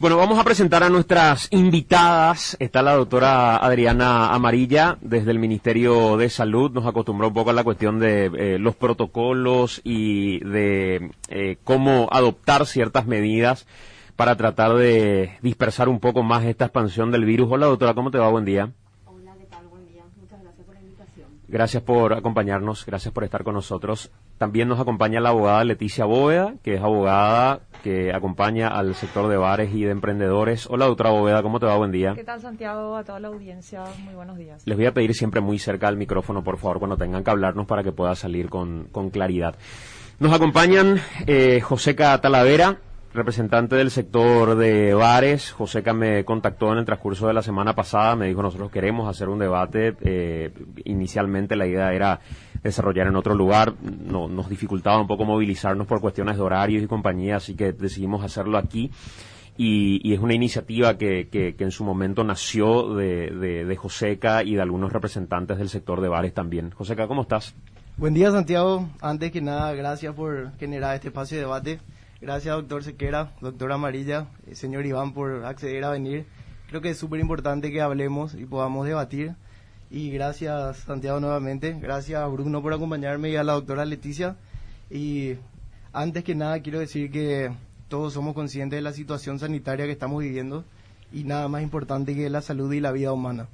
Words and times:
Bueno, 0.00 0.16
vamos 0.16 0.38
a 0.38 0.44
presentar 0.44 0.82
a 0.82 0.88
nuestras 0.88 1.46
invitadas. 1.50 2.56
Está 2.58 2.80
la 2.80 2.94
doctora 2.94 3.56
Adriana 3.56 4.28
Amarilla 4.28 4.96
desde 5.02 5.30
el 5.30 5.38
Ministerio 5.38 6.16
de 6.16 6.30
Salud. 6.30 6.70
Nos 6.70 6.86
acostumbró 6.86 7.28
un 7.28 7.34
poco 7.34 7.50
a 7.50 7.52
la 7.52 7.64
cuestión 7.64 8.00
de 8.00 8.30
eh, 8.34 8.58
los 8.58 8.74
protocolos 8.76 9.82
y 9.84 10.38
de 10.38 11.10
eh, 11.28 11.58
cómo 11.64 12.08
adoptar 12.10 12.64
ciertas 12.64 13.06
medidas 13.06 13.66
para 14.16 14.36
tratar 14.36 14.72
de 14.72 15.36
dispersar 15.42 15.90
un 15.90 16.00
poco 16.00 16.22
más 16.22 16.46
esta 16.46 16.64
expansión 16.64 17.10
del 17.10 17.26
virus. 17.26 17.50
Hola 17.52 17.66
doctora, 17.66 17.92
¿cómo 17.92 18.10
te 18.10 18.16
va? 18.16 18.30
Buen 18.30 18.46
día. 18.46 18.72
Hola, 19.04 19.34
¿qué 19.38 19.44
tal? 19.50 19.66
Buen 19.66 19.86
día. 19.86 20.04
Muchas 20.18 20.40
gracias 20.40 20.64
por 20.64 20.76
la 20.76 20.80
invitación. 20.80 21.30
Gracias 21.50 21.82
por 21.82 22.12
acompañarnos, 22.12 22.86
gracias 22.86 23.12
por 23.12 23.24
estar 23.24 23.42
con 23.42 23.54
nosotros. 23.54 24.12
También 24.38 24.68
nos 24.68 24.78
acompaña 24.78 25.20
la 25.20 25.30
abogada 25.30 25.64
Leticia 25.64 26.04
Bóveda, 26.04 26.54
que 26.62 26.74
es 26.74 26.80
abogada 26.80 27.62
que 27.82 28.12
acompaña 28.12 28.68
al 28.68 28.94
sector 28.94 29.28
de 29.28 29.36
bares 29.36 29.74
y 29.74 29.82
de 29.82 29.90
emprendedores. 29.90 30.68
Hola, 30.70 30.86
doctora 30.86 31.10
Bóveda, 31.10 31.42
¿cómo 31.42 31.58
te 31.58 31.66
va? 31.66 31.76
Buen 31.76 31.90
día. 31.90 32.14
¿Qué 32.14 32.22
tal, 32.22 32.40
Santiago? 32.40 32.94
A 32.94 33.02
toda 33.02 33.18
la 33.18 33.28
audiencia, 33.28 33.82
muy 34.04 34.14
buenos 34.14 34.38
días. 34.38 34.62
Les 34.64 34.76
voy 34.76 34.86
a 34.86 34.94
pedir 34.94 35.12
siempre 35.12 35.40
muy 35.40 35.58
cerca 35.58 35.88
al 35.88 35.96
micrófono, 35.96 36.44
por 36.44 36.56
favor, 36.56 36.78
cuando 36.78 36.96
tengan 36.96 37.24
que 37.24 37.30
hablarnos 37.30 37.66
para 37.66 37.82
que 37.82 37.90
pueda 37.90 38.14
salir 38.14 38.48
con, 38.48 38.84
con 38.92 39.10
claridad. 39.10 39.56
Nos 40.20 40.32
acompañan 40.32 41.00
eh, 41.26 41.60
Joseca 41.60 42.16
Talavera, 42.20 42.78
representante 43.12 43.76
del 43.76 43.90
sector 43.90 44.56
de 44.56 44.94
bares. 44.94 45.52
Joseca 45.52 45.92
me 45.92 46.24
contactó 46.24 46.72
en 46.72 46.78
el 46.78 46.84
transcurso 46.84 47.26
de 47.26 47.34
la 47.34 47.42
semana 47.42 47.74
pasada, 47.74 48.16
me 48.16 48.28
dijo 48.28 48.42
nosotros 48.42 48.70
queremos 48.70 49.08
hacer 49.08 49.28
un 49.28 49.38
debate. 49.38 49.96
Eh, 50.02 50.52
inicialmente 50.84 51.56
la 51.56 51.66
idea 51.66 51.92
era 51.92 52.20
desarrollar 52.62 53.06
en 53.06 53.16
otro 53.16 53.34
lugar, 53.34 53.74
no, 53.82 54.28
nos 54.28 54.48
dificultaba 54.48 55.00
un 55.00 55.06
poco 55.06 55.24
movilizarnos 55.24 55.86
por 55.86 56.00
cuestiones 56.00 56.36
de 56.36 56.42
horarios 56.42 56.82
y 56.82 56.86
compañía, 56.86 57.36
así 57.36 57.54
que 57.54 57.72
decidimos 57.72 58.24
hacerlo 58.24 58.58
aquí. 58.58 58.90
Y, 59.56 60.14
es 60.14 60.20
una 60.20 60.32
iniciativa 60.32 60.96
que, 60.96 61.28
que, 61.28 61.54
que 61.54 61.64
en 61.64 61.70
su 61.70 61.84
momento 61.84 62.24
nació 62.24 62.94
de, 62.94 63.30
de, 63.30 63.64
de 63.66 63.76
Joseca 63.76 64.42
y 64.42 64.54
de 64.54 64.62
algunos 64.62 64.90
representantes 64.92 65.58
del 65.58 65.68
sector 65.68 66.00
de 66.00 66.08
bares 66.08 66.32
también. 66.32 66.70
Joseca, 66.70 67.06
¿cómo 67.06 67.22
estás? 67.22 67.54
Buen 67.98 68.14
día, 68.14 68.30
Santiago. 68.30 68.88
Antes 69.02 69.30
que 69.30 69.42
nada, 69.42 69.74
gracias 69.74 70.14
por 70.14 70.56
generar 70.56 70.94
este 70.94 71.08
espacio 71.08 71.36
de 71.36 71.42
debate. 71.42 71.80
Gracias, 72.20 72.54
doctor 72.54 72.84
Sequera, 72.84 73.32
doctor 73.40 73.72
Amarilla, 73.72 74.26
eh, 74.46 74.54
señor 74.54 74.84
Iván, 74.84 75.14
por 75.14 75.46
acceder 75.46 75.84
a 75.84 75.90
venir. 75.90 76.26
Creo 76.68 76.82
que 76.82 76.90
es 76.90 76.98
súper 76.98 77.18
importante 77.18 77.72
que 77.72 77.80
hablemos 77.80 78.34
y 78.34 78.44
podamos 78.44 78.86
debatir. 78.86 79.36
Y 79.90 80.10
gracias, 80.10 80.76
Santiago, 80.80 81.18
nuevamente. 81.18 81.78
Gracias 81.80 82.20
a 82.20 82.26
Bruno 82.26 82.60
por 82.60 82.74
acompañarme 82.74 83.30
y 83.30 83.36
a 83.36 83.42
la 83.42 83.54
doctora 83.54 83.86
Leticia. 83.86 84.36
Y 84.90 85.36
antes 85.94 86.22
que 86.22 86.34
nada, 86.34 86.60
quiero 86.60 86.78
decir 86.78 87.10
que 87.10 87.52
todos 87.88 88.12
somos 88.12 88.34
conscientes 88.34 88.76
de 88.76 88.82
la 88.82 88.92
situación 88.92 89.38
sanitaria 89.38 89.86
que 89.86 89.92
estamos 89.92 90.22
viviendo 90.22 90.64
y 91.12 91.24
nada 91.24 91.48
más 91.48 91.62
importante 91.62 92.14
que 92.14 92.28
la 92.28 92.42
salud 92.42 92.70
y 92.70 92.80
la 92.80 92.92
vida 92.92 93.14
humana. 93.14 93.48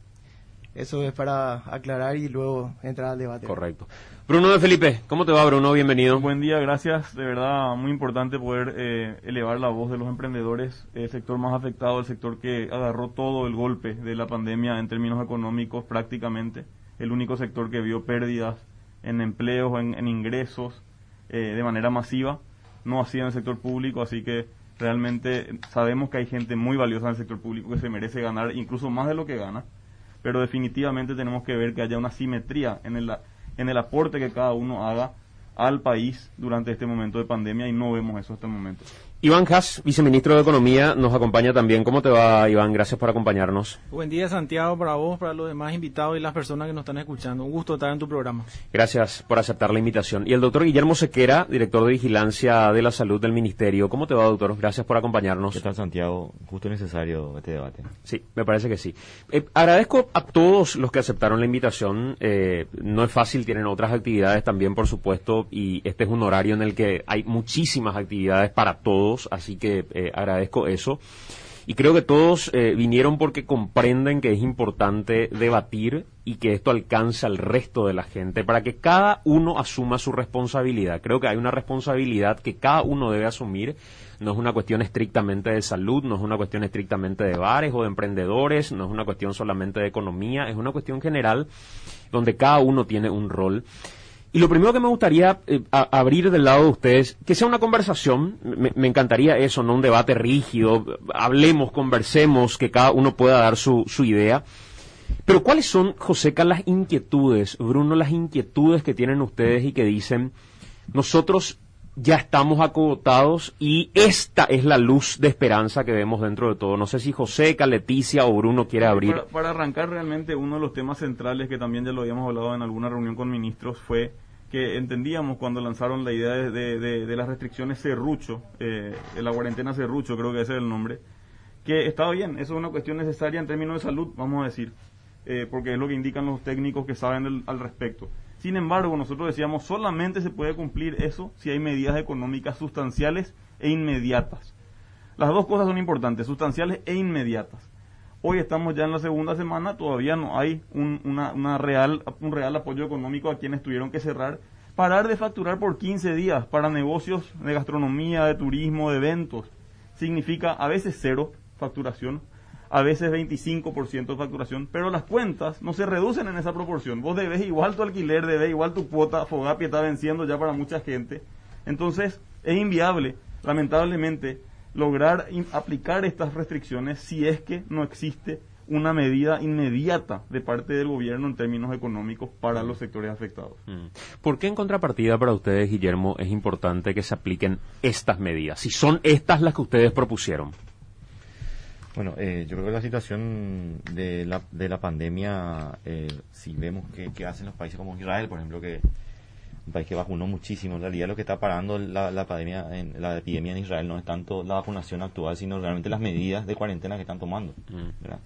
Eso 0.77 1.03
es 1.03 1.13
para 1.15 1.63
aclarar 1.75 2.17
y 2.17 2.29
luego 2.29 2.75
entrar 2.83 3.13
al 3.13 3.19
debate. 3.19 3.47
Correcto. 3.47 3.89
Bruno 4.29 4.51
de 4.51 4.61
Felipe, 4.61 5.01
¿cómo 5.07 5.25
te 5.25 5.33
va, 5.33 5.43
Bruno? 5.47 5.73
Bienvenido. 5.73 6.21
Buen 6.21 6.43
día, 6.43 6.59
gracias. 6.59 7.17
De 7.17 7.25
verdad, 7.25 7.75
muy 7.77 7.91
importante 7.91 8.39
poder 8.39 8.75
eh, 8.77 9.17
elevar 9.25 9.59
la 9.59 9.69
voz 9.69 9.91
de 9.91 9.97
los 9.97 10.07
emprendedores, 10.07 10.87
el 10.95 11.09
sector 11.09 11.39
más 11.39 11.55
afectado, 11.55 11.99
el 11.99 12.05
sector 12.05 12.39
que 12.41 12.69
agarró 12.71 13.09
todo 13.09 13.47
el 13.47 13.55
golpe 13.55 13.95
de 13.95 14.15
la 14.15 14.27
pandemia 14.27 14.79
en 14.79 14.89
términos 14.89 15.25
económicos 15.25 15.83
prácticamente, 15.85 16.67
el 16.99 17.11
único 17.11 17.39
sector 17.39 17.71
que 17.71 17.81
vio 17.81 18.05
pérdidas 18.05 18.57
en 19.03 19.23
empleos, 19.23 19.81
en, 19.81 19.95
en 19.95 20.09
ingresos 20.09 20.83
eh, 21.31 21.55
de 21.57 21.65
manera 21.65 21.89
masiva, 21.89 22.39
no 22.85 23.01
así 23.01 23.19
en 23.19 23.27
el 23.27 23.33
sector 23.33 23.59
público, 23.59 24.03
así 24.03 24.23
que 24.23 24.47
realmente 24.79 25.59
sabemos 25.71 26.11
que 26.11 26.19
hay 26.19 26.27
gente 26.27 26.55
muy 26.55 26.77
valiosa 26.77 27.07
en 27.07 27.13
el 27.13 27.17
sector 27.17 27.41
público 27.41 27.71
que 27.71 27.79
se 27.79 27.89
merece 27.89 28.21
ganar 28.21 28.55
incluso 28.55 28.91
más 28.91 29.09
de 29.09 29.15
lo 29.15 29.25
que 29.25 29.37
gana 29.37 29.65
pero 30.27 30.41
definitivamente 30.41 31.15
tenemos 31.15 31.45
que 31.45 31.55
ver 31.55 31.73
que 31.73 31.83
haya 31.83 31.97
una 31.97 32.11
simetría 32.11 32.81
en 32.83 32.97
el, 32.97 33.13
en 33.57 33.69
el 33.69 33.77
aporte 33.79 34.19
que 34.19 34.33
cada 34.33 34.55
uno 34.55 34.85
haga 34.85 35.13
al 35.55 35.83
país 35.83 36.33
durante 36.37 36.73
este 36.73 36.85
momento 36.85 37.19
de 37.19 37.27
pandemia 37.27 37.69
y 37.69 37.73
no 37.73 37.93
vemos 37.93 38.19
eso 38.19 38.35
hasta 38.35 38.49
el 38.49 38.53
momento. 38.53 38.83
Iván 39.23 39.47
Haas, 39.51 39.83
viceministro 39.83 40.35
de 40.35 40.43
Economía, 40.43 40.95
nos 40.95 41.15
acompaña 41.15 41.55
también. 41.55 41.85
¿Cómo 41.85 42.03
te 42.03 42.11
va, 42.11 42.49
Iván? 42.51 42.75
Gracias 42.75 43.01
por 43.01 43.09
acompañarnos. 43.09 43.81
Buen 43.91 44.11
día, 44.11 44.29
Santiago, 44.29 44.77
para 44.77 44.95
vos, 44.97 45.19
para 45.19 45.33
los 45.33 45.49
demás 45.49 45.73
invitados 45.73 46.19
y 46.19 46.21
las 46.21 46.35
personas 46.35 46.69
que 46.69 46.75
nos 46.75 46.83
están 46.83 46.99
escuchando. 46.99 47.43
Un 47.45 47.51
gusto 47.51 47.75
estar 47.75 47.91
en 47.91 47.99
tu 47.99 48.07
programa. 48.07 48.45
Gracias 48.75 49.25
por 49.27 49.39
aceptar 49.39 49.73
la 49.73 49.79
invitación. 49.79 50.25
Y 50.27 50.35
el 50.35 50.43
doctor 50.43 50.65
Guillermo 50.65 50.95
Sequera, 50.95 51.47
director 51.49 51.83
de 51.87 51.93
Vigilancia 51.93 52.71
de 52.73 52.83
la 52.83 52.91
Salud 52.91 53.19
del 53.19 53.33
Ministerio. 53.33 53.89
¿Cómo 53.89 54.07
te 54.07 54.13
va, 54.13 54.25
doctor? 54.25 54.55
Gracias 54.55 54.85
por 54.85 54.99
acompañarnos. 54.99 55.55
¿Qué 55.55 55.61
tal, 55.61 55.75
Santiago? 55.75 56.35
Justo 56.45 56.69
necesario 56.69 57.39
este 57.39 57.53
debate. 57.53 57.83
Sí, 58.03 58.23
me 58.35 58.45
parece 58.45 58.69
que 58.69 58.77
sí. 58.77 58.95
Eh, 59.33 59.47
agradezco 59.55 60.11
a 60.13 60.21
todos 60.21 60.77
los 60.77 60.93
que 60.93 60.99
aceptaron 60.99 61.41
la 61.41 61.47
invitación. 61.47 62.17
Eh, 62.21 62.67
no 62.83 63.03
es 63.03 63.11
fácil, 63.11 63.47
tienen 63.47 63.67
otras 63.67 63.93
actividades 63.93 64.45
también, 64.45 64.75
por 64.75 64.87
supuesto, 64.87 65.47
y 65.51 65.81
este 65.89 66.05
es 66.05 66.11
un 66.11 66.23
horario 66.23 66.55
en 66.55 66.61
el 66.61 66.75
que 66.75 67.03
hay 67.07 67.25
muchísimas 67.25 67.97
actividades 67.97 68.51
para 68.51 68.79
todos, 68.81 69.06
así 69.31 69.57
que 69.57 69.85
eh, 69.93 70.11
agradezco 70.15 70.67
eso. 70.67 70.99
Y 71.69 71.75
creo 71.75 71.93
que 71.95 72.03
todos 72.03 72.49
eh, 72.55 72.75
vinieron 72.77 73.19
porque 73.19 73.45
comprenden 73.45 74.21
que 74.21 74.33
es 74.33 74.41
importante 74.41 75.29
debatir 75.33 76.07
y 76.25 76.37
que 76.37 76.53
esto 76.53 76.71
alcance 76.71 77.27
al 77.27 77.39
resto 77.39 77.89
de 77.89 77.93
la 77.93 78.05
gente 78.05 78.45
para 78.45 78.63
que 78.63 78.77
cada 78.77 79.21
uno 79.25 79.59
asuma 79.59 79.99
su 79.99 80.13
responsabilidad. 80.13 81.01
Creo 81.03 81.19
que 81.19 81.27
hay 81.27 81.37
una 81.37 81.51
responsabilidad 81.51 82.39
que 82.39 82.57
cada 82.57 82.83
uno 82.83 83.11
debe 83.11 83.27
asumir. 83.27 83.77
No 84.21 84.31
es 84.31 84.39
una 84.39 84.53
cuestión 84.53 84.81
estrictamente 84.81 85.51
de 85.51 85.61
salud, 85.61 86.05
no 86.05 86.15
es 86.15 86.21
una 86.21 86.37
cuestión 86.37 86.63
estrictamente 86.63 87.25
de 87.25 87.37
bares 87.37 87.75
o 87.75 87.83
de 87.83 87.89
emprendedores, 87.89 88.71
no 88.71 88.85
es 88.85 88.91
una 88.91 89.05
cuestión 89.05 89.35
solamente 89.35 89.81
de 89.81 89.89
economía, 89.89 90.49
es 90.49 90.57
una 90.57 90.71
cuestión 90.71 91.01
general 91.01 91.49
donde 92.13 92.37
cada 92.37 92.61
uno 92.61 92.87
tiene 92.87 93.11
un 93.11 93.29
rol. 93.29 93.65
Y 94.37 94.39
lo 94.39 94.51
primero 94.51 94.75
que 94.75 94.81
me 94.81 94.89
gustaría 94.89 95.41
eh, 95.47 95.63
abrir 95.73 96.31
del 96.31 96.45
lado 96.45 96.65
de 96.65 96.69
ustedes, 96.69 97.17
que 97.25 97.35
sea 97.35 97.49
una 97.49 97.59
conversación, 97.59 98.37
me, 98.43 98.87
encantaría 98.87 99.39
eso, 99.39 99.63
no 99.63 99.73
un 99.73 99.81
debate 99.81 100.13
rígido, 100.13 100.99
hablemos, 101.15 101.73
conversemos, 101.73 102.59
que 102.59 102.71
cada 102.71 102.91
uno 102.91 103.17
pueda 103.17 103.39
dar 103.39 103.57
su, 103.57 103.85
su 103.87 104.05
idea. 104.05 104.45
Pero 105.25 105.43
¿cuáles 105.43 105.65
son, 105.65 105.95
Joseca, 105.97 106.45
las 106.45 106.61
inquietudes, 106.67 107.57
Bruno, 107.57 107.95
las 107.95 108.11
inquietudes 108.11 108.83
que 108.83 108.93
tienen 108.93 109.23
ustedes 109.23 109.65
y 109.65 109.73
que 109.73 109.85
dicen, 109.85 110.33
nosotros 110.93 111.59
ya 111.95 112.17
estamos 112.17 112.61
acogotados 112.61 113.55
y 113.59 113.91
esta 113.95 114.45
es 114.45 114.67
la 114.67 114.77
luz 114.77 115.17
de 115.19 115.29
esperanza 115.29 115.85
que 115.85 115.93
vemos 115.93 116.21
dentro 116.21 116.51
de 116.51 116.57
todo? 116.57 116.77
No 116.77 116.87
sé 116.87 116.99
si 116.99 117.11
Joseca, 117.11 117.67
Leticia 117.67 118.27
o 118.27 118.35
Bruno 118.35 118.69
quiere 118.69 118.85
abrir. 118.85 119.17
Para 119.33 119.49
arrancar 119.49 119.89
realmente 119.89 120.35
uno 120.35 120.57
de 120.57 120.61
los 120.61 120.75
temas 120.75 120.99
centrales 120.99 121.49
que 121.49 121.57
también 121.57 121.87
ya 121.87 121.93
lo 121.93 122.03
habíamos 122.03 122.29
hablado 122.29 122.55
en 122.55 122.61
alguna 122.61 122.91
reunión 122.91 123.15
con 123.15 123.31
ministros 123.31 123.79
fue 123.79 124.13
que 124.51 124.77
entendíamos 124.77 125.39
cuando 125.39 125.61
lanzaron 125.61 126.05
la 126.05 126.13
idea 126.13 126.33
de, 126.35 126.79
de- 126.79 127.17
las 127.17 127.29
restricciones 127.29 127.81
Cerrucho, 127.83 128.43
eh, 128.61 128.95
la 129.21 129.33
cuarentena 129.33 129.75
Cerrucho, 129.75 130.17
creo 130.17 130.33
que 130.33 130.43
ese 130.43 130.53
es 130.53 130.59
el 130.59 130.69
nombre, 130.69 131.01
que 131.65 131.87
estaba 131.87 132.13
bien, 132.13 132.39
eso 132.39 132.55
es 132.55 132.59
una 132.59 132.69
cuestión 132.71 132.97
necesaria 132.97 133.41
en 133.41 133.47
términos 133.47 133.75
de 133.77 133.81
salud, 133.89 134.13
vamos 134.17 134.43
a 134.43 134.45
decir, 134.45 134.73
eh, 135.25 135.47
porque 135.51 135.73
es 135.73 135.79
lo 135.79 135.89
que 135.89 135.95
indican 135.95 136.27
los 136.27 136.41
técnicos 136.43 136.87
que 136.87 136.95
saben 136.95 137.43
al 137.47 137.59
respecto. 137.59 138.09
Sin 138.39 138.57
embargo, 138.57 138.97
nosotros 138.97 139.27
decíamos, 139.27 139.65
solamente 139.65 140.21
se 140.21 140.31
puede 140.31 140.55
cumplir 140.55 141.03
eso 141.03 141.33
si 141.37 141.51
hay 141.51 141.59
medidas 141.59 141.97
económicas 141.97 142.57
sustanciales 142.59 143.35
e 143.59 143.71
inmediatas. 143.71 144.55
Las 145.17 145.31
dos 145.31 145.47
cosas 145.47 145.67
son 145.67 145.79
importantes, 145.79 146.27
sustanciales 146.27 146.81
e 146.87 146.95
inmediatas. 146.95 147.66
Hoy 148.29 148.41
estamos 148.41 148.75
ya 148.75 148.87
en 148.87 148.91
la 148.91 148.99
segunda 148.99 149.37
semana, 149.37 149.77
todavía 149.77 150.17
no 150.17 150.37
hay 150.37 150.61
un, 150.73 151.01
una, 151.05 151.59
real, 151.59 152.03
real 152.21 152.57
apoyo 152.57 152.85
económico 152.85 153.31
a 153.31 153.39
quienes 153.39 153.63
tuvieron 153.63 153.93
que 153.93 154.01
cerrar. 154.01 154.41
Parar 154.75 155.07
de 155.07 155.17
facturar 155.17 155.61
por 155.61 155.79
15 155.79 156.13
días 156.17 156.45
para 156.45 156.69
negocios 156.69 157.33
de 157.41 157.55
gastronomía, 157.55 158.25
de 158.25 158.35
turismo, 158.35 158.91
de 158.91 158.97
eventos, 158.97 159.49
significa 159.95 160.51
a 160.51 160.67
veces 160.67 160.99
cero 161.01 161.35
facturación, 161.57 162.21
a 162.69 162.83
veces 162.83 163.13
25% 163.13 164.07
de 164.07 164.17
facturación, 164.17 164.69
pero 164.73 164.91
las 164.91 165.05
cuentas 165.05 165.63
no 165.63 165.73
se 165.73 165.87
reducen 165.87 166.27
en 166.27 166.37
esa 166.37 166.53
proporción. 166.53 167.03
Vos 167.03 167.15
debes 167.15 167.43
igual 167.43 167.77
tu 167.77 167.85
alquiler, 167.85 168.27
debes 168.27 168.51
igual 168.51 168.75
tu 168.75 168.89
cuota, 168.89 169.25
Fogapi 169.27 169.67
está 169.67 169.83
venciendo 169.83 170.25
ya 170.25 170.37
para 170.37 170.51
mucha 170.51 170.81
gente. 170.81 171.23
Entonces, 171.65 172.21
es 172.43 172.59
inviable, 172.59 173.15
lamentablemente, 173.45 174.41
lograr 174.77 175.27
aplicar 175.53 176.05
estas 176.05 176.35
restricciones 176.35 177.01
si 177.01 177.27
es 177.27 177.41
que 177.41 177.65
no 177.69 177.83
existe 177.83 178.41
una 178.69 178.93
medida 178.93 179.41
inmediata 179.41 180.23
de 180.29 180.41
parte 180.41 180.73
del 180.73 180.89
gobierno 180.89 181.29
en 181.29 181.37
términos 181.37 181.75
económicos 181.75 182.31
para 182.41 182.63
los 182.63 182.79
sectores 182.79 183.11
afectados. 183.11 183.53
Mm. 183.67 183.87
¿Por 184.21 184.39
qué 184.39 184.49
en 184.49 184.55
contrapartida 184.55 185.17
para 185.19 185.33
ustedes, 185.33 185.71
Guillermo, 185.71 186.17
es 186.19 186.29
importante 186.29 186.95
que 186.95 187.03
se 187.03 187.15
apliquen 187.15 187.59
estas 187.83 188.19
medidas? 188.19 188.61
Si 188.61 188.71
son 188.71 189.01
estas 189.03 189.41
las 189.41 189.55
que 189.55 189.63
ustedes 189.63 189.93
propusieron. 189.93 190.51
Bueno, 191.95 192.15
eh, 192.19 192.45
yo 192.47 192.57
creo 192.57 192.67
que 192.67 192.73
la 192.73 192.83
situación 192.83 193.81
de 193.93 194.27
la, 194.27 194.43
de 194.51 194.69
la 194.69 194.79
pandemia, 194.79 195.79
eh, 195.85 196.09
si 196.31 196.53
vemos 196.53 196.85
que, 196.95 197.11
que 197.13 197.25
hacen 197.25 197.47
los 197.47 197.55
países 197.55 197.79
como 197.79 197.97
Israel, 197.97 198.29
por 198.29 198.39
ejemplo, 198.39 198.61
que 198.61 198.81
un 199.67 199.73
país 199.73 199.87
que 199.87 199.95
vacunó 199.95 200.27
muchísimo. 200.27 200.77
En 200.77 200.83
realidad 200.83 201.09
lo 201.09 201.17
que 201.17 201.23
está 201.23 201.39
parando 201.41 201.79
la, 201.79 202.11
la, 202.11 202.23
epidemia 202.23 202.79
en, 202.79 203.01
la 203.01 203.19
epidemia 203.19 203.53
en 203.53 203.59
Israel 203.59 203.89
no 203.89 203.99
es 203.99 204.05
tanto 204.05 204.43
la 204.45 204.55
vacunación 204.55 205.03
actual, 205.03 205.37
sino 205.37 205.59
realmente 205.61 205.89
las 205.89 206.01
medidas 206.01 206.47
de 206.47 206.55
cuarentena 206.55 206.95
que 206.97 207.03
están 207.03 207.19
tomando. 207.19 207.53
Mm. 207.71 208.03
¿verdad? 208.03 208.19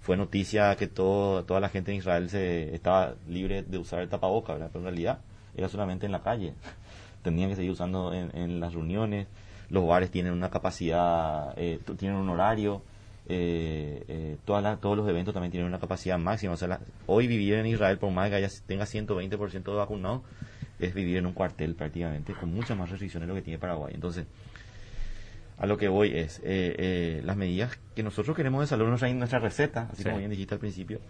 Fue 0.00 0.16
noticia 0.16 0.74
que 0.76 0.86
todo, 0.88 1.44
toda 1.44 1.60
la 1.60 1.68
gente 1.68 1.92
en 1.92 1.98
Israel 1.98 2.30
se 2.30 2.74
estaba 2.74 3.14
libre 3.28 3.62
de 3.62 3.78
usar 3.78 4.00
el 4.00 4.08
tapaboca, 4.08 4.52
¿verdad? 4.54 4.68
pero 4.72 4.80
en 4.80 4.86
realidad 4.86 5.18
era 5.56 5.68
solamente 5.68 6.06
en 6.06 6.12
la 6.12 6.22
calle. 6.22 6.54
Tenían 7.22 7.50
que 7.50 7.56
seguir 7.56 7.70
usando 7.72 8.12
en, 8.14 8.30
en 8.36 8.60
las 8.60 8.72
reuniones. 8.74 9.26
Los 9.70 9.86
bares 9.86 10.10
tienen 10.10 10.32
una 10.32 10.48
capacidad, 10.50 11.52
eh, 11.56 11.78
tienen 11.98 12.16
un 12.16 12.28
horario. 12.30 12.82
Eh, 13.30 14.02
eh, 14.08 14.36
todas 14.46 14.62
las- 14.62 14.80
todos 14.80 14.96
los 14.96 15.06
eventos 15.08 15.34
también 15.34 15.50
tienen 15.50 15.68
una 15.68 15.78
capacidad 15.78 16.18
máxima. 16.18 16.54
O 16.54 16.56
sea, 16.56 16.68
la- 16.68 16.80
hoy 17.06 17.26
vivir 17.26 17.54
en 17.54 17.66
Israel, 17.66 17.98
por 17.98 18.10
más 18.10 18.30
que 18.30 18.36
haya, 18.36 18.48
tenga 18.66 18.86
120% 18.86 19.72
de 19.72 19.76
vacunados, 19.76 20.22
es 20.78 20.94
vivir 20.94 21.16
en 21.16 21.26
un 21.26 21.32
cuartel 21.32 21.74
prácticamente, 21.74 22.32
con 22.34 22.52
muchas 22.52 22.76
más 22.76 22.90
restricciones 22.90 23.26
de 23.26 23.34
lo 23.34 23.34
que 23.34 23.42
tiene 23.42 23.58
Paraguay. 23.58 23.92
Entonces, 23.94 24.26
a 25.58 25.66
lo 25.66 25.76
que 25.76 25.88
voy 25.88 26.16
es, 26.16 26.38
eh, 26.38 26.74
eh, 26.78 27.22
las 27.24 27.36
medidas 27.36 27.78
que 27.96 28.02
nosotros 28.02 28.36
queremos 28.36 28.60
de 28.60 28.68
salud, 28.68 28.86
nuestra, 28.86 29.12
nuestra 29.12 29.38
receta, 29.40 29.88
así 29.92 30.02
Sí. 30.02 30.04
como 30.04 30.18
bien 30.18 30.30
dijiste 30.30 30.54
al 30.54 30.60
principio, 30.60 31.00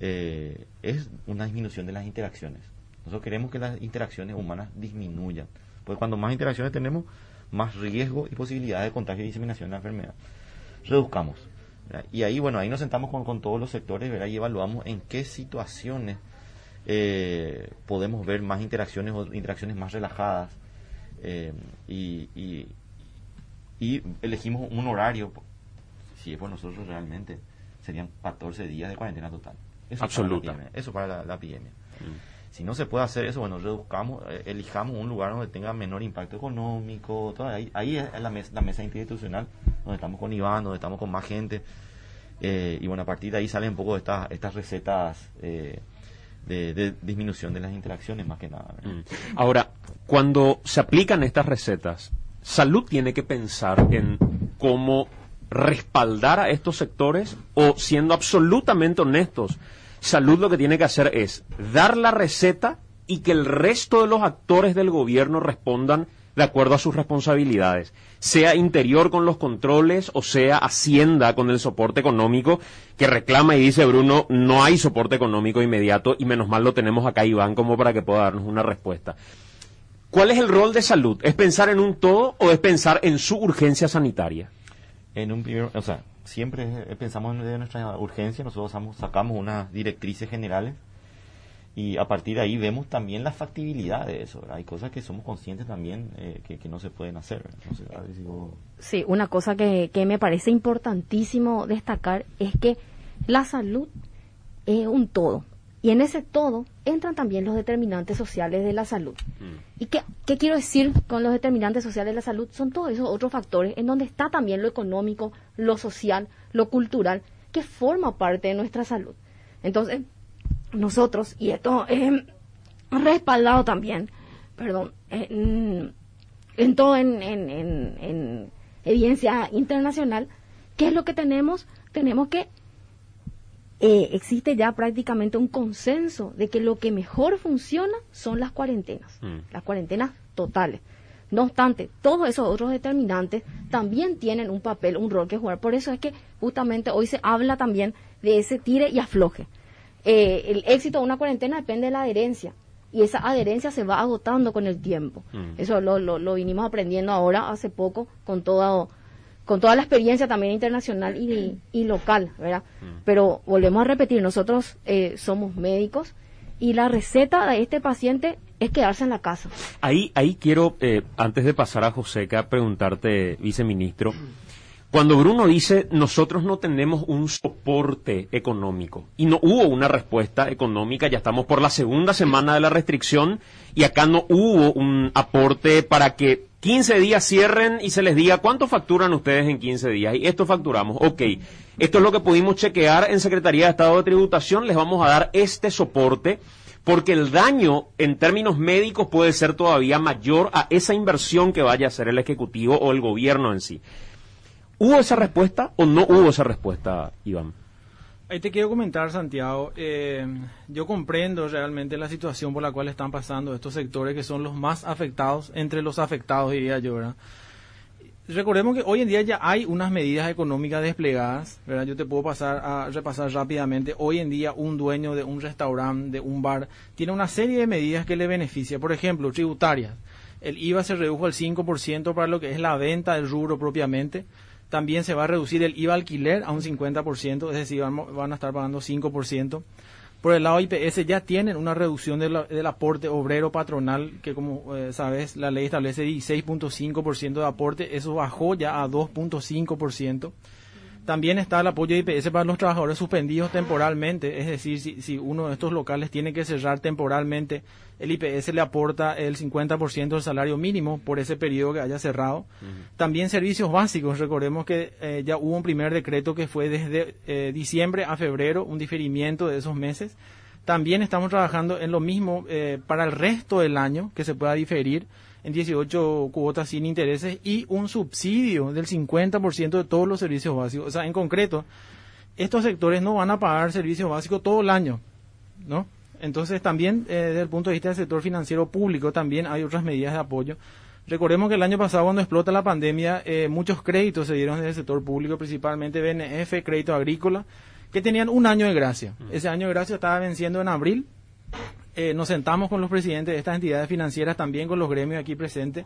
eh, 0.00 0.66
es 0.82 1.10
una 1.26 1.44
disminución 1.46 1.86
de 1.86 1.92
las 1.92 2.04
interacciones. 2.06 2.60
Nosotros 2.98 3.22
queremos 3.22 3.50
que 3.50 3.58
las 3.58 3.80
interacciones 3.82 4.36
humanas 4.36 4.68
disminuyan, 4.76 5.48
porque 5.84 5.98
cuando 5.98 6.16
más 6.16 6.32
interacciones 6.32 6.72
tenemos, 6.72 7.04
más 7.50 7.74
riesgo 7.74 8.28
y 8.30 8.34
posibilidad 8.34 8.84
de 8.84 8.92
contagio 8.92 9.24
y 9.24 9.28
diseminación 9.28 9.70
de 9.70 9.72
la 9.72 9.76
enfermedad. 9.78 10.14
Reduzcamos. 10.84 11.36
¿verdad? 11.88 12.04
Y 12.12 12.22
ahí, 12.22 12.38
bueno, 12.38 12.58
ahí 12.58 12.68
nos 12.68 12.80
sentamos 12.80 13.10
con, 13.10 13.24
con 13.24 13.40
todos 13.40 13.58
los 13.58 13.70
sectores 13.70 14.10
¿verdad? 14.10 14.26
y 14.26 14.36
evaluamos 14.36 14.84
en 14.86 15.00
qué 15.00 15.24
situaciones 15.24 16.18
eh, 16.88 17.70
podemos 17.86 18.26
ver 18.26 18.42
más 18.42 18.60
interacciones 18.62 19.12
o 19.14 19.26
interacciones 19.34 19.76
más 19.76 19.92
relajadas. 19.92 20.50
eh, 21.22 21.52
y, 21.86 22.28
y, 22.34 22.66
y 23.78 24.02
elegimos 24.22 24.68
un 24.72 24.86
horario. 24.88 25.32
Si 26.16 26.32
es 26.32 26.38
por 26.38 26.50
nosotros 26.50 26.86
realmente, 26.88 27.38
serían 27.82 28.08
14 28.22 28.66
días 28.66 28.90
de 28.90 28.96
cuarentena 28.96 29.30
total. 29.30 29.54
Eso 29.90 30.02
Absoluta. 30.04 30.52
Para 30.52 30.62
epidemia, 30.62 30.80
eso 30.80 30.92
para 30.92 31.06
la, 31.06 31.24
la 31.24 31.34
epidemia. 31.34 31.70
Si 32.50 32.64
no 32.64 32.74
se 32.74 32.86
puede 32.86 33.04
hacer 33.04 33.26
eso, 33.26 33.40
bueno, 33.40 33.58
reduzcamos, 33.58 34.22
eh, 34.30 34.42
elijamos 34.46 34.96
un 34.96 35.08
lugar 35.08 35.30
donde 35.32 35.46
tenga 35.48 35.72
menor 35.74 36.02
impacto 36.02 36.36
económico. 36.36 37.34
Todo, 37.36 37.48
ahí, 37.48 37.70
ahí 37.74 37.98
es 37.98 38.20
la 38.20 38.30
mesa, 38.30 38.50
la 38.54 38.62
mesa 38.62 38.82
institucional, 38.82 39.46
donde 39.84 39.96
estamos 39.96 40.18
con 40.18 40.32
Iván, 40.32 40.64
donde 40.64 40.76
estamos 40.76 40.98
con 40.98 41.10
más 41.10 41.24
gente. 41.26 41.62
Eh, 42.40 42.78
y 42.80 42.86
bueno, 42.86 43.02
a 43.02 43.06
partir 43.06 43.32
de 43.32 43.38
ahí 43.38 43.48
salen 43.48 43.70
un 43.70 43.76
poco 43.76 43.96
estas, 43.96 44.30
estas 44.30 44.54
recetas 44.54 45.28
eh, 45.42 45.80
de, 46.46 46.94
disminución 47.02 47.52
de 47.52 47.60
las 47.60 47.72
interacciones, 47.72 48.26
más 48.26 48.38
que 48.38 48.48
nada. 48.48 48.74
Mm. 48.82 49.00
Ahora, 49.36 49.70
cuando 50.06 50.60
se 50.64 50.80
aplican 50.80 51.22
estas 51.22 51.46
recetas, 51.46 52.12
salud 52.42 52.84
tiene 52.84 53.12
que 53.12 53.22
pensar 53.22 53.88
en 53.90 54.18
cómo 54.58 55.08
respaldar 55.50 56.40
a 56.40 56.50
estos 56.50 56.76
sectores 56.76 57.36
o 57.54 57.74
siendo 57.76 58.14
absolutamente 58.14 59.02
honestos, 59.02 59.58
salud 60.00 60.38
lo 60.38 60.50
que 60.50 60.58
tiene 60.58 60.78
que 60.78 60.84
hacer 60.84 61.10
es 61.14 61.44
dar 61.72 61.96
la 61.96 62.10
receta 62.10 62.78
y 63.06 63.20
que 63.20 63.32
el 63.32 63.46
resto 63.46 64.02
de 64.02 64.08
los 64.08 64.22
actores 64.22 64.74
del 64.74 64.90
gobierno 64.90 65.40
respondan 65.40 66.06
de 66.38 66.44
acuerdo 66.44 66.74
a 66.74 66.78
sus 66.78 66.96
responsabilidades, 66.96 67.92
sea 68.18 68.54
interior 68.54 69.10
con 69.10 69.26
los 69.26 69.36
controles 69.36 70.10
o 70.14 70.22
sea 70.22 70.56
Hacienda 70.56 71.34
con 71.34 71.50
el 71.50 71.60
soporte 71.60 72.00
económico 72.00 72.60
que 72.96 73.06
reclama 73.06 73.56
y 73.56 73.60
dice 73.60 73.84
Bruno, 73.84 74.26
no 74.30 74.64
hay 74.64 74.78
soporte 74.78 75.16
económico 75.16 75.60
inmediato 75.60 76.16
y 76.18 76.24
menos 76.24 76.48
mal 76.48 76.64
lo 76.64 76.72
tenemos 76.72 77.06
acá 77.06 77.26
Iván 77.26 77.54
como 77.54 77.76
para 77.76 77.92
que 77.92 78.02
pueda 78.02 78.22
darnos 78.22 78.44
una 78.44 78.62
respuesta. 78.62 79.16
¿Cuál 80.10 80.30
es 80.30 80.38
el 80.38 80.48
rol 80.48 80.72
de 80.72 80.80
salud? 80.80 81.20
¿Es 81.22 81.34
pensar 81.34 81.68
en 81.68 81.80
un 81.80 81.94
todo 81.94 82.34
o 82.38 82.50
es 82.50 82.58
pensar 82.58 83.00
en 83.02 83.18
su 83.18 83.36
urgencia 83.36 83.88
sanitaria? 83.88 84.48
En 85.14 85.32
un 85.32 85.42
primer, 85.42 85.68
o 85.74 85.82
sea, 85.82 86.00
siempre 86.24 86.66
pensamos 86.98 87.36
en 87.36 87.58
nuestra 87.58 87.98
urgencia, 87.98 88.42
nosotros 88.44 88.96
sacamos 88.96 89.36
unas 89.36 89.70
directrices 89.72 90.30
generales 90.30 90.74
y 91.80 91.96
a 91.96 92.06
partir 92.08 92.36
de 92.36 92.42
ahí 92.42 92.56
vemos 92.56 92.86
también 92.88 93.22
la 93.22 93.30
factibilidad 93.32 94.06
de 94.06 94.22
eso. 94.22 94.40
¿verdad? 94.40 94.56
Hay 94.56 94.64
cosas 94.64 94.90
que 94.90 95.00
somos 95.02 95.24
conscientes 95.24 95.66
también 95.66 96.10
eh, 96.16 96.40
que, 96.46 96.58
que 96.58 96.68
no 96.68 96.80
se 96.80 96.90
pueden 96.90 97.16
hacer. 97.16 97.42
¿verdad? 97.44 97.58
No 97.70 97.76
sé, 97.76 97.84
a 97.96 98.00
ver 98.00 98.14
si 98.14 98.22
vos- 98.22 98.50
Sí, 98.80 99.04
una 99.06 99.28
cosa 99.28 99.54
que, 99.54 99.90
que 99.92 100.04
me 100.06 100.18
parece 100.18 100.50
importantísimo 100.50 101.66
destacar 101.66 102.24
es 102.38 102.52
que 102.60 102.76
la 103.26 103.44
salud 103.44 103.88
es 104.66 104.86
un 104.86 105.06
todo. 105.08 105.44
Y 105.80 105.90
en 105.90 106.00
ese 106.00 106.22
todo 106.22 106.64
entran 106.84 107.14
también 107.14 107.44
los 107.44 107.54
determinantes 107.54 108.16
sociales 108.16 108.64
de 108.64 108.72
la 108.72 108.84
salud. 108.84 109.14
¿Y 109.78 109.86
qué, 109.86 110.00
qué 110.26 110.36
quiero 110.36 110.56
decir 110.56 110.92
con 111.06 111.22
los 111.22 111.32
determinantes 111.32 111.84
sociales 111.84 112.10
de 112.10 112.16
la 112.16 112.22
salud? 112.22 112.48
Son 112.50 112.72
todos 112.72 112.90
esos 112.90 113.08
otros 113.08 113.30
factores 113.30 113.74
en 113.76 113.86
donde 113.86 114.04
está 114.04 114.28
también 114.30 114.60
lo 114.60 114.66
económico, 114.68 115.32
lo 115.56 115.76
social, 115.78 116.26
lo 116.52 116.68
cultural, 116.68 117.22
que 117.52 117.62
forma 117.62 118.18
parte 118.18 118.48
de 118.48 118.54
nuestra 118.54 118.82
salud. 118.84 119.14
Entonces, 119.62 120.00
nosotros, 120.72 121.34
y 121.38 121.50
esto 121.50 121.86
es 121.88 122.12
respaldado 122.90 123.64
también, 123.64 124.10
perdón, 124.56 124.92
en, 125.10 125.92
en 126.56 126.74
todo 126.76 126.96
en, 126.96 127.22
en, 127.22 127.50
en, 127.50 127.98
en 128.00 128.50
evidencia 128.84 129.48
internacional, 129.52 130.28
¿qué 130.76 130.88
es 130.88 130.92
lo 130.94 131.04
que 131.04 131.14
tenemos? 131.14 131.66
Tenemos 131.92 132.28
que 132.28 132.48
eh, 133.80 134.10
existe 134.12 134.56
ya 134.56 134.72
prácticamente 134.72 135.38
un 135.38 135.46
consenso 135.46 136.32
de 136.36 136.48
que 136.48 136.60
lo 136.60 136.78
que 136.78 136.90
mejor 136.90 137.38
funciona 137.38 137.94
son 138.10 138.40
las 138.40 138.50
cuarentenas, 138.50 139.18
Mm. 139.22 139.52
las 139.52 139.62
cuarentenas 139.62 140.10
totales. 140.34 140.80
No 141.30 141.42
obstante, 141.44 141.90
todos 142.02 142.28
esos 142.28 142.48
otros 142.48 142.70
determinantes 142.70 143.42
también 143.70 144.16
tienen 144.18 144.50
un 144.50 144.60
papel, 144.60 144.96
un 144.96 145.10
rol 145.10 145.28
que 145.28 145.36
jugar. 145.36 145.60
Por 145.60 145.74
eso 145.74 145.92
es 145.92 146.00
que 146.00 146.12
justamente 146.40 146.90
hoy 146.90 147.06
se 147.06 147.20
habla 147.22 147.56
también 147.56 147.94
de 148.22 148.38
ese 148.38 148.58
tire 148.58 148.88
y 148.88 148.98
afloje. 148.98 149.46
Eh, 150.10 150.52
el 150.52 150.64
éxito 150.66 151.00
de 151.00 151.04
una 151.04 151.18
cuarentena 151.18 151.56
depende 151.56 151.88
de 151.88 151.90
la 151.90 152.02
adherencia 152.04 152.54
y 152.90 153.02
esa 153.02 153.18
adherencia 153.18 153.70
se 153.70 153.84
va 153.84 154.00
agotando 154.00 154.54
con 154.54 154.66
el 154.66 154.80
tiempo. 154.80 155.22
Mm. 155.34 155.58
Eso 155.60 155.82
lo, 155.82 155.98
lo, 155.98 156.18
lo 156.18 156.32
vinimos 156.32 156.64
aprendiendo 156.64 157.12
ahora 157.12 157.50
hace 157.50 157.68
poco 157.68 158.08
con 158.24 158.40
todo 158.42 158.88
con 159.44 159.60
toda 159.60 159.76
la 159.76 159.82
experiencia 159.82 160.26
también 160.26 160.54
internacional 160.54 161.16
y, 161.16 161.58
y 161.72 161.84
local, 161.84 162.32
¿verdad? 162.38 162.62
Pero 163.04 163.40
volvemos 163.46 163.80
a 163.82 163.84
repetir, 163.84 164.22
nosotros 164.22 164.76
eh, 164.86 165.14
somos 165.16 165.56
médicos 165.56 166.14
y 166.58 166.72
la 166.72 166.88
receta 166.88 167.46
de 167.50 167.62
este 167.62 167.80
paciente 167.80 168.38
es 168.60 168.70
quedarse 168.70 169.04
en 169.04 169.10
la 169.10 169.20
casa. 169.20 169.48
Ahí, 169.80 170.10
ahí 170.14 170.36
quiero, 170.38 170.76
eh, 170.80 171.02
antes 171.16 171.44
de 171.46 171.54
pasar 171.54 171.84
a 171.84 171.92
Joseca, 171.92 172.48
preguntarte, 172.50 173.36
viceministro, 173.40 174.12
cuando 174.90 175.18
Bruno 175.18 175.46
dice 175.46 175.86
nosotros 175.90 176.44
no 176.44 176.58
tenemos 176.58 177.04
un 177.06 177.28
soporte 177.28 178.28
económico 178.32 179.04
y 179.18 179.26
no 179.26 179.38
hubo 179.42 179.64
una 179.64 179.86
respuesta 179.86 180.50
económica, 180.50 181.08
ya 181.08 181.18
estamos 181.18 181.44
por 181.44 181.60
la 181.60 181.68
segunda 181.68 182.14
semana 182.14 182.54
de 182.54 182.60
la 182.60 182.70
restricción 182.70 183.40
y 183.74 183.84
acá 183.84 184.06
no 184.06 184.24
hubo 184.30 184.72
un 184.72 185.10
aporte 185.14 185.82
para 185.82 186.16
que 186.16 186.46
15 186.60 187.00
días 187.00 187.24
cierren 187.24 187.78
y 187.82 187.90
se 187.90 188.02
les 188.02 188.16
diga 188.16 188.38
cuánto 188.38 188.66
facturan 188.66 189.12
ustedes 189.12 189.48
en 189.48 189.58
15 189.58 189.90
días 189.90 190.14
y 190.16 190.26
esto 190.26 190.46
facturamos, 190.46 190.96
ok, 191.00 191.22
esto 191.78 191.98
es 191.98 192.04
lo 192.04 192.10
que 192.10 192.20
pudimos 192.20 192.56
chequear 192.56 193.10
en 193.10 193.20
Secretaría 193.20 193.66
de 193.66 193.70
Estado 193.72 193.98
de 193.98 194.02
Tributación, 194.04 194.66
les 194.66 194.74
vamos 194.74 195.04
a 195.04 195.10
dar 195.10 195.30
este 195.34 195.70
soporte 195.70 196.38
porque 196.82 197.12
el 197.12 197.30
daño 197.30 197.88
en 197.98 198.16
términos 198.16 198.56
médicos 198.56 199.08
puede 199.08 199.34
ser 199.34 199.52
todavía 199.52 199.98
mayor 199.98 200.48
a 200.54 200.66
esa 200.70 200.94
inversión 200.94 201.52
que 201.52 201.60
vaya 201.60 201.86
a 201.86 201.88
hacer 201.88 202.08
el 202.08 202.18
Ejecutivo 202.18 202.78
o 202.78 202.92
el 202.92 203.02
gobierno 203.02 203.52
en 203.52 203.60
sí. 203.60 203.82
¿Hubo 204.78 204.94
esa 204.96 205.16
respuesta 205.16 205.72
o 205.76 205.86
no 205.86 206.06
hubo 206.08 206.28
esa 206.28 206.44
respuesta, 206.44 207.12
Iván? 207.24 207.52
Ahí 208.28 208.40
te 208.40 208.50
quiero 208.50 208.68
comentar, 208.68 209.10
Santiago. 209.10 209.72
eh, 209.74 210.26
yo 210.68 210.86
comprendo 210.86 211.48
realmente 211.48 211.96
la 211.96 212.08
situación 212.08 212.52
por 212.52 212.62
la 212.62 212.70
cual 212.70 212.88
están 212.88 213.10
pasando 213.10 213.54
estos 213.54 213.74
sectores 213.74 214.14
que 214.14 214.22
son 214.22 214.42
los 214.42 214.54
más 214.54 214.84
afectados, 214.84 215.50
entre 215.54 215.82
los 215.82 215.98
afectados, 215.98 216.52
diría 216.52 216.78
yo, 216.78 216.94
¿verdad? 216.94 217.16
Recordemos 218.28 218.76
que 218.76 218.82
hoy 218.84 219.00
en 219.00 219.08
día 219.08 219.22
ya 219.22 219.38
hay 219.40 219.64
unas 219.64 219.90
medidas 219.90 220.30
económicas 220.30 220.82
desplegadas, 220.82 221.58
¿verdad? 221.66 221.86
Yo 221.86 221.96
te 221.96 222.04
puedo 222.04 222.22
pasar 222.22 222.58
a 222.62 222.90
repasar 222.90 223.32
rápidamente. 223.32 223.94
Hoy 223.96 224.18
en 224.18 224.28
día 224.28 224.52
un 224.52 224.76
dueño 224.76 225.14
de 225.14 225.24
un 225.24 225.40
restaurante, 225.40 226.10
de 226.10 226.20
un 226.20 226.42
bar, 226.42 226.68
tiene 226.94 227.12
una 227.12 227.26
serie 227.26 227.58
de 227.58 227.66
medidas 227.66 228.04
que 228.04 228.16
le 228.16 228.26
beneficia. 228.26 228.78
Por 228.78 228.92
ejemplo, 228.92 229.32
tributarias. 229.32 229.94
El 230.42 230.58
IVA 230.58 230.84
se 230.84 230.94
redujo 230.94 231.24
al 231.24 231.32
5% 231.32 232.14
para 232.14 232.26
lo 232.26 232.38
que 232.38 232.52
es 232.52 232.60
la 232.60 232.76
venta 232.76 233.14
del 233.14 233.30
rubro 233.30 233.58
propiamente. 233.58 234.26
También 234.68 235.04
se 235.04 235.14
va 235.14 235.24
a 235.24 235.26
reducir 235.26 235.62
el 235.62 235.78
IVA 235.78 235.94
alquiler 235.94 236.42
a 236.44 236.52
un 236.52 236.60
50%, 236.60 237.50
es 237.50 237.56
decir, 237.56 237.82
van, 237.82 238.32
a 238.32 238.34
estar 238.34 238.52
pagando 238.52 238.80
5%. 238.80 239.62
Por 240.20 240.34
el 240.34 240.42
lado 240.42 240.60
IPS 240.60 241.06
ya 241.06 241.20
tienen 241.20 241.56
una 241.56 241.74
reducción 241.74 242.18
de 242.18 242.28
del 242.28 242.66
aporte 242.66 243.08
obrero 243.08 243.52
patronal, 243.52 244.12
que 244.20 244.34
como 244.34 244.76
eh, 244.76 244.92
sabes, 244.92 245.36
la 245.36 245.50
ley 245.50 245.66
establece 245.66 246.04
16.5% 246.04 247.34
de 247.34 247.46
aporte, 247.46 247.96
eso 247.96 248.14
bajó 248.14 248.54
ya 248.54 248.82
a 248.82 248.88
2.5%. 248.88 250.32
También 251.04 251.38
está 251.38 251.60
el 251.60 251.68
apoyo 251.68 251.94
de 251.94 252.00
IPS 252.00 252.30
para 252.30 252.44
los 252.44 252.58
trabajadores 252.58 252.98
suspendidos 252.98 253.50
temporalmente, 253.50 254.40
es 254.40 254.46
decir, 254.46 254.80
si, 254.80 255.00
si 255.00 255.16
uno 255.16 255.46
de 255.46 255.54
estos 255.54 255.72
locales 255.72 256.10
tiene 256.10 256.34
que 256.34 256.44
cerrar 256.44 256.80
temporalmente, 256.80 257.62
el 257.98 258.12
IPS 258.12 258.54
le 258.54 258.60
aporta 258.60 259.14
el 259.14 259.36
50% 259.36 260.08
del 260.08 260.22
salario 260.22 260.56
mínimo 260.56 260.98
por 260.98 261.18
ese 261.18 261.36
periodo 261.36 261.74
que 261.74 261.80
haya 261.80 261.98
cerrado. 261.98 262.46
También 262.96 263.28
servicios 263.28 263.70
básicos, 263.72 264.18
recordemos 264.18 264.64
que 264.64 264.92
eh, 265.00 265.22
ya 265.24 265.36
hubo 265.36 265.56
un 265.56 265.62
primer 265.62 265.92
decreto 265.92 266.34
que 266.34 266.46
fue 266.46 266.68
desde 266.68 267.16
eh, 267.26 267.52
diciembre 267.52 268.04
a 268.04 268.16
febrero, 268.16 268.64
un 268.64 268.78
diferimiento 268.78 269.48
de 269.48 269.58
esos 269.58 269.74
meses. 269.74 270.16
También 270.64 271.02
estamos 271.02 271.30
trabajando 271.30 271.80
en 271.80 271.90
lo 271.90 271.98
mismo 271.98 272.44
eh, 272.48 272.78
para 272.86 273.04
el 273.04 273.12
resto 273.12 273.60
del 273.60 273.76
año, 273.76 274.12
que 274.14 274.24
se 274.24 274.34
pueda 274.34 274.54
diferir 274.54 275.06
en 275.42 275.52
18 275.52 276.28
cuotas 276.30 276.68
sin 276.68 276.86
intereses 276.86 277.38
y 277.42 277.64
un 277.68 277.88
subsidio 277.88 278.72
del 278.72 278.86
50% 278.86 279.70
de 279.70 279.84
todos 279.84 280.06
los 280.06 280.20
servicios 280.20 280.54
básicos. 280.54 280.86
O 280.88 280.90
sea, 280.90 281.06
en 281.06 281.12
concreto, 281.12 281.64
estos 282.36 282.62
sectores 282.62 283.02
no 283.02 283.14
van 283.14 283.30
a 283.30 283.40
pagar 283.40 283.72
servicios 283.72 284.08
básicos 284.10 284.42
todo 284.42 284.60
el 284.60 284.70
año, 284.70 285.00
¿no? 285.66 285.86
Entonces, 286.20 286.60
también 286.62 287.06
eh, 287.08 287.14
desde 287.14 287.42
el 287.42 287.48
punto 287.48 287.70
de 287.70 287.74
vista 287.74 287.88
del 287.88 287.96
sector 287.96 288.22
financiero 288.22 288.68
público, 288.68 289.12
también 289.12 289.46
hay 289.46 289.62
otras 289.62 289.82
medidas 289.82 290.12
de 290.12 290.18
apoyo. 290.18 290.56
Recordemos 291.06 291.48
que 291.48 291.54
el 291.54 291.62
año 291.62 291.78
pasado, 291.78 292.04
cuando 292.04 292.20
explota 292.20 292.52
la 292.52 292.62
pandemia, 292.62 293.22
eh, 293.24 293.48
muchos 293.48 293.82
créditos 293.82 294.26
se 294.26 294.34
dieron 294.34 294.56
desde 294.56 294.68
el 294.68 294.74
sector 294.74 295.02
público, 295.02 295.38
principalmente 295.38 296.00
BNF, 296.02 296.62
crédito 296.62 296.94
agrícola, 296.94 297.44
que 297.92 298.02
tenían 298.02 298.28
un 298.28 298.46
año 298.46 298.66
de 298.66 298.74
gracia. 298.74 299.14
Ese 299.32 299.48
año 299.48 299.68
de 299.68 299.72
gracia 299.72 299.94
estaba 299.94 300.18
venciendo 300.18 300.60
en 300.60 300.68
abril 300.68 301.06
eh, 302.00 302.14
nos 302.14 302.28
sentamos 302.28 302.68
con 302.68 302.80
los 302.80 302.88
presidentes 302.88 303.32
de 303.32 303.38
estas 303.38 303.56
entidades 303.56 303.88
financieras, 303.88 304.36
también 304.36 304.68
con 304.68 304.78
los 304.78 304.88
gremios 304.88 305.18
aquí 305.20 305.34
presentes, 305.34 305.84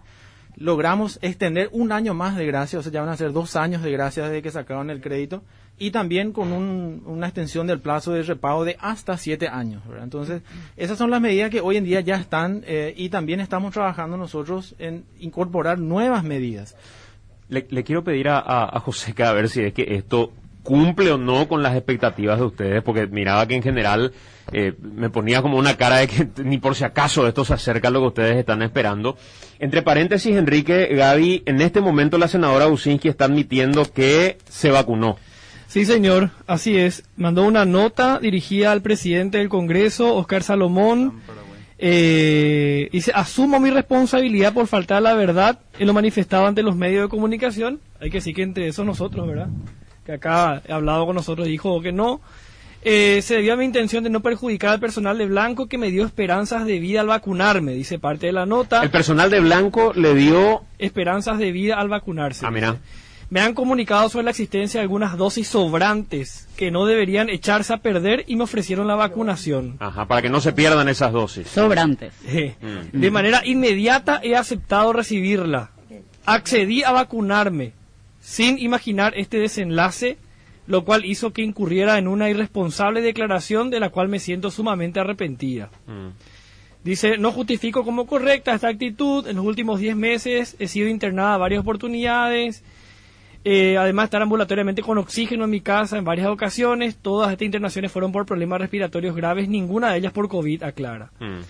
logramos 0.57 1.19
extender 1.23 1.69
un 1.73 1.93
año 1.93 2.15
más 2.15 2.37
de 2.37 2.47
gracia, 2.47 2.79
o 2.79 2.83
sea, 2.83 2.93
ya 2.93 3.01
van 3.01 3.11
a 3.11 3.17
ser 3.17 3.33
dos 3.33 3.57
años 3.57 3.83
de 3.83 3.91
gracia 3.93 4.25
desde 4.25 4.43
que 4.43 4.51
sacaron 4.51 4.91
el 4.91 5.01
crédito, 5.01 5.43
y 5.79 5.91
también 5.91 6.33
con 6.33 6.53
un- 6.53 7.03
una 7.07 7.27
extensión 7.27 7.67
del 7.67 7.81
plazo 7.81 8.13
de 8.13 8.23
repago 8.23 8.65
de 8.65 8.77
hasta 8.81 9.17
siete 9.17 9.49
años. 9.49 9.83
Entonces, 10.01 10.43
esas 10.77 10.99
son 10.99 11.11
las 11.11 11.21
medidas 11.21 11.51
que 11.51 11.61
hoy 11.61 11.77
en 11.77 11.85
día 11.85 12.01
ya 12.01 12.17
están, 12.17 12.63
eh, 12.67 12.95
y 12.97 13.09
también 13.09 13.41
estamos 13.41 13.73
trabajando 13.73 14.17
nosotros 14.17 14.75
en 14.79 15.05
incorporar 15.19 15.79
nuevas 15.79 16.23
medidas. 16.23 16.77
Le, 17.49 17.65
quiero 17.85 18.05
pedir 18.05 18.29
a, 18.29 18.39
a, 18.39 18.65
a 18.79 18.85
que 19.15 19.23
a 19.25 19.33
ver 19.33 19.49
si 19.49 19.63
es 19.63 19.75
que 19.75 19.95
esto 19.97 20.33
cumple 20.63 21.11
o 21.13 21.19
no 21.19 21.49
con 21.49 21.63
las 21.63 21.75
expectativas 21.77 22.39
de 22.39 22.45
ustedes, 22.45 22.83
porque 22.83 23.07
miraba 23.07 23.47
que 23.47 23.57
en 23.57 23.63
general 23.63 24.13
eh, 24.53 24.75
me 24.81 25.11
ponía 25.11 25.43
como 25.43 25.59
una 25.59 25.77
cara 25.77 25.99
de 25.99 26.09
que 26.09 26.29
ni 26.45 26.59
por 26.59 26.75
si 26.75 26.85
acaso 26.85 27.27
esto 27.27 27.45
se 27.45 27.55
acerca 27.55 27.89
a 27.89 27.91
lo 27.91 28.01
que 28.01 28.07
ustedes 28.07 28.37
están 28.37 28.63
esperando. 28.63 29.17
Entre 29.59 29.83
paréntesis, 29.83 30.37
Enrique, 30.37 30.89
Gaby, 30.95 31.43
en 31.47 31.61
este 31.61 31.81
momento 31.81 32.19
la 32.19 32.29
senadora 32.29 32.67
Businski 32.67 33.09
está 33.09 33.27
admitiendo 33.27 33.85
que 33.93 34.39
se 34.49 34.71
vacunó. 34.71 35.17
Sí, 35.73 35.87
señor, 35.87 36.31
así 36.47 36.77
es. 36.77 37.05
Mandó 37.17 37.45
una 37.45 37.65
nota 37.65 38.19
dirigida 38.19 38.73
al 38.73 38.83
presidente 38.83 39.39
del 39.39 39.49
Congreso, 39.49 40.15
Oscar 40.17 40.43
Salomón. 40.43 41.23
Eh, 41.79 42.91
dice, 42.93 43.11
asumo 43.15 43.59
mi 43.59 43.71
responsabilidad 43.71 44.53
por 44.53 44.67
faltar 44.67 44.99
a 44.99 45.01
la 45.01 45.15
verdad. 45.15 45.61
Él 45.79 45.87
lo 45.87 45.95
manifestaba 45.95 46.47
ante 46.47 46.63
los 46.63 46.77
medios 46.77 47.05
de 47.05 47.09
comunicación. 47.09 47.81
Hay 48.01 48.11
que 48.11 48.19
decir 48.19 48.35
que 48.35 48.43
entre 48.43 48.69
esos 48.69 48.85
nosotros, 48.85 49.27
¿verdad? 49.27 49.49
Que 50.05 50.13
acá 50.13 50.63
he 50.67 50.73
hablado 50.73 51.07
con 51.07 51.17
nosotros, 51.17 51.47
dijo 51.47 51.81
que 51.81 51.93
no. 51.93 52.21
Eh, 52.85 53.21
se 53.23 53.35
debió 53.37 53.53
a 53.53 53.57
mi 53.57 53.65
intención 53.65 54.03
de 54.03 54.11
no 54.11 54.21
perjudicar 54.21 54.71
al 54.71 54.81
personal 54.81 55.17
de 55.17 55.27
Blanco 55.27 55.69
que 55.69 55.79
me 55.79 55.93
dio 55.93 56.05
esperanzas 56.05 56.67
de 56.67 56.81
vida 56.81 57.01
al 57.01 57.07
vacunarme, 57.07 57.75
dice 57.75 58.01
parte 58.01 58.27
de 58.27 58.33
la 58.33 58.45
nota. 58.45 58.83
El 58.83 58.91
personal 58.91 59.31
de 59.31 59.39
Blanco 59.39 59.93
le 59.95 60.15
dio... 60.15 60.65
Esperanzas 60.79 61.39
de 61.39 61.53
vida 61.53 61.77
al 61.79 61.89
vacunarse. 61.89 62.45
Ah, 62.45 62.51
mira. 62.51 62.79
Me 63.31 63.41
han 63.41 63.55
comunicado 63.55 64.09
sobre 64.09 64.25
la 64.25 64.31
existencia 64.31 64.81
de 64.81 64.83
algunas 64.83 65.17
dosis 65.17 65.47
sobrantes 65.49 66.49
que 66.57 66.71
no 66.73 66.85
deberían 66.85 67.31
echarse 67.31 67.73
a 67.73 67.79
perder 67.79 68.25
y 68.27 68.35
me 68.37 68.45
ofrecieron 68.45 68.89
la 68.89 68.97
vacunación. 68.97 69.77
Ajá, 69.79 70.07
para 70.07 70.21
que 70.21 70.29
no 70.29 70.41
se 70.41 70.53
pierdan 70.53 70.89
esas 70.89 71.13
dosis. 71.13 71.47
Sobrantes. 71.49 72.13
Eh, 72.27 72.57
Mm. 72.61 73.01
De 73.01 73.11
manera 73.13 73.43
inmediata 73.47 74.21
he 74.25 74.35
aceptado 74.37 74.93
recibirla. 74.93 75.71
Accedí 76.27 76.83
a 76.83 76.91
vacunarme 76.93 77.73
sin 78.23 78.57
imaginar 78.59 79.15
este 79.17 79.39
desenlace, 79.39 80.17
lo 80.69 80.85
cual 80.85 81.05
hizo 81.05 81.33
que 81.33 81.43
incurriera 81.43 81.99
en 81.99 82.07
una 82.07 82.31
irresponsable 82.31 83.03
declaración 83.03 83.69
de 83.69 83.81
la 83.81 83.91
cual 83.91 84.09
me 84.09 84.21
siento 84.21 84.51
sumamente 84.53 85.01
arrepentida. 85.01 85.71
Mm. 85.89 86.11
Dice, 86.85 87.19
no 87.19 87.33
justifico 87.33 87.85
como 87.85 88.07
correcta 88.07 88.55
esta 88.55 88.69
actitud. 88.69 89.27
En 89.27 89.37
los 89.37 89.45
últimos 89.45 89.81
10 89.81 89.97
meses 89.97 90.57
he 90.61 90.69
sido 90.69 90.89
internada 90.89 91.37
varias 91.37 91.61
oportunidades. 91.61 92.63
Eh, 93.45 93.77
además, 93.77 94.05
estar 94.05 94.23
ambulatoriamente 94.23 94.83
con 94.83 94.99
oxígeno 94.99 95.45
en 95.45 95.51
mi 95.51 95.61
casa 95.61 95.99
en 95.99 96.05
varias 96.05 96.29
ocasiones. 96.29 96.97
Todas 96.97 97.33
estas 97.33 97.45
internaciones 97.45 97.91
fueron 97.91 98.13
por 98.13 98.25
problemas 98.25 98.61
respiratorios 98.61 99.17
graves, 99.17 99.49
ninguna 99.49 99.91
de 99.91 99.99
ellas 99.99 100.13
por 100.13 100.29
COVID, 100.29 100.63
aclara. 100.63 101.11
Mm. 101.19 101.41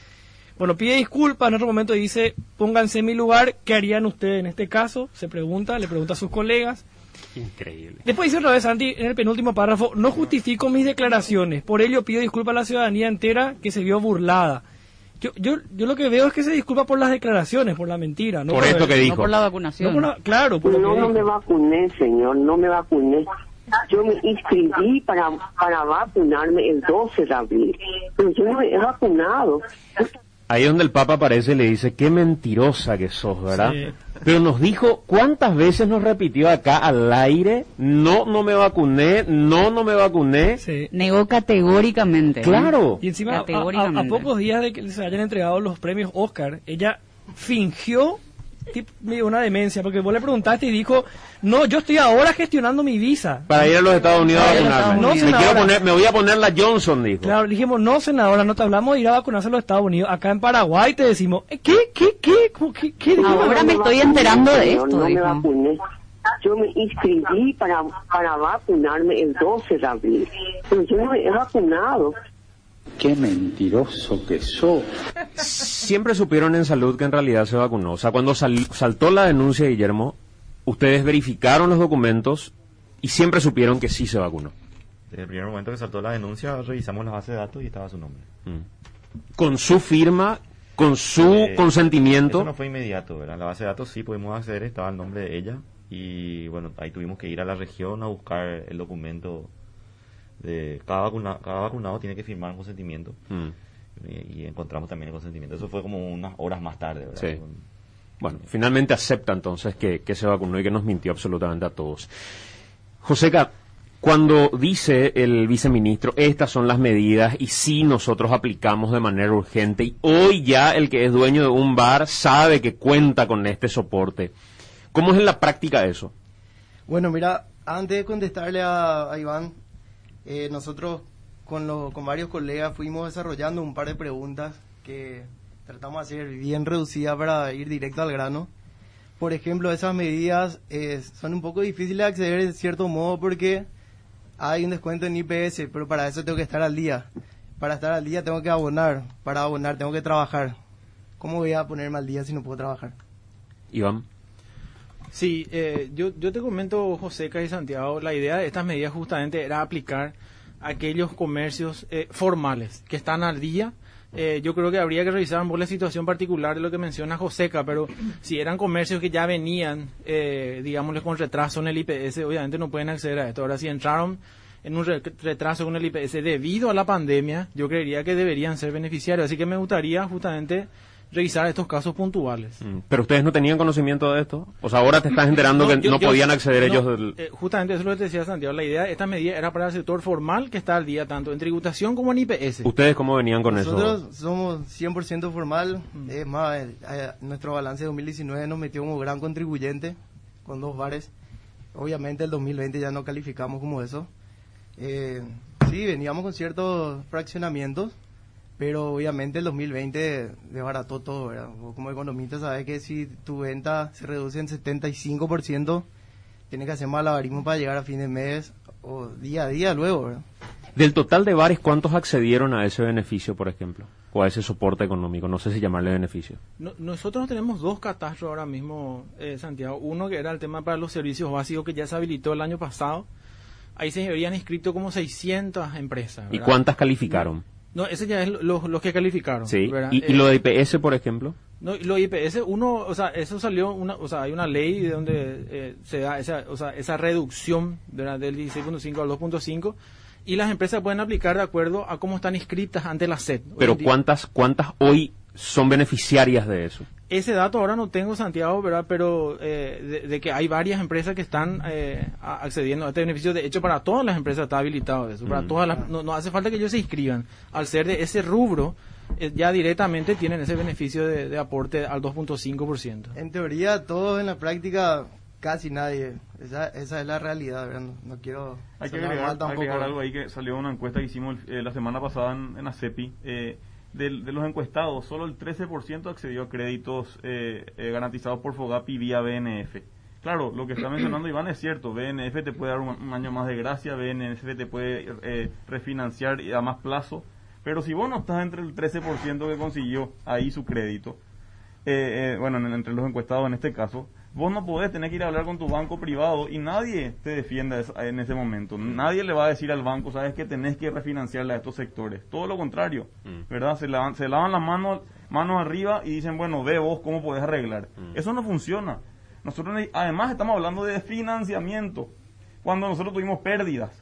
Bueno, 0.63 0.77
pide 0.77 0.95
disculpas, 0.95 1.49
en 1.49 1.55
otro 1.57 1.67
momento 1.67 1.93
dice, 1.93 2.37
pónganse 2.57 3.01
en 3.01 3.07
mi 3.07 3.15
lugar, 3.15 3.57
¿qué 3.65 3.75
harían 3.75 4.07
ustedes 4.07 4.39
en 4.39 4.47
este 4.47 4.69
caso? 4.69 5.09
Se 5.13 5.29
pregunta, 5.29 5.77
le 5.77 5.89
pregunta 5.89 6.13
a 6.13 6.17
sus 6.17 6.31
colegas. 6.31 6.87
Increíble. 7.35 7.97
Después 8.05 8.27
dice 8.27 8.39
otra 8.39 8.53
vez 8.53 8.63
Santi 8.63 8.95
en 8.97 9.07
el 9.07 9.17
penúltimo 9.17 9.55
párrafo, 9.55 9.91
no 9.97 10.13
justifico 10.13 10.69
mis 10.69 10.85
declaraciones, 10.85 11.65
por 11.65 11.83
ello 11.83 12.05
pido 12.05 12.21
disculpas 12.21 12.53
a 12.53 12.61
la 12.61 12.65
ciudadanía 12.65 13.09
entera 13.09 13.57
que 13.61 13.73
se 13.73 13.83
vio 13.83 13.99
burlada. 13.99 14.63
Yo, 15.21 15.33
yo, 15.35 15.57
yo 15.75 15.87
lo 15.87 15.97
que 15.97 16.09
veo 16.09 16.29
es 16.29 16.33
que 16.33 16.45
se 16.45 16.53
disculpa 16.53 16.85
por 16.87 17.01
las 17.01 17.11
declaraciones, 17.11 17.75
por 17.75 17.89
la 17.89 17.99
mentira. 17.99 18.45
No 18.45 18.53
Por 18.53 18.63
esto 18.63 18.87
que 18.87 18.95
No 18.95 19.01
dijo. 19.03 19.17
por 19.17 19.31
la 19.31 19.39
no 19.39 19.43
vacunación. 19.47 19.93
por 19.93 20.03
la- 20.03 20.17
claro, 20.23 20.61
por 20.61 20.71
lo 20.75 20.79
No, 20.79 20.95
no 20.95 21.09
me 21.09 21.25
vacuné, 21.25 21.91
señor, 21.99 22.37
no 22.37 22.57
me 22.57 22.69
vacuné. 22.69 23.25
Yo 23.89 24.05
me 24.05 24.15
inscribí 24.23 25.01
para, 25.01 25.29
para 25.59 25.83
vacunarme 25.83 26.69
el 26.69 26.81
12 26.83 27.27
de 27.27 27.35
abril, 27.35 27.77
pero 28.15 28.31
yo 28.31 28.45
no 28.45 28.61
me 28.61 28.73
he 28.73 28.79
vacunado. 28.79 29.61
Ahí 30.53 30.65
donde 30.65 30.85
el 30.85 30.91
Papa 30.91 31.15
aparece 31.15 31.53
y 31.53 31.55
le 31.55 31.65
dice, 31.65 31.95
qué 31.95 32.11
mentirosa 32.11 32.99
que 32.99 33.09
sos, 33.09 33.43
¿verdad? 33.43 33.73
Sí. 33.73 33.87
Pero 34.23 34.39
nos 34.41 34.61
dijo, 34.61 35.03
¿cuántas 35.07 35.57
veces 35.57 35.89
nos 35.89 36.03
repitió 36.03 36.51
acá 36.51 36.77
al 36.77 37.11
aire? 37.13 37.65
No, 37.79 38.27
no 38.27 38.43
me 38.43 38.53
vacuné, 38.53 39.25
no, 39.27 39.71
no 39.71 39.83
me 39.83 39.95
vacuné. 39.95 40.59
Sí. 40.59 40.89
Negó 40.93 41.27
categóricamente. 41.27 42.41
¿eh? 42.41 42.43
Claro. 42.43 42.99
Y 43.01 43.09
encima, 43.09 43.39
a, 43.39 43.41
a- 43.41 44.01
a 44.01 44.05
pocos 44.05 44.37
días 44.37 44.61
de 44.61 44.73
que 44.75 44.89
se 44.91 45.05
hayan 45.05 45.21
entregado 45.23 45.59
los 45.59 45.79
premios 45.79 46.11
Oscar, 46.13 46.61
ella 46.67 46.99
fingió 47.35 48.19
una 49.23 49.41
demencia, 49.41 49.83
porque 49.83 50.01
vos 50.01 50.13
le 50.13 50.21
preguntaste 50.21 50.67
y 50.67 50.71
dijo, 50.71 51.05
no, 51.43 51.67
yo 51.67 51.79
estoy 51.79 51.99
ahora 51.99 52.33
gestionando 52.33 52.83
mi 52.83 52.99
visa. 52.99 53.43
Para 53.47 53.67
ir 53.67 53.77
a 53.77 53.81
los 53.81 53.95
Estados 53.95 54.23
Unidos 54.23 54.43
a 54.43 54.47
vacunarme. 54.53 55.13
Estados 55.15 55.31
me, 55.33 55.37
quiero 55.39 55.55
No, 55.55 55.61
poner, 55.61 55.83
me 55.83 55.93
voy 55.93 56.05
a 56.05 56.13
poner 56.13 56.39
la 56.39 56.53
Johnson, 56.57 57.03
dijo. 57.03 57.23
Claro, 57.23 57.49
dijimos, 57.49 57.81
no, 57.81 58.01
senadora, 58.01 58.45
no 58.45 58.55
te 58.55 58.63
hablamos 58.63 58.95
de 58.95 59.01
ir 59.01 59.09
a 59.09 59.13
vacunarse 59.13 59.49
a 59.49 59.51
los 59.51 59.59
Estados 59.61 59.85
Unidos. 59.85 60.09
Acá 60.11 60.31
en 60.31 60.41
Paraguay 60.41 60.95
te 60.95 61.05
decimos, 61.05 61.45
"Eh, 61.49 61.59
¿qué, 61.59 61.91
qué, 61.95 62.17
qué? 62.21 62.53
¿Cómo, 62.53 62.73
qué, 62.73 62.93
qué? 62.93 63.17
Ahora 63.25 63.63
me 63.63 63.75
No 63.75 63.83
estoy 63.85 64.01
enterando 64.01 64.53
de 64.53 64.73
esto, 64.73 64.87
No 64.87 65.05
me 65.09 65.21
vacuné. 65.21 65.79
Yo 66.45 66.57
me 66.57 66.69
inscribí 66.75 67.53
para, 67.55 67.83
para 68.13 68.37
vacunarme 68.37 69.21
el 69.21 69.33
12 69.35 69.79
de 69.79 69.87
abril, 69.87 70.29
pero 70.69 70.83
yo 70.83 70.97
no 70.97 71.11
me 71.11 71.25
he 71.25 71.31
vacunado. 71.31 72.15
Qué 73.03 73.17
mentiroso 73.17 74.25
que 74.27 74.41
sos. 74.41 74.83
Siempre 75.35 76.15
supieron 76.15 76.55
en 76.55 76.65
salud 76.65 76.97
que 76.97 77.03
en 77.05 77.11
realidad 77.13 77.47
se 77.47 77.57
vacunó. 77.57 77.93
O 77.95 77.97
sea, 77.97 78.13
cuando 78.13 78.33
sal- 78.35 78.67
saltó 78.71 79.11
la 79.11 79.25
denuncia, 79.25 79.67
Guillermo, 79.67 80.15
ustedes 80.67 81.03
verificaron 81.03 81.69
los 81.69 81.81
documentos 81.81 82.53
y 83.01 83.09
siempre 83.09 83.41
supieron 83.41 83.81
que 83.81 83.89
sí 83.89 84.07
se 84.07 84.19
vacunó. 84.21 84.53
Desde 85.11 85.23
el 85.23 85.29
primer 85.29 85.47
momento 85.47 85.73
que 85.73 85.79
saltó 85.79 86.01
la 86.01 86.13
denuncia, 86.13 86.63
revisamos 86.63 87.05
la 87.05 87.11
base 87.11 87.33
de 87.33 87.39
datos 87.39 87.63
y 87.63 87.67
estaba 87.67 87.89
su 87.89 87.99
nombre. 87.99 88.23
Mm. 88.45 89.35
Con 89.35 89.59
su 89.59 89.81
firma, 89.81 90.39
con 90.77 90.97
su 90.97 91.35
Eh, 91.35 91.55
consentimiento. 91.57 92.39
Eso 92.39 92.45
no 92.45 92.55
fue 92.55 92.67
inmediato, 92.67 93.19
¿verdad? 93.19 93.37
La 93.37 93.47
base 93.47 93.65
de 93.65 93.69
datos 93.69 93.89
sí 93.89 94.05
pudimos 94.05 94.37
acceder, 94.39 94.63
estaba 94.63 94.89
el 94.91 94.97
nombre 94.97 95.23
de 95.23 95.37
ella. 95.37 95.59
Y 95.91 96.47
bueno, 96.49 96.71
ahí 96.79 96.93
tuvimos 96.93 97.19
que 97.19 97.29
ir 97.29 97.41
a 97.41 97.45
la 97.45 97.55
región 97.57 98.03
a 98.03 98.07
buscar 98.07 98.47
el 98.69 98.79
documento 98.79 99.51
de 100.43 100.81
cada, 100.87 101.03
vacuna- 101.03 101.39
cada 101.43 101.61
vacunado 101.61 101.99
tiene 102.01 102.17
que 102.17 102.25
firmar 102.25 102.51
un 102.51 102.57
consentimiento. 102.57 103.13
Mm. 103.29 103.49
Y, 104.09 104.41
y 104.41 104.47
encontramos 104.47 104.89
también 104.89 105.09
el 105.09 105.13
consentimiento. 105.13 105.55
Eso 105.57 105.69
fue 105.69 105.83
como 105.83 106.13
unas 106.13 106.35
horas 106.39 106.61
más 106.61 106.79
tarde, 106.79 107.07
¿verdad? 107.07 107.21
Sí. 107.21 107.39
Bueno, 108.21 108.39
finalmente 108.47 108.95
acepta 108.95 109.33
entonces 109.33 109.75
que, 109.77 110.01
que 110.03 110.15
se 110.15 110.27
vacunó 110.27 110.59
y 110.59 110.63
que 110.63 110.71
nos 110.71 110.85
mintió 110.85 111.13
absolutamente 111.13 111.67
a 111.67 111.71
todos. 111.71 112.09
Joseca, 113.01 113.51
cuando 114.01 114.49
dice 114.59 115.13
el 115.17 115.47
viceministro, 115.47 116.13
estas 116.17 116.51
son 116.51 116.67
las 116.67 116.79
medidas 116.79 117.37
y 117.39 117.49
sí 117.49 117.85
nosotros 117.85 118.33
aplicamos 118.33 118.91
de 118.93 119.01
manera 119.01 119.33
urgente 119.33 119.85
y 119.85 119.97
hoy 120.03 120.43
ya 120.43 120.73
el 120.73 120.89
que 120.89 121.05
es 121.05 121.13
dueño 121.13 121.43
de 121.43 121.49
un 121.49 121.77
bar 121.77 122.07
sabe 122.09 122.61
que 122.61 122.75
cuenta 122.77 123.27
con 123.29 123.47
este 123.47 123.69
soporte. 123.69 124.33
¿Cómo 124.93 125.13
es 125.13 125.19
en 125.19 125.25
la 125.25 125.39
práctica 125.39 125.85
eso? 125.87 126.13
Bueno, 126.87 127.11
mira, 127.11 127.47
antes 127.65 127.99
de 127.99 128.05
contestarle 128.05 128.61
a, 128.61 129.11
a 129.13 129.19
Iván, 129.19 129.53
eh, 130.27 130.49
nosotros 130.51 131.03
con, 131.45 131.67
lo- 131.67 131.91
con 131.93 132.05
varios 132.05 132.29
colegas 132.29 132.75
fuimos 132.77 133.07
desarrollando 133.07 133.63
un 133.63 133.75
par 133.75 133.87
de 133.89 133.95
preguntas 133.95 134.55
que 134.85 135.25
tratamos 135.67 136.09
de 136.09 136.21
hacer 136.21 136.35
bien 136.37 136.65
reducidas 136.67 137.17
para 137.17 137.53
ir 137.53 137.69
directo 137.69 138.03
al 138.03 138.13
grano. 138.13 138.49
por 139.19 139.33
ejemplo, 139.33 139.71
esas 139.73 139.95
medidas 139.95 140.59
eh, 140.71 141.01
son 141.21 141.35
un 141.35 141.41
poco 141.43 141.61
difíciles 141.61 141.99
de 141.99 142.05
acceder 142.05 142.41
en 142.41 142.53
cierto 142.55 142.89
modo 142.89 143.21
porque 143.21 143.67
hay 144.39 144.65
un 144.65 144.71
descuento 144.71 145.07
en 145.07 145.17
IPS, 145.17 145.69
pero 145.73 145.87
para 145.87 146.09
eso 146.09 146.25
tengo 146.25 146.37
que 146.37 146.43
estar 146.43 146.61
al 146.63 146.75
día. 146.75 147.07
Para 147.61 147.75
estar 147.75 147.93
al 147.93 148.05
día 148.05 148.25
tengo 148.25 148.43
que 148.43 148.51
abonar, 148.51 149.05
para 149.23 149.43
abonar 149.43 149.79
tengo 149.79 149.93
que 149.93 150.03
trabajar. 150.03 150.57
¿Cómo 151.19 151.37
voy 151.37 151.53
a 151.53 151.69
ponerme 151.69 151.99
al 151.99 152.07
día 152.09 152.25
si 152.25 152.33
no 152.33 152.43
puedo 152.43 152.57
trabajar? 152.57 152.95
Iván. 153.71 154.05
Sí, 155.13 155.47
eh, 155.53 155.91
yo, 155.95 156.11
yo 156.19 156.33
te 156.33 156.41
comento, 156.41 156.97
Joseca 156.97 157.43
y 157.43 157.49
Santiago, 157.49 158.01
la 158.01 158.15
idea 158.15 158.39
de 158.39 158.47
estas 158.47 158.65
medidas 158.65 158.95
justamente 158.95 159.43
era 159.43 159.61
aplicar 159.61 160.15
aquellos 160.63 161.13
comercios 161.13 161.87
eh, 161.91 162.09
formales 162.11 162.83
que 162.89 162.97
están 162.97 163.23
al 163.23 163.39
día. 163.39 163.75
Eh, 164.15 164.41
yo 164.43 164.55
creo 164.55 164.71
que 164.71 164.79
habría 164.79 165.05
que 165.05 165.11
revisar 165.11 165.45
la 165.45 165.67
situación 165.67 166.07
particular 166.07 166.55
de 166.55 166.63
lo 166.63 166.71
que 166.71 166.79
menciona 166.79 167.19
Joseca, 167.19 167.63
pero 167.63 167.89
si 168.23 168.41
eran 168.41 168.57
comercios 168.57 169.01
que 169.03 169.11
ya 169.11 169.27
venían, 169.27 169.91
eh, 170.07 170.63
digámosle, 170.65 171.03
con 171.03 171.19
retraso 171.19 171.61
en 171.61 171.69
el 171.69 171.77
IPS, 171.77 172.19
obviamente 172.25 172.57
no 172.57 172.71
pueden 172.71 172.89
acceder 172.89 173.19
a 173.19 173.29
esto. 173.29 173.43
Ahora, 173.43 173.59
si 173.59 173.69
entraron 173.69 174.19
en 174.65 174.77
un 174.79 174.85
re- 174.87 175.03
retraso 175.23 175.65
con 175.67 175.77
el 175.77 175.85
IPS 175.85 176.13
debido 176.25 176.71
a 176.71 176.75
la 176.75 176.87
pandemia, 176.87 177.49
yo 177.55 177.69
creería 177.69 178.03
que 178.03 178.15
deberían 178.15 178.57
ser 178.57 178.73
beneficiarios. 178.73 179.27
Así 179.27 179.37
que 179.37 179.45
me 179.45 179.59
gustaría 179.59 180.05
justamente 180.09 180.69
revisar 181.13 181.47
estos 181.47 181.67
casos 181.67 181.95
puntuales. 181.95 182.61
Mm, 182.63 182.79
Pero 182.89 183.03
ustedes 183.03 183.23
no 183.23 183.31
tenían 183.33 183.59
conocimiento 183.59 184.13
de 184.13 184.23
esto. 184.23 184.49
O 184.63 184.69
sea, 184.71 184.79
ahora 184.79 185.01
te 185.03 185.09
estás 185.11 185.29
enterando 185.29 185.69
que 185.69 185.81
yo- 185.81 185.91
no 185.91 185.99
yo- 186.01 186.09
podían 186.09 186.31
acceder 186.31 186.63
no, 186.69 186.75
ellos 186.75 186.87
del... 186.87 187.15
eh, 187.19 187.29
justamente 187.33 187.75
eso 187.75 187.81
es 187.81 187.85
lo 187.85 187.91
que 187.93 187.99
te 187.99 188.05
decía 188.05 188.25
Santiago. 188.25 188.53
La 188.55 188.65
idea 188.65 188.85
de 188.85 188.93
esta 188.93 189.07
medida 189.07 189.37
era 189.37 189.53
para 189.53 189.67
el 189.67 189.73
sector 189.73 190.01
formal 190.03 190.49
que 190.51 190.59
está 190.59 190.77
al 190.77 190.87
día 190.87 191.07
tanto 191.07 191.33
en 191.33 191.39
tributación 191.39 191.95
como 191.95 192.13
en 192.13 192.19
IPS. 192.19 192.63
¿Ustedes 192.65 192.97
cómo 192.97 193.15
venían 193.17 193.43
con 193.43 193.59
eso? 193.59 193.73
Nosotros 193.73 194.17
somos 194.17 194.61
100% 194.69 195.31
formal. 195.33 195.83
Es 196.09 196.27
más, 196.27 196.61
el- 196.63 196.77
eh, 196.89 197.11
nuestro 197.21 197.53
balance 197.53 197.83
de 197.83 197.87
2019 197.87 198.47
nos 198.47 198.59
metió 198.59 198.81
como 198.83 198.99
gran 198.99 199.21
contribuyente 199.21 199.95
con 200.45 200.61
dos 200.61 200.77
bares. 200.77 201.11
Obviamente 201.75 202.25
el 202.25 202.31
2020 202.31 202.81
ya 202.81 202.91
no 202.91 203.05
calificamos 203.05 203.61
como 203.61 203.83
eso. 203.83 204.07
Eh, 204.79 205.23
sí, 205.71 205.85
veníamos 205.87 206.23
con 206.23 206.33
ciertos 206.33 207.05
fraccionamientos, 207.11 207.93
pero 208.63 208.93
obviamente 208.95 209.41
el 209.41 209.45
2020 209.47 210.31
desbarató 210.53 211.01
todo. 211.01 211.27
¿verdad? 211.27 211.49
Vos 211.59 211.75
como 211.75 211.91
economista 211.91 212.39
sabes 212.39 212.65
que 212.65 212.79
si 212.79 213.07
tu 213.25 213.41
venta 213.41 213.91
se 213.93 214.07
reduce 214.07 214.39
en 214.39 214.47
75%, 214.47 215.83
tienes 216.49 216.67
que 216.67 216.73
hacer 216.73 216.87
malabarismo 216.87 217.43
para 217.43 217.59
llegar 217.59 217.77
a 217.77 217.83
fin 217.83 217.99
de 217.99 218.07
mes 218.07 218.53
o 218.83 219.09
día 219.09 219.43
a 219.43 219.49
día 219.49 219.75
luego. 219.75 220.05
¿verdad? 220.05 220.23
Del 220.77 220.95
total 220.95 221.25
de 221.25 221.35
bares, 221.35 221.59
¿cuántos 221.59 221.93
accedieron 221.93 222.55
a 222.55 222.65
ese 222.65 222.83
beneficio, 222.85 223.35
por 223.35 223.49
ejemplo? 223.49 223.87
O 224.13 224.23
a 224.23 224.29
ese 224.29 224.43
soporte 224.43 224.85
económico. 224.85 225.27
No 225.27 225.41
sé 225.41 225.51
si 225.51 225.59
llamarle 225.59 225.91
beneficio. 225.91 226.37
No- 226.61 226.75
nosotros 226.79 227.27
tenemos 227.27 227.61
dos 227.61 227.81
catastros 227.81 228.29
ahora 228.29 228.47
mismo, 228.47 229.07
eh, 229.19 229.39
Santiago. 229.39 229.77
Uno 229.79 230.09
que 230.09 230.19
era 230.19 230.31
el 230.31 230.39
tema 230.39 230.63
para 230.63 230.77
los 230.77 230.93
servicios 230.93 231.33
básicos 231.33 231.65
que 231.65 231.75
ya 231.75 231.89
se 231.89 231.97
habilitó 231.97 232.33
el 232.33 232.41
año 232.41 232.59
pasado. 232.59 233.07
Ahí 233.75 233.91
se 233.91 234.09
habían 234.09 234.35
inscrito 234.35 234.73
como 234.73 234.93
600 234.93 235.75
empresas. 235.75 236.27
¿Y 236.31 236.39
cuántas 236.39 236.77
calificaron? 236.77 237.43
No, 237.75 237.87
ese 237.87 238.07
ya 238.07 238.23
es 238.23 238.29
los, 238.29 238.69
los 238.69 238.83
que 238.83 238.93
calificaron. 238.93 239.47
Sí. 239.47 239.71
¿Y, 239.91 239.97
y 239.97 240.13
Eh, 240.13 240.15
lo 240.15 240.27
de 240.27 240.35
IPS, 240.37 240.79
por 240.79 240.95
ejemplo? 240.95 241.35
No, 241.61 241.77
lo 241.77 241.97
IPS, 241.97 242.41
uno, 242.45 242.75
o 242.75 242.95
sea, 242.95 243.09
eso 243.09 243.39
salió, 243.39 243.73
una, 243.73 243.95
o 243.95 244.09
sea, 244.09 244.23
hay 244.23 244.33
una 244.33 244.49
ley 244.49 244.81
de 244.81 244.91
donde 244.91 245.47
eh, 245.49 245.77
se 245.85 246.01
da 246.01 246.19
esa, 246.19 246.45
o 246.49 246.57
sea, 246.57 246.71
esa 246.71 246.97
reducción 246.97 247.79
¿verdad? 247.87 248.19
del 248.19 248.37
16.5 248.37 249.01
al 249.01 249.09
2.5 249.09 249.75
y 250.25 250.37
las 250.37 250.51
empresas 250.51 250.81
pueden 250.83 250.99
aplicar 251.01 251.37
de 251.37 251.43
acuerdo 251.43 251.89
a 251.89 251.99
cómo 251.99 252.17
están 252.17 252.35
inscritas 252.35 252.85
ante 252.85 253.07
la 253.07 253.17
SED. 253.17 253.43
Pero 253.59 253.79
¿cuántas, 253.79 254.27
¿cuántas 254.27 254.73
hoy 254.79 255.13
son 255.35 255.69
beneficiarias 255.69 256.47
de 256.47 256.65
eso? 256.67 256.85
Ese 257.09 257.33
dato 257.33 257.59
ahora 257.59 257.77
no 257.77 257.89
tengo, 257.91 258.17
Santiago, 258.17 258.63
¿verdad? 258.63 258.87
Pero 258.89 259.37
eh, 259.41 260.01
de, 260.03 260.09
de 260.09 260.21
que 260.21 260.33
hay 260.33 260.49
varias 260.49 260.81
empresas 260.81 261.15
que 261.15 261.21
están 261.21 261.61
eh, 261.67 262.09
accediendo 262.23 262.87
a 262.87 262.89
este 262.89 263.01
beneficio. 263.01 263.35
De 263.35 263.45
hecho, 263.45 263.61
para 263.61 263.81
todas 263.81 264.03
las 264.05 264.17
empresas 264.17 264.45
está 264.45 264.59
habilitado 264.59 265.11
eso. 265.11 265.27
Para 265.27 265.43
Mm. 265.43 265.47
todas 265.49 265.69
las, 265.69 265.89
no, 265.91 266.03
no 266.03 266.15
hace 266.15 266.31
falta 266.31 266.49
que 266.49 266.57
ellos 266.57 266.71
se 266.71 266.79
inscriban. 266.79 267.27
Al 267.53 267.67
ser 267.67 267.87
de 267.87 268.03
ese 268.03 268.23
rubro, 268.23 268.75
eh, 269.19 269.31
ya 269.35 269.53
directamente 269.53 270.15
tienen 270.15 270.41
ese 270.41 270.57
beneficio 270.57 271.07
de, 271.07 271.29
de 271.29 271.39
aporte 271.39 271.85
al 271.85 272.01
2.5%. 272.01 273.09
En 273.15 273.31
teoría, 273.31 273.85
todos 273.87 274.19
en 274.19 274.25
la 274.27 274.37
práctica, 274.37 275.05
casi 275.41 275.69
nadie. 275.69 276.15
Esa, 276.41 276.69
esa 276.69 277.01
es 277.01 277.07
la 277.07 277.19
realidad, 277.19 277.67
¿verdad? 277.67 277.81
No, 277.83 277.95
no 278.05 278.17
quiero 278.23 278.57
Hay 278.79 278.89
que 278.91 278.97
agregar, 278.97 279.27
mal 279.27 279.39
tampoco. 279.39 279.61
agregar 279.61 279.83
algo 279.83 280.01
ahí 280.01 280.13
que 280.13 280.31
salió 280.31 280.57
una 280.57 280.71
encuesta 280.73 280.99
que 281.01 281.07
hicimos 281.07 281.37
eh, 281.47 281.61
la 281.63 281.73
semana 281.73 282.01
pasada 282.01 282.33
en, 282.33 282.57
en 282.59 282.67
ACEPI. 282.67 283.13
Eh, 283.23 283.59
de, 283.93 284.11
de 284.11 284.33
los 284.33 284.45
encuestados, 284.47 285.05
solo 285.07 285.25
el 285.27 285.37
13% 285.39 286.11
accedió 286.11 286.43
a 286.45 286.49
créditos 286.49 287.19
eh, 287.23 287.67
eh, 287.77 287.91
garantizados 287.91 288.41
por 288.41 288.55
FOGAPI 288.55 288.99
vía 288.99 289.21
BNF. 289.21 289.77
Claro, 290.23 290.53
lo 290.55 290.67
que 290.67 290.73
está 290.75 290.89
mencionando 290.91 291.29
Iván 291.29 291.49
es 291.49 291.59
cierto. 291.59 291.93
BNF 291.93 292.43
te 292.45 292.53
puede 292.53 292.73
dar 292.73 292.81
un, 292.81 292.89
un 292.89 293.13
año 293.13 293.31
más 293.33 293.47
de 293.47 293.57
gracia, 293.57 293.95
BNF 293.95 294.57
te 294.57 294.67
puede 294.67 295.07
eh, 295.23 295.51
refinanciar 295.67 296.41
y 296.41 296.53
a 296.53 296.61
más 296.61 296.77
plazo. 296.79 297.25
Pero 297.65 297.83
si 297.83 297.93
vos 297.93 298.09
no 298.09 298.19
estás 298.19 298.43
entre 298.43 298.63
el 298.63 298.75
13% 298.75 299.49
que 299.53 299.57
consiguió 299.59 300.13
ahí 300.25 300.51
su 300.51 300.65
crédito, 300.65 301.17
eh, 301.87 302.33
eh, 302.35 302.37
bueno, 302.39 302.59
en- 302.59 302.73
entre 302.73 302.93
los 302.95 303.07
encuestados 303.07 303.47
en 303.47 303.55
este 303.55 303.73
caso, 303.73 304.09
vos 304.35 304.53
no 304.53 304.65
podés 304.65 304.91
tener 304.91 305.11
que 305.11 305.17
ir 305.17 305.23
a 305.23 305.29
hablar 305.29 305.45
con 305.45 305.59
tu 305.59 305.69
banco 305.69 305.99
privado 306.01 306.49
y 306.49 306.59
nadie 306.59 307.15
te 307.23 307.31
defienda 307.31 307.83
en 307.97 308.21
ese 308.21 308.35
momento. 308.35 308.79
Nadie 308.79 309.25
le 309.25 309.33
va 309.33 309.47
a 309.47 309.49
decir 309.49 309.71
al 309.71 309.83
banco, 309.83 310.11
sabes 310.11 310.35
que 310.35 310.45
tenés 310.45 310.77
que 310.77 310.91
refinanciarle 310.91 311.55
a 311.55 311.57
estos 311.57 311.75
sectores. 311.75 312.29
Todo 312.31 312.47
lo 312.47 312.57
contrario, 312.57 313.09
¿verdad? 313.49 313.77
Se 313.77 313.89
lavan, 313.89 314.15
se 314.15 314.29
lavan 314.29 314.53
las 314.53 314.63
manos, 314.63 315.03
manos 315.29 315.61
arriba 315.61 316.03
y 316.05 316.11
dicen, 316.11 316.37
bueno, 316.39 316.63
ve 316.65 316.79
vos 316.79 317.01
cómo 317.01 317.23
podés 317.23 317.43
arreglar. 317.43 317.89
Eso 318.15 318.33
no 318.33 318.43
funciona. 318.43 319.01
Nosotros, 319.45 319.77
además, 319.93 320.31
estamos 320.31 320.57
hablando 320.57 320.85
de 320.85 321.01
financiamiento. 321.01 322.09
Cuando 322.63 322.89
nosotros 322.89 323.13
tuvimos 323.13 323.41
pérdidas, 323.41 324.02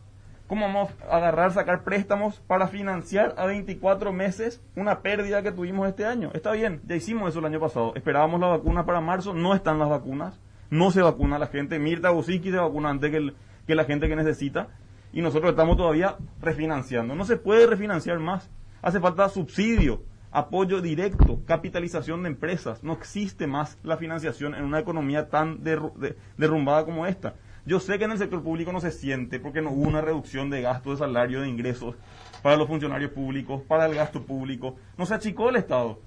¿Cómo 0.50 0.66
vamos 0.66 0.90
a 1.08 1.16
agarrar, 1.18 1.52
sacar 1.52 1.84
préstamos 1.84 2.40
para 2.48 2.66
financiar 2.66 3.36
a 3.38 3.46
24 3.46 4.12
meses 4.12 4.60
una 4.74 4.98
pérdida 5.00 5.44
que 5.44 5.52
tuvimos 5.52 5.88
este 5.88 6.04
año? 6.04 6.32
Está 6.34 6.50
bien, 6.50 6.80
ya 6.86 6.96
hicimos 6.96 7.30
eso 7.30 7.38
el 7.38 7.44
año 7.44 7.60
pasado. 7.60 7.92
Esperábamos 7.94 8.40
la 8.40 8.48
vacuna 8.48 8.84
para 8.84 9.00
marzo, 9.00 9.32
no 9.32 9.54
están 9.54 9.78
las 9.78 9.88
vacunas, 9.88 10.40
no 10.68 10.90
se 10.90 11.02
vacuna 11.02 11.38
la 11.38 11.46
gente. 11.46 11.78
Mirta 11.78 12.10
Busiski 12.10 12.50
se 12.50 12.56
vacuna 12.56 12.90
antes 12.90 13.12
que, 13.12 13.32
que 13.64 13.74
la 13.76 13.84
gente 13.84 14.08
que 14.08 14.16
necesita 14.16 14.66
y 15.12 15.22
nosotros 15.22 15.52
estamos 15.52 15.76
todavía 15.76 16.16
refinanciando. 16.42 17.14
No 17.14 17.24
se 17.24 17.36
puede 17.36 17.68
refinanciar 17.68 18.18
más. 18.18 18.50
Hace 18.82 18.98
falta 18.98 19.28
subsidio, 19.28 20.02
apoyo 20.32 20.80
directo, 20.80 21.42
capitalización 21.46 22.24
de 22.24 22.28
empresas. 22.30 22.82
No 22.82 22.94
existe 22.94 23.46
más 23.46 23.78
la 23.84 23.96
financiación 23.98 24.56
en 24.56 24.64
una 24.64 24.80
economía 24.80 25.28
tan 25.28 25.62
derru- 25.62 25.94
de- 25.94 26.16
derrumbada 26.36 26.84
como 26.84 27.06
esta. 27.06 27.34
Yo 27.70 27.78
sé 27.78 28.00
que 28.00 28.04
en 28.04 28.10
el 28.10 28.18
sector 28.18 28.42
público 28.42 28.72
no 28.72 28.80
se 28.80 28.90
siente 28.90 29.38
porque 29.38 29.62
no 29.62 29.70
hubo 29.70 29.86
una 29.86 30.00
reducción 30.00 30.50
de 30.50 30.60
gasto 30.60 30.90
de 30.90 30.96
salario, 30.96 31.42
de 31.42 31.48
ingresos 31.48 31.94
para 32.42 32.56
los 32.56 32.66
funcionarios 32.66 33.12
públicos, 33.12 33.62
para 33.62 33.86
el 33.86 33.94
gasto 33.94 34.24
público. 34.24 34.74
No 34.98 35.06
se 35.06 35.14
achicó 35.14 35.50
el 35.50 35.54
Estado. 35.54 36.00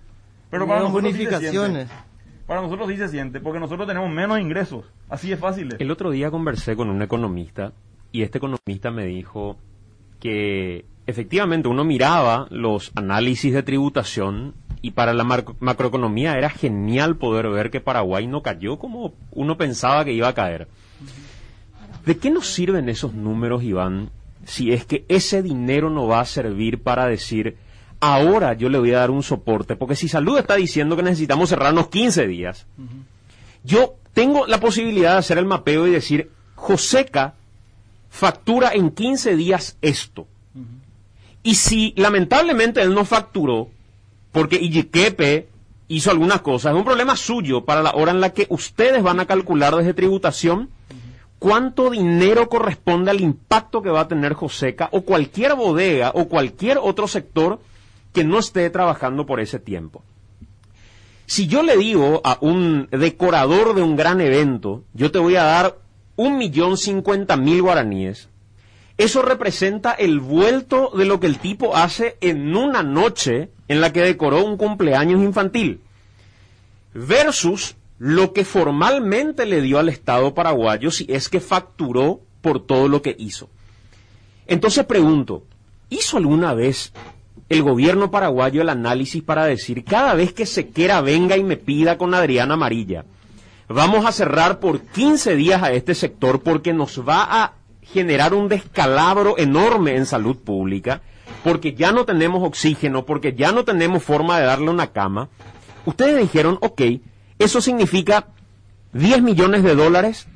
Pero 0.49 0.67
para 0.67 0.82
nosotros 0.82 1.13
sí 1.13 1.19
se 1.19 1.23
bonificaciones. 1.23 1.88
siente. 1.88 2.04
Para 2.45 2.62
nosotros 2.63 2.89
sí 2.89 2.97
se 2.97 3.08
siente 3.08 3.39
porque 3.39 3.62
nosotros 3.62 3.88
tenemos 3.88 4.12
menos 4.12 4.41
ingresos. 4.41 4.84
Así 5.08 5.32
es 5.32 5.39
fácil. 5.39 5.73
El 5.80 5.89
otro 5.89 6.12
día 6.12 6.30
conversé 6.30 6.76
con 6.76 6.89
un 6.89 7.02
economista 7.02 7.71
y 8.12 8.23
este 8.23 8.39
economista 8.39 8.91
me 8.91 9.06
dijo 9.06 9.56
que 10.19 10.84
efectivamente 11.08 11.69
uno 11.69 11.86
miraba 11.86 12.45
los 12.49 12.91
análisis 12.95 13.54
de 13.54 13.63
tributación 13.63 14.54
y 14.82 14.91
para 14.91 15.13
la 15.13 15.23
macroeconomía 15.23 16.38
era 16.38 16.49
genial 16.49 17.15
poder 17.15 17.47
ver 17.47 17.71
que 17.71 17.80
Paraguay 17.80 18.28
no 18.28 18.41
cayó 18.41 18.80
como 18.80 19.13
uno 19.32 19.56
pensaba 19.56 20.04
que 20.04 20.12
iba 20.12 20.28
a 20.28 20.34
caer. 20.34 20.67
¿De 22.06 22.18
qué 22.18 22.30
nos 22.30 22.48
sirven 22.48 22.89
esos 22.89 23.13
números, 23.13 23.63
Iván, 23.63 24.10
si 24.46 24.74
es 24.74 24.86
que 24.86 25.06
ese 25.08 25.42
dinero 25.42 25.89
no 25.89 26.08
va 26.08 26.20
a 26.20 26.26
servir 26.26 26.82
para 26.82 27.08
decir, 27.08 27.56
ahora 28.02 28.54
yo 28.54 28.68
le 28.68 28.78
voy 28.78 28.94
a 28.94 29.00
dar 29.00 29.12
un 29.12 29.24
soporte? 29.24 29.76
Porque 29.76 29.96
si 29.96 30.10
Salud 30.10 30.38
está 30.38 30.56
diciendo 30.56 30.96
que 30.98 31.04
necesitamos 31.04 31.50
cerrarnos 31.50 31.88
15 31.88 32.28
días, 32.28 32.66
yo 33.63 33.96
tengo 34.13 34.46
la 34.48 34.60
posibilidad 34.60 35.13
de 35.13 35.20
hacer 35.20 35.38
el 35.38 35.46
mapeo 35.46 35.88
y 35.88 35.92
decir, 35.92 36.30
Joseca 36.56 37.36
factura 38.10 38.74
en 38.74 38.92
15 38.92 39.36
días 39.36 39.78
esto. 39.82 40.28
Y 41.42 41.56
si 41.56 41.94
lamentablemente 41.98 42.82
él 42.82 42.94
no 42.94 43.06
facturó, 43.06 43.70
porque 44.32 44.58
Iyiquepe 44.58 45.48
hizo 45.88 46.12
algunas 46.12 46.42
cosas, 46.42 46.74
es 46.74 46.78
un 46.78 46.86
problema 46.86 47.16
suyo 47.16 47.66
para 47.66 47.82
la 47.82 47.92
hora 47.92 48.12
en 48.12 48.22
la 48.22 48.34
que 48.34 48.48
ustedes 48.50 49.04
van 49.04 49.20
a 49.20 49.26
calcular 49.26 49.76
desde 49.76 49.94
tributación 49.94 50.70
cuánto 51.44 51.90
dinero 51.90 52.48
corresponde 52.48 53.12
al 53.12 53.20
impacto 53.20 53.82
que 53.82 53.90
va 53.90 54.00
a 54.00 54.08
tener 54.08 54.32
Joseca 54.34 54.88
o 54.94 55.02
cualquier 55.02 55.56
bodega 55.56 56.14
o 56.16 56.30
cualquier 56.30 56.78
otro 56.82 57.06
sector 57.06 57.60
que 58.14 58.24
no 58.24 58.40
esté 58.40 58.70
trabajando 58.70 59.26
por 59.26 59.42
ese 59.42 59.60
tiempo. 59.60 60.04
Si 61.26 61.48
yo 61.48 61.62
le 61.62 61.76
digo 61.76 62.22
a 62.24 62.38
un 62.40 62.88
decorador 62.92 63.76
de 63.76 63.82
un 63.82 63.98
gran 63.98 64.22
evento, 64.22 64.84
yo 64.94 65.12
te 65.12 65.20
voy 65.20 65.36
a 65.36 65.44
dar 65.44 65.80
un 66.16 66.38
millón 66.38 66.78
cincuenta 66.78 67.36
mil 67.36 67.62
guaraníes, 67.62 68.30
eso 68.98 69.22
representa 69.22 69.92
el 69.92 70.22
vuelto 70.22 70.92
de 70.96 71.04
lo 71.04 71.20
que 71.20 71.28
el 71.28 71.40
tipo 71.40 71.76
hace 71.76 72.16
en 72.22 72.56
una 72.56 72.84
noche 72.84 73.50
en 73.68 73.82
la 73.82 73.92
que 73.92 74.00
decoró 74.00 74.46
un 74.46 74.56
cumpleaños 74.56 75.22
infantil. 75.22 75.82
Versus 76.94 77.76
lo 78.04 78.34
que 78.34 78.44
formalmente 78.44 79.46
le 79.46 79.62
dio 79.62 79.80
al 79.80 79.88
Estado 79.88 80.34
paraguayo 80.34 80.92
si 80.92 81.06
es 81.08 81.30
que 81.30 81.39
facturó 81.39 82.20
por 82.42 82.60
todo 82.60 82.89
lo 82.89 83.02
que 83.02 83.16
hizo. 83.18 83.48
Entonces 84.46 84.84
pregunto, 84.84 85.46
¿hizo 85.89 86.18
alguna 86.18 86.54
vez 86.54 86.92
el 87.48 87.63
gobierno 87.63 88.12
paraguayo 88.12 88.62
el 88.62 88.68
análisis 88.68 89.24
para 89.24 89.46
decir, 89.46 89.86
cada 89.86 90.16
vez 90.16 90.34
que 90.34 90.46
Sequera 90.46 91.00
venga 91.00 91.38
y 91.38 91.46
me 91.46 91.56
pida 91.56 91.98
con 91.98 92.13
Adriana 92.13 92.56
Amarilla, 92.56 93.06
vamos 93.70 94.06
a 94.06 94.12
cerrar 94.12 94.60
por 94.60 94.82
15 94.82 95.38
días 95.38 95.63
a 95.63 95.72
este 95.72 95.96
sector 95.96 96.42
porque 96.42 96.74
nos 96.74 97.08
va 97.08 97.24
a 97.24 97.54
generar 97.84 98.34
un 98.34 98.50
descalabro 98.50 99.38
enorme 99.38 99.96
en 99.96 100.06
salud 100.06 100.36
pública, 100.36 101.00
porque 101.42 101.74
ya 101.74 101.94
no 101.94 102.04
tenemos 102.04 102.46
oxígeno, 102.46 103.06
porque 103.06 103.32
ya 103.34 103.54
no 103.54 103.63
tenemos 103.63 104.04
forma 104.04 104.42
de 104.42 104.46
darle 104.46 104.72
una 104.72 104.88
cama? 104.88 105.30
Ustedes 105.86 106.20
dijeron, 106.20 106.58
ok, 106.60 106.82
eso 107.39 107.62
significa 107.62 108.28
10 108.93 109.22
millones 109.22 109.63
de 109.63 109.76
dólares 109.76 110.28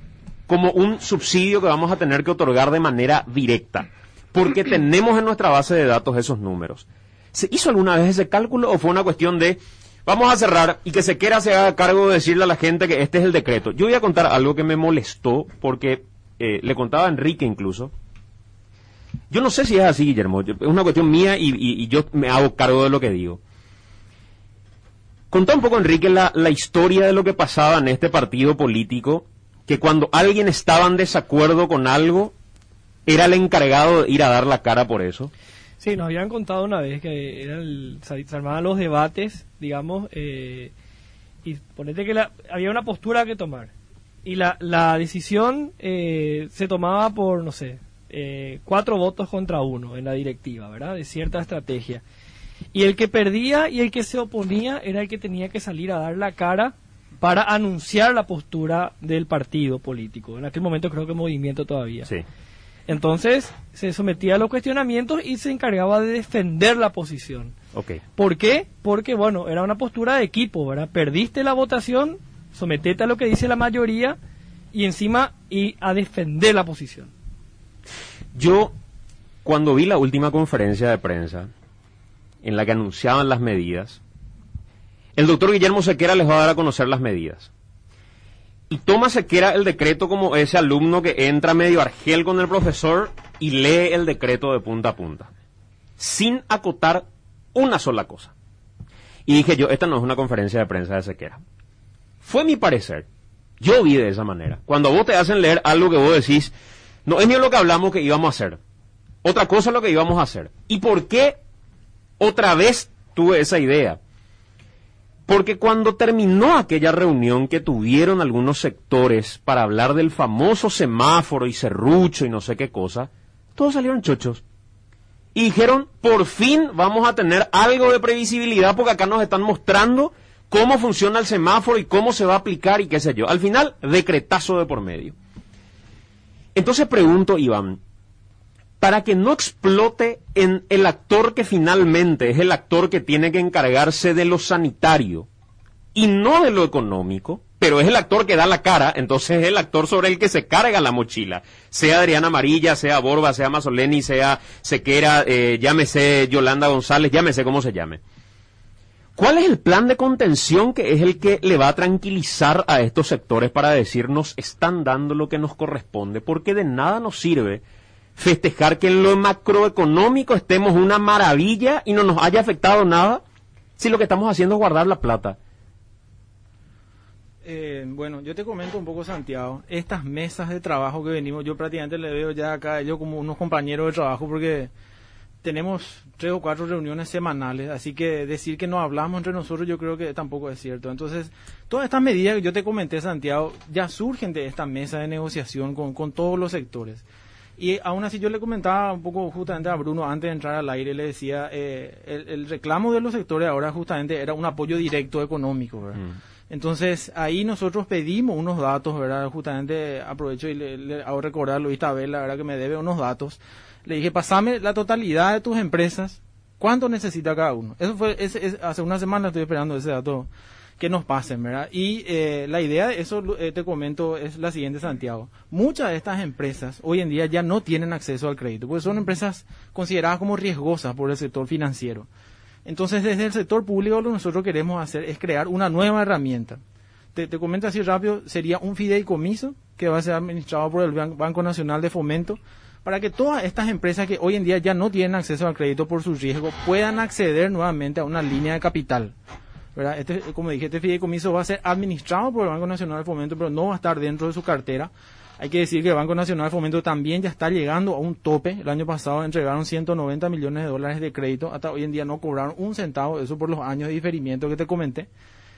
como 0.48 0.72
un 0.72 1.00
subsidio 1.02 1.62
que 1.62 1.68
vamos 1.68 1.92
a 1.92 1.98
tener 1.98 2.24
que 2.24 2.32
otorgar 2.32 2.72
de 2.72 2.80
manera 2.80 3.24
directa, 3.28 3.90
porque 4.32 4.64
tenemos 4.64 5.18
en 5.20 5.26
nuestra 5.26 5.50
base 5.50 5.76
de 5.76 5.86
datos 5.86 6.18
esos 6.18 6.40
números. 6.40 6.88
¿Se 7.32 7.48
hizo 7.52 7.70
alguna 7.70 7.96
vez 7.98 8.10
ese 8.10 8.30
cálculo 8.30 8.72
o 8.72 8.78
fue 8.80 8.90
una 8.92 9.04
cuestión 9.04 9.38
de 9.40 9.60
vamos 10.06 10.32
a 10.34 10.38
cerrar 10.38 10.80
y 10.86 10.92
que 10.92 11.04
se 11.04 11.18
quiera 11.18 11.42
se 11.42 11.54
haga 11.54 11.76
cargo 11.76 12.08
de 12.08 12.16
decirle 12.16 12.46
a 12.46 12.48
la 12.48 12.56
gente 12.56 12.88
que 12.88 13.02
este 13.02 13.20
es 13.20 13.26
el 13.26 13.32
decreto? 13.32 13.72
Yo 13.72 13.86
voy 13.86 13.94
a 13.94 14.02
contar 14.02 14.26
algo 14.26 14.56
que 14.56 14.64
me 14.64 14.76
molestó 14.76 15.46
porque 15.62 16.04
eh, 16.40 16.60
le 16.64 16.76
contaba 16.76 17.06
a 17.06 17.10
Enrique 17.10 17.46
incluso. 17.46 17.92
Yo 19.30 19.42
no 19.42 19.50
sé 19.50 19.66
si 19.66 19.76
es 19.76 19.84
así, 19.84 20.06
Guillermo, 20.06 20.42
es 20.42 20.48
una 20.62 20.84
cuestión 20.84 21.12
mía 21.12 21.38
y, 21.38 21.50
y- 21.50 21.84
y 21.84 21.88
yo 21.90 22.06
me 22.14 22.30
hago 22.30 22.56
cargo 22.56 22.84
de 22.84 22.90
lo 22.90 23.00
que 23.00 23.10
digo. 23.10 23.42
Contá 25.38 25.54
un 25.54 25.62
poco, 25.62 25.78
Enrique, 25.78 26.10
la, 26.10 26.32
la 26.34 26.50
historia 26.50 27.06
de 27.06 27.14
lo 27.14 27.24
que 27.24 27.36
pasaba 27.36 27.78
en 27.78 27.88
este 27.90 28.10
partido 28.10 28.58
político, 28.58 29.28
que 29.68 29.78
cuando 29.78 30.10
alguien 30.12 30.48
estaba 30.48 30.88
en 30.88 30.98
desacuerdo 30.98 31.68
con 31.68 31.86
algo, 31.86 32.34
era 33.06 33.26
el 33.26 33.34
encargado 33.34 34.02
de 34.02 34.10
ir 34.10 34.24
a 34.24 34.30
dar 34.30 34.48
la 34.48 34.64
cara 34.64 34.88
por 34.88 35.04
eso. 35.04 35.30
Sí, 35.78 35.96
nos 35.96 36.06
habían 36.08 36.28
contado 36.28 36.64
una 36.64 36.82
vez 36.82 37.04
que 37.04 37.44
era 37.44 37.60
se 38.02 38.36
armaban 38.36 38.64
los 38.64 38.80
debates, 38.80 39.46
digamos, 39.60 40.10
eh, 40.12 40.72
y 41.46 41.54
ponete 41.76 42.04
que 42.04 42.16
la- 42.16 42.32
había 42.50 42.72
una 42.72 42.82
postura 42.82 43.24
que 43.24 43.36
tomar. 43.36 43.70
Y 44.26 44.38
la, 44.38 44.58
la 44.60 44.98
decisión 44.98 45.72
eh, 45.78 46.48
se 46.50 46.68
tomaba 46.68 47.12
por, 47.12 47.44
no 47.44 47.52
sé, 47.52 47.78
eh, 48.10 48.60
cuatro 48.66 48.98
votos 48.98 49.30
contra 49.30 49.62
uno 49.62 49.98
en 49.98 50.06
la 50.06 50.14
directiva, 50.14 50.68
¿verdad? 50.68 50.96
De 50.96 51.06
cierta 51.06 51.40
estrategia. 51.40 52.02
Y 52.74 52.84
el 52.84 52.96
que 52.96 53.08
perdía 53.08 53.70
y 53.70 53.82
el 53.82 53.92
que 53.92 54.04
se 54.04 54.20
oponía 54.20 54.78
era 54.78 55.02
el 55.02 55.08
que 55.08 55.18
tenía 55.18 55.50
que 55.50 55.60
salir 55.60 55.92
a 55.92 56.00
dar 56.00 56.18
la 56.18 56.34
cara 56.34 56.76
para 57.20 57.44
anunciar 57.44 58.14
la 58.14 58.28
postura 58.28 58.94
del 59.02 59.26
partido 59.26 59.80
político. 59.80 60.38
En 60.38 60.46
aquel 60.46 60.62
momento 60.62 60.90
creo 60.90 61.08
que 61.08 61.14
movimiento 61.14 61.66
todavía. 61.66 62.06
Sí. 62.06 62.24
Entonces 62.88 63.52
se 63.74 63.92
sometía 63.92 64.36
a 64.36 64.38
los 64.38 64.50
cuestionamientos 64.50 65.24
y 65.24 65.38
se 65.38 65.52
encargaba 65.52 66.00
de 66.00 66.08
defender 66.08 66.78
la 66.78 66.94
posición. 66.94 67.54
¿Por 68.16 68.38
qué? 68.38 68.68
Porque, 68.82 69.14
bueno, 69.14 69.50
era 69.50 69.62
una 69.62 69.78
postura 69.78 70.16
de 70.16 70.24
equipo, 70.24 70.66
¿verdad? 70.66 70.90
Perdiste 70.92 71.44
la 71.44 71.54
votación, 71.54 72.18
sometete 72.54 73.04
a 73.04 73.08
lo 73.08 73.18
que 73.18 73.26
dice 73.26 73.48
la 73.48 73.56
mayoría 73.56 74.18
y 74.72 74.86
encima 74.86 75.34
y 75.50 75.76
a 75.80 75.94
defender 75.94 76.56
la 76.56 76.64
posición. 76.64 77.10
Yo, 78.38 78.72
cuando 79.44 79.76
vi 79.76 79.86
la 79.86 79.98
última 79.98 80.32
conferencia 80.32 80.90
de 80.90 80.98
prensa 80.98 81.50
en 82.44 82.56
la 82.56 82.66
que 82.66 82.72
anunciaban 82.72 83.30
las 83.30 83.40
medidas, 83.40 84.02
el 85.16 85.28
doctor 85.28 85.52
Guillermo 85.52 85.82
Sequera 85.82 86.16
les 86.16 86.30
va 86.30 86.36
a 86.36 86.40
dar 86.42 86.50
a 86.50 86.56
conocer 86.56 86.88
las 86.88 87.00
medidas. 87.00 87.52
Y 88.70 88.78
toma 88.78 89.10
Sequera 89.10 89.54
el 89.54 89.64
decreto 89.64 90.10
como 90.10 90.36
ese 90.36 90.58
alumno 90.58 91.02
que 91.02 91.28
entra 91.28 91.54
medio 91.54 91.82
argel 91.82 92.24
con 92.24 92.40
el 92.40 92.48
profesor 92.48 93.12
y 93.40 93.52
lee 93.52 93.94
el 93.94 94.06
decreto 94.06 94.52
de 94.52 94.60
punta 94.60 94.90
a 94.90 94.96
punta, 94.96 95.32
sin 95.96 96.44
acotar 96.50 97.06
una 97.54 97.80
sola 97.80 98.06
cosa. 98.06 98.34
Y 99.26 99.36
dije 99.36 99.58
yo, 99.58 99.70
esta 99.70 99.88
no 99.88 99.98
es 99.98 100.04
una 100.04 100.16
conferencia 100.16 100.60
de 100.60 100.66
prensa 100.66 100.96
de 100.96 101.04
Sequera. 101.04 101.40
Fue 102.20 102.44
mi 102.44 102.56
parecer. 102.56 103.08
Yo 103.60 103.84
vi 103.84 103.96
de 103.96 104.10
esa 104.10 104.24
manera. 104.24 104.60
Cuando 104.66 104.92
vos 104.92 105.06
te 105.06 105.16
hacen 105.16 105.42
leer 105.42 105.62
algo 105.64 105.90
que 105.90 105.98
vos 105.98 106.14
decís, 106.14 106.54
no 107.06 107.20
es 107.20 107.28
ni 107.28 107.36
lo 107.36 107.50
que 107.50 107.58
hablamos 107.58 107.92
que 107.92 108.02
íbamos 108.02 108.28
a 108.28 108.30
hacer. 108.30 108.60
Otra 109.24 109.48
cosa 109.48 109.70
es 109.70 109.74
lo 109.74 109.82
que 109.82 109.90
íbamos 109.90 110.20
a 110.20 110.24
hacer. 110.24 110.52
¿Y 110.68 110.80
por 110.80 111.08
qué 111.08 111.38
otra 112.18 112.56
vez 112.56 112.92
tuve 113.14 113.40
esa 113.40 113.60
idea? 113.60 114.00
Porque 115.26 115.58
cuando 115.58 115.96
terminó 115.96 116.58
aquella 116.58 116.94
reunión 116.94 117.50
que 117.50 117.60
tuvieron 117.60 118.22
algunos 118.22 118.60
sectores 118.60 119.40
para 119.44 119.64
hablar 119.64 119.94
del 119.94 120.10
famoso 120.10 120.70
semáforo 120.70 121.48
y 121.48 121.54
serrucho 121.54 122.26
y 122.26 122.30
no 122.30 122.40
sé 122.40 122.56
qué 122.56 122.72
cosa, 122.72 123.10
todos 123.54 123.74
salieron 123.74 124.02
chochos. 124.02 124.44
Y 125.34 125.44
dijeron, 125.44 125.90
por 126.02 126.26
fin 126.26 126.70
vamos 126.74 127.08
a 127.08 127.14
tener 127.14 127.50
algo 127.52 127.92
de 127.92 128.00
previsibilidad 128.00 128.76
porque 128.76 128.94
acá 128.94 129.06
nos 129.06 129.22
están 129.22 129.42
mostrando 129.42 130.14
cómo 130.50 130.80
funciona 130.80 131.20
el 131.20 131.26
semáforo 131.26 131.78
y 131.78 131.86
cómo 131.86 132.14
se 132.14 132.26
va 132.26 132.36
a 132.36 132.38
aplicar 132.38 132.80
y 132.80 132.88
qué 132.88 133.00
sé 133.00 133.14
yo. 133.14 133.28
Al 133.28 133.40
final, 133.40 133.76
decretazo 133.82 134.58
de 134.60 134.66
por 134.66 134.82
medio. 134.82 135.14
Entonces 136.56 136.88
pregunto, 136.88 137.38
Iván, 137.38 137.80
para 138.88 139.04
que 139.04 139.16
no 139.16 139.34
explote 139.34 140.22
en 140.34 140.64
el 140.70 140.86
actor 140.86 141.34
que 141.34 141.44
finalmente 141.44 142.30
es 142.30 142.40
el 142.40 142.54
actor 142.54 142.90
que 142.90 143.02
tiene 143.02 143.34
que 143.34 143.40
encargarse 143.40 144.14
de 144.14 144.24
lo 144.24 144.40
sanitario 144.40 145.28
y 145.94 146.08
no 146.08 146.42
de 146.42 146.52
lo 146.52 146.64
económico, 146.64 147.42
pero 147.60 147.82
es 147.82 147.88
el 147.90 147.98
actor 147.98 148.26
que 148.26 148.38
da 148.38 148.46
la 148.46 148.62
cara, 148.62 148.94
entonces 148.96 149.42
es 149.42 149.48
el 149.50 149.58
actor 149.58 149.88
sobre 149.88 150.08
el 150.08 150.18
que 150.18 150.30
se 150.30 150.48
carga 150.48 150.80
la 150.80 150.94
mochila, 150.94 151.44
sea 151.70 152.00
Adriana 152.00 152.28
Amarilla, 152.28 152.78
sea 152.78 153.00
Borba, 153.00 153.34
sea 153.34 153.50
Mazzoleni, 153.50 154.02
sea 154.02 154.40
Sequera, 154.62 155.26
eh, 155.28 155.60
llámese 155.62 156.30
Yolanda 156.32 156.68
González, 156.68 157.12
llámese 157.12 157.44
cómo 157.44 157.62
se 157.62 157.74
llame. 157.74 158.00
¿Cuál 159.16 159.40
es 159.40 159.50
el 159.50 159.60
plan 159.60 159.90
de 159.90 159.98
contención 159.98 160.74
que 160.74 160.94
es 160.94 161.02
el 161.02 161.20
que 161.20 161.42
le 161.44 161.58
va 161.58 161.68
a 161.68 161.76
tranquilizar 161.76 162.64
a 162.70 162.80
estos 162.80 163.08
sectores 163.08 163.52
para 163.52 163.72
decirnos 163.72 164.34
están 164.38 164.86
dando 164.86 165.14
lo 165.14 165.28
que 165.28 165.40
nos 165.40 165.56
corresponde? 165.56 166.22
Porque 166.22 166.54
de 166.54 166.64
nada 166.64 167.02
nos 167.02 167.20
sirve 167.20 167.64
festejar 168.18 168.80
que 168.80 168.88
en 168.88 169.04
lo 169.04 169.16
macroeconómico 169.16 170.34
estemos 170.34 170.74
una 170.74 170.98
maravilla 170.98 171.84
y 171.86 171.94
no 171.94 172.02
nos 172.02 172.22
haya 172.22 172.40
afectado 172.42 172.84
nada 172.84 173.22
si 173.76 173.90
lo 173.90 174.00
que 174.00 174.06
estamos 174.06 174.30
haciendo 174.30 174.56
es 174.56 174.60
guardar 174.60 174.88
la 174.88 175.00
plata. 175.00 175.38
Eh, 177.46 177.86
bueno, 177.88 178.22
yo 178.22 178.34
te 178.34 178.44
comento 178.44 178.80
un 178.80 178.86
poco, 178.86 179.04
Santiago. 179.04 179.62
Estas 179.70 180.04
mesas 180.04 180.50
de 180.50 180.60
trabajo 180.60 181.04
que 181.04 181.12
venimos, 181.12 181.46
yo 181.46 181.56
prácticamente 181.56 182.00
le 182.00 182.12
veo 182.12 182.32
ya 182.32 182.54
acá 182.54 182.74
a 182.74 182.82
ellos 182.82 182.98
como 182.98 183.20
unos 183.20 183.38
compañeros 183.38 183.86
de 183.86 183.94
trabajo 183.94 184.28
porque 184.28 184.70
tenemos 185.44 186.04
tres 186.18 186.32
o 186.32 186.42
cuatro 186.42 186.66
reuniones 186.66 187.10
semanales, 187.10 187.70
así 187.70 187.94
que 187.94 188.26
decir 188.26 188.58
que 188.58 188.66
no 188.66 188.80
hablamos 188.80 189.20
entre 189.20 189.32
nosotros 189.32 189.68
yo 189.68 189.78
creo 189.78 189.96
que 189.96 190.16
tampoco 190.16 190.50
es 190.50 190.60
cierto. 190.60 190.90
Entonces, 190.90 191.32
todas 191.68 191.84
estas 191.86 192.02
medidas 192.02 192.36
que 192.36 192.42
yo 192.42 192.52
te 192.52 192.64
comenté, 192.64 193.00
Santiago, 193.00 193.54
ya 193.72 193.88
surgen 193.88 194.34
de 194.34 194.48
esta 194.48 194.66
mesa 194.66 194.98
de 194.98 195.08
negociación 195.08 195.76
con, 195.76 195.94
con 195.94 196.12
todos 196.12 196.40
los 196.40 196.52
sectores. 196.52 197.06
Y 197.58 197.80
aún 197.84 198.04
así 198.04 198.20
yo 198.20 198.30
le 198.30 198.40
comentaba 198.40 198.94
un 198.94 199.02
poco 199.02 199.32
justamente 199.32 199.68
a 199.70 199.76
Bruno 199.76 200.06
antes 200.06 200.28
de 200.28 200.34
entrar 200.34 200.56
al 200.56 200.70
aire, 200.70 200.94
le 200.94 201.08
decía, 201.08 201.50
eh, 201.52 202.04
el, 202.06 202.30
el 202.30 202.50
reclamo 202.50 202.94
de 202.94 203.02
los 203.02 203.14
sectores 203.14 203.50
ahora 203.50 203.72
justamente 203.72 204.16
era 204.22 204.34
un 204.36 204.46
apoyo 204.46 204.78
directo 204.78 205.24
económico, 205.24 205.82
¿verdad? 205.82 206.00
Entonces, 206.50 207.12
ahí 207.16 207.44
nosotros 207.44 207.88
pedimos 207.88 208.38
unos 208.38 208.58
datos, 208.60 208.98
¿verdad? 209.00 209.28
Justamente 209.30 210.02
aprovecho 210.02 210.48
y 210.48 210.54
le, 210.54 210.78
le 210.78 211.04
hago 211.04 211.20
recordar 211.20 211.58
a 211.58 211.60
Luis 211.60 211.80
la 211.82 211.92
verdad 211.94 212.38
que 212.38 212.44
me 212.44 212.56
debe 212.58 212.78
unos 212.78 212.98
datos. 213.00 213.40
Le 213.86 213.96
dije, 213.96 214.12
pasame 214.12 214.60
la 214.60 214.74
totalidad 214.74 215.34
de 215.34 215.42
tus 215.42 215.58
empresas, 215.58 216.22
¿cuánto 216.60 216.88
necesita 216.90 217.36
cada 217.36 217.54
uno? 217.54 217.76
Eso 217.80 217.96
fue, 217.98 218.16
ese- 218.20 218.46
ese- 218.46 218.60
hace 218.62 218.82
una 218.82 218.98
semana 219.00 219.28
estoy 219.28 219.42
esperando 219.42 219.76
ese 219.76 219.90
dato 219.90 220.28
que 220.78 220.90
nos 220.90 221.06
pasen, 221.06 221.42
¿verdad? 221.42 221.70
Y 221.72 222.04
eh, 222.08 222.46
la 222.48 222.62
idea 222.62 222.88
de 222.88 223.02
eso, 223.02 223.24
eh, 223.40 223.52
te 223.52 223.64
comento, 223.64 224.16
es 224.18 224.38
la 224.38 224.52
siguiente, 224.52 224.80
Santiago. 224.80 225.30
Muchas 225.50 225.90
de 225.90 225.96
estas 225.96 226.22
empresas 226.22 226.80
hoy 226.84 227.02
en 227.02 227.10
día 227.10 227.26
ya 227.26 227.42
no 227.42 227.62
tienen 227.62 227.94
acceso 227.94 228.30
al 228.30 228.36
crédito, 228.36 228.68
porque 228.68 228.82
son 228.84 228.98
empresas 228.98 229.46
consideradas 229.74 230.20
como 230.20 230.36
riesgosas 230.36 230.94
por 230.96 231.10
el 231.10 231.18
sector 231.18 231.48
financiero. 231.48 232.06
Entonces, 232.64 233.02
desde 233.02 233.26
el 233.26 233.32
sector 233.32 233.66
público 233.66 234.02
lo 234.02 234.10
que 234.10 234.14
nosotros 234.14 234.44
queremos 234.44 234.82
hacer 234.84 235.06
es 235.06 235.18
crear 235.18 235.48
una 235.48 235.70
nueva 235.70 236.02
herramienta. 236.02 236.60
Te, 237.14 237.26
te 237.26 237.40
comento 237.40 237.66
así 237.66 237.82
rápido, 237.82 238.22
sería 238.28 238.60
un 238.60 238.76
fideicomiso 238.76 239.56
que 239.78 239.88
va 239.88 239.98
a 239.98 240.02
ser 240.04 240.14
administrado 240.14 240.70
por 240.70 240.84
el 240.84 240.92
Ban- 240.92 241.18
Banco 241.18 241.42
Nacional 241.42 241.82
de 241.82 241.90
Fomento 241.90 242.38
para 242.84 243.00
que 243.00 243.10
todas 243.10 243.44
estas 243.44 243.70
empresas 243.70 244.06
que 244.06 244.20
hoy 244.22 244.36
en 244.36 244.44
día 244.44 244.60
ya 244.60 244.74
no 244.76 244.92
tienen 244.92 245.16
acceso 245.16 245.48
al 245.48 245.56
crédito 245.56 245.88
por 245.88 246.04
su 246.04 246.14
riesgo 246.14 246.52
puedan 246.66 247.00
acceder 247.00 247.50
nuevamente 247.50 248.00
a 248.00 248.04
una 248.04 248.22
línea 248.22 248.54
de 248.54 248.60
capital. 248.60 249.14
¿Verdad? 249.78 250.00
Este, 250.00 250.20
como 250.34 250.50
dije, 250.50 250.66
este 250.66 250.82
fideicomiso 250.82 251.32
va 251.32 251.42
a 251.42 251.46
ser 251.46 251.62
administrado 251.64 252.34
por 252.34 252.44
el 252.44 252.50
Banco 252.50 252.66
Nacional 252.66 252.98
de 252.98 253.04
Fomento, 253.04 253.38
pero 253.38 253.52
no 253.52 253.68
va 253.68 253.74
a 253.74 253.76
estar 253.76 254.00
dentro 254.00 254.26
de 254.26 254.34
su 254.34 254.42
cartera. 254.42 254.90
Hay 255.38 255.50
que 255.50 255.60
decir 255.60 255.84
que 255.84 255.90
el 255.90 255.96
Banco 255.96 256.16
Nacional 256.16 256.48
de 256.48 256.50
Fomento 256.50 256.82
también 256.82 257.22
ya 257.22 257.30
está 257.30 257.52
llegando 257.52 257.94
a 257.94 258.00
un 258.00 258.16
tope. 258.16 258.58
El 258.60 258.68
año 258.70 258.88
pasado 258.88 259.24
entregaron 259.24 259.66
190 259.66 260.30
millones 260.30 260.64
de 260.64 260.70
dólares 260.70 261.00
de 261.00 261.14
crédito. 261.14 261.54
Hasta 261.54 261.72
hoy 261.72 261.84
en 261.84 261.92
día 261.92 262.06
no 262.06 262.18
cobraron 262.18 262.56
un 262.58 262.74
centavo, 262.74 263.20
eso 263.20 263.38
por 263.38 263.52
los 263.52 263.60
años 263.60 263.90
de 263.90 263.94
diferimiento 263.94 264.50
que 264.50 264.58
te 264.58 264.66
comenté. 264.66 265.10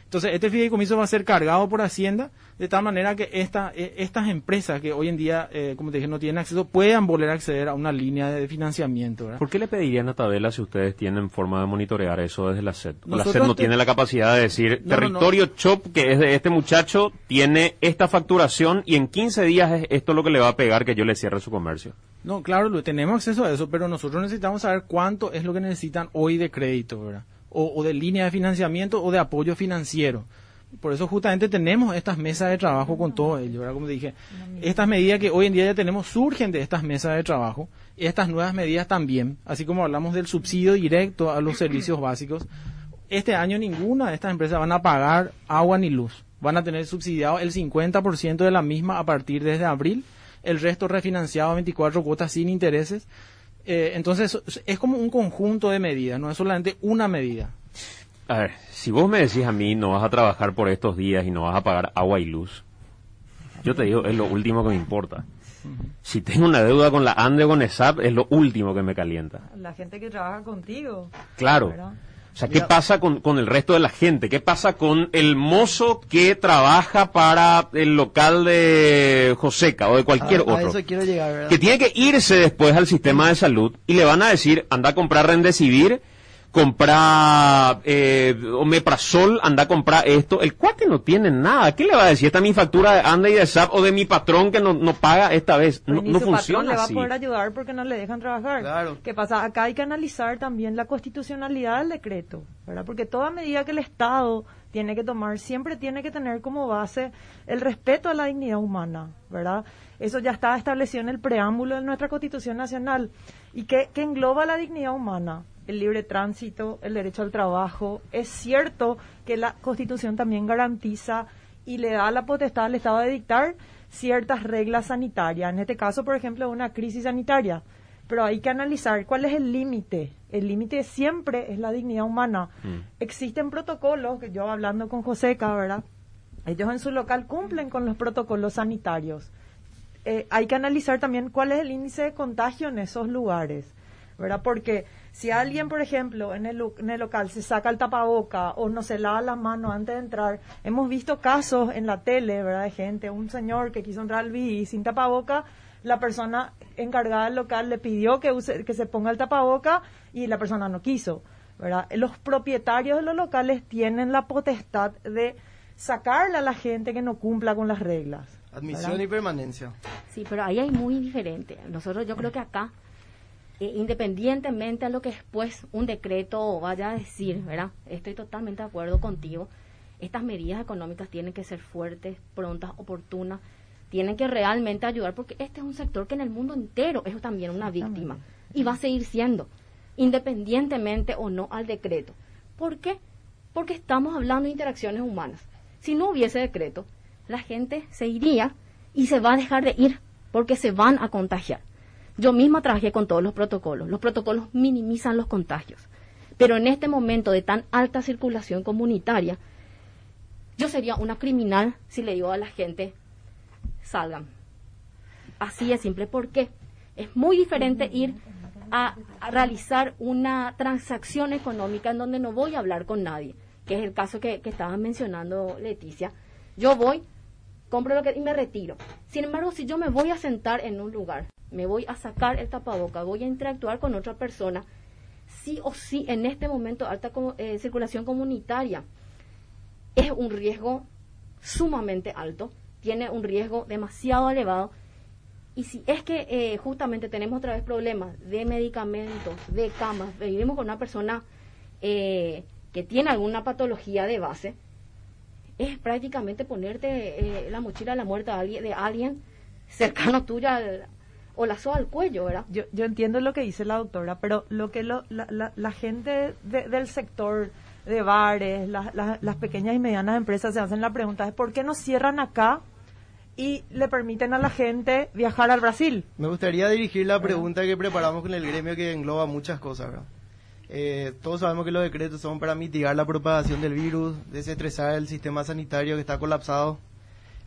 Entonces, 0.10 0.34
este 0.34 0.50
fideicomiso 0.50 0.98
va 0.98 1.04
a 1.04 1.08
ser 1.08 1.24
cargado 1.24 1.70
por 1.70 1.82
Hacienda, 1.84 2.32
de 2.58 2.68
tal 2.68 2.84
manera 2.84 3.16
que 3.16 3.30
esta, 3.32 3.72
eh, 3.76 3.94
estas 3.98 4.28
empresas 4.28 4.82
que 4.82 4.92
hoy 4.92 5.08
en 5.08 5.18
día, 5.18 5.48
eh, 5.54 5.76
como 5.78 5.92
te 5.92 5.98
dije, 5.98 6.08
no 6.08 6.18
tienen 6.18 6.40
acceso, 6.40 6.66
puedan 6.66 7.06
volver 7.06 7.30
a 7.30 7.34
acceder 7.34 7.68
a 7.70 7.76
una 7.76 7.92
línea 7.92 8.32
de 8.32 8.48
financiamiento. 8.48 9.26
¿verdad? 9.26 9.38
¿Por 9.38 9.52
qué 9.52 9.60
le 9.60 9.68
pedirían 9.68 10.10
a 10.10 10.16
Tabela 10.16 10.52
si 10.52 10.64
ustedes 10.64 10.96
tienen 10.96 11.30
forma 11.30 11.62
de 11.62 11.68
monitorear 11.68 12.20
eso 12.22 12.50
desde 12.50 12.64
la 12.64 12.74
SED? 12.74 12.96
La 13.06 13.24
SED 13.24 13.40
no 13.44 13.54
te- 13.54 13.62
tiene 13.62 13.78
la 13.78 13.86
capacidad 13.86 14.34
de 14.34 14.42
decir, 14.42 14.82
No, 14.84 14.96
no, 14.96 15.10
no. 15.10 15.20
territorio 15.20 15.46
CHOP, 15.56 15.94
que 15.94 16.12
es 16.12 16.18
de 16.18 16.34
este 16.34 16.50
muchacho, 16.50 17.12
tiene 17.28 17.76
esta 17.80 18.08
facturación 18.08 18.82
y 18.88 18.96
en 18.96 19.08
15 19.10 19.44
días 19.44 19.72
es 19.72 19.88
esto 19.92 20.16
lo 20.16 20.24
que 20.24 20.32
le 20.32 20.40
va 20.40 20.48
a 20.48 20.56
pegar 20.56 20.86
que 20.86 20.96
yo 20.96 21.06
le 21.06 21.14
cierre 21.14 21.40
su 21.40 21.52
comercio. 21.52 21.94
No, 22.24 22.42
claro, 22.42 22.82
tenemos 22.82 23.16
acceso 23.18 23.46
a 23.46 23.52
eso, 23.52 23.70
pero 23.70 23.88
nosotros 23.88 24.24
necesitamos 24.24 24.64
saber 24.64 24.86
cuánto 24.88 25.32
es 25.34 25.44
lo 25.44 25.54
que 25.54 25.60
necesitan 25.60 26.10
hoy 26.14 26.38
de 26.38 26.50
crédito, 26.50 27.00
¿verdad? 27.06 27.26
O, 27.50 27.84
de 27.84 27.94
línea 27.94 28.26
de 28.26 28.32
financiamiento 28.32 29.04
o 29.04 29.12
de 29.12 29.20
apoyo 29.20 29.56
financiero. 29.56 30.26
Por 30.82 30.94
eso 30.94 31.08
justamente 31.08 31.50
tenemos 31.50 31.96
estas 31.96 32.18
mesas 32.18 32.52
de 32.52 32.58
trabajo 32.60 32.96
con 32.96 33.16
todo 33.16 33.40
ello, 33.40 33.62
¿verdad? 33.62 33.74
Como 33.74 33.88
dije, 33.88 34.14
estas 34.62 34.88
medidas 34.88 35.20
que 35.20 35.32
hoy 35.32 35.48
en 35.48 35.54
día 35.54 35.66
ya 35.66 35.74
tenemos 35.74 36.06
surgen 36.06 36.52
de 36.52 36.62
estas 36.62 36.84
mesas 36.84 37.16
de 37.16 37.24
trabajo, 37.24 37.68
estas 37.98 38.30
nuevas 38.30 38.54
medidas 38.54 38.88
también, 38.88 39.38
así 39.46 39.66
como 39.66 39.84
hablamos 39.84 40.14
del 40.14 40.28
subsidio 40.28 40.74
directo 40.74 41.32
a 41.32 41.42
los 41.42 41.58
servicios 41.58 42.00
básicos. 42.00 42.46
Este 43.10 43.34
año 43.34 43.58
ninguna 43.58 44.10
de 44.10 44.14
estas 44.14 44.30
empresas 44.30 44.60
van 44.60 44.72
a 44.72 44.84
pagar 44.84 45.32
agua 45.48 45.80
ni 45.80 45.90
luz. 45.90 46.24
Van 46.40 46.56
a 46.56 46.64
tener 46.64 46.86
subsidiado 46.86 47.40
el 47.40 47.52
50% 47.52 48.38
de 48.38 48.52
la 48.52 48.62
misma 48.62 49.00
a 49.00 49.06
partir 49.06 49.44
desde 49.44 49.66
abril, 49.66 50.04
el 50.44 50.60
resto 50.60 50.88
refinanciado 50.88 51.52
a 51.52 51.56
24 51.56 52.04
cuotas 52.04 52.32
sin 52.32 52.48
intereses. 52.48 53.08
Eh, 53.66 53.94
entonces, 53.96 54.42
es 54.66 54.80
como 54.80 54.98
un 54.98 55.10
conjunto 55.10 55.70
de 55.70 55.80
medidas, 55.80 56.20
no 56.20 56.32
es 56.32 56.38
solamente 56.38 56.78
una 56.82 57.08
medida. 57.08 57.52
A 58.28 58.40
ver, 58.40 58.52
si 58.72 58.92
vos 58.92 59.10
me 59.10 59.20
decís 59.20 59.46
a 59.46 59.52
mí 59.52 59.76
no 59.76 59.92
vas 59.92 60.04
a 60.04 60.10
trabajar 60.10 60.54
por 60.54 60.70
estos 60.70 60.98
días 60.98 61.26
y 61.26 61.32
no 61.32 61.44
vas 61.44 61.56
a 61.56 61.64
pagar 61.64 61.92
agua 61.96 62.20
y 62.20 62.26
luz, 62.26 62.64
yo 63.64 63.76
te 63.76 63.84
digo, 63.84 64.06
es 64.06 64.16
lo 64.16 64.26
último 64.26 64.64
que 64.64 64.70
me 64.70 64.76
importa. 64.76 65.26
Si 66.02 66.22
tengo 66.22 66.46
una 66.46 66.64
deuda 66.64 66.90
con 66.90 67.04
la 67.04 67.14
ANDE 67.14 67.44
o 67.44 67.50
con 67.50 67.62
ESAP, 67.62 68.00
es 68.00 68.14
lo 68.14 68.28
último 68.30 68.74
que 68.74 68.82
me 68.82 68.96
calienta. 68.96 69.42
La 69.58 69.74
gente 69.74 70.00
que 70.00 70.10
trabaja 70.10 70.42
contigo. 70.44 71.10
Claro. 71.36 71.70
¿verdad? 71.70 71.94
Sea, 72.40 72.48
¿qué 72.48 72.62
pasa 72.62 73.02
con, 73.02 73.20
con 73.20 73.38
el 73.38 73.48
resto 73.48 73.74
de 73.74 73.80
la 73.80 73.90
gente? 73.90 74.30
¿Qué 74.30 74.40
pasa 74.40 74.78
con 74.78 75.10
el 75.12 75.36
mozo 75.36 76.00
que 76.00 76.36
trabaja 76.36 77.12
para 77.12 77.68
el 77.74 77.98
local 77.98 78.46
de 78.46 79.36
Joseca 79.38 79.90
o 79.90 79.98
de 79.98 80.06
cualquier 80.06 80.40
a, 80.40 80.44
a 80.44 80.54
otro? 80.56 80.70
eso 80.70 80.80
quiero 80.88 81.04
llegar, 81.04 81.34
¿verdad? 81.34 81.50
Que 81.50 81.58
tiene 81.60 81.78
que 81.78 81.92
irse 81.94 82.36
después 82.36 82.78
al 82.78 82.88
sistema 82.88 83.28
de 83.28 83.36
salud 83.36 83.76
y 83.88 83.96
le 83.96 84.06
van 84.06 84.22
a 84.22 84.30
decir, 84.30 84.66
anda 84.70 84.92
a 84.92 84.96
comprar 84.96 85.28
Rendecivir, 85.28 86.02
compra 86.52 87.80
eh, 87.84 88.36
Omeprazol, 88.54 89.40
anda 89.44 89.64
a 89.64 89.68
comprar 89.68 90.08
esto. 90.08 90.42
El 90.42 90.56
cuate 90.56 90.88
no 90.88 91.02
tiene 91.02 91.30
nada. 91.32 91.76
¿Qué 91.76 91.84
le 91.86 91.96
va 91.96 92.06
a 92.06 92.10
decir? 92.10 92.28
Esta 92.28 92.40
es 92.40 92.44
mi 92.44 92.54
factura 92.54 92.94
de 92.94 93.02
Anda 93.02 93.30
y 93.30 93.34
de 93.34 93.46
SAP 93.46 93.74
o 93.74 93.82
de 93.82 93.92
mi 93.92 94.06
patrón 94.06 94.52
que 94.52 94.60
no, 94.60 94.74
no 94.74 94.94
paga 94.94 95.34
esta 95.34 95.58
vez. 95.58 95.84
No, 95.86 95.96
Pues 95.96 96.04
ni 96.06 96.12
no 96.12 96.20
su 96.20 96.26
patrón 96.26 96.36
funciona 96.38 96.70
le 96.72 96.76
va 96.78 96.84
así. 96.84 96.94
a 96.94 96.96
poder 96.96 97.12
ayudar 97.14 97.54
porque 97.54 97.74
no 97.74 97.84
le 97.84 97.98
dejan 97.98 98.20
trabajar. 98.20 98.62
Claro. 98.62 98.98
¿Qué 99.04 99.14
pasa? 99.14 99.44
Acá 99.44 99.64
hay 99.64 99.74
que 99.74 99.82
analizar 99.82 100.38
también 100.40 100.76
la 100.76 100.86
constitucionalidad 100.86 101.80
del 101.80 101.90
decreto, 101.90 102.44
¿verdad? 102.66 102.86
Porque 102.86 103.06
toda 103.06 103.30
medida 103.30 103.64
que 103.66 103.72
el 103.72 103.80
Estado 103.80 104.46
tiene 104.72 104.96
que 104.96 105.04
tomar 105.04 105.40
siempre 105.40 105.76
tiene 105.78 106.04
que 106.04 106.12
tener 106.12 106.42
como 106.42 106.68
base 106.68 107.12
el 107.48 107.60
respeto 107.62 108.10
a 108.10 108.14
la 108.14 108.26
dignidad 108.26 108.58
humana, 108.60 109.10
¿verdad? 109.30 109.66
Eso 110.00 110.20
ya 110.20 110.32
está 110.32 110.56
establecido 110.56 111.02
en 111.02 111.10
el 111.10 111.20
preámbulo 111.20 111.76
de 111.76 111.82
nuestra 111.82 112.08
Constitución 112.08 112.56
Nacional 112.58 113.10
y 113.54 113.64
que, 113.64 113.90
que 113.94 114.02
engloba 114.04 114.46
la 114.46 114.56
dignidad 114.58 114.94
humana, 114.94 115.44
el 115.70 115.78
libre 115.78 116.02
tránsito, 116.02 116.80
el 116.82 116.96
derecho 116.96 117.22
al 117.22 117.30
trabajo. 117.30 118.02
Es 118.12 118.28
cierto 118.28 118.98
que 119.24 119.38
la 119.38 119.54
Constitución 119.62 120.16
también 120.16 120.48
garantiza 120.48 121.28
y 121.64 121.78
le 121.78 121.92
da 121.92 122.10
la 122.10 122.26
potestad 122.26 122.66
al 122.66 122.74
Estado 122.74 122.98
de 122.98 123.12
dictar 123.12 123.56
ciertas 123.88 124.42
reglas 124.42 124.88
sanitarias. 124.88 125.54
En 125.54 125.60
este 125.60 125.78
caso, 125.78 126.04
por 126.04 126.16
ejemplo, 126.16 126.50
una 126.50 126.74
crisis 126.74 127.04
sanitaria. 127.04 127.62
Pero 128.08 128.24
hay 128.24 128.40
que 128.40 128.50
analizar 128.50 129.06
cuál 129.06 129.26
es 129.26 129.34
el 129.34 129.52
límite. 129.52 130.12
El 130.32 130.48
límite 130.48 130.82
siempre 130.82 131.54
es 131.54 131.60
la 131.60 131.72
dignidad 131.72 132.06
humana. 132.06 132.50
Existen 133.00 133.52
protocolos, 133.52 134.20
que 134.20 134.32
yo 134.32 134.50
hablando 134.50 134.90
con 134.90 135.04
Joseca, 135.04 135.54
¿verdad? 135.54 135.84
Ellos 136.48 136.72
en 136.72 136.80
su 136.80 136.90
local 136.90 137.28
cumplen 137.28 137.70
con 137.70 137.86
los 137.86 137.96
protocolos 137.96 138.54
sanitarios. 138.54 139.32
Eh, 140.04 140.26
hay 140.32 140.48
que 140.48 140.56
analizar 140.56 141.00
también 141.00 141.30
cuál 141.30 141.52
es 141.52 141.60
el 141.60 141.70
índice 141.70 142.02
de 142.02 142.14
contagio 142.16 142.70
en 142.70 142.80
esos 142.80 143.08
lugares, 143.08 143.72
¿verdad? 144.18 144.42
Porque 144.42 144.86
si 145.12 145.32
alguien, 145.32 145.70
por 145.70 145.82
ejemplo, 145.82 146.34
en 146.36 146.46
el, 146.46 146.64
en 146.78 146.90
el 146.90 147.00
local 147.00 147.30
se 147.30 147.42
saca 147.42 147.70
el 147.70 147.78
tapaboca 147.78 148.52
o 148.52 148.70
no 148.70 148.84
se 148.84 149.00
lava 149.00 149.22
las 149.22 149.38
manos 149.38 149.72
antes 149.74 149.96
de 149.96 150.00
entrar, 150.02 150.40
hemos 150.64 150.88
visto 150.88 151.20
casos 151.20 151.74
en 151.74 151.86
la 151.86 152.02
tele, 152.04 152.42
¿verdad? 152.44 152.64
De 152.64 152.72
gente, 152.72 153.10
un 153.10 153.30
señor 153.30 153.72
que 153.72 153.84
quiso 153.84 154.02
entrar 154.02 154.20
al 154.20 154.32
BI 154.32 154.66
sin 154.66 154.84
tapaboca, 154.84 155.44
la 155.84 156.00
persona 156.00 156.54
encargada 156.78 157.26
del 157.26 157.36
local 157.36 157.70
le 157.70 157.78
pidió 157.78 158.20
que, 158.20 158.32
use- 158.32 158.64
que 158.66 158.74
se 158.74 158.86
ponga 158.86 159.12
el 159.12 159.18
tapaboca 159.18 159.82
y 160.14 160.28
la 160.28 160.38
persona 160.38 160.68
no 160.70 160.82
quiso, 160.82 161.24
¿verdad? 161.58 161.88
Los 161.96 162.18
propietarios 162.20 162.98
de 162.98 163.04
los 163.04 163.16
locales 163.16 163.64
tienen 163.68 164.12
la 164.12 164.28
potestad 164.28 164.92
de 165.04 165.36
sacarle 165.76 166.38
a 166.38 166.42
la 166.42 166.54
gente 166.54 166.94
que 166.94 167.02
no 167.02 167.16
cumpla 167.16 167.56
con 167.56 167.68
las 167.68 167.80
reglas. 167.80 168.28
Admisión 168.52 168.92
¿verdad? 168.92 169.04
y 169.04 169.08
permanencia. 169.08 169.72
Sí, 170.10 170.26
pero 170.30 170.44
ahí 170.44 170.60
hay 170.60 170.72
muy 170.72 171.00
diferente. 171.00 171.58
Nosotros 171.70 172.06
yo 172.06 172.16
creo 172.18 172.32
que 172.32 172.40
acá, 172.40 172.72
eh, 173.60 173.74
independientemente 173.76 174.86
a 174.86 174.90
lo 174.90 175.02
que 175.02 175.10
después 175.10 175.68
un 175.72 175.86
decreto 175.86 176.60
vaya 176.60 176.92
a 176.92 176.98
decir, 176.98 177.42
¿verdad? 177.44 177.72
Estoy 177.86 178.14
totalmente 178.14 178.64
de 178.64 178.70
acuerdo 178.70 179.02
contigo. 179.02 179.50
Estas 180.00 180.24
medidas 180.24 180.62
económicas 180.62 181.10
tienen 181.10 181.34
que 181.34 181.44
ser 181.44 181.60
fuertes, 181.60 182.18
prontas, 182.36 182.72
oportunas. 182.78 183.42
Tienen 183.90 184.16
que 184.16 184.28
realmente 184.28 184.86
ayudar 184.86 185.14
porque 185.14 185.36
este 185.40 185.60
es 185.60 185.66
un 185.66 185.74
sector 185.74 186.08
que 186.08 186.16
en 186.16 186.22
el 186.22 186.30
mundo 186.30 186.54
entero 186.54 187.04
es 187.06 187.20
también 187.22 187.52
una 187.52 187.72
víctima 187.72 188.18
y 188.54 188.64
va 188.64 188.74
a 188.74 188.78
seguir 188.78 189.04
siendo, 189.04 189.48
independientemente 189.98 191.16
o 191.18 191.30
no 191.30 191.48
al 191.52 191.68
decreto. 191.68 192.14
¿Por 192.56 192.78
qué? 192.78 193.00
Porque 193.52 193.74
estamos 193.74 194.16
hablando 194.16 194.44
de 194.44 194.52
interacciones 194.52 195.02
humanas. 195.02 195.42
Si 195.82 195.96
no 195.96 196.12
hubiese 196.12 196.40
decreto, 196.40 196.86
la 197.28 197.40
gente 197.40 197.86
se 197.92 198.08
iría 198.08 198.54
y 198.94 199.08
se 199.08 199.20
va 199.20 199.34
a 199.34 199.38
dejar 199.38 199.64
de 199.64 199.76
ir 199.78 200.00
porque 200.32 200.56
se 200.56 200.72
van 200.72 201.00
a 201.00 201.10
contagiar. 201.10 201.62
Yo 202.20 202.34
misma 202.34 202.62
trabajé 202.62 202.92
con 202.92 203.08
todos 203.08 203.24
los 203.24 203.32
protocolos. 203.32 203.88
Los 203.88 204.02
protocolos 204.02 204.54
minimizan 204.54 205.16
los 205.16 205.28
contagios. 205.28 205.88
Pero 206.38 206.58
en 206.58 206.68
este 206.68 206.90
momento 206.90 207.32
de 207.32 207.42
tan 207.42 207.64
alta 207.72 208.02
circulación 208.02 208.62
comunitaria, 208.62 209.38
yo 210.58 210.68
sería 210.68 210.96
una 210.96 211.18
criminal 211.18 211.76
si 211.88 212.02
le 212.02 212.16
digo 212.16 212.32
a 212.32 212.38
la 212.38 212.48
gente, 212.48 212.94
salgan. 213.82 214.28
Así 215.40 215.72
es 215.72 215.80
simple. 215.80 216.08
¿Por 216.08 216.28
qué? 216.28 216.50
Es 216.98 217.16
muy 217.16 217.38
diferente 217.38 217.90
ir 217.92 218.16
a, 218.70 218.96
realizar 219.32 219.94
una 219.98 220.56
transacción 220.58 221.32
económica 221.32 221.92
en 221.92 222.00
donde 222.00 222.20
no 222.20 222.34
voy 222.34 222.56
a 222.56 222.60
hablar 222.60 222.86
con 222.86 223.04
nadie, 223.04 223.34
que 223.66 223.76
es 223.76 223.84
el 223.84 223.94
caso 223.94 224.20
que, 224.20 224.42
que 224.42 224.50
estaba 224.50 224.76
mencionando 224.76 225.58
Leticia. 225.62 226.12
Yo 226.58 226.76
voy, 226.76 227.02
compro 227.70 227.96
lo 227.96 228.04
que 228.04 228.14
y 228.18 228.22
me 228.22 228.34
retiro. 228.34 228.76
Sin 229.08 229.26
embargo, 229.26 229.52
si 229.52 229.66
yo 229.66 229.78
me 229.78 229.90
voy 229.90 230.12
a 230.12 230.18
sentar 230.18 230.62
en 230.66 230.82
un 230.82 230.92
lugar, 230.92 231.28
me 231.52 231.66
voy 231.66 231.86
a 231.88 231.96
sacar 231.96 232.40
el 232.40 232.50
tapaboca, 232.50 233.04
voy 233.04 233.24
a 233.24 233.28
interactuar 233.28 233.80
con 233.80 233.96
otra 233.96 234.16
persona, 234.16 234.64
sí 235.28 235.60
o 235.64 235.74
sí 235.74 236.06
en 236.08 236.26
este 236.26 236.48
momento 236.48 236.88
alta 236.88 237.12
eh, 237.38 237.60
circulación 237.60 238.06
comunitaria 238.06 238.84
es 239.96 240.12
un 240.12 240.30
riesgo 240.30 240.86
sumamente 241.42 242.14
alto, 242.16 242.52
tiene 242.82 243.10
un 243.10 243.24
riesgo 243.24 243.66
demasiado 243.68 244.30
elevado. 244.30 244.72
Y 245.56 245.64
si 245.64 245.84
es 245.88 246.04
que 246.04 246.28
eh, 246.30 246.58
justamente 246.58 247.10
tenemos 247.10 247.38
otra 247.38 247.54
vez 247.54 247.64
problemas 247.64 248.18
de 248.30 248.46
medicamentos, 248.46 249.36
de 249.48 249.70
camas, 249.70 250.18
vivimos 250.20 250.56
con 250.56 250.66
una 250.66 250.80
persona 250.80 251.24
eh, 251.82 252.44
que 252.72 252.84
tiene 252.84 253.10
alguna 253.10 253.44
patología 253.44 254.06
de 254.06 254.20
base, 254.20 254.56
es 255.60 255.78
prácticamente 255.78 256.44
ponerte 256.46 256.88
eh, 257.48 257.52
la 257.52 257.62
mochila 257.62 257.92
de 257.92 257.98
la 257.98 258.06
muerte 258.06 258.32
de 258.32 258.38
alguien, 258.38 258.64
de 258.64 258.74
alguien 258.74 259.22
cercano 259.68 260.24
tuyo 260.24 260.50
al- 260.50 260.86
o 261.36 261.46
la 261.46 261.58
soga 261.58 261.78
al 261.78 261.86
cuello, 261.88 262.26
¿verdad? 262.26 262.46
Yo, 262.50 262.64
yo 262.74 262.84
entiendo 262.86 263.22
lo 263.22 263.32
que 263.34 263.42
dice 263.42 263.64
la 263.66 263.78
doctora, 263.78 264.20
pero 264.20 264.46
lo 264.50 264.72
que 264.72 264.84
lo- 264.84 265.04
la, 265.10 265.28
la- 265.30 265.52
la 265.56 265.72
gente 265.72 266.34
de- 266.44 266.68
del 266.68 266.88
sector 266.88 267.52
de 267.86 268.02
bares, 268.02 268.68
la- 268.68 268.92
la- 268.94 269.20
las 269.22 269.36
pequeñas 269.38 269.76
y 269.76 269.80
medianas 269.80 270.18
empresas 270.18 270.54
se 270.54 270.60
hacen 270.60 270.82
la 270.82 270.92
pregunta 270.92 271.28
es 271.28 271.34
¿por 271.34 271.54
qué 271.54 271.64
no 271.64 271.74
cierran 271.76 272.20
acá 272.20 272.60
y 273.38 273.64
le 273.72 273.88
permiten 273.88 274.34
a 274.34 274.38
la 274.38 274.50
gente 274.50 275.10
viajar 275.14 275.50
al 275.50 275.62
Brasil? 275.62 276.04
Me 276.18 276.28
gustaría 276.28 276.68
dirigir 276.68 277.06
la 277.06 277.22
pregunta 277.22 277.62
que 277.64 277.78
preparamos 277.78 278.22
con 278.22 278.34
el 278.34 278.46
gremio 278.46 278.76
que 278.76 278.92
engloba 278.92 279.26
muchas 279.26 279.60
cosas. 279.60 279.92
¿verdad? 279.92 280.06
Eh, 280.72 281.14
todos 281.24 281.40
sabemos 281.40 281.66
que 281.66 281.72
los 281.72 281.82
decretos 281.82 282.22
son 282.22 282.40
para 282.40 282.54
mitigar 282.54 282.96
la 282.96 283.06
propagación 283.06 283.60
del 283.60 283.74
virus, 283.74 284.16
desestresar 284.32 284.94
el 284.94 285.08
sistema 285.08 285.44
sanitario 285.44 285.96
que 285.96 286.02
está 286.02 286.20
colapsado. 286.20 286.78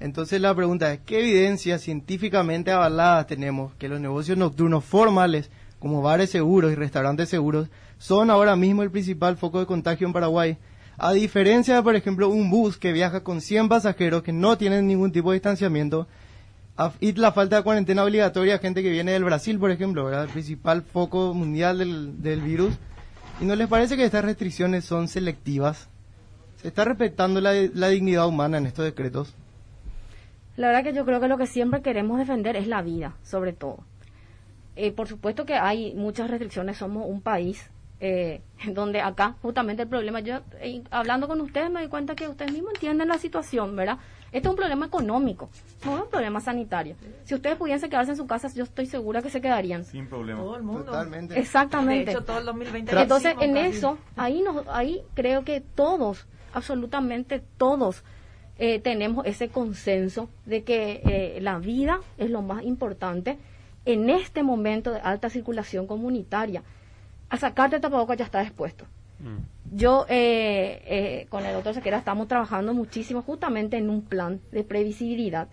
Entonces 0.00 0.40
la 0.40 0.52
pregunta 0.54 0.92
es, 0.92 1.00
¿qué 1.06 1.20
evidencias 1.20 1.82
científicamente 1.82 2.72
avaladas 2.72 3.28
tenemos 3.28 3.72
que 3.74 3.88
los 3.88 4.00
negocios 4.00 4.36
nocturnos 4.36 4.84
formales, 4.84 5.50
como 5.78 6.02
bares 6.02 6.30
seguros 6.30 6.72
y 6.72 6.74
restaurantes 6.74 7.28
seguros, 7.28 7.68
son 7.98 8.28
ahora 8.28 8.56
mismo 8.56 8.82
el 8.82 8.90
principal 8.90 9.36
foco 9.36 9.60
de 9.60 9.66
contagio 9.66 10.08
en 10.08 10.12
Paraguay? 10.12 10.58
A 10.98 11.12
diferencia, 11.12 11.80
por 11.82 11.94
ejemplo, 11.94 12.28
un 12.28 12.50
bus 12.50 12.76
que 12.76 12.92
viaja 12.92 13.22
con 13.22 13.40
100 13.40 13.68
pasajeros 13.68 14.24
que 14.24 14.32
no 14.32 14.58
tienen 14.58 14.88
ningún 14.88 15.12
tipo 15.12 15.30
de 15.30 15.36
distanciamiento, 15.36 16.08
y 16.98 17.12
la 17.12 17.30
falta 17.30 17.56
de 17.56 17.62
cuarentena 17.62 18.02
obligatoria 18.02 18.58
gente 18.58 18.82
que 18.82 18.90
viene 18.90 19.12
del 19.12 19.24
Brasil, 19.24 19.58
por 19.58 19.70
ejemplo, 19.70 20.12
el 20.12 20.28
principal 20.28 20.82
foco 20.82 21.32
mundial 21.34 21.78
del, 21.78 22.20
del 22.22 22.40
virus. 22.40 22.74
¿Y 23.42 23.44
no 23.44 23.56
les 23.56 23.66
parece 23.66 23.96
que 23.96 24.04
estas 24.04 24.24
restricciones 24.24 24.84
son 24.84 25.08
selectivas? 25.08 25.88
¿Se 26.58 26.68
está 26.68 26.84
respetando 26.84 27.40
la, 27.40 27.50
dignidad 27.50 28.28
humana 28.28 28.58
en 28.58 28.66
estos 28.66 28.84
decretos? 28.84 29.34
La 30.56 30.68
verdad 30.68 30.84
que 30.84 30.92
yo 30.92 31.04
creo 31.04 31.20
que 31.20 31.26
lo 31.26 31.36
que 31.38 31.48
siempre 31.48 31.82
queremos 31.82 32.20
defender 32.20 32.54
es 32.54 32.68
la 32.68 32.82
vida, 32.82 33.16
sobre 33.24 33.52
todo. 33.52 33.78
Eh, 34.76 34.92
por 34.92 35.08
supuesto 35.08 35.44
que 35.44 35.54
hay 35.54 35.92
muchas 35.94 36.30
restricciones, 36.30 36.76
somos 36.76 37.04
un 37.04 37.20
país 37.20 37.68
eh, 37.98 38.42
donde 38.68 39.00
acá 39.00 39.34
justamente 39.42 39.82
el 39.82 39.88
problema, 39.88 40.20
yo 40.20 40.42
eh, 40.60 40.84
hablando 40.92 41.26
con 41.26 41.40
ustedes 41.40 41.68
me 41.68 41.80
doy 41.80 41.88
cuenta 41.88 42.14
que 42.14 42.28
ustedes 42.28 42.52
mismos 42.52 42.74
entienden 42.74 43.08
la 43.08 43.18
situación, 43.18 43.74
¿verdad? 43.74 43.98
Este 44.32 44.48
es 44.48 44.50
un 44.50 44.56
problema 44.56 44.86
económico, 44.86 45.50
no 45.84 45.96
es 45.96 46.02
un 46.04 46.08
problema 46.08 46.40
sanitario. 46.40 46.96
Si 47.24 47.34
ustedes 47.34 47.56
pudiesen 47.56 47.90
quedarse 47.90 48.12
en 48.12 48.16
su 48.16 48.26
casa, 48.26 48.48
yo 48.54 48.64
estoy 48.64 48.86
segura 48.86 49.20
que 49.20 49.28
se 49.28 49.42
quedarían. 49.42 49.84
Sin 49.84 50.06
problema. 50.06 50.40
Todo 50.40 50.56
el 50.56 50.62
mundo. 50.62 50.84
Totalmente. 50.84 51.38
Exactamente. 51.38 52.06
De 52.06 52.12
hecho, 52.12 52.24
todo 52.24 52.38
el 52.38 52.46
2020 52.46 52.98
Entonces, 52.98 53.34
en 53.40 53.52
casi. 53.54 53.76
eso, 53.76 53.98
ahí, 54.16 54.40
nos, 54.40 54.66
ahí 54.68 55.02
creo 55.12 55.44
que 55.44 55.60
todos, 55.60 56.26
absolutamente 56.54 57.42
todos, 57.58 58.04
eh, 58.58 58.78
tenemos 58.80 59.26
ese 59.26 59.48
consenso 59.48 60.30
de 60.46 60.62
que 60.62 61.02
eh, 61.04 61.38
la 61.42 61.58
vida 61.58 62.00
es 62.16 62.30
lo 62.30 62.40
más 62.40 62.64
importante 62.64 63.38
en 63.84 64.08
este 64.08 64.42
momento 64.42 64.92
de 64.92 65.00
alta 65.00 65.28
circulación 65.28 65.86
comunitaria. 65.86 66.62
A 67.28 67.36
sacarte 67.36 67.76
el 67.76 67.82
tapabocas 67.82 68.16
ya 68.16 68.24
está 68.24 68.40
expuesto. 68.42 68.86
Yo 69.74 70.04
eh, 70.08 70.82
eh, 70.86 71.26
con 71.30 71.44
el 71.46 71.54
doctor 71.54 71.72
Sequera 71.74 71.96
estamos 71.98 72.28
trabajando 72.28 72.74
muchísimo 72.74 73.22
justamente 73.22 73.78
en 73.78 73.88
un 73.90 74.02
plan 74.02 74.40
de 74.52 74.64
previsibilidad 74.64 75.48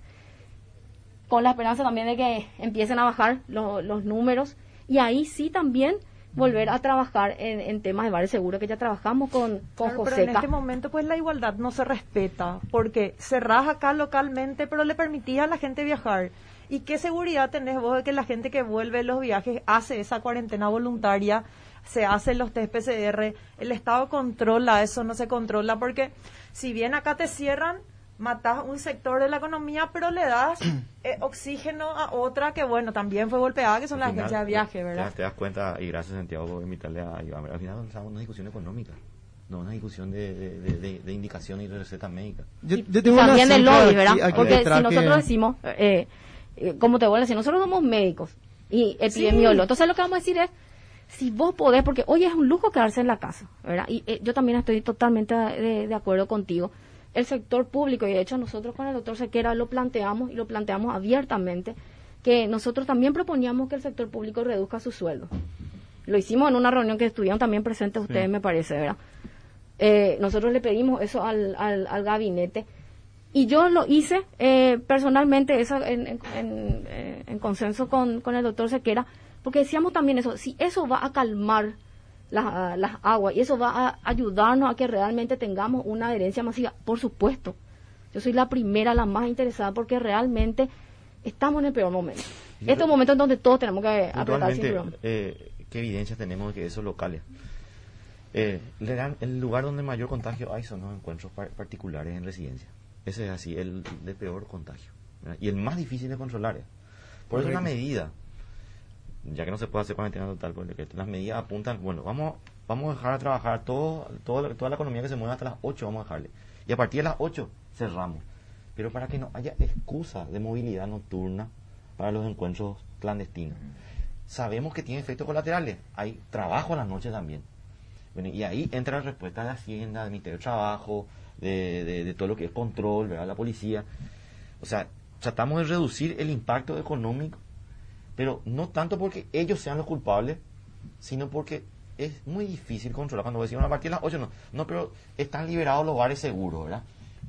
con 1.29 1.43
la 1.43 1.51
esperanza 1.51 1.83
también 1.83 2.07
de 2.07 2.17
que 2.17 2.47
empiecen 2.57 2.99
a 2.99 3.03
bajar 3.05 3.39
lo- 3.47 3.81
los 3.81 4.03
números 4.03 4.57
y 4.87 4.97
ahí 4.97 5.25
sí 5.25 5.49
también 5.49 5.95
volver 6.33 6.69
a 6.69 6.79
trabajar 6.79 7.35
en, 7.39 7.59
en 7.59 7.81
temas 7.81 8.05
de 8.05 8.11
bares 8.11 8.29
seguros 8.31 8.59
que 8.59 8.67
ya 8.67 8.77
trabajamos 8.77 9.29
con, 9.29 9.59
con 9.75 9.89
Claro, 9.89 10.03
pero 10.03 10.15
en 10.17 10.29
este 10.29 10.47
momento 10.47 10.89
pues 10.91 11.05
la 11.05 11.15
igualdad 11.17 11.53
no 11.55 11.71
se 11.71 11.83
respeta 11.85 12.59
porque 12.71 13.15
cerrás 13.19 13.67
acá 13.67 13.93
localmente 13.93 14.67
pero 14.67 14.83
le 14.83 14.95
permitís 14.95 15.39
a 15.39 15.47
la 15.47 15.57
gente 15.57 15.83
viajar. 15.83 16.31
¿Y 16.67 16.81
qué 16.81 16.97
seguridad 16.99 17.49
tenés 17.49 17.79
vos 17.81 17.95
de 17.97 18.03
que 18.03 18.11
la 18.11 18.23
gente 18.25 18.51
que 18.51 18.61
vuelve 18.63 19.03
los 19.03 19.19
viajes 19.21 19.61
hace 19.65 19.99
esa 19.99 20.19
cuarentena 20.19 20.67
voluntaria, 20.69 21.43
se 21.85 22.05
hacen 22.05 22.37
los 22.37 22.51
test 22.53 22.71
PCR, 22.71 23.33
el 23.59 23.71
Estado 23.71 24.09
controla 24.09 24.83
eso, 24.83 25.03
no 25.03 25.13
se 25.13 25.27
controla 25.27 25.77
porque 25.79 26.11
si 26.51 26.73
bien 26.73 26.93
acá 26.93 27.15
te 27.15 27.27
cierran, 27.27 27.77
matás 28.17 28.63
un 28.67 28.79
sector 28.79 29.21
de 29.21 29.29
la 29.29 29.37
economía 29.37 29.89
pero 29.93 30.11
le 30.11 30.21
das 30.25 30.59
eh, 31.03 31.17
oxígeno 31.21 31.89
a 31.89 32.11
otra 32.11 32.53
que 32.53 32.63
bueno, 32.63 32.91
también 32.93 33.29
fue 33.29 33.39
golpeada 33.39 33.79
que 33.79 33.87
son 33.87 33.99
las 33.99 34.09
agencias 34.11 34.41
de 34.41 34.45
viaje, 34.45 34.79
te- 34.79 34.83
¿verdad? 34.83 35.13
Te, 35.15 35.21
das 35.21 35.33
cuenta, 35.33 35.77
y 35.79 35.87
gracias 35.87 36.15
Santiago 36.17 36.45
por 36.45 36.61
invitarle 36.63 37.01
a 37.01 37.23
Iván. 37.23 37.45
Al 37.51 37.59
final 37.59 37.85
estamos 37.85 38.07
en 38.07 38.11
una 38.11 38.19
discusión 38.19 38.47
económica, 38.47 38.91
no 39.47 39.59
una 39.59 39.71
discusión 39.71 40.11
de, 40.11 40.33
de, 40.33 40.59
de, 40.59 40.77
de- 40.77 40.99
de 40.99 41.13
indicación 41.13 41.61
y 41.61 41.67
de 41.67 41.77
receta 41.79 42.07
médica. 42.09 42.43
Yo, 42.61 42.75
Y- 42.77 42.85
yo 42.89 42.99
y 42.99 43.03
tengo 43.03 43.17
una 43.17 43.27
también 43.27 43.51
el 43.51 43.57
cifra 43.61 43.83
lobby, 43.85 43.95
¿verdad? 43.95 44.13
aquí- 44.13 44.21
aquí 44.21 44.33
Porque 44.35 44.57
si 44.57 44.63
que- 44.63 44.69
nosotros 44.81 45.15
decimos, 45.15 45.55
eh, 45.63 46.07
eh, 46.57 46.75
como 46.77 46.99
te 46.99 47.07
voy 47.07 47.17
a 47.17 47.21
decir, 47.21 47.35
nosotros 47.37 47.61
somos 47.61 47.81
médicos 47.81 48.35
y 48.69 48.97
epidemiólogos. 48.99 49.63
Entonces 49.63 49.87
lo 49.87 49.95
que 49.95 50.01
vamos 50.01 50.17
a 50.17 50.19
decir 50.19 50.37
es, 50.37 50.49
si 51.09 51.29
vos 51.31 51.53
podés, 51.55 51.83
porque 51.83 52.03
hoy 52.07 52.23
es 52.23 52.33
un 52.33 52.47
lujo 52.47 52.71
quedarse 52.71 53.01
en 53.01 53.07
la 53.07 53.17
casa, 53.17 53.49
¿verdad? 53.63 53.85
Y 53.89 54.03
eh, 54.07 54.19
yo 54.23 54.33
también 54.33 54.57
estoy 54.59 54.79
totalmente 54.81 55.35
de, 55.35 55.87
de 55.87 55.93
acuerdo 55.93 56.27
contigo. 56.27 56.71
El 57.13 57.25
sector 57.25 57.65
público, 57.65 58.07
y 58.07 58.13
de 58.13 58.21
hecho 58.21 58.37
nosotros 58.37 58.75
con 58.75 58.87
el 58.87 58.93
doctor 58.93 59.17
Sequera 59.17 59.53
lo 59.55 59.67
planteamos 59.67 60.31
y 60.31 60.35
lo 60.35 60.45
planteamos 60.45 60.95
abiertamente, 60.95 61.75
que 62.23 62.47
nosotros 62.47 62.85
también 62.87 63.13
proponíamos 63.13 63.67
que 63.69 63.75
el 63.75 63.81
sector 63.81 64.07
público 64.09 64.43
reduzca 64.43 64.79
su 64.79 64.91
sueldo. 64.91 65.27
Lo 66.05 66.17
hicimos 66.17 66.49
en 66.49 66.55
una 66.55 66.71
reunión 66.71 66.97
que 66.97 67.05
estuvieron 67.05 67.39
también 67.39 67.63
presentes 67.63 68.01
ustedes, 68.01 68.29
me 68.29 68.39
parece, 68.41 68.75
¿verdad? 68.75 68.97
Eh, 69.79 70.17
nosotros 70.19 70.51
le 70.53 70.59
pedimos 70.61 71.01
eso 71.01 71.23
al, 71.23 71.55
al, 71.57 71.87
al 71.87 72.03
gabinete 72.03 72.65
y 73.31 73.45
yo 73.45 73.69
lo 73.69 73.85
hice 73.87 74.23
eh, 74.37 74.77
personalmente 74.85 75.59
eso 75.61 75.77
en, 75.77 76.05
en- 76.07 76.19
en, 76.35 76.83
eh, 76.87 77.23
en 77.27 77.39
consenso 77.39 77.87
con, 77.87 78.19
con 78.21 78.35
el 78.35 78.43
doctor 78.43 78.67
Sequera 78.69 79.05
porque 79.43 79.59
decíamos 79.59 79.93
también 79.93 80.17
eso 80.17 80.37
si 80.37 80.55
eso 80.59 80.87
va 80.87 81.03
a 81.05 81.11
calmar 81.11 81.73
las, 82.31 82.77
las 82.77 82.97
aguas 83.01 83.35
y 83.35 83.41
eso 83.41 83.57
va 83.57 83.87
a 83.89 83.99
ayudarnos 84.03 84.69
a 84.71 84.75
que 84.75 84.87
realmente 84.87 85.37
tengamos 85.37 85.83
una 85.85 86.07
adherencia 86.07 86.43
masiva 86.43 86.73
por 86.85 86.99
supuesto 86.99 87.55
yo 88.13 88.21
soy 88.21 88.33
la 88.33 88.49
primera 88.49 88.93
la 88.93 89.05
más 89.05 89.27
interesada 89.27 89.71
porque 89.71 89.97
realmente 89.99 90.69
estamos 91.23 91.61
en 91.61 91.67
el 91.67 91.73
peor 91.73 91.91
momento 91.91 92.21
este 92.59 92.73
es 92.73 92.81
un 92.81 92.89
momento 92.89 93.13
en 93.13 93.17
donde 93.17 93.37
todos 93.37 93.59
tenemos 93.59 93.81
que 93.81 94.11
apretar 94.13 94.51
el 94.51 94.59
eh, 95.03 95.51
¿qué 95.69 95.79
evidencias 95.79 96.17
tenemos 96.17 96.53
de 96.53 96.61
que 96.61 96.65
esos 96.67 96.83
locales? 96.83 97.21
Eh, 98.33 98.59
el 99.21 99.39
lugar 99.39 99.63
donde 99.63 99.81
mayor 99.81 100.07
contagio 100.07 100.53
hay 100.53 100.63
son 100.63 100.81
los 100.81 100.93
encuentros 100.93 101.31
par- 101.31 101.49
particulares 101.49 102.15
en 102.15 102.23
residencia. 102.23 102.67
Ese 103.05 103.25
es 103.25 103.31
así, 103.31 103.57
el 103.57 103.83
de 104.05 104.13
peor 104.13 104.45
contagio. 104.45 104.91
¿verdad? 105.23 105.37
Y 105.41 105.47
el 105.47 105.55
más 105.55 105.77
difícil 105.77 106.09
de 106.09 106.17
controlar. 106.17 106.57
¿eh? 106.57 106.63
Por 107.27 107.39
eso 107.39 107.49
una 107.49 107.61
medida, 107.61 108.11
ya 109.23 109.45
que 109.45 109.51
no 109.51 109.57
se 109.57 109.67
puede 109.67 109.83
hacer 109.83 109.95
cuarentena 109.95 110.25
total 110.25 110.53
por 110.53 110.63
el 110.63 110.69
decreto, 110.69 110.97
las 110.97 111.07
medidas 111.07 111.37
apuntan, 111.39 111.81
bueno, 111.81 112.03
vamos, 112.03 112.35
vamos 112.67 112.91
a 112.91 112.95
dejar 112.97 113.13
a 113.13 113.19
trabajar 113.19 113.63
todo, 113.65 114.09
todo 114.23 114.55
toda 114.55 114.69
la 114.69 114.75
economía 114.75 115.01
que 115.01 115.09
se 115.09 115.15
mueve 115.15 115.33
hasta 115.33 115.45
las 115.45 115.55
8, 115.61 115.85
vamos 115.85 116.01
a 116.01 116.03
dejarle. 116.05 116.29
Y 116.67 116.71
a 116.73 116.77
partir 116.77 116.99
de 116.99 117.09
las 117.09 117.15
8 117.19 117.49
cerramos. 117.75 118.19
Pero 118.75 118.91
para 118.91 119.07
que 119.07 119.17
no 119.17 119.29
haya 119.33 119.55
excusa 119.59 120.25
de 120.25 120.39
movilidad 120.39 120.87
nocturna 120.87 121.49
para 121.97 122.11
los 122.11 122.25
encuentros 122.25 122.77
clandestinos. 123.01 123.57
Sabemos 124.25 124.73
que 124.73 124.83
tiene 124.83 125.01
efectos 125.01 125.25
colaterales. 125.27 125.77
Hay 125.95 126.19
trabajo 126.29 126.73
a 126.73 126.77
las 126.77 126.87
noches 126.87 127.11
también. 127.11 127.41
Bueno, 128.13 128.29
y 128.29 128.43
ahí 128.43 128.69
entra 128.71 128.97
la 128.99 129.03
respuesta 129.03 129.43
de 129.43 129.49
Hacienda, 129.49 130.03
del 130.03 130.11
Ministerio 130.11 130.37
de 130.37 130.43
Trabajo, 130.43 131.07
de, 131.39 131.83
de- 131.83 132.03
de 132.05 132.13
todo 132.13 132.27
lo 132.29 132.35
que 132.35 132.45
es 132.45 132.51
control, 132.51 133.07
¿verdad? 133.09 133.27
la 133.27 133.35
policía. 133.35 133.83
O 134.61 134.65
sea, 134.65 134.87
tratamos 135.19 135.59
de 135.59 135.65
reducir 135.65 136.15
el 136.19 136.29
impacto 136.29 136.77
económico, 136.77 137.37
pero 138.19 138.41
no 138.43 138.67
tanto 138.67 138.99
porque 138.99 139.27
ellos 139.31 139.61
sean 139.61 139.77
los 139.77 139.85
culpables, 139.85 140.39
sino 140.99 141.29
porque 141.29 141.63
es 141.97 142.11
muy 142.27 142.43
difícil 142.45 142.91
controlar. 142.91 143.23
Cuando 143.23 143.41
decimos 143.41 143.63
a 143.63 143.69
partir 143.69 143.89
de 143.91 143.95
las 143.95 144.03
8, 144.03 144.17
no, 144.19 144.29
no, 144.51 144.67
pero 144.67 144.91
están 145.17 145.47
liberados 145.47 145.85
los 145.85 145.95
bares 145.95 146.19
seguros, 146.19 146.65
¿verdad? 146.65 146.83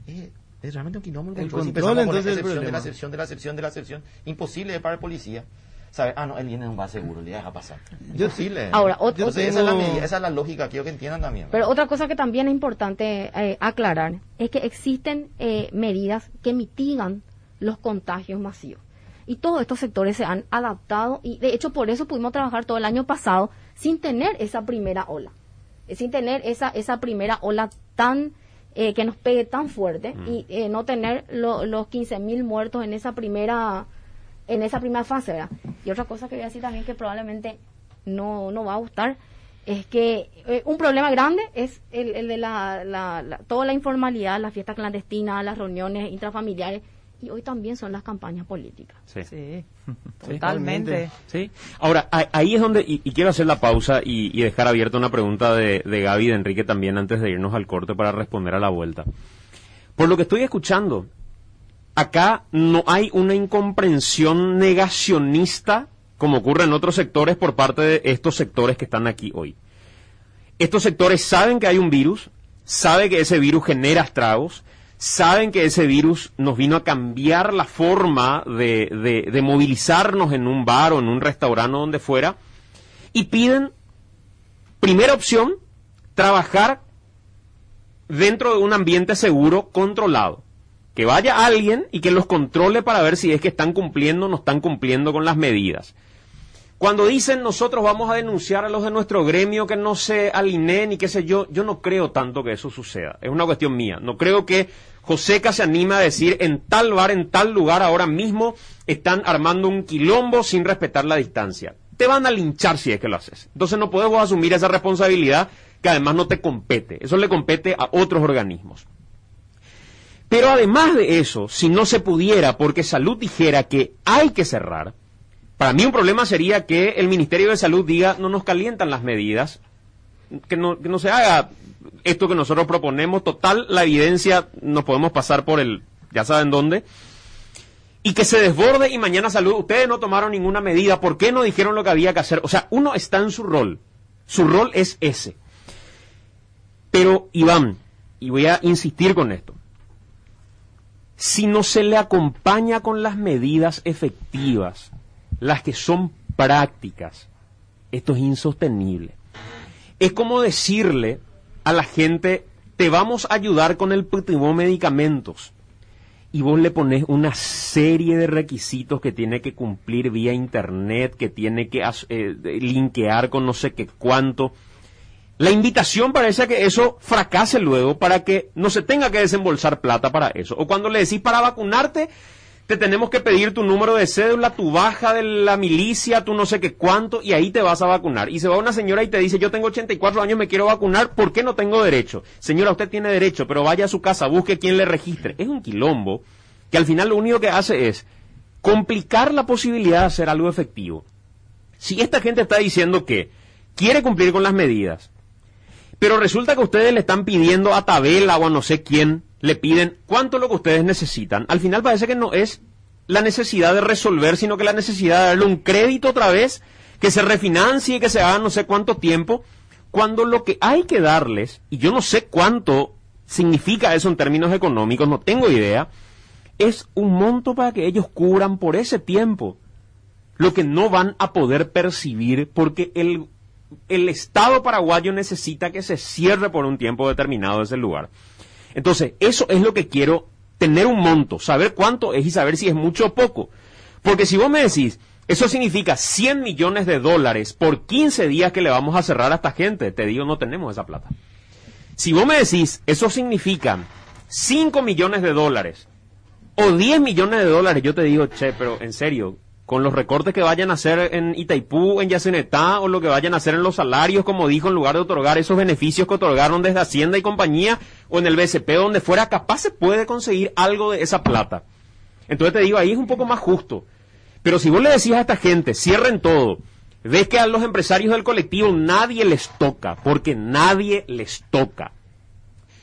Es, 0.09 0.31
es 0.61 0.75
realmente 0.75 0.99
un 0.99 1.05
quilombo 1.05 1.31
El 1.31 1.37
Si 1.37 1.43
control, 1.43 1.69
empezamos 1.69 1.93
a 1.93 1.95
poner 2.07 2.09
entonces, 2.09 2.33
es 2.33 2.39
el 2.39 2.39
excepción 2.41 2.65
de 2.65 2.73
la 2.73 2.79
excepción 2.79 3.11
de 3.13 3.17
la 3.19 3.23
excepción 3.23 3.55
de 3.57 3.63
la 3.63 3.69
excepción, 3.69 4.03
imposible 4.25 4.81
para 4.81 4.95
el 4.95 4.99
policía. 5.01 5.45
saber, 5.93 6.15
ah, 6.17 6.27
no, 6.27 6.39
él 6.39 6.47
viene 6.49 6.65
en 6.65 6.73
un 6.73 6.77
bar 6.77 6.89
seguro, 6.89 7.23
le 7.23 7.31
deja 7.31 7.53
pasar. 7.53 7.79
Yo- 8.13 8.25
Imposible. 8.25 8.71
Ahora, 8.73 8.97
otro- 8.99 9.27
Entonces, 9.27 9.47
esa, 9.51 9.61
es 9.61 9.67
la 9.67 9.75
medida, 9.77 10.05
esa 10.05 10.17
es 10.17 10.23
la 10.23 10.31
lógica, 10.31 10.69
quiero 10.69 10.83
que 10.83 10.91
entiendan 10.91 11.21
también. 11.21 11.47
Pero 11.53 11.69
otra 11.69 11.87
cosa 11.87 12.09
que 12.09 12.17
también 12.17 12.49
es 12.49 12.53
importante 12.53 13.31
eh, 13.33 13.57
aclarar 13.61 14.19
es 14.39 14.51
que 14.51 14.59
existen 14.59 15.29
eh, 15.39 15.69
medidas 15.73 16.31
que 16.43 16.53
mitigan 16.53 17.23
los 17.61 17.79
contagios 17.79 18.41
masivos. 18.41 18.83
Y 19.27 19.37
todos 19.37 19.61
estos 19.61 19.79
sectores 19.79 20.17
se 20.17 20.25
han 20.25 20.45
adaptado 20.51 21.21
y 21.23 21.39
de 21.39 21.55
hecho 21.55 21.71
por 21.73 21.91
eso 21.91 22.07
pudimos 22.07 22.33
trabajar 22.33 22.65
todo 22.65 22.79
el 22.79 22.85
año 22.85 23.05
pasado 23.05 23.51
sin 23.75 24.01
tener 24.01 24.37
esa 24.41 24.63
primera 24.67 25.05
ola, 25.09 25.31
eh, 25.89 25.95
sin 25.97 26.11
tener 26.11 26.43
esa, 26.45 26.69
esa 26.69 27.01
primera 27.01 27.39
ola 27.43 27.71
tan 27.97 28.33
eh, 28.75 28.95
que 28.95 29.05
nos 29.05 29.17
pegue 29.17 29.45
tan 29.45 29.69
fuerte 29.69 30.15
y 30.27 30.47
eh, 30.49 30.69
no 30.69 30.85
tener 30.85 31.25
lo- 31.31 31.67
los 31.67 31.89
15 31.89 32.19
mil 32.21 32.45
muertos 32.45 32.85
en 32.85 32.93
esa 32.93 33.13
primera 33.13 33.87
en 34.49 34.63
esa 34.63 34.81
primera 34.81 35.05
fase, 35.05 35.33
¿verdad? 35.33 35.51
Y 35.85 35.91
otra 35.93 36.05
cosa 36.05 36.29
que 36.29 36.35
voy 36.35 36.43
a 36.43 36.47
decir 36.47 36.63
también 36.63 36.85
que 36.85 36.95
probablemente 36.95 37.59
no, 38.05 38.51
no 38.51 38.65
va 38.65 38.75
a 38.75 38.79
gustar 38.79 39.17
es 39.67 39.87
que 39.87 40.29
eh, 40.47 40.63
un 40.65 40.77
problema 40.79 41.11
grande 41.11 41.43
es 41.55 41.81
el, 41.93 42.17
el 42.17 42.27
de 42.29 42.37
la, 42.39 42.83
la- 42.85 43.23
la- 43.23 43.39
toda 43.39 43.65
la 43.67 43.73
informalidad, 43.75 44.41
las 44.41 44.53
fiestas 44.53 44.75
clandestinas, 44.75 45.45
las 45.45 45.59
reuniones 45.59 46.11
intrafamiliares 46.11 46.83
y 47.23 47.31
hoy 47.31 47.43
también 47.43 47.77
son 47.77 47.93
las 47.93 48.03
campañas 48.03 48.47
políticas. 48.47 48.97
Sí. 49.07 49.65
Totalmente. 50.27 51.11
Sí. 51.27 51.51
Ahora, 51.79 52.09
ahí 52.11 52.55
es 52.55 52.61
donde, 52.61 52.81
y, 52.81 53.01
y 53.05 53.13
quiero 53.13 53.31
hacer 53.31 53.47
la 53.47 53.61
pausa 53.61 54.01
y, 54.05 54.37
y 54.39 54.43
dejar 54.43 54.69
abierta 54.69 54.99
una 54.99 55.11
pregunta 55.11 55.55
de, 55.55 55.83
de 55.85 56.01
Gaby 56.01 56.25
y 56.25 56.29
de 56.29 56.35
Enrique 56.35 56.65
también 56.65 56.99
antes 56.99 57.21
de 57.21 57.31
irnos 57.31 57.55
al 57.55 57.67
corte 57.67 57.95
para 57.95 58.13
responder 58.13 58.55
a 58.55 58.61
la 58.61 58.69
vuelta. 58.69 59.05
Por 59.97 60.09
lo 60.09 60.17
que 60.17 60.23
estoy 60.23 60.43
escuchando, 60.43 61.07
acá 61.95 62.45
no 62.53 62.85
hay 62.87 63.11
una 63.13 63.35
incomprensión 63.35 64.59
negacionista 64.59 65.89
como 66.21 66.37
ocurre 66.37 66.65
en 66.65 66.75
otros 66.75 66.97
sectores 66.97 67.37
por 67.37 67.55
parte 67.55 67.81
de 67.81 68.03
estos 68.05 68.37
sectores 68.37 68.77
que 68.77 68.85
están 68.85 69.07
aquí 69.07 69.33
hoy. 69.35 69.57
Estos 70.59 70.83
sectores 70.83 71.25
saben 71.25 71.59
que 71.59 71.67
hay 71.67 71.79
un 71.79 71.89
virus, 71.89 72.29
saben 72.65 73.09
que 73.09 73.21
ese 73.21 73.39
virus 73.39 73.65
genera 73.65 74.03
estragos, 74.03 74.63
saben 75.01 75.51
que 75.51 75.65
ese 75.65 75.87
virus 75.87 76.31
nos 76.37 76.59
vino 76.59 76.77
a 76.77 76.85
cambiar 76.85 77.55
la 77.55 77.65
forma 77.65 78.45
de, 78.47 78.87
de- 78.93 79.31
de 79.33 79.43
movilizarnos 79.43 80.35
en 80.35 80.47
un 80.47 80.67
bar 80.67 80.93
o 80.93 80.99
en 80.99 81.09
un 81.09 81.23
restaurante 81.23 81.75
o 81.75 81.81
donde 81.81 81.99
fuera, 81.99 82.37
y 83.15 83.25
piden, 83.25 83.73
primera 84.79 85.15
opción, 85.15 85.55
trabajar 86.15 86.83
dentro 88.09 88.53
de 88.53 88.59
un 88.63 88.75
ambiente 88.75 89.17
seguro, 89.17 89.71
controlado. 89.73 90.43
Que 90.95 91.07
vaya 91.07 91.47
alguien 91.47 91.87
y 91.93 92.01
que 92.01 92.11
los 92.11 92.27
controle 92.27 92.83
para 92.83 93.01
ver 93.01 93.17
si 93.17 93.33
es 93.33 93.41
que 93.41 93.49
están 93.49 93.73
cumpliendo 93.73 94.27
o 94.27 94.29
no 94.29 94.37
están 94.37 94.61
cumpliendo 94.61 95.15
con 95.15 95.25
las 95.25 95.37
medidas. 95.37 95.95
Cuando 96.77 97.07
dicen 97.07 97.43
nosotros 97.43 97.83
vamos 97.85 98.11
a 98.11 98.15
denunciar 98.15 98.65
a 98.65 98.69
los 98.69 98.83
de 98.83 98.91
nuestro 98.91 99.25
gremio 99.25 99.67
que 99.67 99.77
no 99.77 99.95
se 99.95 100.31
alineen 100.31 100.93
y 100.93 100.97
qué 100.99 101.09
sé 101.09 101.25
yo, 101.25 101.47
yo 101.51 101.63
no 101.65 101.81
creo 101.81 102.11
tanto 102.11 102.43
que 102.43 102.53
eso 102.53 102.71
suceda. 102.71 103.19
Es 103.23 103.31
una 103.31 103.45
cuestión 103.47 103.77
mía. 103.77 103.99
No 104.01 104.17
creo 104.17 104.45
que 104.47 104.69
Joseca 105.03 105.53
se 105.53 105.63
anime 105.63 105.95
a 105.95 105.99
decir 105.99 106.37
en 106.41 106.61
tal 106.61 106.93
bar, 106.93 107.11
en 107.11 107.31
tal 107.31 107.53
lugar 107.53 107.83
ahora 107.83 108.07
mismo 108.07 108.55
están 108.87 109.23
armando 109.25 109.69
un 109.69 109.85
quilombo 109.85 110.43
sin 110.43 110.65
respetar 110.65 111.05
la 111.05 111.17
distancia. 111.17 111.75
Te 111.97 112.07
van 112.07 112.27
a 112.27 112.31
linchar 112.31 112.79
si 112.79 112.93
es 112.93 113.01
que 113.01 113.09
lo 113.09 113.17
haces. 113.17 113.49
Entonces 113.53 113.79
no 113.79 113.91
podemos 113.91 114.23
asumir 114.23 114.53
esa 114.53 114.69
responsabilidad 114.69 115.49
que 115.83 115.89
además 115.89 116.15
no 116.15 116.29
te 116.29 116.41
compete. 116.41 116.99
Eso 117.05 117.17
le 117.17 117.29
compete 117.29 117.75
a 117.79 117.89
otros 117.93 118.23
organismos. 118.23 118.87
Pero 120.29 120.49
además 120.49 120.95
de 120.95 121.19
eso, 121.19 121.49
si 121.49 121.69
no 121.69 121.85
se 121.87 122.01
pudiera, 122.01 122.57
porque 122.57 122.85
salud 122.85 123.19
dijera 123.19 123.65
que 123.65 123.95
hay 124.05 124.31
que 124.31 124.45
cerrar, 124.45 124.95
para 125.57 125.73
mí 125.73 125.85
un 125.85 125.93
problema 125.93 126.25
sería 126.25 126.67
que 126.67 126.91
el 126.91 127.09
Ministerio 127.09 127.51
de 127.51 127.57
Salud 127.57 127.85
diga 127.85 128.17
no 128.19 128.29
nos 128.29 128.45
calientan 128.45 128.91
las 128.91 129.03
medidas, 129.03 129.61
que 130.49 130.57
no, 130.57 130.79
que 130.79 130.89
no 130.89 130.99
se 130.99 131.11
haga 131.11 131.51
esto 132.05 132.29
que 132.29 132.35
nosotros 132.35 132.67
proponemos, 132.67 133.25
total, 133.25 133.67
la 133.69 133.85
evidencia 133.85 134.49
nos 134.61 134.85
podemos 134.85 135.13
pasar 135.13 135.45
por 135.45 135.61
el, 135.61 135.83
ya 136.13 136.25
saben 136.25 136.51
dónde, 136.51 136.85
y 138.03 138.15
que 138.15 138.25
se 138.25 138.41
desborde 138.41 138.91
y 138.91 138.99
mañana 138.99 139.31
salud, 139.31 139.55
ustedes 139.59 139.89
no 139.89 139.99
tomaron 139.99 140.33
ninguna 140.33 140.61
medida, 140.61 141.01
¿por 141.01 141.17
qué 141.17 141.33
no 141.33 141.43
dijeron 141.43 141.75
lo 141.75 141.85
que 141.85 141.91
había 141.91 142.15
que 142.15 142.21
hacer? 142.21 142.41
O 142.43 142.49
sea, 142.49 142.67
uno 142.71 142.95
está 142.95 143.19
en 143.19 143.31
su 143.31 143.43
rol, 143.43 143.79
su 144.27 144.47
rol 144.47 144.71
es 144.75 144.97
ese. 145.01 145.37
Pero, 146.91 147.29
Iván, 147.33 147.77
y 148.19 148.31
voy 148.31 148.47
a 148.47 148.59
insistir 148.63 149.15
con 149.15 149.33
esto, 149.33 149.55
si 151.17 151.47
no 151.47 151.63
se 151.63 151.83
le 151.83 151.97
acompaña 151.97 152.81
con 152.81 153.03
las 153.03 153.17
medidas 153.17 153.83
efectivas, 153.85 154.91
las 155.39 155.63
que 155.63 155.73
son 155.73 156.13
prácticas, 156.37 157.29
esto 157.93 158.15
es 158.15 158.21
insostenible. 158.21 159.20
Es 160.01 160.13
como 160.13 160.41
decirle 160.41 161.21
a 161.63 161.73
la 161.75 161.85
gente, 161.85 162.47
te 162.77 162.89
vamos 162.89 163.27
a 163.29 163.35
ayudar 163.35 163.77
con 163.77 163.93
el 163.93 164.07
de 164.07 164.55
medicamentos. 164.55 165.53
Y 166.33 166.41
vos 166.41 166.59
le 166.59 166.71
pones 166.71 167.05
una 167.07 167.35
serie 167.35 168.17
de 168.17 168.27
requisitos 168.27 169.01
que 169.03 169.13
tiene 169.13 169.43
que 169.43 169.55
cumplir 169.55 170.11
vía 170.11 170.33
internet, 170.33 171.15
que 171.17 171.29
tiene 171.29 171.69
que 171.69 171.83
eh, 172.09 172.35
linkear 172.61 173.29
con 173.29 173.45
no 173.45 173.53
sé 173.53 173.75
qué 173.75 173.87
cuánto. 173.87 174.53
La 175.37 175.51
invitación 175.51 176.13
parece 176.15 176.49
que 176.49 176.65
eso 176.65 176.97
fracase 177.01 177.59
luego 177.59 177.99
para 177.99 178.25
que 178.25 178.51
no 178.55 178.71
se 178.71 178.81
tenga 178.83 179.11
que 179.11 179.21
desembolsar 179.21 179.83
plata 179.83 180.11
para 180.11 180.29
eso. 180.29 180.55
O 180.57 180.67
cuando 180.67 180.89
le 180.89 181.01
decís 181.01 181.21
para 181.21 181.43
vacunarte, 181.43 182.09
te 182.71 182.77
tenemos 182.77 183.11
que 183.11 183.19
pedir 183.19 183.53
tu 183.53 183.65
número 183.65 183.97
de 183.97 184.07
cédula, 184.07 184.55
tu 184.55 184.71
baja 184.71 185.13
de 185.13 185.25
la 185.25 185.57
milicia, 185.57 186.25
tu 186.25 186.35
no 186.35 186.47
sé 186.47 186.61
qué 186.61 186.75
cuánto, 186.75 187.21
y 187.21 187.33
ahí 187.33 187.51
te 187.51 187.63
vas 187.63 187.83
a 187.83 187.87
vacunar. 187.87 188.29
Y 188.29 188.39
se 188.39 188.47
va 188.47 188.59
una 188.59 188.73
señora 188.73 189.03
y 189.03 189.09
te 189.09 189.19
dice, 189.19 189.41
yo 189.41 189.51
tengo 189.51 189.67
84 189.67 190.23
años, 190.23 190.39
me 190.39 190.47
quiero 190.47 190.67
vacunar, 190.67 191.17
¿por 191.17 191.33
qué 191.33 191.43
no 191.43 191.57
tengo 191.57 191.83
derecho? 191.83 192.23
Señora, 192.39 192.71
usted 192.71 192.89
tiene 192.89 193.09
derecho, 193.09 193.49
pero 193.49 193.65
vaya 193.65 193.87
a 193.87 193.89
su 193.89 194.01
casa, 194.01 194.29
busque 194.29 194.61
quien 194.61 194.77
le 194.77 194.85
registre. 194.85 195.35
Es 195.37 195.49
un 195.49 195.63
quilombo 195.63 196.23
que 196.71 196.79
al 196.79 196.87
final 196.87 197.09
lo 197.09 197.17
único 197.17 197.41
que 197.41 197.49
hace 197.49 197.89
es 197.89 198.07
complicar 198.61 199.35
la 199.35 199.47
posibilidad 199.47 200.01
de 200.01 200.07
hacer 200.07 200.29
algo 200.29 200.49
efectivo. 200.49 201.05
Si 201.77 202.01
esta 202.01 202.21
gente 202.21 202.43
está 202.43 202.59
diciendo 202.59 203.05
que 203.05 203.31
quiere 203.75 204.01
cumplir 204.01 204.31
con 204.31 204.45
las 204.45 204.53
medidas, 204.53 205.11
pero 206.01 206.19
resulta 206.19 206.57
que 206.57 206.63
ustedes 206.63 206.93
le 206.93 207.01
están 207.01 207.25
pidiendo 207.25 207.73
a 207.75 207.85
Tabela 207.85 208.37
o 208.39 208.47
a 208.47 208.51
no 208.51 208.63
sé 208.63 208.83
quién 208.83 209.23
le 209.39 209.55
piden 209.55 209.99
cuánto 210.07 210.37
es 210.37 210.41
lo 210.41 210.49
que 210.49 210.57
ustedes 210.57 210.83
necesitan, 210.83 211.47
al 211.49 211.61
final 211.61 211.83
parece 211.83 212.09
que 212.09 212.17
no 212.17 212.33
es 212.33 212.63
la 213.07 213.21
necesidad 213.21 213.75
de 213.75 213.81
resolver, 213.81 214.37
sino 214.37 214.57
que 214.57 214.65
la 214.65 214.73
necesidad 214.73 215.21
de 215.21 215.27
darle 215.27 215.45
un 215.45 215.57
crédito 215.59 216.09
otra 216.09 216.31
vez, 216.31 216.63
que 217.01 217.11
se 217.11 217.23
refinancie, 217.23 218.01
que 218.01 218.09
se 218.09 218.21
haga 218.21 218.39
no 218.39 218.51
sé 218.51 218.67
cuánto 218.67 218.97
tiempo, 218.97 219.43
cuando 219.91 220.25
lo 220.25 220.45
que 220.45 220.59
hay 220.61 220.85
que 220.85 221.01
darles, 221.01 221.61
y 221.71 221.79
yo 221.79 221.93
no 221.93 222.03
sé 222.03 222.27
cuánto 222.27 222.95
significa 223.27 223.95
eso 223.95 224.09
en 224.09 224.17
términos 224.17 224.53
económicos, 224.53 225.09
no 225.09 225.21
tengo 225.21 225.51
idea, 225.51 225.89
es 226.59 226.89
un 226.95 227.13
monto 227.13 227.55
para 227.55 227.73
que 227.73 227.87
ellos 227.87 228.09
cubran 228.09 228.59
por 228.59 228.77
ese 228.77 228.99
tiempo 228.99 229.59
lo 230.37 230.55
que 230.55 230.65
no 230.65 230.89
van 230.89 231.17
a 231.19 231.33
poder 231.33 231.73
percibir 231.73 232.49
porque 232.51 232.93
el, 232.95 233.27
el 233.89 234.09
Estado 234.09 234.63
paraguayo 234.63 235.13
necesita 235.13 235.71
que 235.71 235.83
se 235.83 235.97
cierre 235.97 236.51
por 236.51 236.65
un 236.65 236.79
tiempo 236.79 237.09
determinado 237.09 237.63
ese 237.63 237.77
lugar. 237.77 238.11
Entonces, 238.75 239.15
eso 239.21 239.47
es 239.49 239.61
lo 239.61 239.75
que 239.75 239.89
quiero, 239.89 240.29
tener 240.59 240.87
un 240.87 241.01
monto, 241.01 241.39
saber 241.39 241.75
cuánto 241.75 242.15
es 242.15 242.27
y 242.27 242.31
saber 242.31 242.57
si 242.57 242.69
es 242.69 242.75
mucho 242.75 243.07
o 243.07 243.15
poco. 243.15 243.51
Porque 244.03 244.27
si 244.27 244.37
vos 244.37 244.51
me 244.51 244.63
decís, 244.63 245.01
eso 245.27 245.49
significa 245.49 245.97
100 245.97 246.41
millones 246.41 246.87
de 246.87 246.99
dólares 246.99 247.53
por 247.53 247.87
15 247.87 248.29
días 248.29 248.53
que 248.53 248.61
le 248.61 248.71
vamos 248.71 248.97
a 248.97 249.03
cerrar 249.03 249.33
a 249.33 249.37
esta 249.37 249.53
gente, 249.53 249.93
te 249.93 250.07
digo, 250.07 250.25
no 250.25 250.39
tenemos 250.39 250.73
esa 250.73 250.87
plata. 250.87 251.09
Si 251.97 252.13
vos 252.13 252.27
me 252.27 252.37
decís, 252.37 252.83
eso 252.87 253.11
significa 253.11 253.79
5 254.29 254.83
millones 254.83 255.23
de 255.23 255.33
dólares 255.33 255.89
o 256.57 256.73
10 256.73 257.01
millones 257.01 257.41
de 257.41 257.47
dólares, 257.47 257.83
yo 257.83 257.95
te 257.95 258.03
digo, 258.03 258.27
che, 258.27 258.53
pero 258.53 258.81
en 258.81 258.93
serio, 258.93 259.39
con 259.71 259.85
los 259.85 259.93
recortes 259.93 260.35
que 260.35 260.43
vayan 260.43 260.73
a 260.73 260.75
hacer 260.75 261.15
en 261.15 261.33
Itaipú, 261.37 262.01
en 262.01 262.09
Yacenetá, 262.09 262.81
o 262.81 262.89
lo 262.89 263.01
que 263.01 263.07
vayan 263.07 263.35
a 263.35 263.37
hacer 263.37 263.55
en 263.55 263.63
los 263.63 263.77
salarios, 263.77 264.25
como 264.25 264.49
dijo, 264.49 264.67
en 264.67 264.75
lugar 264.75 264.97
de 264.97 265.03
otorgar 265.03 265.39
esos 265.39 265.57
beneficios 265.57 266.09
que 266.09 266.15
otorgaron 266.15 266.61
desde 266.61 266.81
Hacienda 266.81 267.17
y 267.17 267.23
compañía, 267.23 267.79
o 268.09 268.19
en 268.19 268.27
el 268.27 268.35
BCP, 268.35 268.69
donde 268.71 269.01
fuera 269.01 269.29
capaz 269.29 269.59
se 269.59 269.71
puede 269.71 270.07
conseguir 270.07 270.53
algo 270.57 270.91
de 270.91 271.03
esa 271.03 271.23
plata. 271.23 271.63
Entonces 272.27 272.53
te 272.53 272.59
digo, 272.63 272.79
ahí 272.79 272.91
es 272.91 272.99
un 272.99 273.07
poco 273.07 273.27
más 273.27 273.39
justo. 273.39 273.85
Pero 274.43 274.59
si 274.59 274.71
vos 274.71 274.83
le 274.83 274.91
decís 274.91 275.13
a 275.13 275.21
esta 275.21 275.37
gente, 275.37 275.73
cierren 275.75 276.19
todo, 276.19 276.59
ves 277.05 277.29
que 277.29 277.39
a 277.39 277.47
los 277.47 277.63
empresarios 277.63 278.13
del 278.13 278.25
colectivo 278.25 278.73
nadie 278.73 279.25
les 279.25 279.51
toca, 279.57 279.95
porque 280.03 280.35
nadie 280.35 281.05
les 281.07 281.45
toca. 281.49 281.93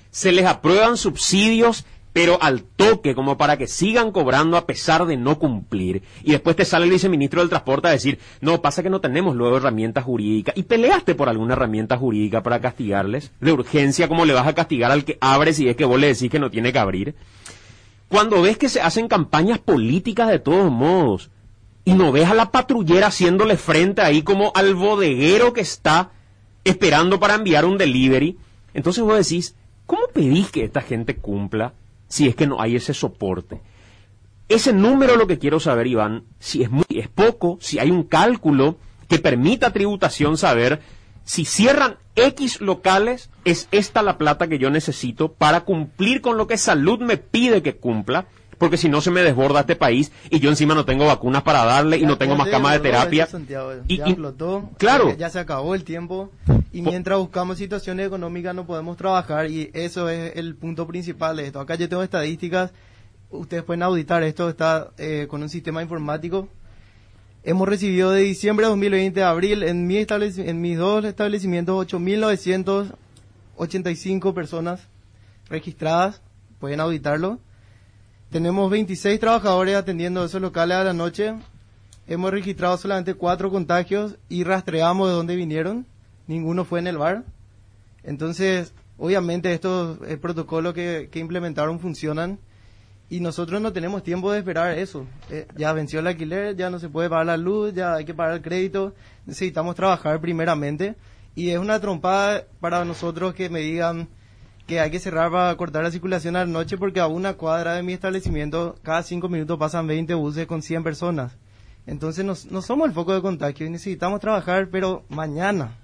Se 0.09 0.31
les 0.31 0.45
aprueban 0.45 0.95
subsidios 0.95 1.85
pero 2.17 2.41
al 2.41 2.63
toque, 2.63 3.13
como 3.13 3.37
para 3.37 3.57
que 3.57 3.67
sigan 3.67 4.11
cobrando 4.11 4.57
a 4.57 4.65
pesar 4.65 5.05
de 5.05 5.17
no 5.17 5.37
cumplir. 5.37 6.01
Y 6.23 6.31
después 6.31 6.55
te 6.55 6.65
sale 6.65 6.85
el 6.85 6.91
viceministro 6.91 7.41
del 7.41 7.49
Transporte 7.49 7.89
a 7.89 7.91
decir, 7.91 8.17
no, 8.41 8.59
pasa 8.59 8.81
que 8.81 8.89
no 8.89 9.01
tenemos 9.01 9.35
luego 9.35 9.57
herramientas 9.57 10.03
jurídicas. 10.03 10.57
Y 10.57 10.63
peleaste 10.63 11.13
por 11.13 11.29
alguna 11.29 11.53
herramienta 11.53 11.95
jurídica 11.95 12.41
para 12.41 12.59
castigarles. 12.59 13.31
De 13.39 13.51
urgencia, 13.51 14.07
como 14.07 14.25
le 14.25 14.33
vas 14.33 14.47
a 14.47 14.55
castigar 14.55 14.89
al 14.89 15.05
que 15.05 15.19
abre 15.21 15.53
si 15.53 15.69
es 15.69 15.75
que 15.75 15.85
vos 15.85 15.99
le 15.99 16.07
decís 16.07 16.31
que 16.31 16.39
no 16.39 16.49
tiene 16.49 16.73
que 16.73 16.79
abrir? 16.79 17.13
Cuando 18.07 18.41
ves 18.41 18.57
que 18.57 18.69
se 18.69 18.81
hacen 18.81 19.07
campañas 19.07 19.59
políticas 19.59 20.27
de 20.27 20.39
todos 20.39 20.71
modos, 20.71 21.29
y 21.85 21.93
no 21.93 22.11
ves 22.11 22.27
a 22.27 22.33
la 22.33 22.49
patrullera 22.49 23.09
haciéndole 23.09 23.57
frente 23.57 24.01
ahí 24.01 24.23
como 24.23 24.51
al 24.55 24.73
bodeguero 24.73 25.53
que 25.53 25.61
está 25.61 26.09
esperando 26.63 27.19
para 27.19 27.35
enviar 27.35 27.63
un 27.63 27.77
delivery, 27.77 28.39
entonces 28.73 29.03
vos 29.03 29.19
decís, 29.19 29.55
¿cómo 29.85 30.07
pedís 30.11 30.49
que 30.49 30.63
esta 30.63 30.81
gente 30.81 31.17
cumpla 31.17 31.73
si 32.07 32.27
es 32.27 32.35
que 32.35 32.47
no 32.47 32.61
hay 32.61 32.75
ese 32.75 32.93
soporte. 32.93 33.61
Ese 34.49 34.71
número 34.71 35.17
lo 35.17 35.27
que 35.27 35.39
quiero 35.39 35.59
saber, 35.59 35.87
Iván, 35.87 36.23
si 36.39 36.63
es 36.63 36.71
muy, 36.71 36.85
es 36.89 37.09
poco, 37.09 37.57
si 37.61 37.79
hay 37.79 37.91
un 37.91 38.03
cálculo 38.03 38.77
que 39.09 39.19
permita 39.19 39.73
tributación 39.73 40.37
saber 40.37 40.81
si 41.27 41.43
cierran 41.43 41.97
X 42.15 42.61
locales, 42.61 43.29
es 43.43 43.67
esta 43.71 44.01
la 44.01 44.17
plata 44.17 44.47
que 44.47 44.59
yo 44.59 44.69
necesito 44.69 45.33
para 45.33 45.61
cumplir 45.65 46.21
con 46.21 46.37
lo 46.37 46.47
que 46.47 46.57
salud 46.57 46.99
me 46.99 47.17
pide 47.17 47.61
que 47.61 47.75
cumpla, 47.75 48.27
porque 48.57 48.77
si 48.77 48.89
no 48.89 49.01
se 49.01 49.11
me 49.11 49.21
desborda 49.21 49.59
este 49.61 49.75
país 49.75 50.11
y 50.29 50.39
yo 50.39 50.49
encima 50.49 50.73
no 50.73 50.85
tengo 50.85 51.05
vacunas 51.05 51.43
para 51.43 51.63
darle 51.63 51.97
y 51.97 52.05
no 52.05 52.17
tengo 52.17 52.35
más 52.35 52.49
camas 52.49 52.73
de 52.73 52.79
terapia. 52.79 53.27
y, 53.87 53.97
ya 53.97 54.05
claro. 54.77 55.15
Ya, 55.15 55.29
se 55.29 55.39
acabó 55.39 55.75
el 55.75 55.83
tiempo 55.83 56.31
y 56.71 56.81
mientras 56.81 57.19
buscamos 57.19 57.57
situaciones 57.57 58.07
económicas 58.07 58.55
no 58.55 58.65
podemos 58.65 58.95
trabajar 58.97 59.51
y 59.51 59.69
eso 59.73 60.09
es 60.09 60.35
el 60.35 60.55
punto 60.55 60.87
principal 60.87 61.37
de 61.37 61.45
esto. 61.47 61.59
Acá 61.59 61.75
yo 61.75 61.87
tengo 61.87 62.01
estadísticas, 62.03 62.71
ustedes 63.29 63.63
pueden 63.63 63.83
auditar 63.83 64.23
esto, 64.23 64.49
está 64.49 64.89
eh, 64.97 65.27
con 65.29 65.43
un 65.43 65.49
sistema 65.49 65.81
informático. 65.81 66.49
Hemos 67.43 67.69
recibido 67.69 68.11
de 68.11 68.21
diciembre 68.21 68.65
de 68.65 68.71
2020 68.71 69.23
a 69.23 69.29
abril 69.29 69.63
en, 69.63 69.87
mi 69.87 69.97
en 69.97 70.61
mis 70.61 70.77
dos 70.77 71.05
establecimientos 71.05 71.87
8.985 71.87 74.33
personas 74.33 74.81
registradas, 75.49 76.21
pueden 76.59 76.81
auditarlo 76.81 77.39
tenemos 78.29 78.69
26 78.69 79.19
trabajadores 79.19 79.75
atendiendo 79.75 80.23
esos 80.23 80.41
locales 80.41 80.77
a 80.77 80.83
la 80.83 80.93
noche. 80.93 81.33
Hemos 82.07 82.31
registrado 82.31 82.77
solamente 82.77 83.13
cuatro 83.13 83.49
contagios 83.49 84.15
y 84.29 84.43
rastreamos 84.43 85.07
de 85.07 85.15
dónde 85.15 85.35
vinieron. 85.35 85.85
Ninguno 86.27 86.65
fue 86.65 86.79
en 86.79 86.87
el 86.87 86.97
bar. 86.97 87.23
Entonces, 88.03 88.73
obviamente 88.97 89.53
estos 89.53 89.99
eh, 90.07 90.17
protocolos 90.17 90.73
que, 90.73 91.09
que, 91.11 91.19
implementaron 91.19 91.79
funcionan 91.79 92.39
y 93.09 93.21
nosotros 93.21 93.61
no 93.61 93.71
tenemos 93.71 94.03
tiempo 94.03 94.31
de 94.31 94.39
esperar 94.39 94.77
eso. 94.77 95.05
Eh, 95.29 95.47
ya 95.55 95.71
venció 95.71 95.99
el 95.99 96.07
alquiler, 96.07 96.55
ya 96.55 96.69
no 96.69 96.79
se 96.79 96.89
puede 96.89 97.09
pagar 97.09 97.27
la 97.27 97.37
luz, 97.37 97.73
ya 97.73 97.95
hay 97.95 98.05
que 98.05 98.13
pagar 98.13 98.35
el 98.35 98.41
crédito. 98.41 98.93
Necesitamos 99.25 99.75
trabajar 99.75 100.19
primeramente 100.19 100.95
y 101.35 101.51
es 101.51 101.59
una 101.59 101.79
trompada 101.79 102.45
para 102.59 102.83
nosotros 102.83 103.33
que 103.33 103.49
me 103.49 103.61
digan 103.61 104.09
que 104.67 104.81
hay 104.81 104.91
que 104.91 104.99
cerrar 104.99 105.31
para 105.31 105.55
cortar 105.55 105.83
la 105.83 105.91
circulación 105.91 106.35
a 106.35 106.39
la 106.39 106.45
noche 106.45 106.77
porque 106.77 106.99
a 106.99 107.07
una 107.07 107.33
cuadra 107.33 107.73
de 107.73 107.83
mi 107.83 107.93
establecimiento 107.93 108.75
cada 108.83 109.01
cinco 109.01 109.29
minutos 109.29 109.57
pasan 109.57 109.87
20 109.87 110.13
buses 110.13 110.45
con 110.45 110.61
100 110.61 110.83
personas. 110.83 111.37
Entonces 111.85 112.25
no, 112.25 112.33
no 112.51 112.61
somos 112.61 112.87
el 112.87 112.93
foco 112.93 113.15
de 113.15 113.21
contagio 113.21 113.65
y 113.65 113.69
necesitamos 113.69 114.19
trabajar, 114.19 114.67
pero 114.69 115.05
mañana. 115.07 115.77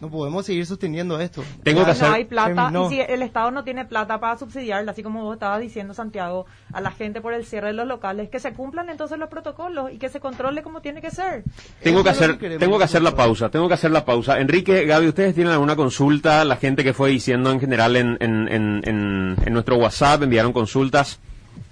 No 0.00 0.10
podemos 0.10 0.44
seguir 0.44 0.66
sosteniendo 0.66 1.20
esto. 1.20 1.42
Tengo 1.62 1.80
Ya 1.80 1.84
que 1.86 1.90
hacer- 1.92 2.08
No 2.08 2.14
hay 2.14 2.24
plata. 2.24 2.70
Y 2.86 2.88
si 2.88 3.00
el 3.00 3.22
Estado 3.22 3.50
no 3.52 3.64
tiene 3.64 3.84
plata 3.84 4.18
para 4.20 4.36
subsidiarla, 4.36 4.90
así 4.92 5.02
como 5.02 5.22
vos 5.22 5.34
estabas 5.34 5.60
diciendo, 5.60 5.94
Santiago, 5.94 6.46
a 6.72 6.80
la 6.80 6.90
gente 6.90 7.20
por 7.20 7.32
el 7.32 7.44
cierre 7.46 7.68
de 7.68 7.74
los 7.74 7.86
locales, 7.86 8.28
que 8.28 8.40
se 8.40 8.52
cumplan 8.52 8.90
entonces 8.90 9.18
los 9.18 9.28
protocolos 9.28 9.92
y 9.92 9.98
que 9.98 10.08
se 10.08 10.20
controle 10.20 10.62
como 10.62 10.80
tiene 10.80 11.00
que 11.00 11.10
ser. 11.10 11.44
Tengo 11.82 12.02
que 12.02 12.10
Eso 12.10 12.24
hacer, 12.24 12.38
que 12.38 12.58
tengo 12.58 12.76
que 12.76 12.84
hacer 12.84 13.02
la 13.02 13.14
pausa, 13.14 13.48
tengo 13.50 13.68
que 13.68 13.74
hacer 13.74 13.92
la 13.92 14.04
pausa. 14.04 14.40
Enrique, 14.40 14.84
Gaby, 14.84 15.08
¿ustedes 15.08 15.34
tienen 15.34 15.52
alguna 15.52 15.76
consulta? 15.76 16.44
La 16.44 16.56
gente 16.56 16.82
que 16.84 16.92
fue 16.92 17.10
diciendo 17.10 17.50
en 17.52 17.60
general 17.60 17.96
en, 17.96 18.16
en, 18.20 18.48
en, 18.48 18.80
en- 18.84 19.36
en 19.44 19.52
nuestro 19.52 19.76
WhatsApp 19.76 20.22
enviaron 20.24 20.52
consultas. 20.52 21.20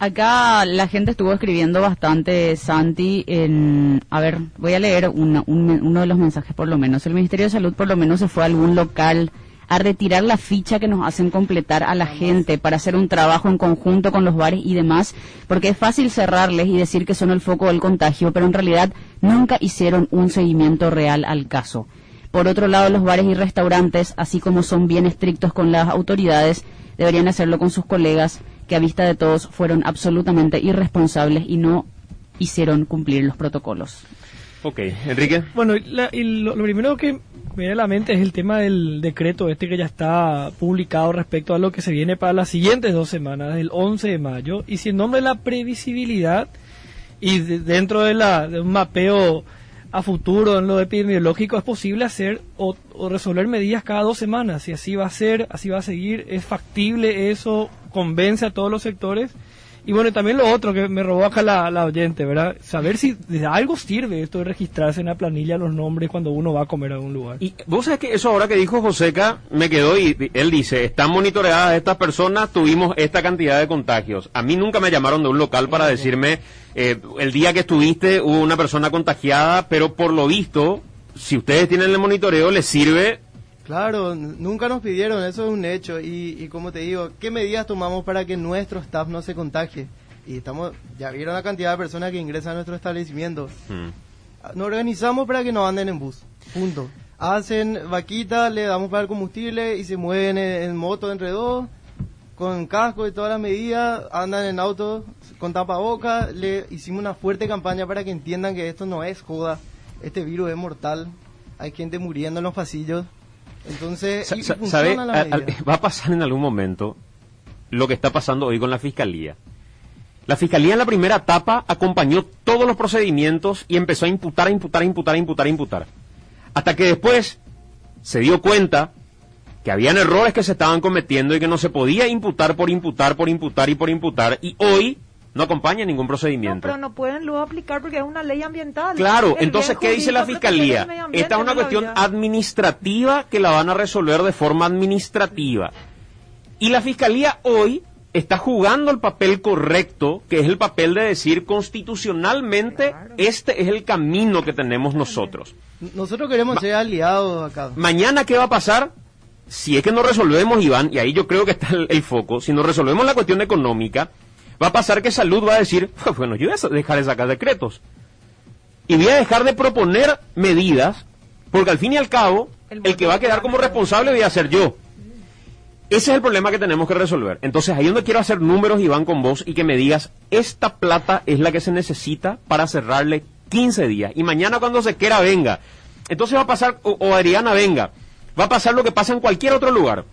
Acá 0.02 0.64
la 0.64 0.88
gente 0.88 1.12
estuvo 1.12 1.32
escribiendo 1.32 1.80
bastante, 1.80 2.56
Santi, 2.56 3.22
en... 3.28 4.00
A 4.10 4.18
ver, 4.18 4.38
voy 4.58 4.74
a 4.74 4.80
leer 4.80 5.08
una- 5.08 5.44
un 5.46 5.70
uno 5.70 6.00
de 6.00 6.06
los 6.06 6.18
mensajes 6.18 6.56
por 6.56 6.66
lo 6.66 6.76
menos. 6.76 7.06
El 7.06 7.14
Ministerio 7.14 7.46
de 7.46 7.50
Salud 7.50 7.72
por 7.72 7.86
lo 7.86 7.96
menos 7.96 8.18
se 8.18 8.26
fue 8.26 8.42
a 8.42 8.46
algún 8.46 8.74
local 8.74 9.30
a 9.68 9.78
retirar 9.78 10.24
la 10.24 10.38
ficha 10.38 10.80
que 10.80 10.88
nos 10.88 11.06
hacen 11.06 11.30
completar 11.30 11.84
a 11.84 11.94
la 11.94 12.06
gente 12.06 12.58
para 12.58 12.78
hacer 12.78 12.96
un 12.96 13.06
trabajo 13.06 13.48
en 13.48 13.58
conjunto 13.58 14.10
con 14.10 14.24
los 14.24 14.34
bares 14.34 14.58
y 14.64 14.74
demás, 14.74 15.14
porque 15.46 15.68
es 15.68 15.76
fácil 15.76 16.10
cerrarles 16.10 16.66
y 16.66 16.76
decir 16.76 17.06
que 17.06 17.14
son 17.14 17.30
el 17.30 17.40
foco 17.40 17.66
del 17.68 17.78
contagio, 17.78 18.32
pero 18.32 18.46
en 18.46 18.54
realidad 18.54 18.92
nunca 19.20 19.56
hicieron 19.60 20.08
un 20.10 20.30
seguimiento 20.30 20.90
real 20.90 21.24
al 21.24 21.46
caso. 21.46 21.86
Por 22.32 22.48
otro 22.48 22.66
lado, 22.66 22.90
los 22.90 23.04
bares 23.04 23.26
y 23.26 23.34
restaurantes, 23.34 24.14
así 24.16 24.40
como 24.40 24.64
son 24.64 24.88
bien 24.88 25.06
estrictos 25.06 25.52
con 25.52 25.70
las 25.70 25.88
autoridades, 25.88 26.64
deberían 26.98 27.28
hacerlo 27.28 27.60
con 27.60 27.70
sus 27.70 27.84
colegas, 27.86 28.40
que 28.68 28.76
a 28.76 28.78
vista 28.78 29.04
de 29.04 29.14
todos 29.14 29.48
fueron 29.48 29.82
absolutamente 29.86 30.58
irresponsables 30.60 31.44
y 31.46 31.56
no 31.56 31.86
hicieron 32.38 32.84
cumplir 32.86 33.24
los 33.24 33.36
protocolos. 33.36 34.02
Ok, 34.64 34.78
Enrique. 35.06 35.42
Bueno, 35.54 35.74
y 35.76 35.80
la- 35.80 36.08
y 36.12 36.22
lo, 36.22 36.54
lo 36.54 36.62
primero 36.62 36.96
que 36.96 37.14
me 37.14 37.20
viene 37.56 37.72
a 37.72 37.76
la 37.76 37.88
mente 37.88 38.12
es 38.14 38.20
el 38.20 38.32
tema 38.32 38.58
del 38.58 39.00
decreto 39.00 39.48
este 39.48 39.68
que 39.68 39.76
ya 39.76 39.84
está 39.86 40.50
publicado 40.58 41.12
respecto 41.12 41.54
a 41.54 41.58
lo 41.58 41.72
que 41.72 41.82
se 41.82 41.90
viene 41.92 42.16
para 42.16 42.32
las 42.32 42.48
siguientes 42.48 42.92
dos 42.94 43.08
semanas, 43.08 43.54
del 43.56 43.68
11 43.72 44.08
de 44.08 44.18
mayo, 44.18 44.64
y 44.68 44.76
si 44.78 44.90
en 44.90 44.96
nombre 44.96 45.20
de 45.20 45.24
la 45.26 45.34
previsibilidad 45.34 46.48
y 47.20 47.40
de- 47.40 47.58
dentro 47.58 48.02
de, 48.02 48.14
la, 48.14 48.46
de 48.48 48.60
un 48.60 48.70
mapeo 48.72 49.44
a 49.92 50.02
futuro 50.02 50.58
en 50.58 50.66
lo 50.66 50.80
epidemiológico 50.80 51.58
es 51.58 51.62
posible 51.62 52.06
hacer 52.06 52.40
o, 52.56 52.74
resolver 53.10 53.46
medidas 53.46 53.84
cada 53.84 54.02
dos 54.02 54.18
semanas, 54.18 54.66
y 54.68 54.72
así 54.72 54.96
va 54.96 55.04
a 55.04 55.10
ser, 55.10 55.46
así 55.50 55.68
va 55.68 55.78
a 55.78 55.82
seguir, 55.82 56.24
es 56.28 56.44
factible 56.44 57.30
eso, 57.30 57.68
convence 57.90 58.46
a 58.46 58.50
todos 58.50 58.70
los 58.70 58.82
sectores. 58.82 59.32
Y 59.84 59.92
bueno, 59.92 60.12
también 60.12 60.36
lo 60.36 60.48
otro 60.48 60.72
que 60.72 60.88
me 60.88 61.02
robó 61.02 61.24
acá 61.24 61.42
la, 61.42 61.70
la 61.70 61.84
oyente, 61.84 62.24
¿verdad? 62.24 62.56
Saber 62.62 62.98
si 62.98 63.16
de 63.28 63.44
algo 63.46 63.76
sirve 63.76 64.22
esto 64.22 64.38
de 64.38 64.44
registrarse 64.44 65.00
en 65.00 65.06
la 65.06 65.16
planilla 65.16 65.58
los 65.58 65.74
nombres 65.74 66.08
cuando 66.08 66.30
uno 66.30 66.52
va 66.52 66.62
a 66.62 66.66
comer 66.66 66.92
a 66.92 67.00
un 67.00 67.12
lugar. 67.12 67.38
Y 67.40 67.54
vos 67.66 67.86
sabés 67.86 67.98
que 67.98 68.14
eso 68.14 68.30
ahora 68.30 68.46
que 68.46 68.56
dijo 68.56 68.80
Joseca 68.80 69.38
me 69.50 69.68
quedó 69.68 69.98
y 69.98 70.02
y 70.02 70.30
él 70.34 70.50
dice, 70.50 70.84
están 70.84 71.10
monitoreadas 71.10 71.76
estas 71.76 71.96
personas, 71.96 72.52
tuvimos 72.52 72.94
esta 72.96 73.22
cantidad 73.22 73.58
de 73.58 73.68
contagios. 73.68 74.30
A 74.34 74.42
mí 74.42 74.56
nunca 74.56 74.80
me 74.80 74.90
llamaron 74.90 75.22
de 75.22 75.28
un 75.28 75.38
local 75.38 75.68
para 75.68 75.86
decirme, 75.86 76.40
eh, 76.74 76.98
el 77.18 77.32
día 77.32 77.52
que 77.52 77.60
estuviste 77.60 78.20
hubo 78.20 78.40
una 78.40 78.56
persona 78.56 78.90
contagiada, 78.90 79.68
pero 79.68 79.94
por 79.94 80.12
lo 80.12 80.26
visto, 80.26 80.82
si 81.14 81.36
ustedes 81.36 81.68
tienen 81.68 81.90
el 81.90 81.98
monitoreo, 81.98 82.50
les 82.50 82.66
sirve 82.66 83.20
Claro, 83.64 84.14
nunca 84.14 84.68
nos 84.68 84.82
pidieron, 84.82 85.22
eso 85.22 85.46
es 85.46 85.52
un 85.52 85.64
hecho. 85.64 86.00
Y, 86.00 86.36
y 86.38 86.48
como 86.48 86.72
te 86.72 86.80
digo, 86.80 87.10
¿qué 87.20 87.30
medidas 87.30 87.66
tomamos 87.66 88.04
para 88.04 88.24
que 88.24 88.36
nuestro 88.36 88.80
staff 88.80 89.08
no 89.08 89.22
se 89.22 89.34
contagie? 89.34 89.86
Y 90.26 90.38
estamos, 90.38 90.72
ya 90.98 91.10
vieron 91.10 91.34
la 91.34 91.42
cantidad 91.42 91.72
de 91.72 91.78
personas 91.78 92.10
que 92.10 92.18
ingresan 92.18 92.52
a 92.52 92.54
nuestro 92.54 92.74
establecimiento. 92.74 93.48
Nos 94.54 94.66
organizamos 94.66 95.26
para 95.26 95.44
que 95.44 95.52
no 95.52 95.66
anden 95.66 95.88
en 95.88 95.98
bus, 95.98 96.22
punto. 96.52 96.88
Hacen 97.18 97.78
vaquita, 97.88 98.50
le 98.50 98.62
damos 98.62 98.90
para 98.90 99.02
el 99.02 99.08
combustible 99.08 99.76
y 99.76 99.84
se 99.84 99.96
mueven 99.96 100.38
en, 100.38 100.62
en 100.62 100.76
moto 100.76 101.12
entre 101.12 101.30
dos, 101.30 101.66
con 102.34 102.66
casco 102.66 103.06
y 103.06 103.12
todas 103.12 103.30
las 103.30 103.38
medidas, 103.38 104.02
andan 104.10 104.46
en 104.46 104.58
auto 104.58 105.04
con 105.38 105.52
tapaboca. 105.52 106.32
Le 106.32 106.66
hicimos 106.70 106.98
una 106.98 107.14
fuerte 107.14 107.46
campaña 107.46 107.86
para 107.86 108.02
que 108.02 108.10
entiendan 108.10 108.56
que 108.56 108.68
esto 108.68 108.86
no 108.86 109.04
es 109.04 109.22
joda, 109.22 109.60
este 110.02 110.24
virus 110.24 110.50
es 110.50 110.56
mortal, 110.56 111.06
hay 111.58 111.70
gente 111.70 112.00
muriendo 112.00 112.40
en 112.40 112.44
los 112.44 112.54
pasillos. 112.54 113.06
Entonces, 113.68 114.32
y 114.32 114.42
¿sabe? 114.42 114.96
va 114.96 115.74
a 115.74 115.80
pasar 115.80 116.12
en 116.12 116.22
algún 116.22 116.40
momento 116.40 116.96
lo 117.70 117.88
que 117.88 117.94
está 117.94 118.10
pasando 118.10 118.46
hoy 118.46 118.58
con 118.58 118.70
la 118.70 118.78
fiscalía. 118.78 119.36
La 120.26 120.36
fiscalía 120.36 120.74
en 120.74 120.78
la 120.78 120.86
primera 120.86 121.16
etapa 121.16 121.64
acompañó 121.66 122.24
todos 122.44 122.66
los 122.66 122.76
procedimientos 122.76 123.64
y 123.66 123.76
empezó 123.76 124.06
a 124.06 124.08
imputar, 124.08 124.48
a 124.48 124.50
imputar, 124.50 124.82
a 124.82 124.84
imputar, 124.84 125.14
a 125.14 125.18
imputar, 125.18 125.46
a 125.46 125.50
imputar. 125.50 125.86
Hasta 126.54 126.76
que 126.76 126.84
después 126.84 127.38
se 128.02 128.20
dio 128.20 128.40
cuenta 128.40 128.92
que 129.64 129.70
habían 129.70 129.96
errores 129.96 130.32
que 130.32 130.42
se 130.42 130.52
estaban 130.52 130.80
cometiendo 130.80 131.34
y 131.34 131.40
que 131.40 131.48
no 131.48 131.58
se 131.58 131.70
podía 131.70 132.06
imputar 132.06 132.56
por 132.56 132.70
imputar, 132.70 133.16
por 133.16 133.28
imputar 133.28 133.68
y 133.70 133.74
por 133.74 133.90
imputar. 133.90 134.38
Y 134.42 134.54
hoy 134.58 134.98
no 135.34 135.42
acompaña 135.44 135.84
ningún 135.84 136.04
No, 136.04 136.08
procedimiento. 136.08 136.68
pero 136.68 136.76
no 136.76 136.92
pueden 136.94 137.24
luego 137.24 137.40
aplicar 137.40 137.80
porque 137.80 137.96
es 137.98 138.02
una 138.02 138.22
ley 138.22 138.42
ambiental. 138.42 138.96
Claro, 138.96 139.36
El 139.38 139.44
entonces, 139.44 139.78
¿qué 139.78 139.92
dice 139.92 140.12
la 140.12 140.26
fiscalía? 140.26 140.86
Esta 141.12 141.34
es 141.36 141.40
una 141.40 141.52
no 141.52 141.60
cuestión 141.60 141.86
administrativa 141.94 143.24
que 143.30 143.40
la 143.40 143.50
van 143.50 143.70
a 143.70 143.74
resolver 143.74 144.22
de 144.22 144.32
forma 144.32 144.66
administrativa. 144.66 145.72
Y 146.58 146.68
la 146.68 146.80
fiscalía 146.82 147.38
hoy 147.42 147.82
está 148.12 148.36
jugando 148.36 148.90
el 148.90 148.98
papel 149.00 149.40
correcto, 149.40 150.22
que 150.28 150.38
es 150.40 150.46
el 150.46 150.58
papel 150.58 150.92
de 150.94 151.02
decir 151.04 151.46
constitucionalmente 151.46 152.94
este 153.16 153.62
es 153.62 153.68
el 153.68 153.84
camino 153.84 154.44
que 154.44 154.52
tenemos 154.52 154.94
nosotros. 154.94 155.54
Nosotros 155.94 156.28
queremos 156.28 156.60
ser 156.60 156.74
aliados 156.74 157.50
acá. 157.50 157.70
Mañana, 157.74 158.24
¿qué 158.24 158.36
va 158.36 158.44
a 158.44 158.48
pasar? 158.48 158.92
Si 159.48 159.76
es 159.76 159.82
que 159.82 159.92
no 159.92 160.02
resolvemos, 160.02 160.62
Iván, 160.62 160.90
y 160.92 160.98
ahí 160.98 161.12
yo 161.12 161.26
creo 161.26 161.44
que 161.44 161.50
está 161.52 161.68
el, 161.70 161.86
el 161.90 162.02
foco, 162.02 162.40
si 162.40 162.52
no 162.52 162.62
resolvemos 162.62 163.04
la 163.04 163.14
cuestión 163.14 163.40
económica, 163.40 164.10
va 164.60 164.68
a 164.68 164.72
pasar 164.72 165.02
que 165.02 165.10
Salud 165.10 165.46
va 165.46 165.54
a 165.54 165.58
decir, 165.58 165.90
bueno, 166.16 166.36
yo 166.36 166.48
voy 166.48 166.56
a 166.60 166.68
dejar 166.68 166.98
de 166.98 167.04
sacar 167.04 167.28
decretos. 167.28 167.80
Y 168.88 168.96
voy 168.96 169.08
a 169.08 169.16
dejar 169.16 169.44
de 169.44 169.54
proponer 169.54 170.18
medidas, 170.34 171.06
porque 171.50 171.70
al 171.70 171.78
fin 171.78 171.92
y 171.92 171.96
al 171.96 172.08
cabo, 172.08 172.48
el, 172.70 172.96
que 172.96 173.06
va 173.06 173.14
a 173.14 173.20
quedar 173.20 173.42
como 173.42 173.58
responsable 173.58 174.10
voy 174.10 174.22
a 174.22 174.30
ser 174.30 174.48
yo. 174.48 174.76
Ese 175.88 176.10
es 176.10 176.16
el 176.16 176.22
problema 176.22 176.50
que 176.50 176.58
tenemos 176.58 176.88
que 176.88 176.94
resolver. 176.94 177.38
Entonces, 177.42 177.76
ahí 177.76 177.86
donde 177.86 178.02
quiero 178.02 178.18
hacer 178.18 178.40
números, 178.40 178.80
Iván, 178.80 179.04
con 179.04 179.22
vos 179.22 179.44
y 179.46 179.52
que 179.52 179.62
me 179.62 179.76
digas, 179.76 180.10
esta 180.30 180.76
plata 180.76 181.22
es 181.26 181.38
la 181.38 181.52
que 181.52 181.60
se 181.60 181.70
necesita 181.70 182.38
para 182.48 182.66
cerrarle 182.66 183.24
15 183.50 183.86
días. 183.88 184.12
Y 184.14 184.22
mañana 184.22 184.58
cuando 184.58 184.80
se 184.80 184.96
quiera 184.96 185.20
venga. 185.20 185.60
Entonces 186.08 186.36
va 186.36 186.42
a 186.42 186.46
pasar, 186.46 186.78
o, 186.82 186.96
o 186.98 187.14
Adriana 187.14 187.52
venga, 187.52 187.90
va 188.38 188.44
a 188.44 188.48
pasar 188.48 188.72
lo 188.74 188.82
que 188.82 188.92
pasa 188.92 189.12
en 189.12 189.20
cualquier 189.20 189.52
otro 189.52 189.70
lugar. 189.70 190.06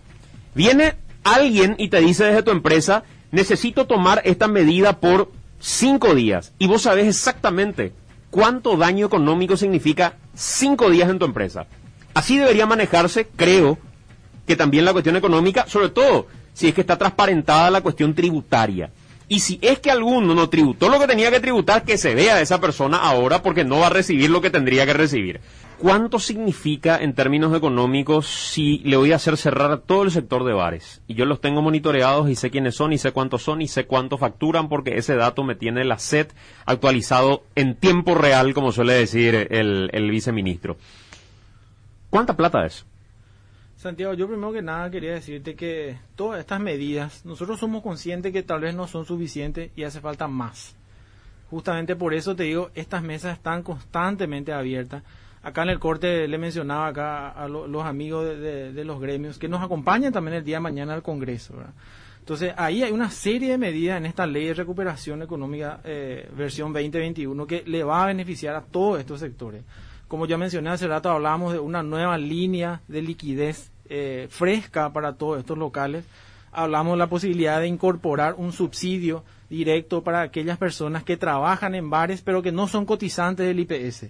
Viene 0.53 0.95
alguien 1.23 1.75
y 1.77 1.87
te 1.87 2.01
dice 2.01 2.25
desde 2.25 2.43
tu 2.43 2.51
empresa, 2.51 3.03
necesito 3.31 3.85
tomar 3.85 4.21
esta 4.25 4.47
medida 4.47 4.99
por 4.99 5.31
cinco 5.59 6.15
días. 6.15 6.53
Y 6.59 6.67
vos 6.67 6.83
sabés 6.83 7.07
exactamente 7.07 7.93
cuánto 8.29 8.77
daño 8.77 9.05
económico 9.05 9.57
significa 9.57 10.17
cinco 10.33 10.89
días 10.89 11.09
en 11.09 11.19
tu 11.19 11.25
empresa. 11.25 11.67
Así 12.13 12.37
debería 12.37 12.65
manejarse, 12.65 13.27
creo, 13.35 13.77
que 14.47 14.55
también 14.55 14.85
la 14.85 14.93
cuestión 14.93 15.15
económica, 15.15 15.65
sobre 15.67 15.89
todo 15.89 16.27
si 16.53 16.67
es 16.67 16.73
que 16.73 16.81
está 16.81 16.97
transparentada 16.97 17.69
la 17.69 17.81
cuestión 17.81 18.13
tributaria. 18.13 18.91
Y 19.27 19.41
si 19.41 19.59
es 19.61 19.79
que 19.79 19.91
alguno 19.91 20.33
no 20.33 20.49
tributó 20.49 20.89
lo 20.89 20.99
que 20.99 21.05
tenía 21.05 21.29
que 21.29 21.39
tributar, 21.39 21.83
que 21.83 21.99
se 21.99 22.15
vea 22.15 22.41
esa 22.41 22.59
persona 22.59 22.97
ahora 22.97 23.43
porque 23.43 23.63
no 23.63 23.79
va 23.79 23.87
a 23.87 23.91
recibir 23.91 24.31
lo 24.31 24.41
que 24.41 24.49
tendría 24.49 24.87
que 24.87 24.93
recibir. 24.93 25.39
¿Cuánto 25.79 26.19
significa 26.19 26.97
en 26.97 27.13
términos 27.13 27.55
económicos 27.55 28.27
si 28.27 28.79
le 28.79 28.97
voy 28.97 29.13
a 29.13 29.15
hacer 29.15 29.37
cerrar 29.37 29.79
todo 29.79 30.03
el 30.03 30.11
sector 30.11 30.43
de 30.43 30.51
bares? 30.51 31.01
Y 31.07 31.13
yo 31.13 31.25
los 31.25 31.39
tengo 31.39 31.61
monitoreados 31.61 32.29
y 32.29 32.35
sé 32.35 32.51
quiénes 32.51 32.75
son 32.75 32.91
y 32.91 32.97
sé 32.97 33.13
cuántos 33.13 33.43
son 33.43 33.61
y 33.61 33.69
sé 33.69 33.85
cuánto 33.85 34.17
facturan 34.17 34.67
porque 34.67 34.97
ese 34.97 35.15
dato 35.15 35.45
me 35.45 35.55
tiene 35.55 35.85
la 35.85 35.97
SET 35.97 36.33
actualizado 36.65 37.43
en 37.55 37.75
tiempo 37.75 38.13
real, 38.13 38.53
como 38.53 38.73
suele 38.73 38.91
decir 38.93 39.33
el 39.33 40.11
viceministro. 40.11 40.75
¿Cuánta 42.09 42.35
plata 42.35 42.65
es? 42.65 42.85
Santiago, 43.77 44.13
yo 44.15 44.27
primero 44.27 44.51
que 44.51 44.61
nada 44.61 44.91
quería 44.91 45.13
decirte 45.13 45.55
que 45.55 45.97
todas 46.17 46.41
estas 46.41 46.59
medidas, 46.59 47.25
nosotros 47.25 47.57
somos 47.57 47.81
conscientes 47.81 48.33
que 48.33 48.43
tal 48.43 48.59
vez 48.59 48.75
no 48.75 48.87
son 48.87 49.05
suficientes 49.05 49.71
y 49.77 49.83
hace 49.83 50.01
falta 50.01 50.27
más. 50.27 50.75
Justamente 51.49 51.95
por 51.95 52.13
eso 52.13 52.35
te 52.35 52.43
digo, 52.43 52.69
estas 52.75 53.01
mesas 53.01 53.37
están 53.37 53.63
constantemente 53.63 54.51
abiertas. 54.51 55.03
Acá 55.41 55.63
en 55.63 55.69
el 55.69 55.79
corte 55.79 56.27
le 56.27 56.37
mencionaba 56.37 56.87
acá 56.87 57.29
a 57.29 57.47
lo- 57.47 57.67
los 57.67 57.85
amigos 57.85 58.25
de, 58.25 58.83
los 58.83 58.99
gremios 58.99 59.37
que 59.39 59.47
nos 59.47 59.61
acompañan 59.63 60.11
también 60.11 60.35
el 60.37 60.43
día 60.43 60.57
de 60.57 60.61
mañana 60.61 60.93
al 60.93 61.01
Congreso. 61.01 61.53
Entonces, 62.19 62.53
ahí 62.57 62.83
hay 62.83 62.91
una 62.91 63.09
serie 63.09 63.51
de 63.51 63.57
medidas 63.57 63.97
en 63.97 64.05
esta 64.05 64.27
ley 64.27 64.45
de 64.47 64.53
recuperación 64.53 65.21
económica 65.21 65.79
eh, 65.83 66.29
versión 66.35 66.73
2021 66.73 67.47
que 67.47 67.63
le 67.65 67.83
va 67.83 68.03
a 68.03 68.07
beneficiar 68.07 68.55
a 68.55 68.61
todos 68.61 68.99
estos 68.99 69.19
sectores. 69.21 69.63
Como 70.07 70.25
ya 70.25 70.37
mencioné 70.37 70.69
hace 70.71 70.87
rato, 70.87 71.09
hablábamos 71.09 71.53
de 71.53 71.59
una 71.59 71.83
nueva 71.83 72.17
línea 72.17 72.81
de 72.87 73.01
liquidez 73.01 73.71
eh, 73.89 74.27
fresca 74.29 74.91
para 74.91 75.13
todos 75.13 75.39
estos 75.39 75.57
locales. 75.57 76.03
Hablamos 76.51 76.93
de 76.93 76.97
la 76.97 77.07
posibilidad 77.07 77.59
de 77.59 77.67
incorporar 77.67 78.35
un 78.37 78.51
subsidio 78.51 79.23
directo 79.49 80.03
para 80.03 80.21
aquellas 80.21 80.57
personas 80.57 81.03
que 81.03 81.17
trabajan 81.17 81.75
en 81.75 81.89
bares 81.89 82.21
pero 82.21 82.41
que 82.41 82.51
no 82.51 82.67
son 82.67 82.85
cotizantes 82.85 83.47
del 83.47 83.59
IPS. 83.59 84.03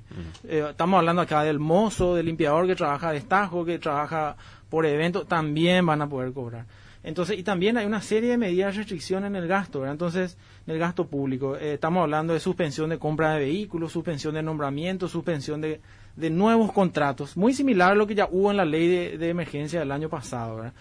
Eh, 0.44 0.68
estamos 0.70 0.98
hablando 0.98 1.22
acá 1.22 1.44
del 1.44 1.60
mozo, 1.60 2.16
del 2.16 2.26
limpiador 2.26 2.68
que 2.68 2.76
trabaja 2.76 3.12
de 3.12 3.18
estajo, 3.18 3.64
que 3.66 3.80
trabaja 3.80 4.36
por 4.70 4.86
evento, 4.86 5.26
también 5.26 5.86
van 5.86 6.02
a 6.02 6.10
poder 6.10 6.32
cobrar. 6.34 6.66
Entonces, 7.02 7.40
y 7.40 7.44
también 7.44 7.78
hay 7.78 7.86
una 7.86 8.02
serie 8.02 8.32
de 8.32 8.38
medidas 8.38 8.74
de 8.74 8.80
restricción 8.80 9.24
en 9.24 9.36
el 9.36 9.48
gasto, 9.48 9.80
¿verdad? 9.80 9.94
Entonces, 9.94 10.38
en 10.68 10.74
el 10.74 10.80
gasto 10.80 11.08
público, 11.08 11.56
eh, 11.56 11.76
estamos 11.76 12.04
hablando 12.04 12.34
de 12.34 12.42
suspensión 12.42 12.90
de 12.90 13.00
compra 13.00 13.34
de 13.34 13.40
vehículos, 13.40 13.94
suspensión 13.94 14.36
de 14.36 14.44
nombramiento, 14.44 15.08
suspensión 15.08 15.62
de, 15.62 15.80
de 16.18 16.30
nuevos 16.30 16.74
contratos, 16.74 17.38
muy 17.38 17.54
similar 17.54 17.94
a 17.94 17.96
lo 17.96 18.06
que 18.06 18.16
ya 18.16 18.28
hubo 18.30 18.52
en 18.52 18.58
la 18.58 18.66
ley 18.66 18.88
de, 18.88 19.18
de 19.18 19.30
emergencia 19.30 19.80
del 19.80 19.94
año 19.94 20.10
pasado, 20.10 20.58
¿verdad? 20.58 20.74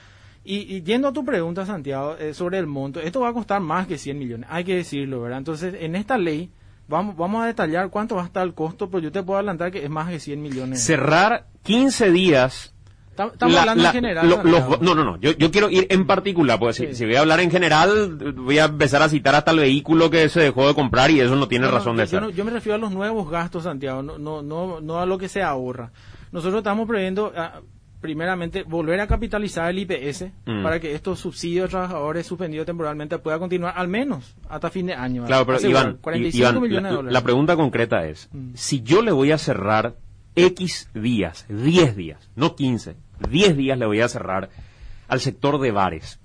Y, 0.51 0.77
y 0.77 0.83
yendo 0.83 1.09
a 1.09 1.13
tu 1.13 1.25
pregunta, 1.27 1.67
Santiago, 1.67 2.17
eh, 2.19 2.33
sobre 2.33 2.57
el 2.59 2.67
monto, 2.67 3.01
esto 3.01 3.21
va 3.21 3.29
a 3.29 3.33
costar 3.35 3.61
más 3.61 3.87
que 3.87 3.99
100 3.99 4.19
millones, 4.19 4.49
hay 4.51 4.65
que 4.65 4.77
decirlo, 4.77 5.21
¿verdad? 5.21 5.39
Entonces, 5.39 5.75
en 5.79 5.95
esta 5.95 6.17
ley, 6.17 6.51
vamos, 6.89 7.17
vamos 7.19 7.43
a 7.43 7.47
detallar 7.47 7.91
cuánto 7.91 8.15
va 8.17 8.23
a 8.23 8.27
estar 8.27 8.47
el 8.47 8.55
costo, 8.55 8.89
pero 8.89 9.01
yo 9.03 9.13
te 9.13 9.23
puedo 9.23 9.39
adelantar 9.39 9.71
que 9.71 9.85
es 9.85 9.91
más 9.91 10.09
de 10.09 10.19
100 10.21 10.41
millones. 10.41 10.83
Cerrar 10.83 11.49
15 11.65 12.11
días 12.13 12.73
Estamos 13.11 13.53
la- 13.53 13.61
hablando 13.61 13.83
la- 13.83 13.89
en 13.91 13.95
general. 13.95 14.27
lo- 14.29 14.37
Santiago. 14.37 14.69
los- 14.71 14.81
no, 14.81 14.95
no, 14.95 15.05
no. 15.05 15.21
Yo, 15.21 15.33
yo 15.33 15.51
quiero 15.51 15.69
ir 15.69 15.87
en 15.91 16.07
particular, 16.07 16.59
porque 16.59 16.73
si, 16.73 16.87
Sí. 16.87 16.95
si 16.95 17.05
voy 17.05 17.17
a 17.17 17.21
hablar 17.21 17.41
en 17.41 17.51
general, 17.51 18.17
voy 18.37 18.59
a 18.59 18.65
empezar 18.67 19.03
a 19.03 19.09
citar 19.11 19.35
hasta 19.35 19.51
el 19.51 19.59
vehículo 19.59 20.09
que 20.09 20.29
se 20.31 20.41
dejó 20.41 20.67
de 20.69 20.75
comprar 20.75 21.11
y 21.11 21.21
eso 21.21 21.37
no 21.37 21.47
tiene 21.49 21.67
No, 21.67 21.73
razón 21.73 21.97
de 21.99 22.07
ser. 22.07 22.21
yo 22.21 22.27
no- 22.27 22.31
yo 22.31 22.45
me 22.47 22.53
refiero 22.53 22.77
a 22.77 22.79
los 22.79 22.93
nuevos 22.93 23.29
gastos, 23.29 23.65
Santiago, 23.65 24.03
no, 24.03 24.17
no, 24.19 24.41
no, 24.43 24.81
no 24.81 24.99
a 24.99 25.05
lo 25.05 25.19
que 25.19 25.29
se 25.29 25.43
ahorra. 25.43 25.91
Nosotros 26.33 26.61
estamos 26.61 26.89
previendo, 26.89 27.33
ah, 27.37 27.61
primeramente, 28.01 28.63
volver 28.63 29.01
a 29.01 29.07
capitalizar 29.07 29.71
el 29.71 29.79
IPS 29.81 30.31
Mm. 30.47 30.63
para 30.63 30.79
que 30.81 30.95
estos 30.95 31.19
subsidios 31.21 31.65
de 31.65 31.71
trabajadores 31.71 32.27
suspendidos 32.27 32.67
temporalmente 32.67 33.19
pueda 33.19 33.39
continuar 33.39 33.75
al 33.77 33.89
menos 33.89 34.37
hata 34.49 34.71
fin 34.71 34.87
de 34.87 34.95
año. 34.95 35.25
Claro, 35.27 35.45
pero 35.47 35.59
Asegurar, 35.59 35.83
Iván, 35.85 35.99
45 36.01 36.39
Iván, 36.51 36.63
millones 36.63 36.83
la, 36.83 36.89
de 36.91 36.95
dólares. 36.97 37.13
la 37.15 37.23
pregunta 37.23 37.57
concreta 37.57 38.07
es, 38.07 38.29
Mm. 38.33 38.51
si 38.55 38.83
yo 38.83 39.03
le 39.03 39.11
voy 39.13 39.33
a 39.33 39.39
cerrar 39.39 39.95
X 40.37 40.89
días, 40.95 41.45
10 41.49 41.97
días, 41.97 42.31
no 42.37 42.55
15, 42.55 42.95
10 43.29 43.57
días 43.57 43.77
le 43.79 43.87
voy 43.87 44.01
a 44.01 44.09
cerrar 44.09 44.51
al 45.09 45.21
sector 45.21 45.59
de 45.61 45.73
bares, 45.73 46.21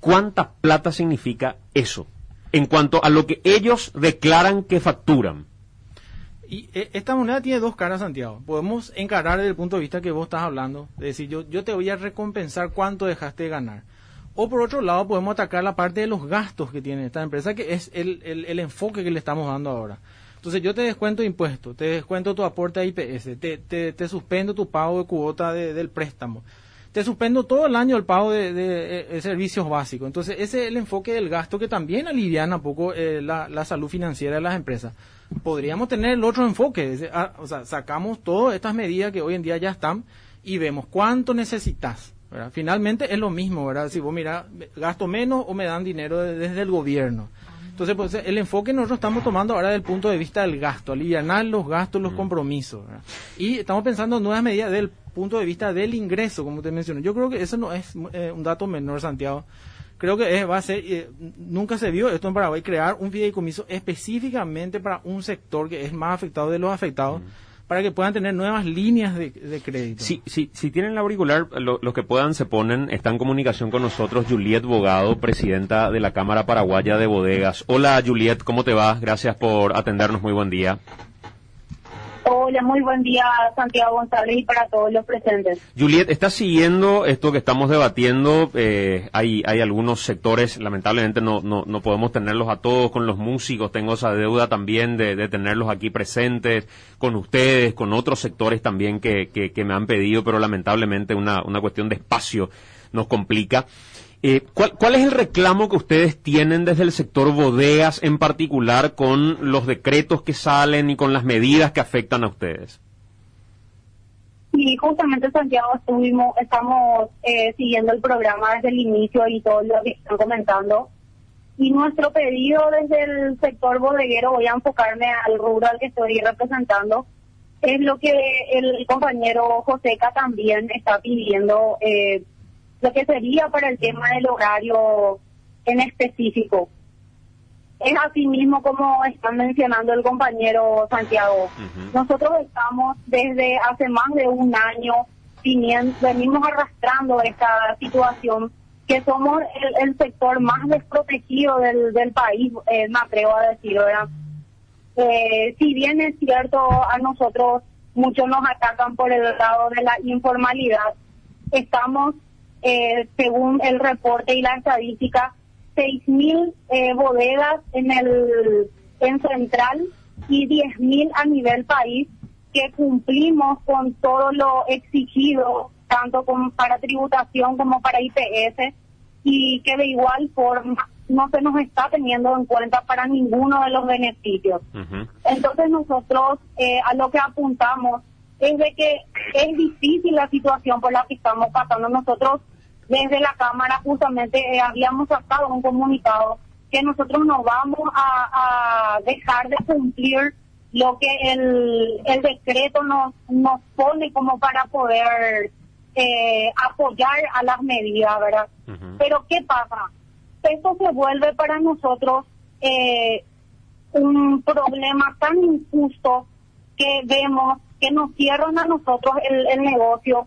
¿cuánta 0.00 0.52
plata 0.60 0.92
significa 0.92 1.56
eso? 1.74 2.06
En 2.52 2.66
cuanto 2.66 3.04
a 3.04 3.10
lo 3.10 3.26
que 3.26 3.40
ellos 3.44 3.92
declaran 3.94 4.64
que 4.64 4.80
facturan. 4.80 5.44
Y 6.50 6.70
eh, 6.72 6.88
esta 6.94 7.14
moneda 7.14 7.42
tiene 7.42 7.60
dos 7.60 7.76
caras, 7.76 8.00
Santiago. 8.00 8.42
Podemos 8.46 8.90
encarar 8.96 9.36
desde 9.36 9.50
el 9.50 9.56
punto 9.56 9.76
de 9.76 9.80
vista 9.82 10.00
que 10.00 10.10
vos 10.10 10.24
estás 10.24 10.42
hablando, 10.42 10.88
de 10.96 11.06
decir, 11.08 11.28
yo, 11.28 11.48
yo 11.48 11.62
te 11.62 11.74
voy 11.74 11.90
a 11.90 11.96
recompensar 11.96 12.70
cuánto 12.70 13.04
dejaste 13.04 13.42
de 13.44 13.48
ganar. 13.50 13.82
O 14.34 14.48
por 14.48 14.62
otro 14.62 14.80
lado, 14.80 15.06
podemos 15.06 15.32
atacar 15.32 15.62
la 15.62 15.76
parte 15.76 16.00
de 16.00 16.06
los 16.06 16.26
gastos 16.26 16.70
que 16.70 16.80
tiene 16.80 17.04
esta 17.04 17.22
empresa, 17.22 17.54
que 17.54 17.74
es 17.74 17.90
el, 17.92 18.22
el, 18.24 18.58
enfoque 18.60 19.04
que 19.04 19.10
le 19.10 19.18
estamos 19.18 19.46
dando 19.46 19.68
ahora. 19.68 19.98
Entonces 20.36 20.62
yo 20.62 20.74
te 20.74 20.82
descuento 20.82 21.22
impuestos, 21.22 21.76
te 21.76 21.84
descuento 21.86 22.34
tu 22.34 22.44
aporte 22.44 22.78
a 22.80 22.84
IPS, 22.84 23.38
te, 23.40 23.58
te, 23.58 23.92
te 23.92 24.08
suspendo 24.08 24.54
tu 24.54 24.70
pago 24.70 25.00
de 25.00 25.04
cuota 25.06 25.52
de- 25.52 25.74
del 25.74 25.90
préstamo, 25.90 26.44
te 26.92 27.02
suspendo 27.02 27.42
todo 27.44 27.66
el 27.66 27.74
año 27.74 27.96
el 27.96 28.04
pago 28.04 28.30
de, 28.30 28.52
de, 28.52 29.06
eh, 29.10 29.20
servicios 29.20 29.68
básicos. 29.68 30.06
Entonces 30.06 30.36
ese 30.38 30.62
es 30.62 30.68
el 30.68 30.76
enfoque 30.76 31.12
del 31.12 31.28
gasto 31.28 31.58
que 31.58 31.66
también 31.66 32.06
aliviana 32.06 32.56
un 32.56 32.62
poco 32.62 32.94
eh, 32.94 33.20
la, 33.20 33.48
la 33.48 33.64
salud 33.64 33.88
financiera 33.88 34.36
de 34.36 34.40
las 34.42 34.54
empresas. 34.54 34.94
Podríamos 35.42 35.88
tener 35.88 36.12
el 36.12 36.24
otro 36.24 36.46
enfoque, 36.46 37.10
ah, 37.12 37.32
o 37.38 37.46
sea, 37.46 37.64
sacamos 37.64 38.22
todas 38.24 38.54
estas 38.54 38.74
medidas 38.74 39.12
que 39.12 39.20
hoy 39.22 39.34
en 39.34 39.42
día 39.42 39.56
ya 39.58 39.70
están 39.70 40.04
y 40.42 40.58
vemos 40.58 40.86
cuánto 40.86 41.34
necesitas. 41.34 42.14
¿verdad? 42.30 42.50
Finalmente 42.52 43.12
es 43.12 43.18
lo 43.18 43.30
mismo, 43.30 43.64
¿verdad? 43.66 43.88
Si 43.88 44.00
vos 44.00 44.12
mira, 44.12 44.46
gasto 44.76 45.06
menos 45.06 45.44
o 45.48 45.54
me 45.54 45.64
dan 45.64 45.82
dinero 45.84 46.18
de- 46.18 46.36
desde 46.36 46.60
el 46.62 46.70
gobierno. 46.70 47.28
Entonces, 47.70 47.94
pues, 47.96 48.12
el 48.14 48.36
enfoque 48.38 48.72
nosotros 48.72 48.96
estamos 48.96 49.22
tomando 49.22 49.54
ahora 49.54 49.68
desde 49.68 49.76
el 49.76 49.82
punto 49.82 50.10
de 50.10 50.18
vista 50.18 50.40
del 50.42 50.58
gasto, 50.58 50.92
aliviar 50.92 51.24
los 51.44 51.66
gastos, 51.68 52.02
los 52.02 52.12
compromisos. 52.14 52.84
¿verdad? 52.86 53.02
Y 53.38 53.58
estamos 53.60 53.84
pensando 53.84 54.16
en 54.16 54.24
nuevas 54.24 54.42
medidas 54.42 54.70
desde 54.70 54.80
el 54.80 54.88
punto 54.90 55.38
de 55.38 55.44
vista 55.46 55.72
del 55.72 55.94
ingreso, 55.94 56.44
como 56.44 56.60
te 56.60 56.70
mencioné. 56.72 57.02
Yo 57.02 57.14
creo 57.14 57.30
que 57.30 57.40
eso 57.40 57.56
no 57.56 57.72
es 57.72 57.94
eh, 58.12 58.32
un 58.34 58.42
dato 58.42 58.66
menor, 58.66 59.00
Santiago. 59.00 59.44
Creo 59.98 60.16
que 60.16 60.38
es, 60.38 60.48
va 60.48 60.56
a 60.56 60.62
ser, 60.62 60.82
eh, 60.86 61.10
nunca 61.36 61.76
se 61.76 61.90
vio 61.90 62.08
esto 62.08 62.28
en 62.28 62.34
Paraguay, 62.34 62.62
crear 62.62 62.96
un 63.00 63.10
fideicomiso 63.10 63.66
específicamente 63.68 64.80
para 64.80 65.00
un 65.04 65.22
sector 65.22 65.68
que 65.68 65.84
es 65.84 65.92
más 65.92 66.14
afectado 66.14 66.50
de 66.50 66.58
los 66.60 66.72
afectados, 66.72 67.20
para 67.66 67.82
que 67.82 67.90
puedan 67.90 68.12
tener 68.14 68.32
nuevas 68.32 68.64
líneas 68.64 69.14
de, 69.16 69.30
de 69.30 69.60
crédito. 69.60 70.02
Si, 70.02 70.22
si, 70.24 70.50
si 70.54 70.70
tienen 70.70 70.92
el 70.92 70.98
auricular, 70.98 71.48
lo- 71.60 71.78
los 71.82 71.92
que 71.92 72.02
puedan 72.02 72.32
se 72.34 72.46
ponen, 72.46 72.88
está 72.90 73.10
en 73.10 73.18
comunicación 73.18 73.70
con 73.70 73.82
nosotros 73.82 74.24
Juliet 74.28 74.62
Bogado, 74.62 75.18
presidenta 75.18 75.90
de 75.90 76.00
la 76.00 76.12
Cámara 76.12 76.46
Paraguaya 76.46 76.96
de 76.96 77.06
Bodegas. 77.06 77.64
Hola 77.66 78.00
Juliet, 78.06 78.42
¿cómo 78.44 78.64
te 78.64 78.72
va? 78.72 78.96
Gracias 79.00 79.36
por 79.36 79.76
atendernos, 79.76 80.22
muy 80.22 80.32
buen 80.32 80.48
día. 80.48 80.78
Hola, 82.30 82.60
muy 82.60 82.82
buen 82.82 83.02
día, 83.02 83.24
Santiago 83.56 83.96
González, 83.96 84.36
y 84.36 84.42
para 84.42 84.68
todos 84.68 84.92
los 84.92 85.02
presentes. 85.06 85.60
Juliet, 85.78 86.10
¿estás 86.10 86.34
siguiendo 86.34 87.06
esto 87.06 87.32
que 87.32 87.38
estamos 87.38 87.70
debatiendo? 87.70 88.50
Eh, 88.52 89.08
hay, 89.14 89.42
hay 89.46 89.62
algunos 89.62 90.00
sectores, 90.02 90.58
lamentablemente 90.58 91.22
no, 91.22 91.40
no, 91.40 91.64
no 91.66 91.80
podemos 91.80 92.12
tenerlos 92.12 92.50
a 92.50 92.56
todos 92.56 92.90
con 92.90 93.06
los 93.06 93.16
músicos, 93.16 93.72
tengo 93.72 93.94
esa 93.94 94.12
deuda 94.12 94.46
también 94.46 94.98
de, 94.98 95.16
de 95.16 95.28
tenerlos 95.28 95.70
aquí 95.70 95.88
presentes, 95.88 96.68
con 96.98 97.16
ustedes, 97.16 97.72
con 97.72 97.94
otros 97.94 98.18
sectores 98.20 98.60
también 98.60 99.00
que, 99.00 99.30
que, 99.30 99.52
que 99.52 99.64
me 99.64 99.72
han 99.72 99.86
pedido, 99.86 100.22
pero 100.22 100.38
lamentablemente 100.38 101.14
una, 101.14 101.42
una 101.42 101.62
cuestión 101.62 101.88
de 101.88 101.94
espacio 101.94 102.50
nos 102.92 103.06
complica. 103.06 103.64
Eh, 104.22 104.42
¿cuál, 104.52 104.72
¿Cuál 104.72 104.96
es 104.96 105.04
el 105.04 105.12
reclamo 105.12 105.68
que 105.68 105.76
ustedes 105.76 106.20
tienen 106.20 106.64
desde 106.64 106.82
el 106.82 106.92
sector 106.92 107.32
bodegas 107.32 108.02
en 108.02 108.18
particular 108.18 108.94
con 108.94 109.52
los 109.52 109.66
decretos 109.66 110.22
que 110.22 110.32
salen 110.32 110.90
y 110.90 110.96
con 110.96 111.12
las 111.12 111.24
medidas 111.24 111.72
que 111.72 111.80
afectan 111.80 112.24
a 112.24 112.28
ustedes? 112.28 112.80
Y 114.52 114.76
justamente, 114.76 115.30
Santiago, 115.30 115.68
estuvimos, 115.76 116.34
estamos 116.40 117.10
eh, 117.22 117.54
siguiendo 117.56 117.92
el 117.92 118.00
programa 118.00 118.54
desde 118.54 118.68
el 118.68 118.80
inicio 118.80 119.28
y 119.28 119.40
todo 119.40 119.62
lo 119.62 119.82
que 119.84 119.90
están 119.90 120.16
comentando. 120.16 120.88
Y 121.58 121.70
nuestro 121.70 122.12
pedido 122.12 122.62
desde 122.70 123.02
el 123.02 123.40
sector 123.40 123.78
bodeguero, 123.78 124.32
voy 124.32 124.46
a 124.46 124.52
enfocarme 124.54 125.06
al 125.26 125.38
rubro 125.38 125.66
al 125.68 125.78
que 125.78 125.86
estoy 125.86 126.18
representando, 126.20 127.06
es 127.60 127.80
lo 127.80 127.98
que 127.98 128.12
el 128.52 128.86
compañero 128.86 129.62
Joseca 129.62 130.12
también 130.12 130.68
está 130.74 131.00
pidiendo, 131.00 131.76
eh, 131.80 132.22
lo 132.80 132.92
que 132.92 133.04
sería 133.04 133.48
para 133.48 133.68
el 133.68 133.78
tema 133.78 134.08
del 134.10 134.26
horario 134.28 135.18
en 135.64 135.80
específico. 135.80 136.68
Es 137.80 137.94
así 138.04 138.26
mismo 138.26 138.60
como 138.62 139.04
está 139.04 139.30
mencionando 139.30 139.92
el 139.92 140.02
compañero 140.02 140.86
Santiago. 140.90 141.48
Nosotros 141.94 142.32
estamos 142.40 142.96
desde 143.06 143.56
hace 143.58 143.88
más 143.88 144.06
de 144.14 144.26
un 144.26 144.54
año 144.54 144.94
vinien- 145.44 145.94
venimos 146.00 146.42
arrastrando 146.46 147.20
esta 147.22 147.76
situación 147.78 148.50
que 148.88 149.02
somos 149.02 149.42
el, 149.42 149.88
el 149.88 149.96
sector 149.98 150.40
más 150.40 150.66
desprotegido 150.66 151.58
del, 151.58 151.92
del 151.92 152.10
país, 152.12 152.52
eh, 152.68 152.88
me 152.88 152.98
atrevo 152.98 153.36
a 153.36 153.48
decir, 153.50 153.74
¿verdad? 153.78 154.08
Eh, 154.96 155.54
si 155.58 155.74
bien 155.74 156.00
es 156.00 156.18
cierto, 156.18 156.58
a 156.58 156.98
nosotros 156.98 157.62
muchos 157.94 158.26
nos 158.26 158.40
atacan 158.50 158.96
por 158.96 159.12
el 159.12 159.22
lado 159.22 159.68
de 159.70 159.82
la 159.82 159.92
informalidad, 160.02 160.94
estamos, 161.52 162.14
eh, 162.62 163.08
según 163.16 163.60
el 163.62 163.78
reporte 163.78 164.34
y 164.34 164.42
la 164.42 164.54
estadística, 164.54 165.34
6.000 165.76 166.54
eh, 166.70 166.94
bodegas 166.94 167.60
en 167.72 167.90
el 167.92 168.70
en 169.00 169.20
central 169.20 169.86
y 170.28 170.48
10.000 170.48 171.10
a 171.14 171.24
nivel 171.24 171.64
país 171.64 172.08
que 172.52 172.72
cumplimos 172.72 173.60
con 173.64 173.94
todo 173.94 174.32
lo 174.32 174.66
exigido, 174.66 175.70
tanto 175.86 176.24
como 176.24 176.50
para 176.50 176.78
tributación 176.78 177.56
como 177.56 177.80
para 177.80 178.00
IPS, 178.00 178.74
y 179.22 179.60
que 179.60 179.76
de 179.76 179.86
igual 179.86 180.30
forma 180.34 180.88
no 181.08 181.28
se 181.30 181.40
nos 181.40 181.58
está 181.58 181.88
teniendo 181.90 182.36
en 182.36 182.44
cuenta 182.44 182.82
para 182.82 183.06
ninguno 183.06 183.62
de 183.64 183.70
los 183.70 183.86
beneficios. 183.86 184.60
Entonces 185.24 185.70
nosotros 185.70 186.38
eh, 186.58 186.80
a 186.84 186.94
lo 186.94 187.10
que 187.10 187.18
apuntamos 187.18 188.02
es 188.40 188.58
de 188.58 188.74
que 188.76 189.00
es 189.34 189.56
difícil 189.56 190.14
la 190.14 190.28
situación 190.28 190.80
por 190.80 190.92
la 190.92 191.04
que 191.08 191.14
estamos 191.14 191.48
pasando. 191.52 191.88
Nosotros 191.88 192.40
desde 192.88 193.20
la 193.20 193.34
Cámara 193.36 193.80
justamente 193.84 194.38
eh, 194.38 194.60
habíamos 194.60 195.08
sacado 195.08 195.48
un 195.48 195.62
comunicado 195.62 196.38
que 196.70 196.82
nosotros 196.82 197.24
no 197.24 197.42
vamos 197.42 197.80
a, 197.94 198.96
a 198.96 199.00
dejar 199.00 199.48
de 199.48 199.56
cumplir 199.66 200.34
lo 200.72 200.98
que 200.98 201.32
el, 201.32 202.00
el 202.04 202.22
decreto 202.22 202.82
nos, 202.82 203.14
nos 203.28 203.60
pone 203.74 204.12
como 204.12 204.38
para 204.38 204.64
poder 204.64 205.50
eh, 205.94 206.50
apoyar 206.70 207.16
a 207.34 207.42
las 207.42 207.62
medidas, 207.62 208.20
¿verdad? 208.20 208.48
Pero 208.98 209.24
¿qué 209.28 209.42
pasa? 209.42 209.90
Esto 210.42 210.76
se 210.78 210.92
vuelve 210.92 211.34
para 211.34 211.58
nosotros 211.58 212.26
eh, 212.60 213.24
un 213.92 214.42
problema 214.42 215.16
tan 215.18 215.42
injusto 215.42 216.26
que 216.76 217.00
vemos 217.06 217.58
que 217.80 217.90
nos 217.90 218.14
cierran 218.14 218.58
a 218.58 218.64
nosotros 218.64 219.14
el, 219.28 219.46
el 219.46 219.62
negocio 219.62 220.26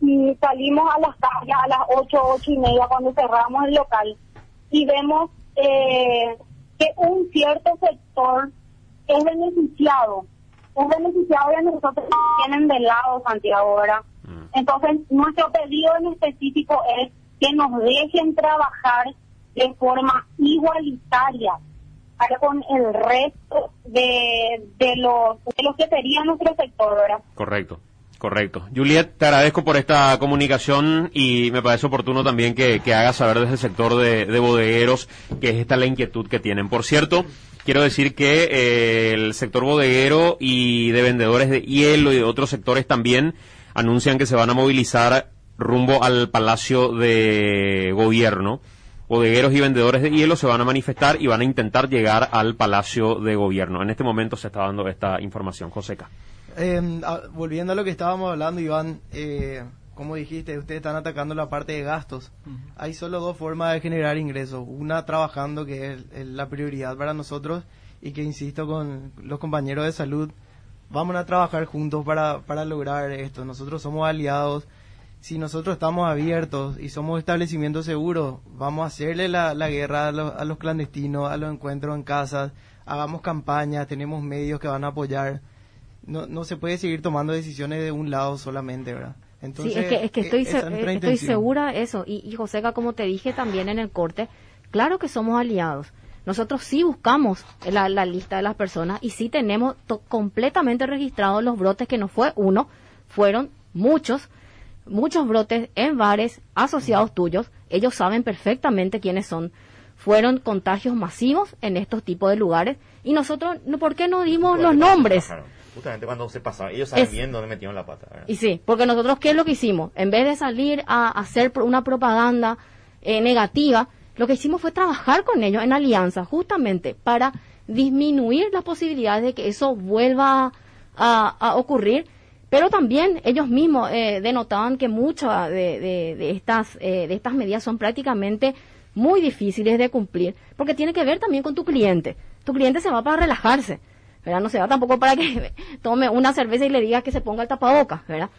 y 0.00 0.34
salimos 0.40 0.84
a 0.94 1.00
las 1.00 1.16
calles 1.16 1.54
a 1.64 1.68
las 1.68 1.80
ocho, 1.96 2.18
ocho 2.22 2.50
y 2.50 2.58
media 2.58 2.86
cuando 2.88 3.12
cerramos 3.12 3.64
el 3.66 3.74
local 3.74 4.16
y 4.70 4.84
vemos 4.86 5.30
eh, 5.56 6.36
que 6.78 6.86
un 6.96 7.30
cierto 7.32 7.70
sector 7.80 8.50
es 9.06 9.24
beneficiado, 9.24 10.26
es 10.76 10.88
beneficiado 10.88 11.50
de 11.50 11.62
nosotros 11.62 12.06
que 12.06 12.44
tienen 12.44 12.68
de 12.68 12.80
lado 12.80 13.22
Santiago, 13.26 13.76
¿verdad? 13.76 14.00
Entonces, 14.52 15.00
nuestro 15.10 15.50
pedido 15.52 15.96
en 15.98 16.06
específico 16.08 16.82
es 16.98 17.12
que 17.40 17.52
nos 17.54 17.78
dejen 17.82 18.34
trabajar 18.34 19.14
de 19.54 19.72
forma 19.74 20.26
igualitaria 20.38 21.52
con 22.40 22.62
el 22.70 22.94
resto 22.94 23.72
de, 23.84 24.62
de, 24.78 24.96
los, 24.96 25.42
de 25.44 25.62
los 25.62 25.76
que 25.76 25.88
sería 25.88 26.24
nuestro 26.24 26.54
sector, 26.56 26.96
¿verdad? 26.96 27.18
Correcto. 27.34 27.80
Correcto. 28.18 28.66
Juliet, 28.74 29.18
te 29.18 29.26
agradezco 29.26 29.62
por 29.62 29.76
esta 29.76 30.18
comunicación 30.18 31.10
y 31.12 31.50
me 31.52 31.60
parece 31.62 31.86
oportuno 31.86 32.24
también 32.24 32.54
que, 32.54 32.80
que 32.80 32.94
hagas 32.94 33.16
saber 33.16 33.40
desde 33.40 33.52
el 33.52 33.58
sector 33.58 33.94
de, 33.94 34.24
de 34.24 34.38
bodegueros 34.38 35.08
que 35.40 35.50
es 35.50 35.56
esta 35.56 35.76
la 35.76 35.84
inquietud 35.84 36.26
que 36.26 36.40
tienen. 36.40 36.70
Por 36.70 36.82
cierto, 36.82 37.26
quiero 37.66 37.82
decir 37.82 38.14
que 38.14 38.48
eh, 38.50 39.12
el 39.12 39.34
sector 39.34 39.64
bodeguero 39.64 40.38
y 40.40 40.92
de 40.92 41.02
vendedores 41.02 41.50
de 41.50 41.60
hielo 41.60 42.10
y 42.10 42.16
de 42.16 42.24
otros 42.24 42.48
sectores 42.48 42.86
también 42.86 43.34
anuncian 43.74 44.16
que 44.16 44.24
se 44.24 44.34
van 44.36 44.48
a 44.48 44.54
movilizar 44.54 45.30
rumbo 45.58 46.02
al 46.02 46.30
Palacio 46.30 46.92
de 46.92 47.92
Gobierno. 47.94 48.60
Bodegueros 49.08 49.52
y 49.52 49.60
vendedores 49.60 50.02
de 50.02 50.10
hielo 50.10 50.34
se 50.34 50.46
van 50.46 50.60
a 50.60 50.64
manifestar 50.64 51.20
y 51.22 51.28
van 51.28 51.40
a 51.40 51.44
intentar 51.44 51.88
llegar 51.88 52.28
al 52.32 52.56
Palacio 52.56 53.16
de 53.16 53.36
Gobierno. 53.36 53.82
En 53.82 53.90
este 53.90 54.02
momento 54.02 54.36
se 54.36 54.48
está 54.48 54.60
dando 54.60 54.88
esta 54.88 55.20
información. 55.20 55.70
Joseca. 55.70 56.10
Eh, 56.56 56.80
volviendo 57.32 57.72
a 57.72 57.76
lo 57.76 57.84
que 57.84 57.90
estábamos 57.90 58.32
hablando, 58.32 58.60
Iván, 58.60 59.00
eh, 59.12 59.62
como 59.94 60.16
dijiste, 60.16 60.58
ustedes 60.58 60.78
están 60.78 60.96
atacando 60.96 61.34
la 61.34 61.48
parte 61.48 61.72
de 61.72 61.82
gastos. 61.82 62.32
Hay 62.76 62.94
solo 62.94 63.20
dos 63.20 63.36
formas 63.36 63.74
de 63.74 63.80
generar 63.80 64.16
ingresos. 64.16 64.64
Una 64.66 65.06
trabajando, 65.06 65.64
que 65.64 65.92
es, 65.92 66.04
es 66.12 66.26
la 66.26 66.48
prioridad 66.48 66.96
para 66.96 67.14
nosotros, 67.14 67.64
y 68.02 68.12
que, 68.12 68.22
insisto, 68.22 68.66
con 68.66 69.12
los 69.22 69.38
compañeros 69.38 69.84
de 69.84 69.92
salud, 69.92 70.30
vamos 70.90 71.14
a 71.16 71.26
trabajar 71.26 71.64
juntos 71.64 72.04
para, 72.04 72.40
para 72.40 72.64
lograr 72.64 73.10
esto. 73.12 73.44
Nosotros 73.44 73.82
somos 73.82 74.08
aliados. 74.08 74.66
Si 75.20 75.38
nosotros 75.38 75.74
estamos 75.74 76.08
abiertos 76.08 76.78
y 76.78 76.88
somos 76.88 77.18
establecimientos 77.18 77.84
seguros, 77.84 78.38
vamos 78.56 78.84
a 78.84 78.86
hacerle 78.86 79.28
la, 79.28 79.54
la 79.54 79.68
guerra 79.68 80.08
a 80.08 80.12
los, 80.12 80.32
a 80.34 80.44
los 80.44 80.58
clandestinos, 80.58 81.30
a 81.30 81.36
los 81.36 81.52
encuentros 81.52 81.96
en 81.96 82.04
casas, 82.04 82.52
hagamos 82.84 83.22
campañas, 83.22 83.88
tenemos 83.88 84.22
medios 84.22 84.60
que 84.60 84.68
van 84.68 84.84
a 84.84 84.88
apoyar 84.88 85.40
no, 86.06 86.26
no 86.26 86.44
se 86.44 86.56
puede 86.56 86.78
seguir 86.78 87.02
tomando 87.02 87.32
decisiones 87.32 87.82
de 87.82 87.90
un 87.90 88.10
lado 88.10 88.38
solamente, 88.38 88.94
¿verdad? 88.94 89.16
Entonces, 89.42 89.74
sí, 89.74 89.80
es 89.80 89.86
que, 89.88 90.04
es 90.04 90.10
que 90.12 90.20
eh, 90.20 90.24
estoy, 90.24 90.42
esa 90.42 90.58
es 90.58 90.64
eh, 90.72 90.92
estoy 90.94 91.16
segura 91.16 91.72
de 91.72 91.82
eso. 91.82 92.04
Y, 92.06 92.22
y 92.24 92.36
Joseca, 92.36 92.72
como 92.72 92.92
te 92.92 93.02
dije 93.02 93.32
también 93.32 93.68
en 93.68 93.80
el 93.80 93.90
corte, 93.90 94.28
claro 94.70 95.00
que 95.00 95.08
somos 95.08 95.38
aliados. 95.40 95.88
Nosotros 96.24 96.62
sí 96.62 96.84
buscamos 96.84 97.44
la, 97.68 97.88
la 97.88 98.06
lista 98.06 98.36
de 98.36 98.42
las 98.42 98.54
personas 98.54 98.98
y 99.02 99.10
sí 99.10 99.28
tenemos 99.28 99.74
to- 99.88 100.00
completamente 100.08 100.86
registrados 100.86 101.42
los 101.42 101.58
brotes 101.58 101.88
que 101.88 101.98
no 101.98 102.06
fue 102.06 102.32
uno, 102.36 102.68
fueron 103.08 103.50
muchos, 103.74 104.28
muchos 104.86 105.26
brotes 105.26 105.68
en 105.74 105.96
bares 105.98 106.40
asociados 106.54 107.14
tuyos. 107.14 107.50
Ellos 107.70 107.94
saben 107.94 108.22
perfectamente 108.22 109.00
quiénes 109.00 109.26
son. 109.26 109.52
Fueron 109.96 110.38
contagios 110.38 110.94
masivos 110.94 111.56
en 111.62 111.76
estos 111.76 112.02
tipos 112.02 112.30
de 112.30 112.36
lugares 112.36 112.76
y 113.02 113.12
nosotros, 113.12 113.56
no- 113.66 113.78
¿por 113.78 113.94
qué 113.94 114.08
no 114.08 114.22
dimos 114.22 114.58
los 114.60 114.74
nombres? 114.76 115.28
Justamente 115.74 116.06
cuando 116.06 116.28
se 116.28 116.40
pasaba, 116.40 116.70
ellos 116.70 116.92
Es- 116.94 117.10
bien 117.10 117.32
dónde 117.32 117.48
metieron 117.48 117.74
la 117.74 117.84
pata. 117.84 118.06
¿verdad? 118.10 118.24
Y 118.28 118.36
sí, 118.36 118.60
porque 118.64 118.86
nosotros, 118.86 119.18
¿qué 119.18 119.30
es 119.30 119.36
lo 119.36 119.44
que 119.44 119.52
hicimos? 119.52 119.90
En 119.94 120.10
vez 120.10 120.24
de 120.26 120.36
salir 120.36 120.82
a 120.86 121.08
hacer 121.08 121.52
una 121.62 121.82
propaganda 121.84 122.56
eh, 123.02 123.20
negativa, 123.20 123.88
lo 124.16 124.26
que 124.26 124.32
hicimos 124.34 124.60
fue 124.60 124.72
trabajar 124.72 125.24
con 125.24 125.42
ellos 125.44 125.62
en 125.62 125.72
alianza, 125.72 126.24
justamente 126.24 126.94
para 126.94 127.32
disminuir 127.66 128.48
las 128.52 128.64
posibilidades 128.64 129.22
de 129.24 129.34
que 129.34 129.48
eso 129.48 129.74
vuelva 129.76 130.52
a, 130.96 131.28
a 131.38 131.56
ocurrir. 131.56 132.06
Pero 132.48 132.70
también 132.70 133.20
ellos 133.24 133.48
mismos 133.48 133.90
eh, 133.92 134.20
denotaban 134.22 134.78
que 134.78 134.88
muchas 134.88 135.50
de, 135.50 135.80
de- 136.16 136.30
estas, 136.30 136.76
eh, 136.80 137.06
de 137.08 137.14
estas 137.14 137.34
medidas 137.34 137.62
son 137.64 137.76
prácticamente 137.78 138.54
muy 138.94 139.20
difíciles 139.20 139.78
de 139.78 139.90
cumplir, 139.90 140.34
porque 140.56 140.74
tiene 140.74 140.92
que 140.92 141.04
ver 141.04 141.18
también 141.18 141.42
con 141.42 141.54
tu 141.54 141.64
cliente. 141.64 142.16
Tu 142.44 142.52
cliente 142.52 142.80
se 142.80 142.90
va 142.90 143.02
para 143.02 143.22
relajarse, 143.22 143.80
¿verdad? 144.24 144.40
No 144.40 144.48
se 144.48 144.58
va 144.60 144.68
tampoco 144.68 144.98
para 144.98 145.16
que 145.16 145.52
tome 145.82 146.08
una 146.08 146.32
cerveza 146.32 146.64
y 146.66 146.68
le 146.70 146.80
diga 146.80 147.02
que 147.02 147.10
se 147.12 147.20
ponga 147.20 147.42
el 147.42 147.48
tapabocas, 147.48 148.06
¿verdad? 148.06 148.30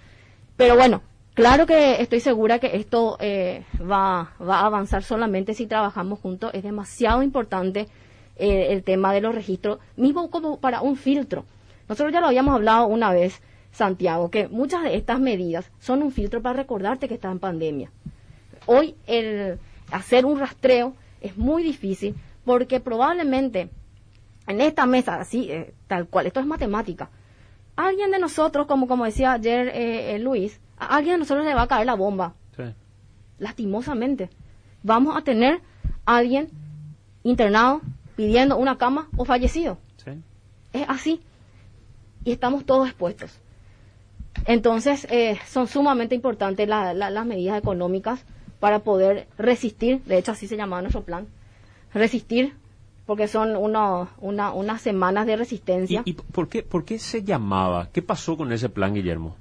Pero 0.55 0.75
bueno, 0.75 1.01
claro 1.33 1.65
que 1.65 2.01
estoy 2.01 2.21
segura 2.21 2.59
que 2.59 2.75
esto 2.77 3.17
eh, 3.19 3.63
va, 3.79 4.31
va 4.41 4.59
a 4.61 4.65
avanzar 4.65 5.03
solamente 5.03 5.53
si 5.53 5.67
trabajamos 5.67 6.19
juntos. 6.19 6.51
Es 6.53 6.63
demasiado 6.63 7.21
importante 7.21 7.87
eh, 8.37 8.67
el 8.71 8.83
tema 8.83 9.13
de 9.13 9.21
los 9.21 9.35
registros, 9.35 9.79
mismo 9.97 10.29
como 10.31 10.59
para 10.59 10.81
un 10.81 10.95
filtro. 10.95 11.45
Nosotros 11.89 12.11
ya 12.13 12.21
lo 12.21 12.27
habíamos 12.27 12.55
hablado 12.55 12.87
una 12.87 13.11
vez, 13.11 13.41
Santiago, 13.77 14.31
que 14.31 14.47
muchas 14.47 14.83
de 14.83 14.95
estas 14.95 15.19
medidas 15.19 15.71
son 15.79 16.01
un 16.01 16.11
filtro 16.11 16.41
para 16.41 16.57
recordarte 16.57 17.07
que 17.07 17.13
está 17.13 17.31
en 17.31 17.39
pandemia. 17.39 17.91
Hoy 18.65 18.95
el 19.05 19.59
hacer 19.91 20.25
un 20.25 20.39
rastreo 20.39 20.95
es 21.21 21.37
muy 21.37 21.61
difícil 21.63 22.15
porque 22.43 22.79
probablemente 22.79 23.69
en 24.47 24.61
esta 24.61 24.85
mesa, 24.85 25.19
así, 25.19 25.51
eh, 25.51 25.73
tal 25.87 26.07
cual, 26.07 26.25
esto 26.25 26.39
es 26.39 26.47
matemática, 26.47 27.09
alguien 27.75 28.09
de 28.09 28.17
nosotros, 28.17 28.65
como, 28.65 28.87
como 28.87 29.05
decía 29.05 29.33
ayer 29.33 29.67
eh, 29.67 30.15
eh, 30.15 30.19
Luis, 30.19 30.59
a 30.79 30.95
alguien 30.95 31.15
de 31.15 31.19
nosotros 31.19 31.45
le 31.45 31.53
va 31.53 31.63
a 31.63 31.67
caer 31.67 31.85
la 31.85 31.95
bomba, 31.95 32.33
lastimosamente. 33.37 34.31
Vamos 34.81 35.15
a 35.15 35.21
tener 35.21 35.61
a 36.05 36.17
alguien 36.17 36.49
internado 37.23 37.81
pidiendo 38.15 38.57
una 38.57 38.77
cama 38.77 39.07
o 39.15 39.25
fallecido. 39.25 39.77
Es 40.73 40.85
así. 40.89 41.21
Y 42.23 42.31
estamos 42.31 42.65
todos 42.65 42.87
expuestos. 42.87 43.39
Entonces, 44.45 45.07
eh, 45.09 45.37
son 45.47 45.67
sumamente 45.67 46.15
importantes 46.15 46.67
la- 46.67 46.93
la- 46.93 47.09
las 47.09 47.25
medidas 47.25 47.57
económicas 47.57 48.23
para 48.59 48.79
poder 48.79 49.27
resistir, 49.37 50.01
de 50.05 50.17
hecho 50.17 50.31
así 50.31 50.47
se 50.47 50.57
llamaba 50.57 50.81
nuestro 50.81 51.03
plan, 51.03 51.27
resistir, 51.93 52.53
porque 53.05 53.27
son 53.27 53.55
uno- 53.55 54.09
una- 54.19 54.51
unas 54.53 54.81
semanas 54.81 55.25
de 55.27 55.35
resistencia. 55.37 56.01
¿Y, 56.05 56.11
y 56.11 56.13
por, 56.13 56.49
qué, 56.49 56.63
por 56.63 56.83
qué 56.85 56.99
se 56.99 57.23
llamaba? 57.23 57.89
¿Qué 57.91 58.01
pasó 58.01 58.35
con 58.37 58.51
ese 58.51 58.69
plan, 58.69 58.93
Guillermo? 58.93 59.35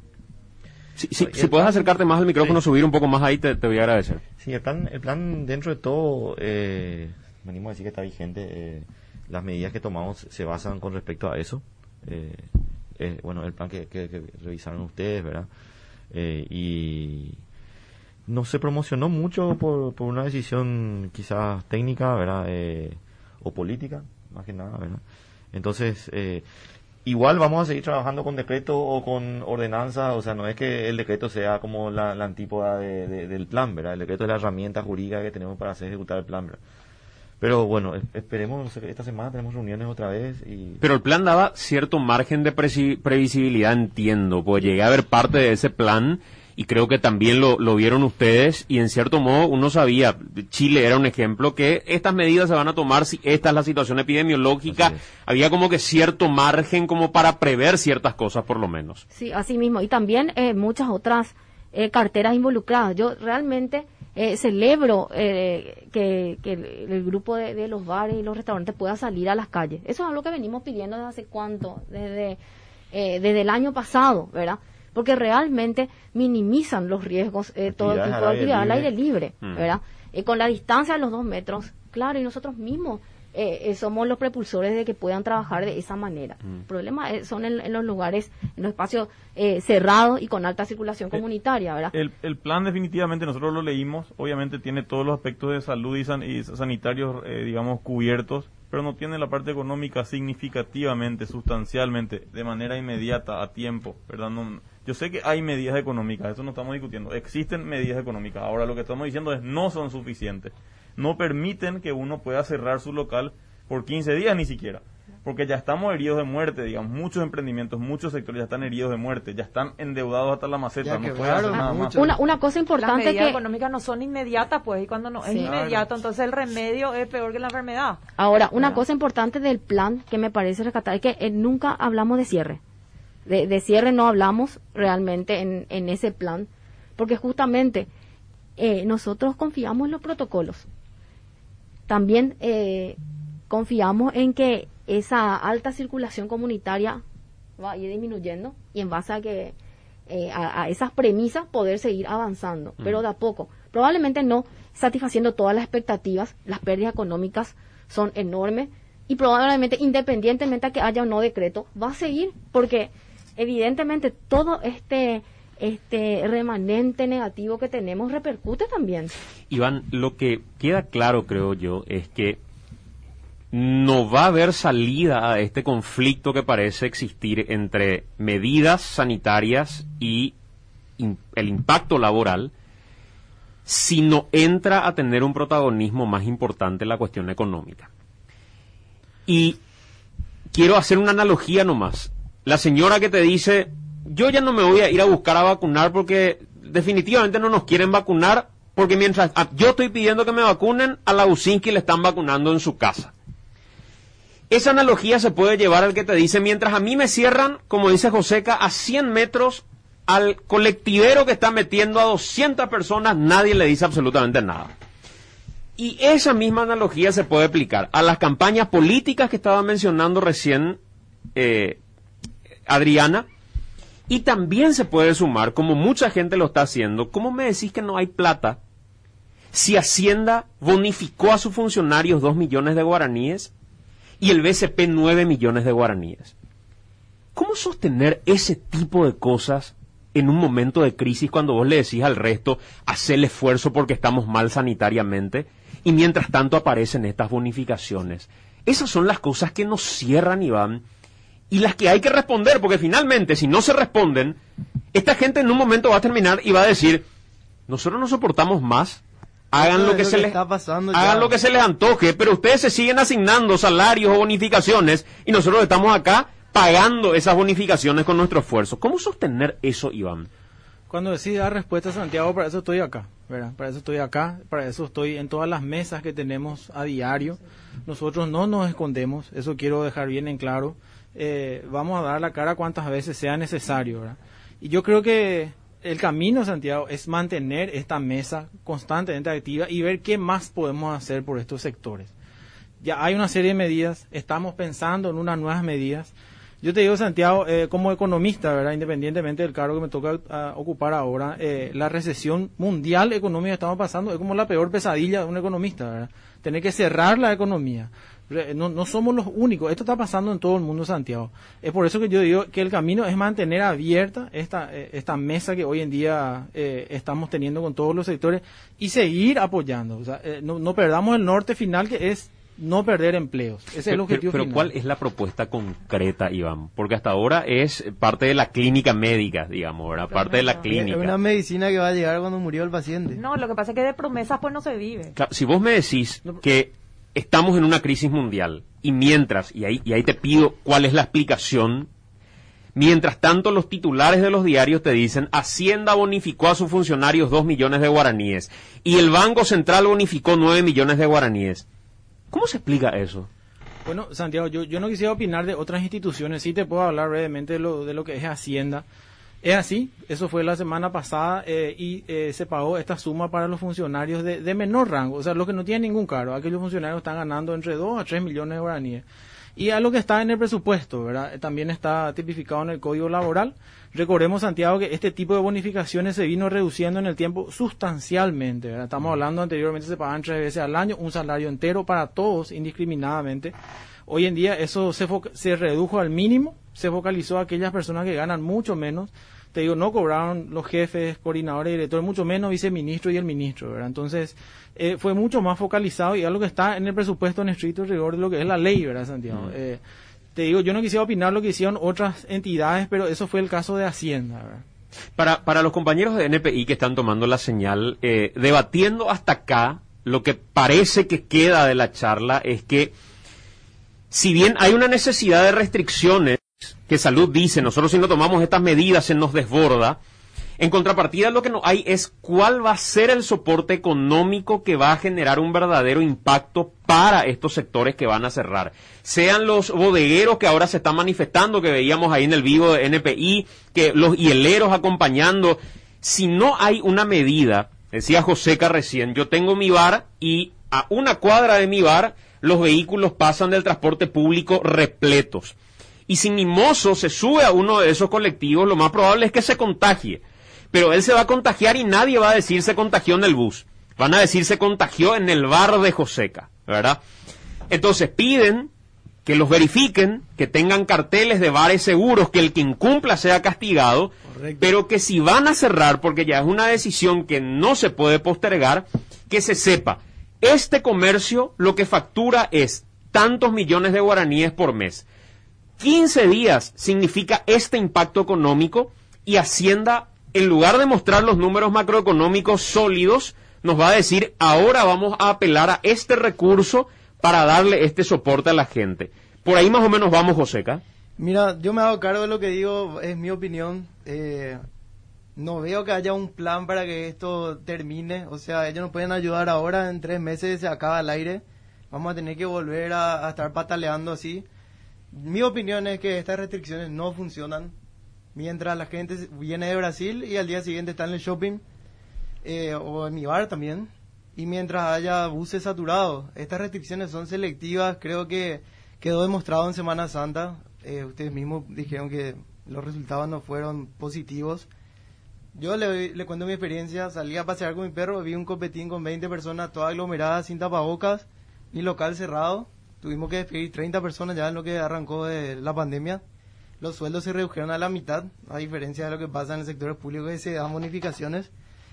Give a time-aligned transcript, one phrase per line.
[0.94, 2.64] Si, si, puedes plan- acercarte más al micrófono, Sí.
[2.64, 4.20] subir un poco más ahí, te, te voy a agradecer.
[4.38, 7.10] Sí, el plan, el plan dentro de todo, eh,
[7.44, 8.46] venimos a decir que está vigente.
[8.50, 8.82] eh,
[9.28, 11.60] las medidas que tomamos se basan con respecto a eso.
[12.06, 12.32] Eh,
[12.98, 13.86] eh, bueno, el plan que,
[14.42, 15.46] revisaron ustedes, ¿verdad?
[16.12, 17.34] Eh, y
[18.26, 22.44] no se promocionó mucho por, por una decisión quizás técnica, ¿verdad?
[22.48, 22.96] Eh,
[23.42, 24.02] o política,
[24.34, 24.98] más que nada, ¿verdad?
[25.52, 26.42] Entonces, eh,
[27.04, 30.88] igual vamos a seguir trabajando con decreto o con ordenanza, o sea, no es que
[30.88, 33.92] el decreto sea como la, antípoda de- del plan, ¿verdad?
[33.92, 36.60] El decreto es la herramienta jurídica que tenemos para hacer ejecutar el plan, ¿verdad?
[37.38, 40.76] Pero bueno, es- esperemos, esta semana tenemos reuniones otra vez y...
[40.80, 45.52] Pero el plan daba cierto margen de previsibilidad, entiendo, pues llegué a ver parte de
[45.52, 46.20] ese plan
[46.58, 50.16] y creo que también lo, lo vieron ustedes y en cierto modo uno sabía,
[50.48, 53.62] Chile era un ejemplo, que estas medidas se van a tomar si esta es la
[53.62, 54.92] situación epidemiológica,
[55.26, 59.06] había como que cierto margen como para prever ciertas cosas por lo menos.
[59.10, 59.82] Sí, así mismo.
[59.82, 61.34] Y también eh, muchas otras
[61.74, 62.96] eh, carteras involucradas.
[62.96, 63.84] Yo realmente
[64.16, 68.74] eh, celebro eh, que, que el, el grupo de, de los bares y los restaurantes
[68.74, 69.82] pueda salir a las calles.
[69.84, 72.38] Eso es algo que venimos pidiendo desde hace cuánto, desde,
[72.92, 74.58] eh, desde el año pasado, ¿verdad?
[74.94, 79.04] Porque realmente minimizan los riesgos, eh, todo Actividades tipo de actividad al aire libre.
[79.04, 79.56] libre, Mm.
[79.56, 79.80] ¿verdad?
[80.12, 83.00] Eh, con la distancia de los dos metros, claro, y nosotros mismos
[83.36, 86.36] eh, eh, somos los propulsores de que puedan trabajar de esa manera.
[86.42, 86.56] Mm.
[86.60, 90.46] El problema es- son en, en los lugares, en los espacios eh, cerrados y con
[90.46, 91.90] alta circulación comunitaria, ¿verdad?
[91.94, 96.04] El, el plan definitivamente nosotros lo leímos, obviamente tiene todos los aspectos de salud y,
[96.04, 102.44] san- y sanitarios, eh, digamos, cubiertos, pero no tiene la parte económica significativamente, sustancialmente, de
[102.44, 104.30] manera inmediata, a tiempo, ¿verdad?
[104.30, 108.66] No- yo sé que hay medidas económicas, eso no estamos discutiendo, existen medidas económicas, ahora
[108.66, 110.52] lo que estamos diciendo es no son suficientes,
[110.96, 113.32] no permiten que uno pueda cerrar su local
[113.68, 114.82] por 15 días ni siquiera.
[115.22, 118.96] Porque ya estamos heridos de muerte, digamos, muchos emprendimientos, muchos sectores ya están heridos de
[118.96, 121.82] muerte, ya están endeudados hasta la maceta, Ya no puede quebraron hacer nada más.
[121.82, 122.00] mucho.
[122.00, 123.30] Una, una cosa Las importante medidas que...
[123.30, 127.32] económicas no son inmediatas, pues, y cuando no es inmediato, entonces el remedio es peor
[127.32, 127.98] que la enfermedad.
[128.16, 132.18] Ahora, una cosa importante del plan que me parece rescatar es que eh, nunca hablamos
[132.18, 132.60] de cierre.
[133.24, 136.46] De, de cierre no hablamos realmente en, en ese plan,
[136.94, 137.88] porque justamente
[138.56, 140.68] eh, nosotros confiamos en los protocolos.
[141.86, 142.96] También eh,
[143.48, 147.02] confiamos en que esa alta circulación comunitaria
[147.62, 149.54] va a ir disminuyendo y en base a que
[150.08, 153.48] eh, a, a esas premisas poder seguir avanzando, pero de a poco.
[153.70, 157.56] Probablemente no satisfaciendo todas las expectativas, las pérdidas económicas
[157.88, 158.68] son enormes
[159.08, 162.90] y probablemente independientemente a que haya o no decreto, va a seguir porque
[163.36, 165.22] evidentemente todo este
[165.58, 169.08] este remanente negativo que tenemos repercute también.
[169.48, 172.38] Iván, lo que queda claro, creo yo, es que
[173.50, 180.34] no va a haber salida a este conflicto que parece existir entre medidas sanitarias y
[180.98, 182.52] el impacto laboral
[183.64, 187.90] si no entra a tener un protagonismo más importante la cuestión económica.
[189.26, 189.56] Y
[190.52, 192.12] quiero hacer una analogía nomás.
[192.44, 193.72] La señora que te dice,
[194.08, 197.64] yo ya no me voy a ir a buscar a vacunar porque definitivamente no nos
[197.64, 201.78] quieren vacunar porque mientras ah, yo estoy pidiendo que me vacunen, a la Usinki le
[201.78, 203.14] están vacunando en su casa.
[204.50, 207.88] Esa analogía se puede llevar al que te dice, mientras a mí me cierran, como
[207.88, 209.64] dice Joseca, a 100 metros
[210.04, 214.68] al colectivero que está metiendo a 200 personas, nadie le dice absolutamente nada.
[215.76, 220.78] Y esa misma analogía se puede aplicar a las campañas políticas que estaba mencionando recién
[221.34, 221.80] eh,
[222.66, 223.26] Adriana,
[224.08, 227.82] y también se puede sumar, como mucha gente lo está haciendo, ¿cómo me decís que
[227.82, 228.60] no hay plata
[229.50, 233.52] si Hacienda bonificó a sus funcionarios 2 millones de guaraníes
[234.20, 236.36] y el BCP 9 millones de guaraníes?
[237.34, 239.74] ¿Cómo sostener ese tipo de cosas
[240.14, 243.92] en un momento de crisis cuando vos le decís al resto hacer el esfuerzo porque
[243.92, 245.46] estamos mal sanitariamente
[245.84, 248.30] y mientras tanto aparecen estas bonificaciones?
[248.66, 250.82] Esas son las cosas que nos cierran, Iván,
[251.50, 254.36] y las que hay que responder, porque finalmente, si no se responden,
[254.92, 257.04] esta gente en un momento va a terminar y va a decir,
[257.68, 259.02] nosotros no soportamos más,
[259.50, 261.00] hagan lo que lo se que les está pasando ya.
[261.00, 265.32] hagan lo que se les antoje, pero ustedes se siguen asignando salarios o bonificaciones y
[265.32, 268.78] nosotros estamos acá pagando esas bonificaciones con nuestro esfuerzo.
[268.80, 270.28] ¿Cómo sostener eso, Iván?
[270.88, 273.52] Cuando decís dar respuesta, Santiago, para eso estoy acá, ¿verdad?
[273.56, 277.38] Para eso estoy acá, para eso estoy en todas las mesas que tenemos a diario.
[277.86, 280.76] Nosotros no nos escondemos, eso quiero dejar bien en claro.
[281.18, 284.02] Eh, vamos a dar la cara cuantas veces sea necesario.
[284.60, 285.52] Y yo creo que
[285.82, 291.24] el camino, Santiago, es mantener esta mesa constantemente activa y ver qué más podemos hacer
[291.24, 292.12] por estos sectores.
[292.82, 296.12] Ya hay una serie de medidas, estamos pensando en unas nuevas medidas.
[296.62, 298.72] Yo te digo, Santiago, eh, como economista, ¿verdad?
[298.72, 303.54] independientemente del cargo que me toca ah, ocupar ahora, eh, la recesión mundial económica que
[303.54, 306.10] estamos pasando es como la peor pesadilla de un economista, ¿verdad?
[306.42, 307.90] Tener que cerrar la economía.
[308.28, 311.30] No, no somos los únicos, esto está pasando en todo el mundo, Santiago.
[311.62, 315.16] Es por eso que yo digo que el camino es mantener abierta esta, eh, esta
[315.16, 318.42] mesa que hoy en día eh, estamos teniendo con todos los sectores
[318.78, 319.96] y seguir apoyando.
[319.98, 323.62] O sea, eh, no, no perdamos el norte final que es no perder empleos.
[323.68, 324.54] Ese es el Pero- objetivo pero, final.
[324.54, 326.68] ¿cuál es la propuesta concreta, Iván?
[326.74, 330.08] Porque hasta ahora es parte de la clínica médica, digamos, ¿verdad?
[330.08, 330.96] Parte de la Es clínica.
[330.98, 333.14] una medicina que va a llegar cuando murió el paciente.
[333.14, 335.12] No, lo que pasa es que de promesas pues no se vive.
[335.14, 336.72] Claro, si vos me decís que
[337.16, 340.92] estamos en una crisis mundial y mientras, y ahí, y ahí te pido cuál es
[340.92, 341.88] la explicación,
[342.74, 347.46] mientras tanto los titulares de los diarios te dicen Hacienda bonificó a sus funcionarios 2
[347.46, 348.50] millones de guaraníes
[348.84, 351.66] y el Banco Central bonificó 9 millones de guaraníes.
[352.28, 353.28] ¿Cómo se explica eso?
[353.86, 357.54] Bueno, Santiago, yo, yo no quisiera opinar de otras instituciones, sí te puedo hablar brevemente
[357.54, 358.84] de lo, de lo que es Hacienda.
[359.42, 363.46] Es así, eso fue la semana pasada eh, y eh, se pagó esta suma para
[363.46, 366.98] los funcionarios de, menor rango, o sea, los que no tienen ningún cargo, aquellos funcionarios
[366.98, 369.04] están ganando entre 2 a 3 millones de guaraníes.
[369.54, 371.34] y a lo que está en el presupuesto, ¿verdad?
[371.34, 373.54] Eh, También está tipificado en el Código Laboral.
[373.94, 378.82] Recordemos, Santiago, que este tipo de bonificaciones se vino reduciendo en el tiempo sustancialmente.
[378.82, 383.54] Estamos hablando anteriormente se pagaban tres veces al año, un salario entero para todos indiscriminadamente.
[384.06, 388.14] Hoy en día eso se, se redujo al mínimo, se focalizó a aquellas personas que
[388.14, 389.10] ganan mucho menos.
[389.52, 393.86] Te digo, no cobraron los jefes, coordinadores, directores, mucho menos viceministro y el ministro, ¿verdad?
[393.86, 394.36] Entonces,
[394.74, 398.16] eh, fue mucho más focalizado y algo que está en el presupuesto en estricto rigor
[398.16, 399.50] de lo que es la ley, ¿verdad, Santiago?
[399.54, 399.78] Eh,
[400.34, 403.48] te digo, yo no quisiera opinar lo que hicieron otras entidades, pero eso fue el
[403.48, 404.60] caso de Hacienda, ¿verdad?
[405.14, 409.80] Para, para los compañeros de NPI que están tomando la señal, eh, debatiendo hasta acá,
[410.04, 412.92] lo que parece que queda de la charla es que
[414.08, 416.35] si bien hay una necesidad de restricciones,
[416.88, 419.98] que salud dice, nosotros si no tomamos estas medidas se nos desborda,
[420.58, 424.76] en contrapartida lo que no hay es cuál va a ser el soporte económico que
[424.76, 428.72] va a generar un verdadero impacto para estos sectores que van a cerrar.
[429.02, 432.86] Sean los bodegueros que ahora se están manifestando, que veíamos ahí en el vivo de
[432.86, 435.58] NPI, que los hieleros acompañando.
[436.00, 441.16] Si no hay una medida, decía Joseca recién, yo tengo mi bar y a una
[441.16, 445.56] cuadra de mi bar los vehículos pasan del transporte público repletos.
[446.06, 449.32] Y si mi mozo se sube a uno de esos colectivos, lo más probable es
[449.32, 450.22] que se contagie.
[450.70, 453.34] Pero él se va a contagiar y nadie va a decir se contagió en el
[453.34, 453.66] bus.
[453.96, 457.00] Van a decir se contagió en el bar de Joseca, ¿verdad?
[457.70, 458.70] Entonces piden
[459.24, 464.12] que los verifiquen, que tengan carteles de bares seguros, que el que incumpla sea castigado,
[464.60, 468.20] pero que si van a cerrar, porque ya es una decisión que no se puede
[468.20, 468.86] postergar,
[469.28, 469.98] que se sepa,
[470.40, 475.06] este comercio lo que factura es tantos millones de guaraníes por mes.
[475.78, 478.90] 15 días significa este impacto económico
[479.24, 484.84] y Hacienda, en lugar de mostrar los números macroeconómicos sólidos, nos va a decir, ahora
[484.84, 486.86] vamos a apelar a este recurso
[487.20, 489.10] para darle este soporte a la gente.
[489.42, 490.82] Por ahí más o menos vamos, Joseca.
[491.18, 493.86] Mira, yo me hago cargo de lo que digo, es mi opinión.
[494.04, 494.58] Eh,
[495.34, 498.26] no veo que haya un plan para que esto termine.
[498.26, 501.42] O sea, ellos nos pueden ayudar ahora, en tres meses se acaba el aire.
[501.90, 504.44] Vamos a tener que volver a, a estar pataleando así.
[505.22, 507.72] Mi opinión es que estas restricciones no funcionan.
[508.34, 511.58] Mientras la gente viene de Brasil y al día siguiente está en el shopping
[512.44, 513.88] eh, o en mi bar también.
[514.36, 517.96] Y mientras haya buses saturados, estas restricciones son selectivas.
[517.98, 518.60] Creo que
[519.00, 520.58] quedó demostrado en Semana Santa.
[520.82, 522.36] Eh, ustedes mismos dijeron que
[522.66, 524.68] los resultados no fueron positivos.
[525.54, 527.08] Yo le, le cuento mi experiencia.
[527.08, 530.58] Salí a pasear con mi perro, vi un copetín con 20 personas, todas aglomeradas, sin
[530.58, 531.26] tapabocas,
[531.72, 532.68] mi local cerrado.
[533.00, 536.22] Tuvimos que despedir 30 personas ya en lo que arrancó de la pandemia.
[536.80, 539.66] Los sueldos se redujeron a la mitad, a diferencia de lo que pasa en el
[539.66, 541.50] sector público, que se dan bonificaciones.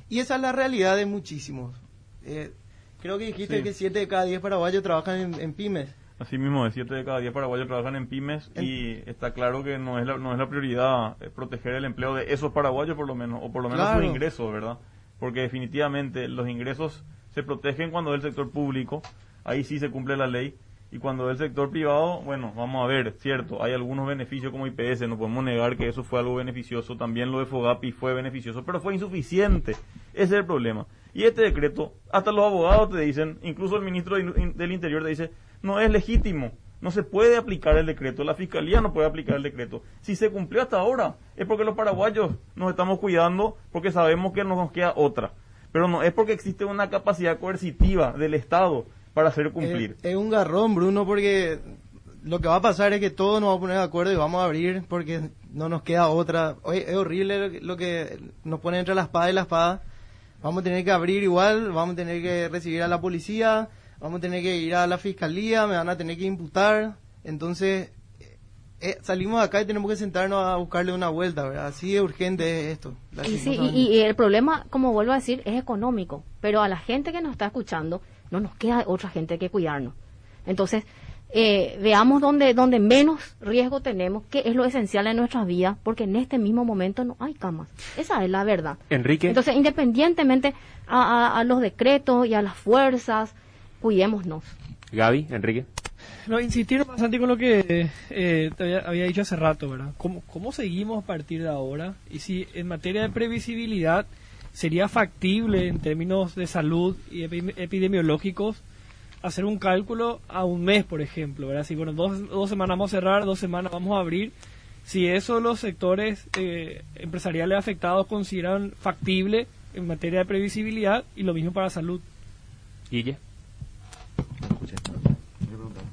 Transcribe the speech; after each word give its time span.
Y 0.10 0.20
esa 0.20 0.36
es 0.36 0.42
la 0.42 0.52
realidad 0.52 0.96
de 0.98 1.06
muchísimos. 1.06 1.76
Eh, 2.24 2.54
creo 3.02 3.18
que 3.18 3.26
dijiste 3.26 3.58
Sí. 3.58 3.64
que 3.64 3.74
7 3.74 4.00
de 4.00 4.08
cada 4.08 4.26
10 4.26 4.42
paraguayos 4.42 4.84
trabajan 4.84 5.18
en, 5.20 5.34
en 5.40 5.54
pymes. 5.54 5.94
Así 6.20 6.38
mismo, 6.38 6.64
de 6.66 6.72
7 6.72 6.94
de 6.94 7.04
cada 7.04 7.20
10 7.20 7.34
paraguayos 7.34 7.68
trabajan 7.68 7.96
en 7.96 8.08
pymes 8.08 8.50
y 8.56 8.98
está 9.10 9.34
claro 9.34 9.64
que 9.64 9.78
no 9.78 10.00
es 10.00 10.06
la, 10.06 10.18
no 10.18 10.32
es 10.32 10.38
la 10.38 10.48
prioridad 10.48 11.18
eh, 11.22 11.30
proteger 11.30 11.74
el 11.76 11.86
empleo 11.86 12.14
de 12.16 12.32
esos 12.34 12.52
paraguayos 12.54 12.96
por 12.96 13.08
lo 13.08 13.16
menos, 13.16 13.40
o 13.44 13.52
por 13.52 13.62
lo 13.64 13.70
menos 13.70 13.86
Claro. 13.86 14.00
sus 14.02 14.10
ingresos, 14.10 14.52
¿verdad? 14.54 14.78
Porque 15.20 15.42
definitivamente 15.42 16.28
los 16.28 16.48
ingresos 16.48 17.04
se 17.34 17.44
protegen 17.44 17.92
cuando 17.92 18.14
es 18.16 18.22
del 18.22 18.32
sector 18.32 18.52
público, 18.52 19.02
ahí 19.44 19.64
sí 19.64 19.80
se 19.80 19.90
cumple 19.90 20.16
la 20.16 20.28
ley, 20.28 20.56
y 20.94 21.00
cuando 21.00 21.28
del 21.28 21.38
sector 21.38 21.72
privado, 21.72 22.22
bueno, 22.22 22.54
vamos 22.56 22.84
a 22.84 22.88
ver, 22.88 23.16
cierto, 23.18 23.64
hay 23.64 23.74
algunos 23.74 24.08
beneficios 24.08 24.52
como 24.52 24.68
IPS, 24.68 25.02
no 25.08 25.18
podemos 25.18 25.44
negar 25.44 25.76
que 25.76 25.88
eso 25.88 26.04
fue 26.04 26.20
algo 26.20 26.36
beneficioso, 26.36 26.96
también 26.96 27.32
lo 27.32 27.40
de 27.40 27.46
Fogapi 27.48 27.92
fue 27.92 28.14
beneficioso, 28.14 28.64
pero 28.64 28.80
fue 28.80 28.94
insuficiente, 28.94 29.72
ese 29.72 30.24
es 30.24 30.32
el 30.32 30.46
problema. 30.46 30.86
Y 31.16 31.24
este 31.24 31.42
decreto, 31.42 31.94
hasta 32.12 32.32
los 32.32 32.46
abogados 32.46 32.92
te 32.92 33.00
dicen, 33.00 33.40
incluso 33.42 33.76
el 33.76 33.82
ministro 33.84 34.18
de 34.18 34.22
In- 34.40 34.56
del 34.56 34.72
Interior 34.72 35.02
te 35.02 35.10
dice, 35.10 35.32
no 35.64 35.80
es 35.80 35.90
legítimo, 35.90 36.52
no 36.80 36.92
se 36.92 37.02
puede 37.02 37.38
aplicar 37.38 37.76
el 37.78 37.86
decreto, 37.88 38.24
la 38.24 38.36
fiscalía 38.36 38.80
no 38.82 38.94
puede 38.94 39.08
aplicar 39.08 39.38
el 39.38 39.44
decreto. 39.44 39.82
Si 40.02 40.16
se 40.16 40.30
cumplió 40.30 40.62
hasta 40.62 40.78
ahora, 40.80 41.16
es 41.36 41.48
porque 41.48 41.64
los 41.64 41.76
paraguayos 41.76 42.32
nos 42.56 42.70
estamos 42.70 43.00
cuidando, 43.00 43.58
porque 43.72 43.92
sabemos 43.92 44.34
que 44.34 44.44
no 44.44 44.56
nos 44.56 44.72
queda 44.72 44.94
otra. 44.96 45.32
Pero 45.72 45.88
no 45.88 46.04
es 46.04 46.14
porque 46.14 46.34
existe 46.34 46.66
una 46.66 46.90
capacidad 46.92 47.40
coercitiva 47.40 48.12
del 48.12 48.36
Estado 48.36 48.86
para 49.14 49.30
hacer 49.30 49.52
cumplir. 49.52 49.98
Es, 50.02 50.12
es 50.12 50.16
un 50.16 50.30
garrón, 50.30 50.76
Bruno, 50.76 51.06
porque 51.06 51.60
lo 52.24 52.40
que 52.40 52.48
va 52.48 52.56
a 52.56 52.62
pasar 52.62 52.94
es 52.94 53.00
que 53.00 53.10
todos 53.10 53.42
nos 53.42 53.50
vamos 53.50 53.58
a 53.58 53.62
poner 53.62 53.78
de 53.78 53.84
acuerdo 53.84 54.14
y 54.14 54.16
vamos 54.16 54.42
a 54.42 54.46
abrir 54.46 54.84
porque 54.88 55.30
no 55.52 55.70
nos 55.70 55.84
queda 55.84 56.08
otra. 56.10 56.56
Oye, 56.64 56.90
es 56.90 56.96
horrible 56.96 57.62
lo 57.62 57.78
que 57.78 58.20
nos 58.44 58.60
pone 58.60 58.80
entre 58.80 58.96
la 58.96 59.04
espada 59.04 59.30
y 59.30 59.34
la 59.34 59.42
espada. 59.42 59.84
Vamos 60.42 60.62
a 60.62 60.64
tener 60.64 60.84
que 60.84 60.92
abrir 60.92 61.24
igual, 61.24 61.72
vamos 61.72 61.94
a 61.94 61.96
tener 61.98 62.22
que 62.22 62.50
recibir 62.50 62.82
a 62.82 62.88
la 62.88 63.00
policía, 63.00 63.70
vamos 64.00 64.18
a 64.18 64.22
tener 64.22 64.42
que 64.42 64.58
ir 64.58 64.76
a 64.76 64.88
la 64.88 64.98
fiscalía, 64.98 65.68
me 65.68 65.76
van 65.76 65.90
a 65.90 65.98
tener 65.98 66.18
que 66.18 66.26
imputar. 66.26 66.96
Entonces, 67.24 67.92
eh, 68.20 68.38
eh, 68.82 68.98
salimos 69.02 69.40
de 69.40 69.46
acá 69.46 69.62
y 69.62 69.66
tenemos 69.66 69.90
que 69.90 69.96
sentarnos 69.96 70.46
a 70.46 70.58
buscarle 70.58 70.94
una 70.94 71.08
vuelta, 71.08 71.44
¿verdad? 71.44 71.68
Así 71.68 71.94
de 71.94 72.02
urgente 72.02 72.68
es 72.68 72.74
esto. 72.74 72.94
Y, 73.26 73.38
sí, 73.38 73.58
y, 73.58 73.88
y 73.94 74.00
el 74.02 74.16
problema, 74.16 74.66
como 74.70 74.92
vuelvo 74.92 75.14
a 75.14 75.16
decir, 75.16 75.42
es 75.46 75.58
económico. 75.58 76.26
Pero 76.42 76.62
a 76.62 76.68
la 76.68 76.78
gente 76.78 77.14
que 77.14 77.22
nos 77.22 77.32
está 77.32 77.46
escuchando, 77.46 78.02
no 78.34 78.42
nos 78.42 78.54
queda 78.56 78.84
otra 78.88 79.10
gente 79.10 79.38
que 79.38 79.50
cuidarnos. 79.50 79.94
Entonces, 80.46 80.84
eh, 81.36 81.80
veamos 81.82 82.22
dónde, 82.22 82.54
dónde 82.54 82.80
menos 82.80 83.36
riesgo 83.42 83.80
tenemos, 83.82 84.24
qué 84.30 84.44
es 84.46 84.56
lo 84.56 84.66
esencial 84.66 85.08
en 85.08 85.18
nuestras 85.18 85.48
vidas, 85.48 85.78
porque 85.84 86.04
en 86.04 86.16
este 86.18 86.38
mismo 86.38 86.66
momento 86.66 87.04
no 87.06 87.16
hay 87.20 87.34
camas. 87.34 87.70
Esa 87.98 88.24
es 88.24 88.30
la 88.30 88.44
verdad. 88.44 88.78
Enrique. 88.90 89.28
Entonces, 89.30 89.56
independientemente 89.56 90.54
a, 90.88 91.28
a- 91.36 91.40
a 91.40 91.44
los 91.46 91.62
decretos 91.62 92.28
y 92.28 92.34
a 92.34 92.42
las 92.42 92.56
fuerzas, 92.56 93.34
cuidémonos. 93.82 94.44
Gaby, 94.92 95.28
Enrique. 95.32 95.66
No, 96.28 96.40
insistir 96.40 96.84
bastante 96.86 97.18
con 97.20 97.30
lo 97.30 97.38
que 97.38 97.90
eh, 98.10 98.52
te 98.56 98.64
había, 98.64 98.80
había 98.80 99.06
dicho 99.06 99.22
hace 99.22 99.36
rato, 99.36 99.70
¿verdad? 99.70 99.94
¿Cómo, 99.98 100.22
¿Cómo 100.28 100.52
seguimos 100.52 101.04
a 101.04 101.08
partir 101.08 101.42
de 101.42 101.50
ahora? 101.50 101.96
Y 102.10 102.20
si 102.20 102.48
en 102.54 102.68
materia 102.68 103.02
de 103.02 103.10
previsibilidad 103.10 104.06
sería 104.54 104.88
factible 104.88 105.68
en 105.68 105.80
términos 105.80 106.36
de 106.36 106.48
salud 106.48 106.96
y 107.12 107.24
epi- 107.24 107.54
epidemiológicos 107.58 108.62
hacer 109.22 109.46
un 109.46 109.58
cálculo 109.58 110.20
a 110.28 110.44
un 110.46 110.64
mes, 110.64 110.84
por 110.84 111.02
ejemplo, 111.02 111.48
¿verdad? 111.48 111.64
Si, 111.64 111.76
bueno, 111.76 111.94
dos, 111.94 112.30
dos 112.30 112.50
semanas 112.50 112.70
vamos 112.78 112.94
a 112.94 112.98
cerrar, 112.98 113.26
dos 113.26 113.40
semanas 113.40 113.72
vamos 113.72 113.96
a 113.98 114.02
abrir. 114.02 114.32
Si 114.86 115.08
eso 115.08 115.40
los 115.40 115.60
sectores 115.62 116.28
eh, 116.38 116.84
empresariales 116.96 117.58
afectados 117.58 118.06
consideran 118.08 118.72
factible 118.80 119.48
en 119.74 119.88
materia 119.88 120.20
de 120.20 120.26
previsibilidad 120.26 121.04
y 121.16 121.24
lo 121.24 121.34
mismo 121.34 121.52
para 121.54 121.70
salud. 121.70 122.02
Guille. 122.92 123.18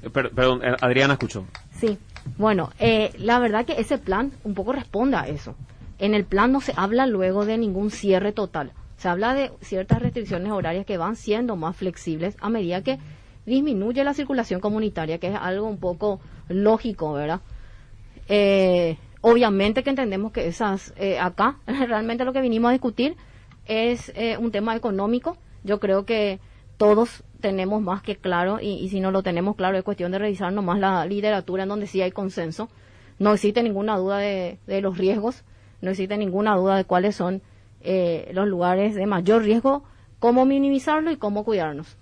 Eh, 0.03 0.09
per- 0.09 0.31
perdón, 0.31 0.61
eh, 0.63 0.75
Adriana 0.81 1.13
escuchó. 1.13 1.45
Sí, 1.79 1.97
bueno, 2.37 2.71
eh, 2.79 3.11
la 3.17 3.39
verdad 3.39 3.65
que 3.65 3.73
ese 3.79 3.97
plan 3.97 4.31
un 4.43 4.53
poco 4.53 4.73
responde 4.73 5.17
a 5.17 5.27
eso. 5.27 5.55
En 6.01 6.15
el 6.15 6.25
plan 6.25 6.51
no 6.51 6.61
se 6.61 6.73
habla 6.75 7.05
luego 7.05 7.45
de 7.45 7.59
ningún 7.59 7.91
cierre 7.91 8.31
total. 8.31 8.73
Se 8.97 9.07
habla 9.07 9.35
de 9.35 9.51
ciertas 9.61 10.01
restricciones 10.01 10.51
horarias 10.51 10.83
que 10.83 10.97
van 10.97 11.15
siendo 11.15 11.55
más 11.55 11.75
flexibles 11.75 12.35
a 12.41 12.49
medida 12.49 12.81
que 12.81 12.97
disminuye 13.45 14.03
la 14.03 14.15
circulación 14.15 14.61
comunitaria, 14.61 15.19
que 15.19 15.27
es 15.27 15.35
algo 15.39 15.67
un 15.67 15.77
poco 15.77 16.19
lógico, 16.49 17.13
¿verdad? 17.13 17.41
Eh, 18.29 18.97
obviamente 19.21 19.83
que 19.83 19.91
entendemos 19.91 20.31
que 20.31 20.47
esas, 20.47 20.91
eh, 20.97 21.19
acá 21.19 21.57
realmente 21.67 22.25
lo 22.25 22.33
que 22.33 22.41
vinimos 22.41 22.69
a 22.69 22.71
discutir 22.71 23.15
es 23.67 24.11
eh, 24.15 24.37
un 24.37 24.51
tema 24.51 24.75
económico. 24.75 25.37
Yo 25.63 25.79
creo 25.79 26.07
que 26.07 26.39
todos 26.77 27.23
tenemos 27.41 27.79
más 27.79 28.01
que 28.01 28.15
claro, 28.15 28.57
y, 28.59 28.89
si 28.89 29.01
no 29.01 29.11
lo 29.11 29.21
tenemos 29.21 29.55
claro, 29.55 29.77
es 29.77 29.83
cuestión 29.83 30.11
de 30.11 30.17
revisar 30.17 30.51
nomás 30.51 30.79
la 30.79 31.05
literatura 31.05 31.61
en 31.61 31.69
donde 31.69 31.85
sí 31.85 32.01
hay 32.01 32.11
consenso. 32.11 32.69
No 33.19 33.33
existe 33.33 33.61
ninguna 33.61 33.97
duda 33.97 34.17
de 34.17 34.57
los 34.81 34.97
riesgos, 34.97 35.43
no 35.81 35.91
existe 35.91 36.17
ninguna 36.17 36.55
duda 36.55 36.77
de 36.77 36.85
cuáles 36.85 37.15
son 37.15 37.41
eh, 37.81 38.29
los 38.33 38.47
lugares 38.47 38.95
de 38.95 39.05
mayor 39.05 39.43
riesgo, 39.43 39.83
cómo 40.19 40.45
minimizarlo 40.45 41.11
y 41.11 41.17
cómo 41.17 41.43
cuidarnos. 41.43 41.97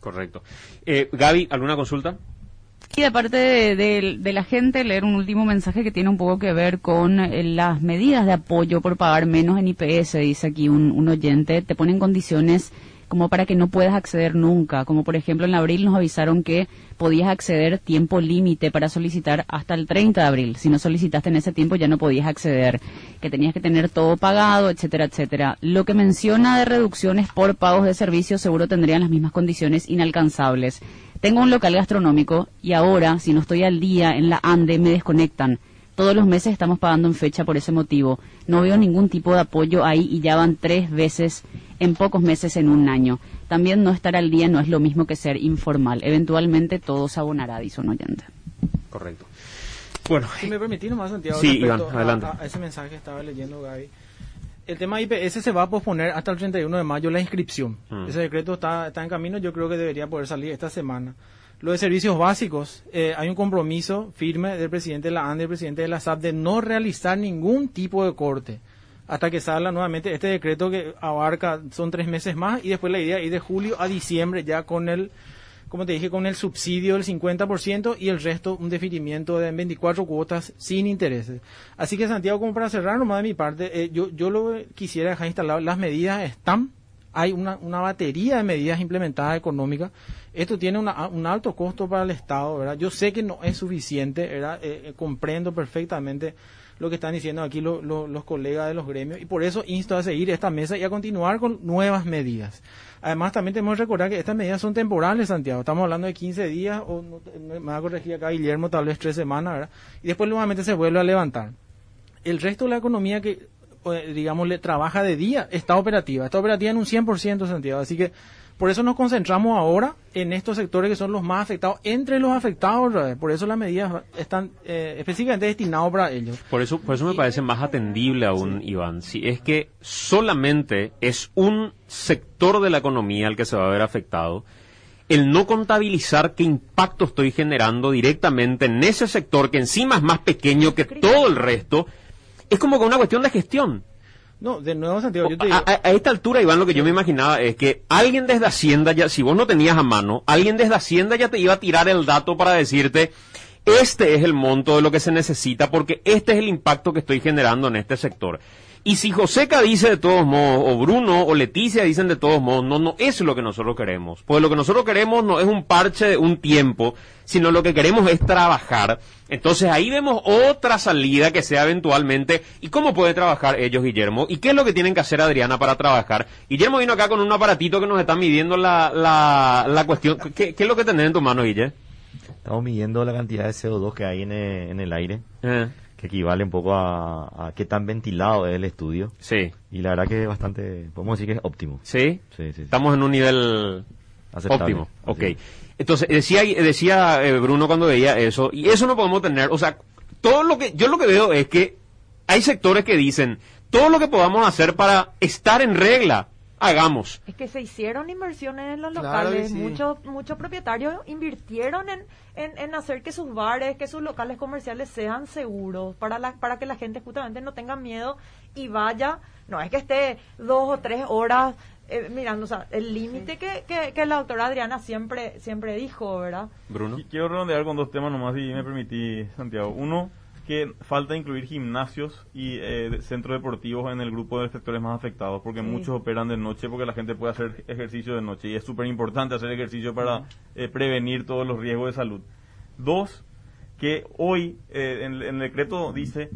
Correcto. 0.00 0.42
Eh, 0.86 1.08
Gaby, 1.12 1.48
¿alguna 1.50 1.74
consulta? 1.76 2.16
Y 2.96 3.02
de 3.02 3.10
parte 3.10 3.36
de, 3.36 3.76
de- 3.76 4.16
de 4.18 4.32
la 4.32 4.44
gente, 4.44 4.82
leer 4.84 5.04
un 5.04 5.14
último 5.14 5.44
mensaje 5.44 5.82
que 5.84 5.90
tiene 5.90 6.08
un 6.08 6.16
poco 6.16 6.38
que 6.38 6.52
ver 6.52 6.78
con 6.80 7.20
eh, 7.20 7.42
las 7.42 7.82
medidas 7.82 8.24
de 8.26 8.32
apoyo 8.32 8.80
por 8.80 8.96
pagar 8.96 9.26
menos 9.26 9.58
en 9.58 9.68
IPS, 9.68 10.12
dice 10.14 10.46
aquí 10.48 10.68
un, 10.68 10.90
un 10.92 11.08
oyente, 11.08 11.60
te 11.62 11.74
ponen 11.74 11.98
condiciones 11.98 12.72
como 13.08 13.28
para 13.28 13.46
que 13.46 13.54
no 13.54 13.68
puedas 13.68 13.94
acceder 13.94 14.34
nunca, 14.34 14.84
como 14.84 15.02
por 15.02 15.16
ejemplo 15.16 15.46
en 15.46 15.54
abril 15.54 15.84
nos 15.84 15.96
avisaron 15.96 16.42
que 16.42 16.68
podías 16.96 17.28
acceder 17.28 17.78
tiempo 17.78 18.20
límite 18.20 18.70
para 18.70 18.88
solicitar 18.88 19.44
hasta 19.48 19.74
el 19.74 19.86
30 19.86 20.20
de 20.20 20.26
abril, 20.26 20.56
si 20.56 20.68
no 20.68 20.78
solicitaste 20.78 21.30
en 21.30 21.36
ese 21.36 21.52
tiempo 21.52 21.76
ya 21.76 21.88
no 21.88 21.98
podías 21.98 22.26
acceder, 22.26 22.80
que 23.20 23.30
tenías 23.30 23.54
que 23.54 23.60
tener 23.60 23.88
todo 23.88 24.16
pagado, 24.16 24.70
etcétera, 24.70 25.04
etcétera. 25.04 25.58
Lo 25.60 25.84
que 25.84 25.94
menciona 25.94 26.58
de 26.58 26.64
reducciones 26.64 27.28
por 27.28 27.56
pagos 27.56 27.84
de 27.84 27.94
servicios 27.94 28.40
seguro 28.40 28.68
tendrían 28.68 29.00
las 29.00 29.10
mismas 29.10 29.32
condiciones 29.32 29.88
inalcanzables. 29.88 30.80
Tengo 31.20 31.40
un 31.40 31.50
local 31.50 31.74
gastronómico 31.74 32.48
y 32.62 32.74
ahora, 32.74 33.18
si 33.18 33.32
no 33.32 33.40
estoy 33.40 33.64
al 33.64 33.80
día 33.80 34.16
en 34.16 34.30
la 34.30 34.38
ANDE, 34.42 34.78
me 34.78 34.90
desconectan. 34.90 35.58
Todos 35.96 36.14
los 36.14 36.26
meses 36.26 36.52
estamos 36.52 36.78
pagando 36.78 37.08
en 37.08 37.14
fecha 37.14 37.44
por 37.44 37.56
ese 37.56 37.72
motivo. 37.72 38.20
No 38.46 38.60
veo 38.60 38.76
ningún 38.76 39.08
tipo 39.08 39.34
de 39.34 39.40
apoyo 39.40 39.84
ahí 39.84 40.08
y 40.08 40.20
ya 40.20 40.36
van 40.36 40.54
tres 40.54 40.92
veces 40.92 41.42
en 41.80 41.94
pocos 41.94 42.20
meses 42.22 42.56
en 42.56 42.68
un 42.68 42.88
año. 42.88 43.18
También 43.48 43.82
no 43.82 43.90
estar 43.90 44.16
al 44.16 44.30
día 44.30 44.48
no 44.48 44.60
es 44.60 44.68
lo 44.68 44.80
mismo 44.80 45.06
que 45.06 45.16
ser 45.16 45.36
informal. 45.36 46.00
Eventualmente 46.02 46.78
todo 46.78 47.08
se 47.08 47.20
abonará, 47.20 47.58
dice 47.60 47.80
un 47.80 47.90
oyente. 47.90 48.24
Correcto. 48.90 49.24
Bueno, 50.08 50.26
Si 50.40 50.46
me 50.48 50.58
permitís 50.58 50.90
nomás, 50.90 51.10
Santiago, 51.10 51.38
Sí, 51.40 51.58
Iván, 51.58 51.80
a- 51.82 51.84
adelante. 51.94 52.26
A, 52.26 52.38
a 52.40 52.46
ese 52.46 52.58
mensaje 52.58 52.88
que 52.90 52.96
estaba 52.96 53.22
leyendo 53.22 53.60
Gaby. 53.62 53.88
El 54.66 54.76
tema 54.78 55.00
IPS 55.00 55.42
se 55.42 55.52
va 55.52 55.62
a 55.62 55.70
posponer 55.70 56.10
hasta 56.10 56.30
el 56.30 56.36
31 56.38 56.76
de 56.76 56.84
mayo 56.84 57.10
la 57.10 57.20
inscripción. 57.20 57.76
Mm. 57.90 58.06
Ese 58.08 58.20
decreto 58.20 58.54
está, 58.54 58.88
está 58.88 59.02
en 59.02 59.08
camino, 59.08 59.38
yo 59.38 59.52
creo 59.52 59.68
que 59.68 59.76
debería 59.76 60.06
poder 60.06 60.26
salir 60.26 60.50
esta 60.52 60.68
semana. 60.70 61.14
Lo 61.60 61.72
de 61.72 61.78
servicios 61.78 62.16
básicos, 62.18 62.84
eh, 62.92 63.14
hay 63.16 63.28
un 63.28 63.34
compromiso 63.34 64.12
firme 64.14 64.56
del 64.56 64.70
presidente 64.70 65.08
de 65.08 65.12
la 65.14 65.30
ANDE 65.30 65.42
y 65.42 65.44
del 65.44 65.48
presidente 65.48 65.82
de 65.82 65.88
la 65.88 66.00
SAP 66.00 66.20
de 66.20 66.32
no 66.32 66.60
realizar 66.60 67.18
ningún 67.18 67.68
tipo 67.68 68.04
de 68.04 68.14
corte 68.14 68.60
hasta 69.08 69.30
que 69.30 69.40
salga 69.40 69.72
nuevamente 69.72 70.12
este 70.12 70.28
decreto 70.28 70.70
que 70.70 70.94
abarca, 71.00 71.60
son 71.72 71.90
tres 71.90 72.06
meses 72.06 72.36
más, 72.36 72.64
y 72.64 72.68
después 72.68 72.92
la 72.92 73.00
idea 73.00 73.18
es 73.18 73.30
de 73.30 73.40
julio 73.40 73.74
a 73.80 73.88
diciembre 73.88 74.44
ya 74.44 74.62
con 74.64 74.88
el, 74.88 75.10
como 75.68 75.84
te 75.86 75.92
dije, 75.92 76.08
con 76.10 76.26
el 76.26 76.34
subsidio 76.34 76.94
del 76.94 77.04
50% 77.04 77.96
y 77.98 78.08
el 78.10 78.20
resto 78.20 78.56
un 78.56 78.68
definimiento 78.68 79.38
de 79.38 79.50
24 79.50 80.04
cuotas 80.06 80.52
sin 80.58 80.86
intereses. 80.86 81.40
Así 81.76 81.96
que 81.96 82.06
Santiago, 82.06 82.38
como 82.38 82.54
para 82.54 82.70
cerrar 82.70 82.98
nomás 82.98 83.22
de 83.22 83.28
mi 83.28 83.34
parte, 83.34 83.82
eh, 83.82 83.90
yo, 83.92 84.10
yo 84.10 84.30
lo 84.30 84.54
quisiera 84.74 85.10
dejar 85.10 85.26
instalado, 85.26 85.60
las 85.60 85.78
medidas 85.78 86.22
están, 86.22 86.70
hay 87.12 87.32
una, 87.32 87.56
una 87.62 87.80
batería 87.80 88.36
de 88.36 88.42
medidas 88.44 88.80
implementadas 88.80 89.36
económicas, 89.36 89.90
esto 90.34 90.58
tiene 90.58 90.78
una- 90.78 91.08
un 91.08 91.26
alto 91.26 91.56
costo 91.56 91.88
para 91.88 92.02
el 92.02 92.10
Estado, 92.10 92.58
¿verdad? 92.58 92.76
Yo 92.76 92.90
sé 92.90 93.12
que 93.12 93.22
no 93.22 93.38
es 93.42 93.56
suficiente, 93.56 94.26
¿verdad? 94.26 94.60
Eh, 94.62 94.82
eh, 94.84 94.92
comprendo 94.94 95.52
perfectamente 95.52 96.34
lo 96.78 96.88
que 96.88 96.94
están 96.94 97.12
diciendo 97.12 97.42
aquí 97.42 97.60
lo- 97.60 97.82
lo- 97.82 98.06
los 98.06 98.24
colegas 98.24 98.68
de 98.68 98.74
los 98.74 98.86
gremios 98.86 99.20
y 99.20 99.24
por 99.26 99.42
eso 99.42 99.64
insto 99.66 99.96
a 99.96 100.02
seguir 100.02 100.30
esta 100.30 100.50
mesa 100.50 100.76
y 100.76 100.84
a 100.84 100.90
continuar 100.90 101.38
con 101.40 101.58
nuevas 101.66 102.04
medidas. 102.06 102.62
Además, 103.02 103.32
también 103.32 103.54
tenemos 103.54 103.76
que 103.76 103.82
recordar 103.84 104.08
que 104.10 104.18
estas 104.18 104.34
medidas 104.36 104.60
son 104.60 104.74
temporales, 104.74 105.28
Santiago. 105.28 105.60
Estamos 105.60 105.82
hablando 105.84 106.06
de 106.06 106.14
15 106.14 106.46
días, 106.48 106.82
o 106.86 107.02
no- 107.02 107.20
me 107.48 107.58
va 107.58 107.76
a 107.76 107.80
corregir 107.80 108.14
acá 108.14 108.30
Guillermo, 108.30 108.70
tal 108.70 108.84
vez 108.86 108.98
tres 108.98 109.16
semanas, 109.16 109.52
¿verdad? 109.54 109.70
Y 110.02 110.08
después 110.08 110.28
nuevamente 110.30 110.64
se 110.64 110.72
vuelve 110.74 111.00
a 111.00 111.04
levantar. 111.04 111.52
El 112.24 112.40
resto 112.40 112.64
de 112.64 112.70
la 112.70 112.76
economía 112.76 113.20
que, 113.20 113.46
digamos, 114.14 114.46
le 114.48 114.58
trabaja 114.58 115.02
de 115.02 115.16
día 115.16 115.48
está 115.50 115.76
operativa. 115.76 116.24
Está 116.26 116.38
operativa 116.40 116.70
en 116.70 116.76
un 116.76 116.86
100%, 116.86 117.46
Santiago. 117.46 117.80
Así 117.80 117.96
que 117.96 118.12
por 118.58 118.70
eso 118.70 118.82
nos 118.82 118.96
concentramos 118.96 119.56
ahora 119.56 119.94
en 120.14 120.32
estos 120.32 120.56
sectores 120.56 120.90
que 120.90 120.96
son 120.96 121.12
los 121.12 121.22
más 121.22 121.42
afectados, 121.42 121.78
entre 121.84 122.18
los 122.18 122.32
afectados, 122.32 122.92
¿verdad? 122.92 123.16
por 123.16 123.30
eso 123.30 123.46
las 123.46 123.56
medidas 123.56 124.02
están 124.18 124.50
eh, 124.64 124.96
específicamente 124.98 125.46
destinadas 125.46 125.92
para 125.92 126.10
ellos. 126.10 126.38
Por 126.50 126.60
eso, 126.60 126.80
por 126.80 126.96
eso 126.96 127.04
me 127.04 127.14
parece 127.14 127.40
más 127.40 127.62
atendible 127.62 128.26
aún, 128.26 128.60
Iván. 128.62 129.00
Si 129.00 129.26
es 129.26 129.40
que 129.40 129.70
solamente 129.80 130.92
es 131.00 131.30
un 131.36 131.72
sector 131.86 132.60
de 132.60 132.70
la 132.70 132.78
economía 132.78 133.28
el 133.28 133.36
que 133.36 133.44
se 133.44 133.56
va 133.56 133.68
a 133.68 133.70
ver 133.70 133.80
afectado, 133.80 134.44
el 135.08 135.30
no 135.30 135.46
contabilizar 135.46 136.34
qué 136.34 136.42
impacto 136.42 137.04
estoy 137.04 137.30
generando 137.30 137.92
directamente 137.92 138.66
en 138.66 138.82
ese 138.82 139.06
sector 139.06 139.50
que 139.50 139.58
encima 139.58 139.96
es 139.96 140.02
más 140.02 140.18
pequeño 140.18 140.74
que 140.74 140.84
todo 140.84 141.28
el 141.28 141.36
resto, 141.36 141.86
es 142.50 142.58
como 142.58 142.78
que 142.78 142.86
una 142.86 142.96
cuestión 142.96 143.22
de 143.22 143.30
gestión. 143.30 143.84
No, 144.40 144.60
nuevo, 145.38 145.50
a- 145.66 145.80
a 145.82 145.90
esta 145.90 146.10
altura, 146.10 146.40
Iván, 146.40 146.58
lo 146.60 146.66
que 146.66 146.74
yo 146.74 146.84
me 146.84 146.90
imaginaba 146.90 147.40
es 147.40 147.56
que 147.56 147.82
alguien 147.88 148.26
desde 148.26 148.46
Hacienda, 148.46 148.92
ya, 148.92 149.08
si 149.08 149.22
vos 149.22 149.36
no 149.36 149.46
tenías 149.46 149.76
a 149.76 149.82
mano, 149.82 150.22
alguien 150.26 150.56
desde 150.56 150.74
Hacienda 150.74 151.16
ya 151.16 151.28
te 151.28 151.38
iba 151.38 151.54
a 151.54 151.60
tirar 151.60 151.88
el 151.88 152.06
dato 152.06 152.36
para 152.36 152.52
decirte, 152.52 153.12
este 153.64 154.14
es 154.14 154.22
el 154.22 154.34
monto 154.34 154.76
de 154.76 154.82
lo 154.82 154.90
que 154.90 155.00
se 155.00 155.10
necesita 155.12 155.70
porque 155.70 156.00
este 156.04 156.32
es 156.32 156.38
el 156.38 156.48
impacto 156.48 156.92
que 156.92 157.00
estoy 157.00 157.20
generando 157.20 157.68
en 157.68 157.76
este 157.76 157.96
sector. 157.96 158.38
Y 158.84 158.96
si 158.96 159.10
Joseca 159.10 159.60
dice 159.62 159.90
de 159.90 159.96
todos 159.96 160.24
modos, 160.24 160.64
o 160.66 160.78
Bruno 160.78 161.24
o 161.24 161.34
Leticia 161.34 161.84
dicen 161.84 162.08
de 162.08 162.16
todos 162.16 162.40
modos, 162.40 162.64
no, 162.64 162.78
no, 162.78 162.94
es 162.98 163.20
lo 163.20 163.34
que 163.34 163.42
nosotros 163.42 163.76
queremos. 163.76 164.22
Pues 164.24 164.40
lo 164.40 164.48
que 164.48 164.56
nosotros 164.56 164.84
queremos 164.84 165.24
no 165.24 165.40
es 165.40 165.46
un 165.46 165.64
parche 165.64 166.06
de 166.06 166.16
un 166.16 166.38
tiempo, 166.38 166.94
sino 167.24 167.50
lo 167.50 167.62
que 167.62 167.74
queremos 167.74 168.10
es 168.10 168.18
trabajar. 168.20 169.00
Entonces 169.28 169.70
ahí 169.70 169.90
vemos 169.90 170.22
otra 170.24 170.78
salida 170.78 171.30
que 171.32 171.42
sea 171.42 171.64
eventualmente, 171.64 172.42
¿y 172.60 172.68
cómo 172.68 172.94
puede 172.94 173.12
trabajar 173.14 173.60
ellos, 173.60 173.84
Guillermo? 173.84 174.26
¿Y 174.28 174.38
qué 174.38 174.50
es 174.50 174.54
lo 174.54 174.64
que 174.64 174.72
tienen 174.72 174.94
que 174.94 175.00
hacer 175.00 175.20
Adriana 175.20 175.58
para 175.58 175.76
trabajar? 175.76 176.26
Guillermo 176.48 176.78
vino 176.78 176.94
acá 176.94 177.08
con 177.08 177.20
un 177.20 177.30
aparatito 177.30 177.80
que 177.80 177.86
nos 177.86 178.00
está 178.00 178.16
midiendo 178.16 178.56
la, 178.56 178.90
la, 178.94 179.66
la 179.68 179.84
cuestión. 179.84 180.16
¿Qué, 180.34 180.54
qué 180.54 180.62
es 180.62 180.68
lo 180.68 180.76
que 180.76 180.84
tenés 180.84 181.06
en 181.06 181.12
tu 181.12 181.20
mano, 181.20 181.42
Guille? 181.42 181.72
Estamos 182.28 182.62
midiendo 182.62 183.04
la 183.04 183.12
cantidad 183.12 183.44
de 183.44 183.50
CO2 183.50 183.92
que 183.92 184.04
hay 184.06 184.22
en 184.22 184.32
el, 184.32 184.70
en 184.70 184.80
el 184.80 184.92
aire, 184.92 185.20
Eh, 185.42 185.68
que 185.98 186.06
equivale 186.06 186.44
un 186.44 186.50
poco 186.50 186.74
a, 186.74 187.48
a 187.48 187.52
qué 187.54 187.64
tan 187.66 187.84
ventilado 187.84 188.46
es 188.46 188.54
el 188.54 188.64
estudio. 188.64 189.12
sí. 189.18 189.50
Y 189.70 189.82
la 189.82 189.90
verdad 189.90 190.06
que 190.06 190.22
es 190.22 190.28
bastante, 190.28 190.88
podemos 190.94 191.18
decir 191.18 191.26
que 191.34 191.38
es 191.38 191.44
óptimo. 191.44 191.80
¿Sí? 191.82 192.20
Sí, 192.34 192.52
sí. 192.54 192.62
Estamos 192.62 192.94
en 192.94 193.02
un 193.02 193.10
nivel 193.10 193.84
Aceptable. 194.32 194.64
óptimo. 194.64 194.88
Ok. 195.04 195.36
Entonces, 195.76 196.08
decía, 196.08 196.42
decía 196.42 197.22
eh, 197.26 197.38
Bruno 197.38 197.66
cuando 197.66 197.86
veía 197.86 198.16
eso, 198.18 198.48
y 198.52 198.68
eso 198.70 198.86
no 198.86 198.96
podemos 198.96 199.20
tener, 199.20 199.50
o 199.52 199.58
sea, 199.58 199.76
todo 200.22 200.42
lo 200.42 200.56
que, 200.56 200.72
yo 200.74 200.88
lo 200.88 200.96
que 200.98 201.06
veo 201.06 201.32
es 201.32 201.48
que 201.48 201.76
hay 202.26 202.40
sectores 202.42 202.84
que 202.84 202.96
dicen, 202.96 203.38
todo 203.70 203.90
lo 203.90 203.98
que 203.98 204.08
podamos 204.08 204.46
hacer 204.46 204.74
para 204.74 205.10
estar 205.20 205.60
en 205.62 205.74
regla, 205.74 206.28
hagamos. 206.60 207.22
Es 207.26 207.34
que 207.34 207.48
se 207.48 207.60
hicieron 207.60 208.10
inversiones 208.10 208.74
en 208.74 208.82
los 208.82 208.92
Claro 208.92 209.30
locales, 209.30 209.48
sí. 209.48 209.54
muchos 209.54 210.04
muchos 210.04 210.36
propietarios 210.38 210.94
invirtieron 211.06 211.88
en, 211.88 212.06
en, 212.34 212.56
en 212.58 212.74
hacer 212.74 213.02
que 213.02 213.12
sus 213.12 213.32
bares, 213.32 213.76
que 213.76 213.86
sus 213.86 214.02
locales 214.02 214.36
comerciales 214.38 214.88
sean 214.88 215.26
seguros, 215.26 215.96
para, 215.96 216.18
la, 216.18 216.34
para 216.34 216.58
que 216.58 216.66
la 216.66 216.76
gente 216.76 217.00
justamente 217.00 217.40
no 217.40 217.54
tenga 217.54 217.76
miedo 217.76 218.16
y 218.54 218.68
vaya, 218.68 219.20
no 219.46 219.60
es 219.60 219.70
que 219.70 219.76
esté 219.76 220.18
dos 220.38 220.68
o 220.68 220.78
tres 220.78 221.04
horas 221.08 221.54
eh, 221.90 222.10
mirando, 222.10 222.44
o 222.44 222.46
sea, 222.46 222.66
el 222.70 222.92
límite 222.92 223.38
que, 223.38 223.64
que, 223.66 223.92
que 223.94 224.04
la 224.04 224.16
doctora 224.16 224.46
Adriana 224.46 224.78
siempre, 224.78 225.40
siempre 225.40 225.74
dijo, 225.74 226.18
¿verdad? 226.18 226.48
Bruno. 226.68 226.98
Quiero 227.08 227.28
redondear 227.28 227.64
con 227.64 227.76
dos 227.76 227.90
temas 227.90 228.12
nomás, 228.12 228.34
si 228.34 228.42
me 228.52 228.62
permití, 228.62 229.26
Santiago. 229.36 229.70
Uno, 229.70 230.10
que 230.48 230.72
falta 230.80 231.14
incluir 231.14 231.44
gimnasios 231.44 232.26
y 232.34 232.54
eh, 232.58 232.88
de- 232.90 233.02
centros 233.02 233.38
deportivos 233.38 233.92
en 233.92 234.00
el 234.00 234.10
grupo 234.10 234.40
de 234.40 234.48
sectores 234.48 234.80
más 234.80 234.96
afectados, 234.98 235.42
porque 235.44 235.60
Sí. 235.60 235.66
muchos 235.66 235.90
operan 235.90 236.26
de 236.28 236.36
noche, 236.38 236.68
porque 236.68 236.86
la 236.86 236.94
gente 236.94 237.14
puede 237.14 237.32
hacer 237.32 237.64
ejercicio 237.68 238.14
de 238.16 238.22
noche 238.22 238.48
y 238.48 238.54
es 238.56 238.64
súper 238.64 238.86
importante 238.86 239.34
hacer 239.36 239.52
ejercicio 239.52 239.94
para 239.94 240.22
eh, 240.56 240.68
prevenir 240.68 241.26
todos 241.26 241.46
los 241.46 241.60
riesgos 241.60 241.86
de 241.88 241.92
salud. 241.92 242.20
Dos, 242.78 243.24
que 243.78 244.04
hoy 244.16 244.56
eh, 244.70 245.02
en, 245.04 245.22
en 245.22 245.34
el 245.36 245.38
decreto 245.40 245.92
dice 245.92 246.30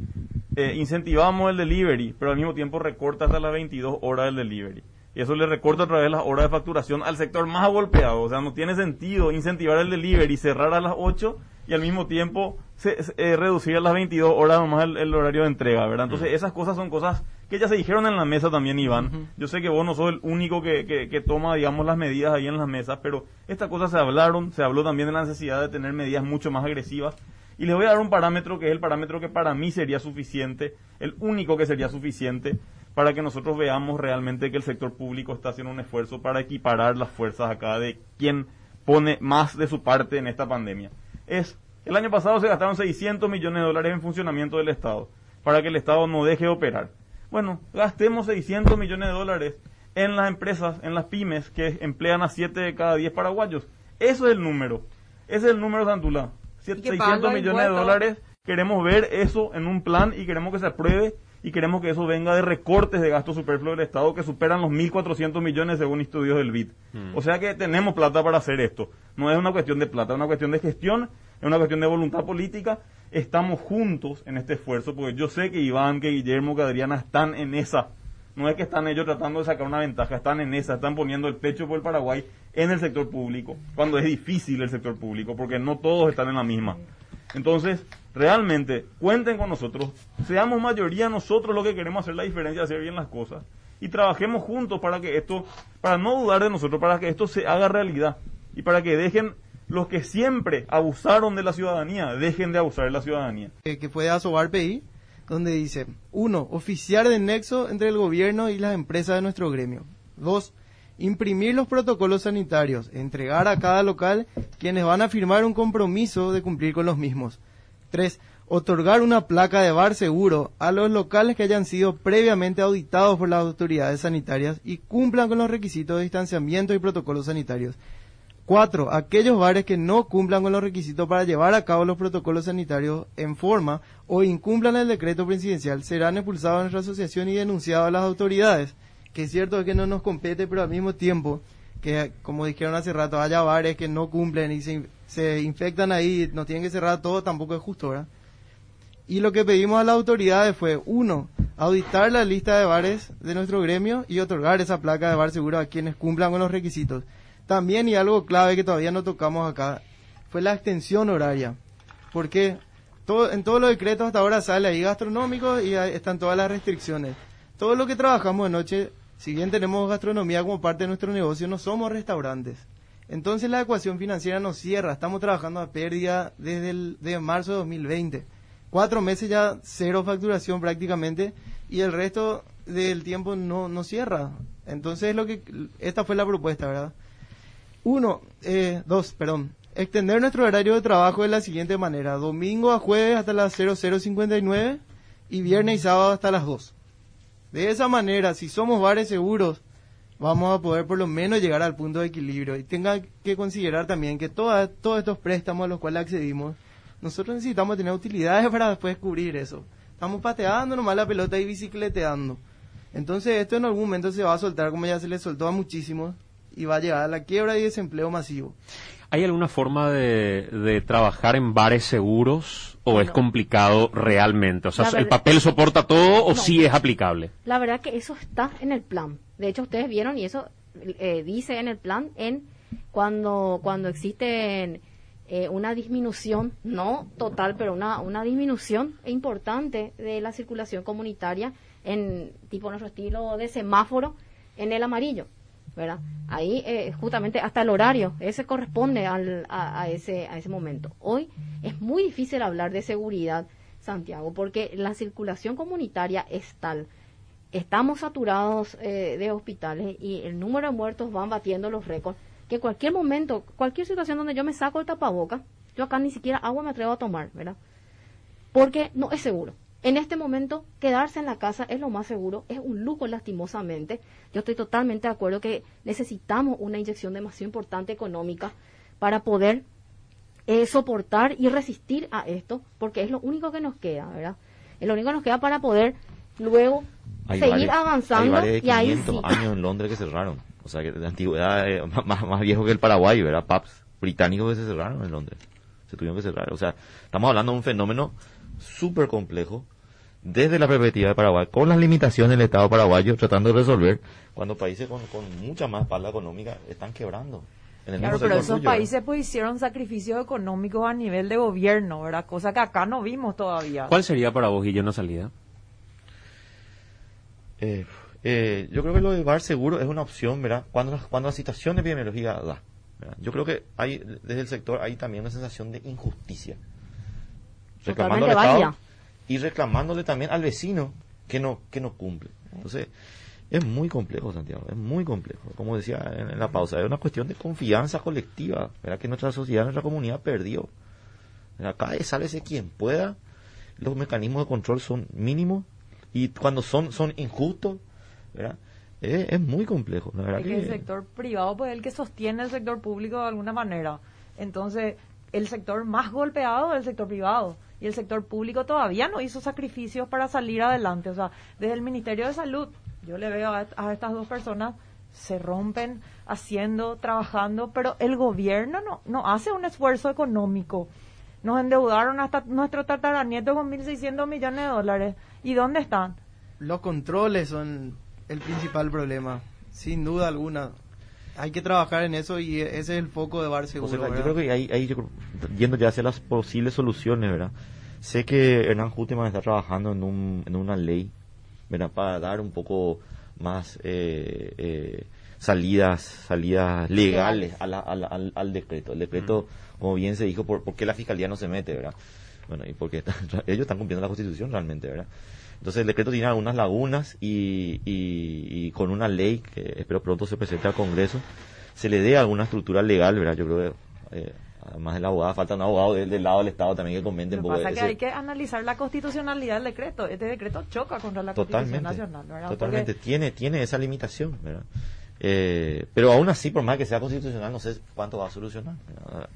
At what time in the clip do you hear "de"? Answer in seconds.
6.44-6.51, 15.43-15.48, 25.09-25.12, 25.60-25.68, 37.78-38.01, 39.56-39.66, 43.62-43.66, 46.44-46.51, 49.09-49.15, 52.61-52.74, 57.62-57.69, 62.35-62.43, 63.01-63.09, 69.78-69.86, 70.52-70.60, 71.81-71.86, 79.40-79.44, 96.43-96.51, 101.34-101.43, 102.52-102.59, 102.84-102.90, 104.05-104.10, 107.09-107.18, 109.16-109.22, 116.32-116.43, 119.60-119.70, 125.98-126.05, 136.60-136.62, 152.59-152.65, 153.21-153.35, 155.11-155.17, 168.47-168.51, 170.82-170.89, 177.01-177.20, 177.53-177.59, 190.74-190.82, 191.23-191.28, 197.53-197.70, 202.01-202.07, 219.91-220.49, 220.51-220.81, 229.39-229.49, 239.97-240.21, 243.37-243.49, 252.73-252.82, 259.19-259.31, 260.69-260.77, 275.09-275.13, 288.63-288.67, 290.93-291.07, 297.51-297.59, 301.09-301.14, 303.52-303.59, 311.28-311.36, 325.72-325.82, 337.29-337.35, 344.45-344.49, 353.21-353.29, 362.29-362.33, 374.61-374.67, 383.43-383.49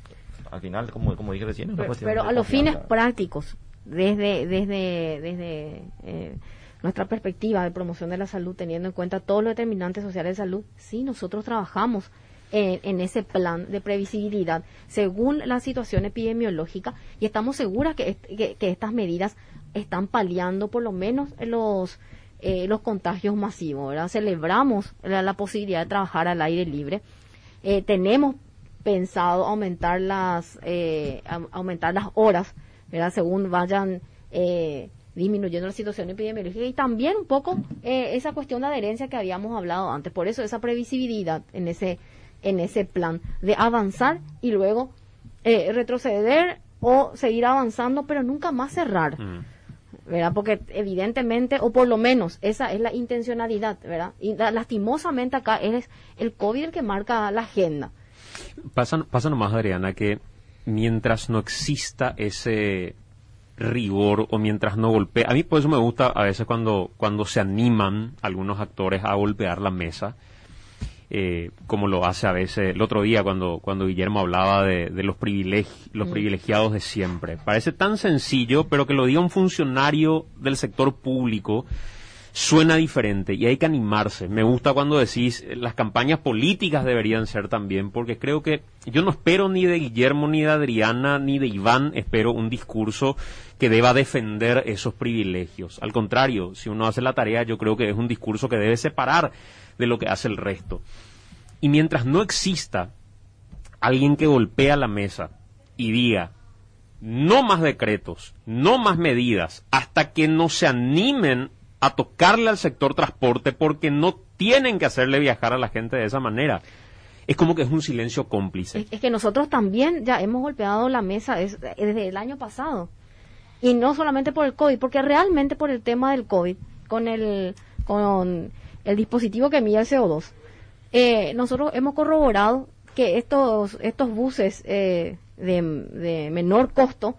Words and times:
Al 0.50 0.60
final, 0.60 0.90
como, 0.90 1.14
como 1.14 1.32
dije 1.32 1.44
recién, 1.44 1.68
es 1.68 1.74
una 1.74 1.82
Pero, 1.82 1.86
cuestión 1.88 2.10
pero 2.10 2.22
de 2.24 2.28
a 2.30 2.32
los 2.32 2.46
fines 2.46 2.76
prácticos, 2.76 3.56
desde, 3.86 4.46
desde, 4.46 5.20
desde 5.20 5.82
eh, 6.04 6.36
nuestra 6.82 7.06
perspectiva 7.06 7.64
de 7.64 7.70
promoción 7.70 8.10
de 8.10 8.18
la 8.18 8.26
salud, 8.26 8.54
teniendo 8.54 8.88
en 8.88 8.92
cuenta 8.92 9.20
todos 9.20 9.42
los 9.42 9.52
determinantes 9.52 10.04
sociales 10.04 10.32
de 10.36 10.42
salud, 10.42 10.64
sí, 10.76 11.02
nosotros 11.02 11.44
trabajamos 11.44 12.10
en, 12.52 12.80
en 12.82 13.00
ese 13.00 13.22
plan 13.22 13.70
de 13.70 13.80
previsibilidad 13.80 14.62
según 14.86 15.38
la 15.46 15.60
situación 15.60 16.04
epidemiológica 16.04 16.94
y 17.18 17.26
estamos 17.26 17.56
seguras 17.56 17.96
que, 17.96 18.16
que, 18.16 18.70
estas 18.70 18.92
medidas 18.92 19.36
están 19.74 20.06
paliando 20.06 20.68
por 20.68 20.82
lo 20.82 20.92
menos 20.92 21.30
los 21.40 21.98
eh, 22.40 22.66
los 22.68 22.80
contagios 22.80 23.34
masivos. 23.34 23.94
Celebramos 24.12 24.94
la, 25.02 25.32
posibilidad 25.34 25.80
de 25.80 25.86
trabajar 25.86 26.28
al 26.28 26.42
aire 26.42 26.66
libre. 26.66 27.00
Eh, 27.62 27.80
tenemos 27.80 28.36
pensado 28.82 29.46
aumentar 29.46 30.00
las 30.00 30.58
eh, 30.62 31.22
aumentar 31.50 31.94
las 31.94 32.08
horas, 32.14 32.54
¿verdad? 32.90 33.12
Según 33.12 33.50
vayan 33.50 34.00
eh, 34.30 34.90
disminuyendo 35.14 35.66
la 35.66 35.72
situación 35.72 36.10
epidemiológica 36.10 36.64
y 36.64 36.72
también 36.72 37.16
un 37.16 37.26
poco 37.26 37.58
eh, 37.82 38.10
esa 38.16 38.32
cuestión 38.32 38.60
de 38.60 38.66
adherencia 38.68 39.08
que 39.08 39.16
habíamos 39.16 39.56
hablado 39.56 39.90
antes. 39.90 40.12
Por 40.12 40.28
eso 40.28 40.42
esa 40.42 40.58
previsibilidad 40.60 41.42
en 41.52 41.68
ese 41.68 41.98
en 42.42 42.60
ese 42.60 42.84
plan 42.84 43.20
de 43.40 43.54
avanzar 43.56 44.20
y 44.42 44.50
luego 44.50 44.90
eh, 45.42 45.72
retroceder 45.72 46.60
o 46.80 47.12
seguir 47.14 47.46
avanzando, 47.46 48.04
pero 48.06 48.22
nunca 48.22 48.52
más 48.52 48.72
cerrar. 48.72 49.16
¿verdad? 50.06 50.32
Porque 50.34 50.60
evidentemente, 50.68 51.58
o 51.60 51.70
por 51.72 51.88
lo 51.88 51.96
menos 51.96 52.38
esa 52.42 52.72
es 52.72 52.80
la 52.80 52.92
intencionalidad, 52.92 53.78
¿verdad? 53.82 54.12
Y 54.20 54.34
la- 54.36 54.52
lastimosamente 54.52 55.34
acá 55.34 55.56
es 55.56 55.88
el 56.18 56.32
COVID 56.34 56.64
el 56.64 56.70
que 56.70 56.82
marca 56.82 57.28
la 57.32 57.40
agenda. 57.40 57.90
Pasa, 58.74 59.04
pasa 59.10 59.30
nomás, 59.30 59.52
Adriana, 59.52 59.94
que 59.94 60.20
mientras 60.66 61.30
no 61.30 61.38
exista 61.38 62.14
ese 62.16 62.94
rigor 63.56 64.26
o 64.30 64.38
mientras 64.38 64.76
no 64.76 64.90
golpee, 64.90 65.24
a 65.26 65.32
mí 65.32 65.42
por 65.42 65.60
eso 65.60 65.68
me 65.68 65.78
gusta 65.78 66.08
a 66.08 66.24
veces 66.24 66.44
cuando, 66.46 66.90
cuando 66.98 67.24
se 67.24 67.40
animan 67.40 68.12
algunos 68.20 68.60
actores 68.60 69.02
a 69.02 69.14
golpear 69.14 69.60
la 69.62 69.70
mesa, 69.70 70.14
eh, 71.08 71.50
como 71.66 71.86
lo 71.88 72.04
hace 72.04 72.26
a 72.26 72.32
veces 72.32 72.74
el 72.74 72.82
otro 72.82 73.00
día 73.02 73.22
cuando, 73.22 73.60
cuando 73.62 73.86
Guillermo 73.86 74.20
hablaba 74.20 74.64
de, 74.64 74.90
de 74.90 75.02
los, 75.04 75.16
privilegi- 75.16 75.88
los 75.92 76.08
Mm. 76.08 76.12
privilegiados 76.12 76.72
de 76.72 76.80
siempre. 76.80 77.36
Parece 77.38 77.72
tan 77.72 77.96
sencillo, 77.96 78.64
pero 78.64 78.86
que 78.86 78.92
lo 78.94 79.06
diga 79.06 79.20
un 79.20 79.30
funcionario 79.30 80.26
del 80.36 80.56
sector 80.56 80.94
público 80.96 81.64
suena 82.36 82.76
diferente 82.76 83.32
y 83.32 83.46
hay 83.46 83.56
que 83.56 83.64
animarse. 83.64 84.28
Me 84.28 84.42
gusta 84.42 84.74
cuando 84.74 84.98
decís 84.98 85.40
eh, 85.40 85.56
las 85.56 85.72
campañas 85.72 86.18
políticas 86.18 86.84
deberían 86.84 87.26
ser 87.26 87.48
también, 87.48 87.90
porque 87.90 88.18
creo 88.18 88.42
que 88.42 88.60
yo 88.84 89.00
no 89.00 89.10
espero 89.10 89.48
ni 89.48 89.64
de 89.64 89.78
Guillermo, 89.78 90.28
ni 90.28 90.42
de 90.42 90.50
Adriana, 90.50 91.18
ni 91.18 91.38
de 91.38 91.46
Iván, 91.46 91.92
espero 91.94 92.32
un 92.32 92.50
discurso 92.50 93.16
que 93.58 93.70
deba 93.70 93.94
defender 93.94 94.64
esos 94.66 94.92
privilegios. 94.92 95.78
Al 95.80 95.94
contrario, 95.94 96.54
si 96.54 96.68
uno 96.68 96.86
hace 96.86 97.00
la 97.00 97.14
tarea, 97.14 97.42
yo 97.42 97.56
creo 97.56 97.74
que 97.74 97.88
es 97.88 97.96
un 97.96 98.06
discurso 98.06 98.50
que 98.50 98.58
debe 98.58 98.76
separar 98.76 99.32
de 99.78 99.86
lo 99.86 99.98
que 99.98 100.08
hace 100.08 100.28
el 100.28 100.36
resto. 100.36 100.82
Y 101.62 101.70
mientras 101.70 102.04
no 102.04 102.20
exista 102.20 102.92
alguien 103.80 104.14
que 104.14 104.26
golpea 104.26 104.76
la 104.76 104.88
mesa 104.88 105.30
y 105.78 105.90
diga, 105.90 106.32
no 107.00 107.42
más 107.42 107.62
decretos, 107.62 108.34
no 108.44 108.76
más 108.76 108.98
medidas, 108.98 109.64
hasta 109.70 110.12
que 110.12 110.28
no 110.28 110.50
se 110.50 110.66
animen 110.66 111.48
a 111.80 111.94
tocarle 111.94 112.48
al 112.50 112.58
sector 112.58 112.94
transporte 112.94 113.52
porque 113.52 113.90
no 113.90 114.16
tienen 114.36 114.78
que 114.78 114.86
hacerle 114.86 115.18
viajar 115.18 115.52
a 115.52 115.58
la 115.58 115.68
gente 115.68 115.96
de 115.96 116.04
esa 116.04 116.20
manera. 116.20 116.62
Es 117.26 117.36
como 117.36 117.54
que 117.54 117.62
es 117.62 117.70
un 117.70 117.82
silencio 117.82 118.28
cómplice. 118.28 118.86
Es, 118.90 119.00
que 119.00 119.10
nosotros 119.10 119.48
también 119.48 120.04
ya 120.04 120.20
hemos 120.20 120.42
golpeado 120.42 120.88
la 120.88 121.02
mesa 121.02 121.40
es- 121.40 121.60
desde 121.60 122.08
el 122.08 122.16
año 122.16 122.36
pasado. 122.38 122.88
Y 123.60 123.74
no 123.74 123.94
solamente 123.94 124.32
por 124.32 124.46
el 124.46 124.54
COVID, 124.54 124.78
porque 124.78 125.02
realmente 125.02 125.56
por 125.56 125.70
el 125.70 125.82
tema 125.82 126.12
del 126.12 126.24
COVID, 126.26 126.56
con 126.88 127.08
el, 127.08 127.54
con 127.84 128.52
el 128.84 128.96
dispositivo 128.96 129.50
que 129.50 129.60
mide 129.60 129.80
el 129.80 129.86
CO2, 129.86 130.30
eh, 130.92 131.34
nosotros 131.34 131.70
hemos 131.74 131.94
corroborado 131.94 132.68
que 132.94 133.18
estos, 133.18 133.76
estos 133.80 134.08
buses 134.10 134.62
eh, 134.66 135.18
de, 135.36 135.60
de 135.62 136.30
menor 136.30 136.72
costo 136.72 137.16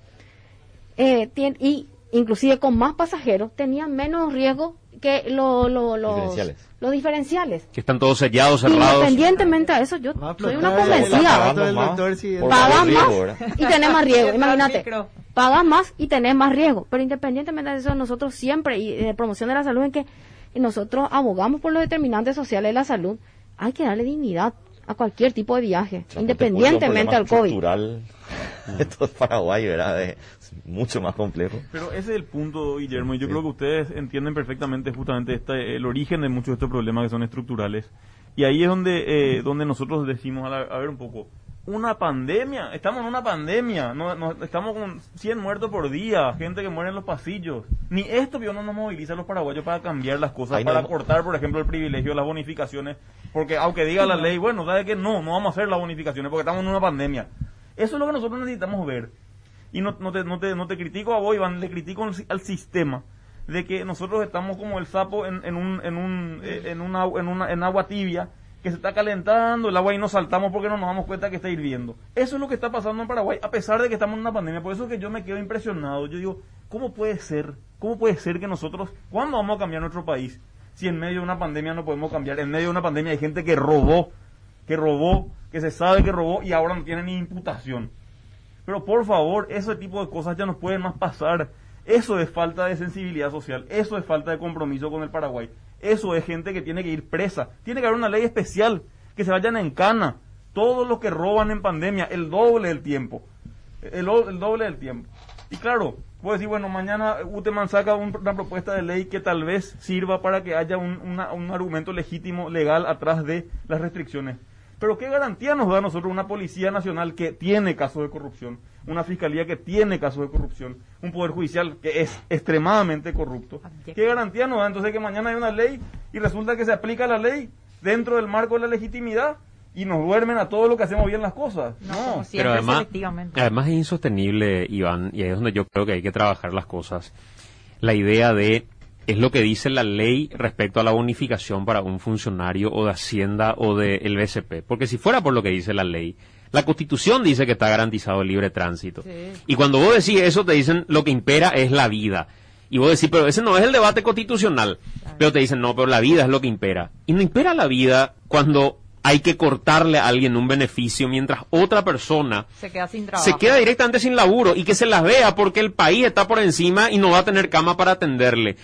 eh, 0.95 1.29
tien- 1.35 1.57
y 1.59 1.88
inclusive 2.11 2.59
con 2.59 2.77
más 2.77 2.93
pasajeros 2.93 3.51
tenían 3.55 3.95
menos 3.95 4.34
riesgo 4.34 4.75
que 5.01 5.25
lo- 5.29 5.69
lo- 5.69 5.95
los, 5.95 6.15
Diferenciales. 6.15 6.55
los 6.79 6.91
diferenciales. 6.91 7.67
Que 7.71 7.81
están 7.81 7.99
todos 7.99 8.17
sellados, 8.17 8.61
cerrados. 8.61 8.95
Independientemente 9.03 9.71
a 9.73 9.81
eso, 9.81 9.97
yo 9.97 10.13
soy 10.39 10.55
una 10.55 10.75
convencida. 10.75 11.53
Pagas 12.49 12.85
más 12.88 13.09
y 13.57 13.65
tenés 13.65 13.91
más 13.91 14.05
riesgo. 14.05 14.34
Imagínate, 14.35 14.85
pagas 15.35 15.63
más 15.65 15.93
y 15.97 16.07
tenés 16.07 16.34
más 16.35 16.51
riesgo. 16.51 16.88
Pero 16.89 17.03
independientemente 17.03 17.69
de 17.71 17.77
eso, 17.77 17.93
nosotros 17.93 18.34
siempre, 18.34 18.79
y 18.79 18.95
de 18.95 19.13
promoción 19.13 19.49
de 19.49 19.55
la 19.55 19.63
salud, 19.63 19.84
en 19.84 19.91
que 19.91 20.05
nosotros 20.55 21.07
abogamos 21.11 21.61
por 21.61 21.71
los 21.73 21.81
determinantes 21.81 22.35
sociales 22.35 22.69
de 22.69 22.73
la 22.73 22.84
salud, 22.84 23.17
hay 23.57 23.73
que 23.73 23.84
darle 23.84 24.03
dignidad 24.03 24.53
a 24.88 24.95
cualquier 24.95 25.34
tipo 25.34 25.55
de 25.57 25.61
viaje, 25.61 26.05
independientemente 26.19 27.15
al 27.15 27.27
COVID. 27.27 27.51
esto 28.80 29.06
es 29.06 29.11
Paraguay, 29.11 29.65
¿verdad? 29.65 30.02
Es 30.03 30.18
mucho 30.65 31.02
más 31.02 31.15
complejo. 31.15 31.60
Pero 31.72 31.91
ese 31.91 32.11
es 32.11 32.15
el 32.18 32.23
punto, 32.23 32.77
Guillermo, 32.77 33.14
y 33.14 33.18
yo 33.19 33.27
creo 33.27 33.41
que 33.41 33.48
ustedes 33.49 33.91
entienden 33.91 34.34
perfectamente 34.34 34.91
justamente 34.94 35.34
este, 35.35 35.76
el 35.76 35.85
origen 35.85 36.22
de 36.22 36.30
muchos 36.30 36.48
de 36.48 36.53
estos 36.53 36.69
problemas 36.69 37.03
que 37.03 37.10
son 37.10 37.23
estructurales. 37.23 37.89
Y 38.35 38.44
ahí 38.44 38.61
es 38.64 38.69
donde, 38.69 39.38
eh, 39.38 39.41
donde 39.41 39.65
nosotros 39.65 40.06
decimos, 40.06 40.45
a, 40.45 40.49
la- 40.49 40.61
a 40.61 40.77
ver 40.77 40.89
un 40.89 40.98
poco, 40.98 41.27
una 41.65 41.95
pandemia, 41.98 42.73
estamos 42.73 43.02
en 43.02 43.07
una 43.07 43.23
pandemia, 43.23 43.94
no, 43.94 44.15
no- 44.15 44.31
estamos 44.44 44.73
con 44.73 45.02
100 45.15 45.38
muertos 45.39 45.69
por 45.69 45.89
día, 45.89 46.34
gente 46.35 46.61
que 46.61 46.69
muere 46.69 46.89
en 46.89 46.95
los 46.95 47.03
pasillos. 47.03 47.65
Ni 47.89 48.02
esto 48.02 48.39
vio 48.39 48.53
no 48.53 48.64
nos 48.64 48.73
moviliza 48.76 49.14
a 49.14 49.15
los 49.18 49.26
paraguayos 49.26 49.65
para 49.65 49.81
cambiar 49.81 50.19
las 50.19 50.31
cosas, 50.31 50.57
para 50.64 50.81
cortar, 50.88 51.23
por 51.23 51.35
ejemplo, 51.35 51.60
el 51.60 51.65
privilegio 51.65 52.11
de 52.11 52.15
las 52.15 52.26
bonificaciones, 52.26 52.95
porque 53.34 53.57
aunque 53.57 53.84
diga 53.85 54.06
la 54.06 54.15
ley, 54.15 54.38
bueno, 54.38 54.65
¿sabe 54.65 54.85
que 54.85 54.95
No, 54.95 55.22
no 55.22 55.31
vamos 55.31 55.48
a 55.48 55.49
hacer 55.60 55.68
las 55.68 55.80
bonificaciones 55.80 56.30
porque 56.30 56.41
estamos 56.41 56.61
en 56.64 56.69
una 56.69 56.80
pandemia. 56.80 57.27
Eso 57.78 57.95
es 57.95 57.99
lo 57.99 58.06
que 58.08 58.12
nosotros 58.14 58.40
necesitamos 58.40 58.86
ver. 58.86 59.12
Y 59.72 59.82
no, 59.82 59.95
no, 59.99 60.12
te, 60.12 60.24
no, 60.24 60.40
te, 60.40 60.56
no 60.56 60.68
te 60.68 60.78
critico 60.78 61.14
a 61.14 61.20
vos, 61.20 61.36
Iván, 61.36 61.60
le 61.60 61.70
critico 61.70 62.04
al, 62.04 62.14
si- 62.14 62.26
al 62.30 62.40
sistema 62.41 63.04
de 63.48 63.66
que 63.66 63.86
nosotros 63.86 64.24
estamos 64.24 64.58
como 64.58 64.80
el 64.80 64.86
sapo 64.88 65.26
en, 65.26 65.44
en, 65.45 65.56
un, 65.56 65.80
en, 65.86 65.95
un, 65.98 66.41
eh, 66.44 66.64
en, 66.66 66.82
una, 66.82 67.06
en, 67.06 67.28
una, 67.28 67.52
en 67.52 67.64
agua 67.64 67.88
tibia 67.88 68.30
que 68.64 68.70
se 68.72 68.76
está 68.78 68.94
calentando 68.94 69.70
el 69.70 69.78
agua 69.78 69.94
y 69.94 69.98
nos 69.98 70.12
saltamos 70.14 70.52
porque 70.52 70.68
no 70.68 70.78
nos 70.78 70.88
damos 70.88 71.06
cuenta 71.06 71.30
que 71.30 71.36
está 71.38 71.49
hirviendo. 71.49 71.95
Eso 72.16 72.36
es 72.36 72.41
lo 72.41 72.48
que 72.48 72.56
está 72.56 72.72
pasando 72.72 73.02
en 73.02 73.08
Paraguay, 73.08 73.40
a 73.41 73.52
pesar 73.52 73.82
de 73.82 73.88
que 73.88 73.94
estamos 73.94 74.16
en 74.16 74.22
una 74.22 74.34
pandemia. 74.34 74.62
Por 74.62 74.74
eso 74.74 74.84
es 74.86 74.90
que 74.90 74.99
yo 74.99 75.10
me 75.10 75.24
quedo 75.24 75.38
impresionado. 75.38 76.08
Yo 76.08 76.18
digo, 76.18 76.41
¿cómo 76.68 76.94
puede 76.94 77.18
ser? 77.20 77.54
¿Cómo 77.80 77.98
puede 77.98 78.16
ser 78.18 78.40
que 78.40 78.48
nosotros, 78.48 78.90
¿cuándo 79.12 79.38
vamos 79.38 79.56
a 79.58 79.60
cambiar 79.60 79.82
nuestro 79.82 80.04
país? 80.04 80.41
Si 80.74 80.88
en 80.88 80.99
medio 80.99 81.20
de 81.20 81.24
una 81.24 81.40
pandemia 81.40 81.74
no 81.74 81.86
podemos 81.86 82.12
cambiar, 82.12 82.40
en 82.40 82.49
medio 82.49 82.66
de 82.66 82.72
una 82.72 82.82
pandemia 82.82 83.12
hay 83.12 83.18
gente 83.20 83.44
que 83.45 83.56
robó, 83.56 84.10
que 84.66 84.76
robó, 84.76 85.30
que 85.57 85.61
se 85.61 85.71
sabe 85.71 86.03
que 86.03 86.11
robó 86.11 86.43
y 86.43 86.53
ahora 86.53 86.75
no 86.75 86.84
tiene 86.84 87.01
ni 87.01 87.17
imputación. 87.17 87.89
Pero 88.63 88.85
por 88.85 89.03
favor, 89.05 89.47
ese 89.49 89.75
tipo 89.75 89.99
de 90.05 90.11
cosas 90.11 90.38
ya 90.38 90.45
no 90.45 90.59
pueden 90.59 90.81
más 90.81 90.93
pasar. 90.93 91.49
Eso 91.84 92.19
es 92.19 92.29
falta 92.29 92.67
de 92.67 92.75
sensibilidad 92.75 93.31
social, 93.31 93.65
eso 93.69 93.97
es 93.97 94.05
falta 94.05 94.29
de 94.29 94.38
compromiso 94.38 94.91
con 94.91 95.01
el 95.01 95.09
Paraguay, 95.09 95.49
eso 95.79 96.13
es 96.15 96.23
gente 96.25 96.53
que 96.53 96.61
tiene 96.61 96.84
que 96.84 96.89
ir 96.89 97.09
presa. 97.09 97.49
Tiene 97.63 97.81
que 97.81 97.88
haber 97.88 97.97
una 97.97 98.07
ley 98.09 98.21
especial, 98.23 98.84
que 99.15 99.23
se 99.25 99.31
vayan 99.31 99.57
en 99.57 99.71
cana. 99.71 100.17
Todos 100.53 100.88
los 100.88 100.99
que 100.99 101.09
roban 101.09 101.49
en 101.49 101.63
pandemia, 101.63 102.03
el 102.03 102.29
doble 102.29 102.67
del 102.67 102.81
tiempo. 102.84 103.23
El, 103.81 104.07
el 104.27 104.39
doble 104.39 104.65
del 104.65 104.77
tiempo. 104.77 105.09
Y 105.49 105.55
claro, 105.57 105.97
puedo 106.21 106.34
decir, 106.34 106.47
bueno, 106.47 106.69
mañana 106.69 107.15
Uteman 107.25 107.67
saca 107.69 107.95
un- 107.95 108.15
una 108.15 108.35
propuesta 108.35 108.75
de 108.75 108.84
ley 108.84 109.05
que 109.05 109.19
tal 109.21 109.43
vez 109.43 109.75
sirva 109.79 110.21
para 110.21 110.43
que 110.43 110.55
haya 110.55 110.77
un, 110.77 110.97
una- 111.03 111.31
un 111.34 111.49
argumento 111.49 111.93
legítimo, 111.93 112.51
legal, 112.51 112.85
atrás 112.85 113.23
de 113.25 113.47
las 113.67 113.81
restricciones. 113.81 114.38
Pero 114.80 114.98
¿qué 114.98 115.10
garantía 115.10 115.56
nos 115.56 115.70
da 115.70 115.80
a 115.80 115.82
nosotros 115.82 116.12
una 116.12 116.28
Policía 116.28 116.70
Nacional 116.70 117.16
que 117.16 117.32
tiene 117.32 117.76
casos 117.76 118.04
de 118.04 118.10
corrupción? 118.10 118.60
Una 118.86 119.04
Fiscalía 119.04 119.45
que 119.45 119.56
tiene 119.56 119.99
casos 119.99 120.22
de 120.22 120.30
corrupción? 120.30 120.78
Un 121.02 121.12
Poder 121.12 121.32
Judicial 121.32 121.78
que 121.82 122.02
es 122.02 122.22
extremadamente 122.30 123.12
corrupto. 123.12 123.62
¿Qué 123.86 124.06
garantía 124.06 124.45
nos 124.45 124.60
da 124.60 124.68
entonces 124.68 124.91
que 124.91 124.99
mañana 124.99 125.32
hay 125.32 125.36
una 125.36 125.52
ley 125.52 125.80
y 126.14 126.20
resulta 126.20 126.56
que 126.56 126.66
se 126.66 126.72
aplica 126.72 127.08
la 127.08 127.18
ley 127.18 127.49
dentro 127.82 128.18
del 128.18 128.28
marco 128.28 128.56
de 128.56 128.62
la 128.62 128.68
legitimidad 128.68 129.38
y 129.74 129.86
nos 129.86 130.06
duermen 130.06 130.38
a 130.38 130.49
todo 130.49 130.68
lo 130.68 130.78
que 130.78 130.84
hacemos 130.84 131.06
bien 131.08 131.22
las 131.22 131.34
cosas? 131.34 131.76
No, 131.82 132.24
Pero 132.32 132.52
además, 132.52 132.88
además 133.36 133.68
es 133.68 133.74
insostenible, 133.74 134.66
Iván, 134.70 135.12
y 135.14 135.24
ahí 135.24 135.30
es 135.30 135.36
donde 135.36 135.54
yo 135.54 135.66
creo 135.66 135.86
que 135.86 135.94
hay 135.94 136.02
que 136.02 136.12
trabajar 136.12 136.54
las 136.54 136.66
cosas. 136.66 137.14
La 137.80 137.94
idea 137.94 138.34
de, 138.34 138.66
es 139.07 139.17
lo 139.17 139.31
que 139.31 139.41
dice 139.41 139.69
la 139.69 139.84
ley 139.84 140.29
respecto 140.34 140.79
a 140.79 140.84
la 140.84 140.91
bonificación 140.91 141.65
para 141.65 141.81
un 141.81 141.99
funcionario 141.99 142.71
o 142.71 142.85
de 142.85 142.91
Hacienda 142.91 143.55
o 143.57 143.75
del 143.75 144.17
BCP. 144.17 144.63
Porque 144.67 144.85
si 144.85 144.97
fuera 144.97 145.21
por 145.21 145.34
lo 145.34 145.41
que 145.41 145.49
dice 145.49 145.73
la 145.73 145.85
ley, 145.85 146.17
la 146.51 146.63
Constitución 146.63 147.23
dice 147.23 147.45
que 147.45 147.53
está 147.53 147.69
garantizado 147.69 148.21
el 148.21 148.27
libre 148.27 148.49
tránsito. 148.49 149.03
Y 149.47 149.55
cuando 149.55 149.79
vos 149.79 149.95
decís 149.95 150.21
eso, 150.21 150.45
te 150.45 150.53
dicen 150.53 150.85
lo 150.89 151.03
que 151.03 151.11
impera 151.11 151.49
es 151.49 151.71
la 151.71 151.88
vida. 151.88 152.27
Y 152.69 152.79
vos 152.79 152.89
decís, 152.91 153.09
pero 153.09 153.27
ese 153.27 153.41
no 153.41 153.57
es 153.57 153.63
el 153.63 153.71
debate 153.71 154.03
constitucional. 154.03 154.79
Pero 155.17 155.31
te 155.31 155.39
dicen, 155.39 155.61
no, 155.61 155.73
pero 155.73 155.88
la 155.88 156.01
vida 156.01 156.23
es 156.23 156.29
lo 156.29 156.41
que 156.41 156.47
impera. 156.47 156.91
Y 157.05 157.13
no 157.13 157.21
impera 157.21 157.53
la 157.53 157.67
vida 157.67 158.15
cuando 158.27 158.79
hay 159.03 159.21
que 159.21 159.38
cortarle 159.38 159.99
a 159.99 160.07
alguien 160.07 160.35
un 160.35 160.49
beneficio 160.49 161.07
mientras 161.07 161.45
otra 161.49 161.85
persona 161.85 162.45
Se 162.59 162.69
queda 162.69 162.89
sin 162.89 163.05
trabajo. 163.05 163.23
se 163.23 163.38
queda 163.38 163.55
directamente 163.55 163.99
sin 163.99 164.17
laburo 164.17 164.53
y 164.53 164.65
que 164.65 164.75
se 164.75 164.85
las 164.85 165.01
vea 165.01 165.34
porque 165.34 165.61
el 165.61 165.71
país 165.71 166.05
está 166.05 166.27
por 166.27 166.39
encima 166.39 166.91
y 166.91 166.97
no 166.97 167.11
va 167.11 167.19
a 167.19 167.23
tener 167.25 167.49
cama 167.49 167.77
para 167.77 167.91
atenderle. 167.91 168.57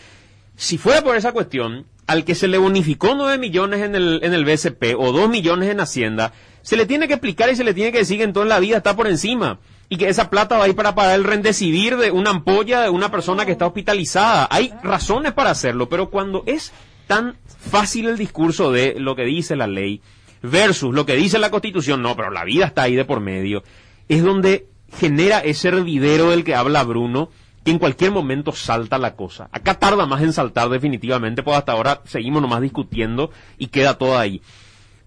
Si 0.55 0.77
fuera 0.77 1.01
por 1.01 1.15
esa 1.15 1.31
cuestión, 1.31 1.85
al 2.07 2.25
que 2.25 2.35
se 2.35 2.47
le 2.47 2.57
bonificó 2.57 3.15
9 3.15 3.37
millones 3.37 3.81
en 3.81 3.95
el, 3.95 4.19
en 4.23 4.33
el 4.33 4.45
BCP 4.45 4.95
o 4.97 5.11
2 5.11 5.29
millones 5.29 5.69
en 5.69 5.79
Hacienda, 5.79 6.33
se 6.61 6.77
le 6.77 6.85
tiene 6.85 7.07
que 7.07 7.15
explicar 7.15 7.49
y 7.49 7.55
se 7.55 7.63
le 7.63 7.73
tiene 7.73 7.91
que 7.91 7.99
decir 7.99 8.17
que 8.17 8.23
en 8.23 8.33
toda 8.33 8.45
la 8.45 8.59
vida 8.59 8.77
está 8.77 8.95
por 8.95 9.07
encima 9.07 9.59
y 9.89 9.97
que 9.97 10.07
esa 10.07 10.29
plata 10.29 10.57
va 10.57 10.65
a 10.65 10.67
ir 10.69 10.75
para 10.75 10.95
pagar 10.95 11.15
el 11.15 11.23
rendecibir 11.23 11.97
de 11.97 12.11
una 12.11 12.31
ampolla 12.31 12.81
de 12.81 12.89
una 12.89 13.11
persona 13.11 13.45
que 13.45 13.51
está 13.51 13.67
hospitalizada. 13.67 14.47
Hay 14.49 14.73
razones 14.81 15.33
para 15.33 15.51
hacerlo, 15.51 15.89
pero 15.89 16.09
cuando 16.09 16.43
es 16.45 16.71
tan 17.07 17.37
fácil 17.45 18.07
el 18.07 18.17
discurso 18.17 18.71
de 18.71 18.95
lo 18.97 19.15
que 19.15 19.23
dice 19.23 19.55
la 19.55 19.67
ley 19.67 20.01
versus 20.41 20.93
lo 20.93 21.05
que 21.05 21.15
dice 21.15 21.39
la 21.39 21.51
Constitución, 21.51 22.01
no, 22.01 22.15
pero 22.15 22.31
la 22.31 22.43
vida 22.43 22.65
está 22.65 22.83
ahí 22.83 22.95
de 22.95 23.05
por 23.05 23.19
medio, 23.19 23.63
es 24.09 24.23
donde 24.23 24.67
genera 24.97 25.39
ese 25.39 25.69
hervidero 25.69 26.31
del 26.31 26.43
que 26.43 26.55
habla 26.55 26.83
Bruno, 26.83 27.29
que 27.63 27.71
en 27.71 27.79
cualquier 27.79 28.11
momento 28.11 28.51
salta 28.51 28.97
la 28.97 29.15
cosa. 29.15 29.49
Acá 29.51 29.75
tarda 29.75 30.05
más 30.05 30.21
en 30.21 30.33
saltar 30.33 30.69
definitivamente, 30.69 31.43
pues 31.43 31.57
hasta 31.57 31.71
ahora 31.71 32.01
seguimos 32.05 32.41
nomás 32.41 32.61
discutiendo 32.61 33.31
y 33.57 33.67
queda 33.67 33.97
todo 33.97 34.17
ahí. 34.17 34.41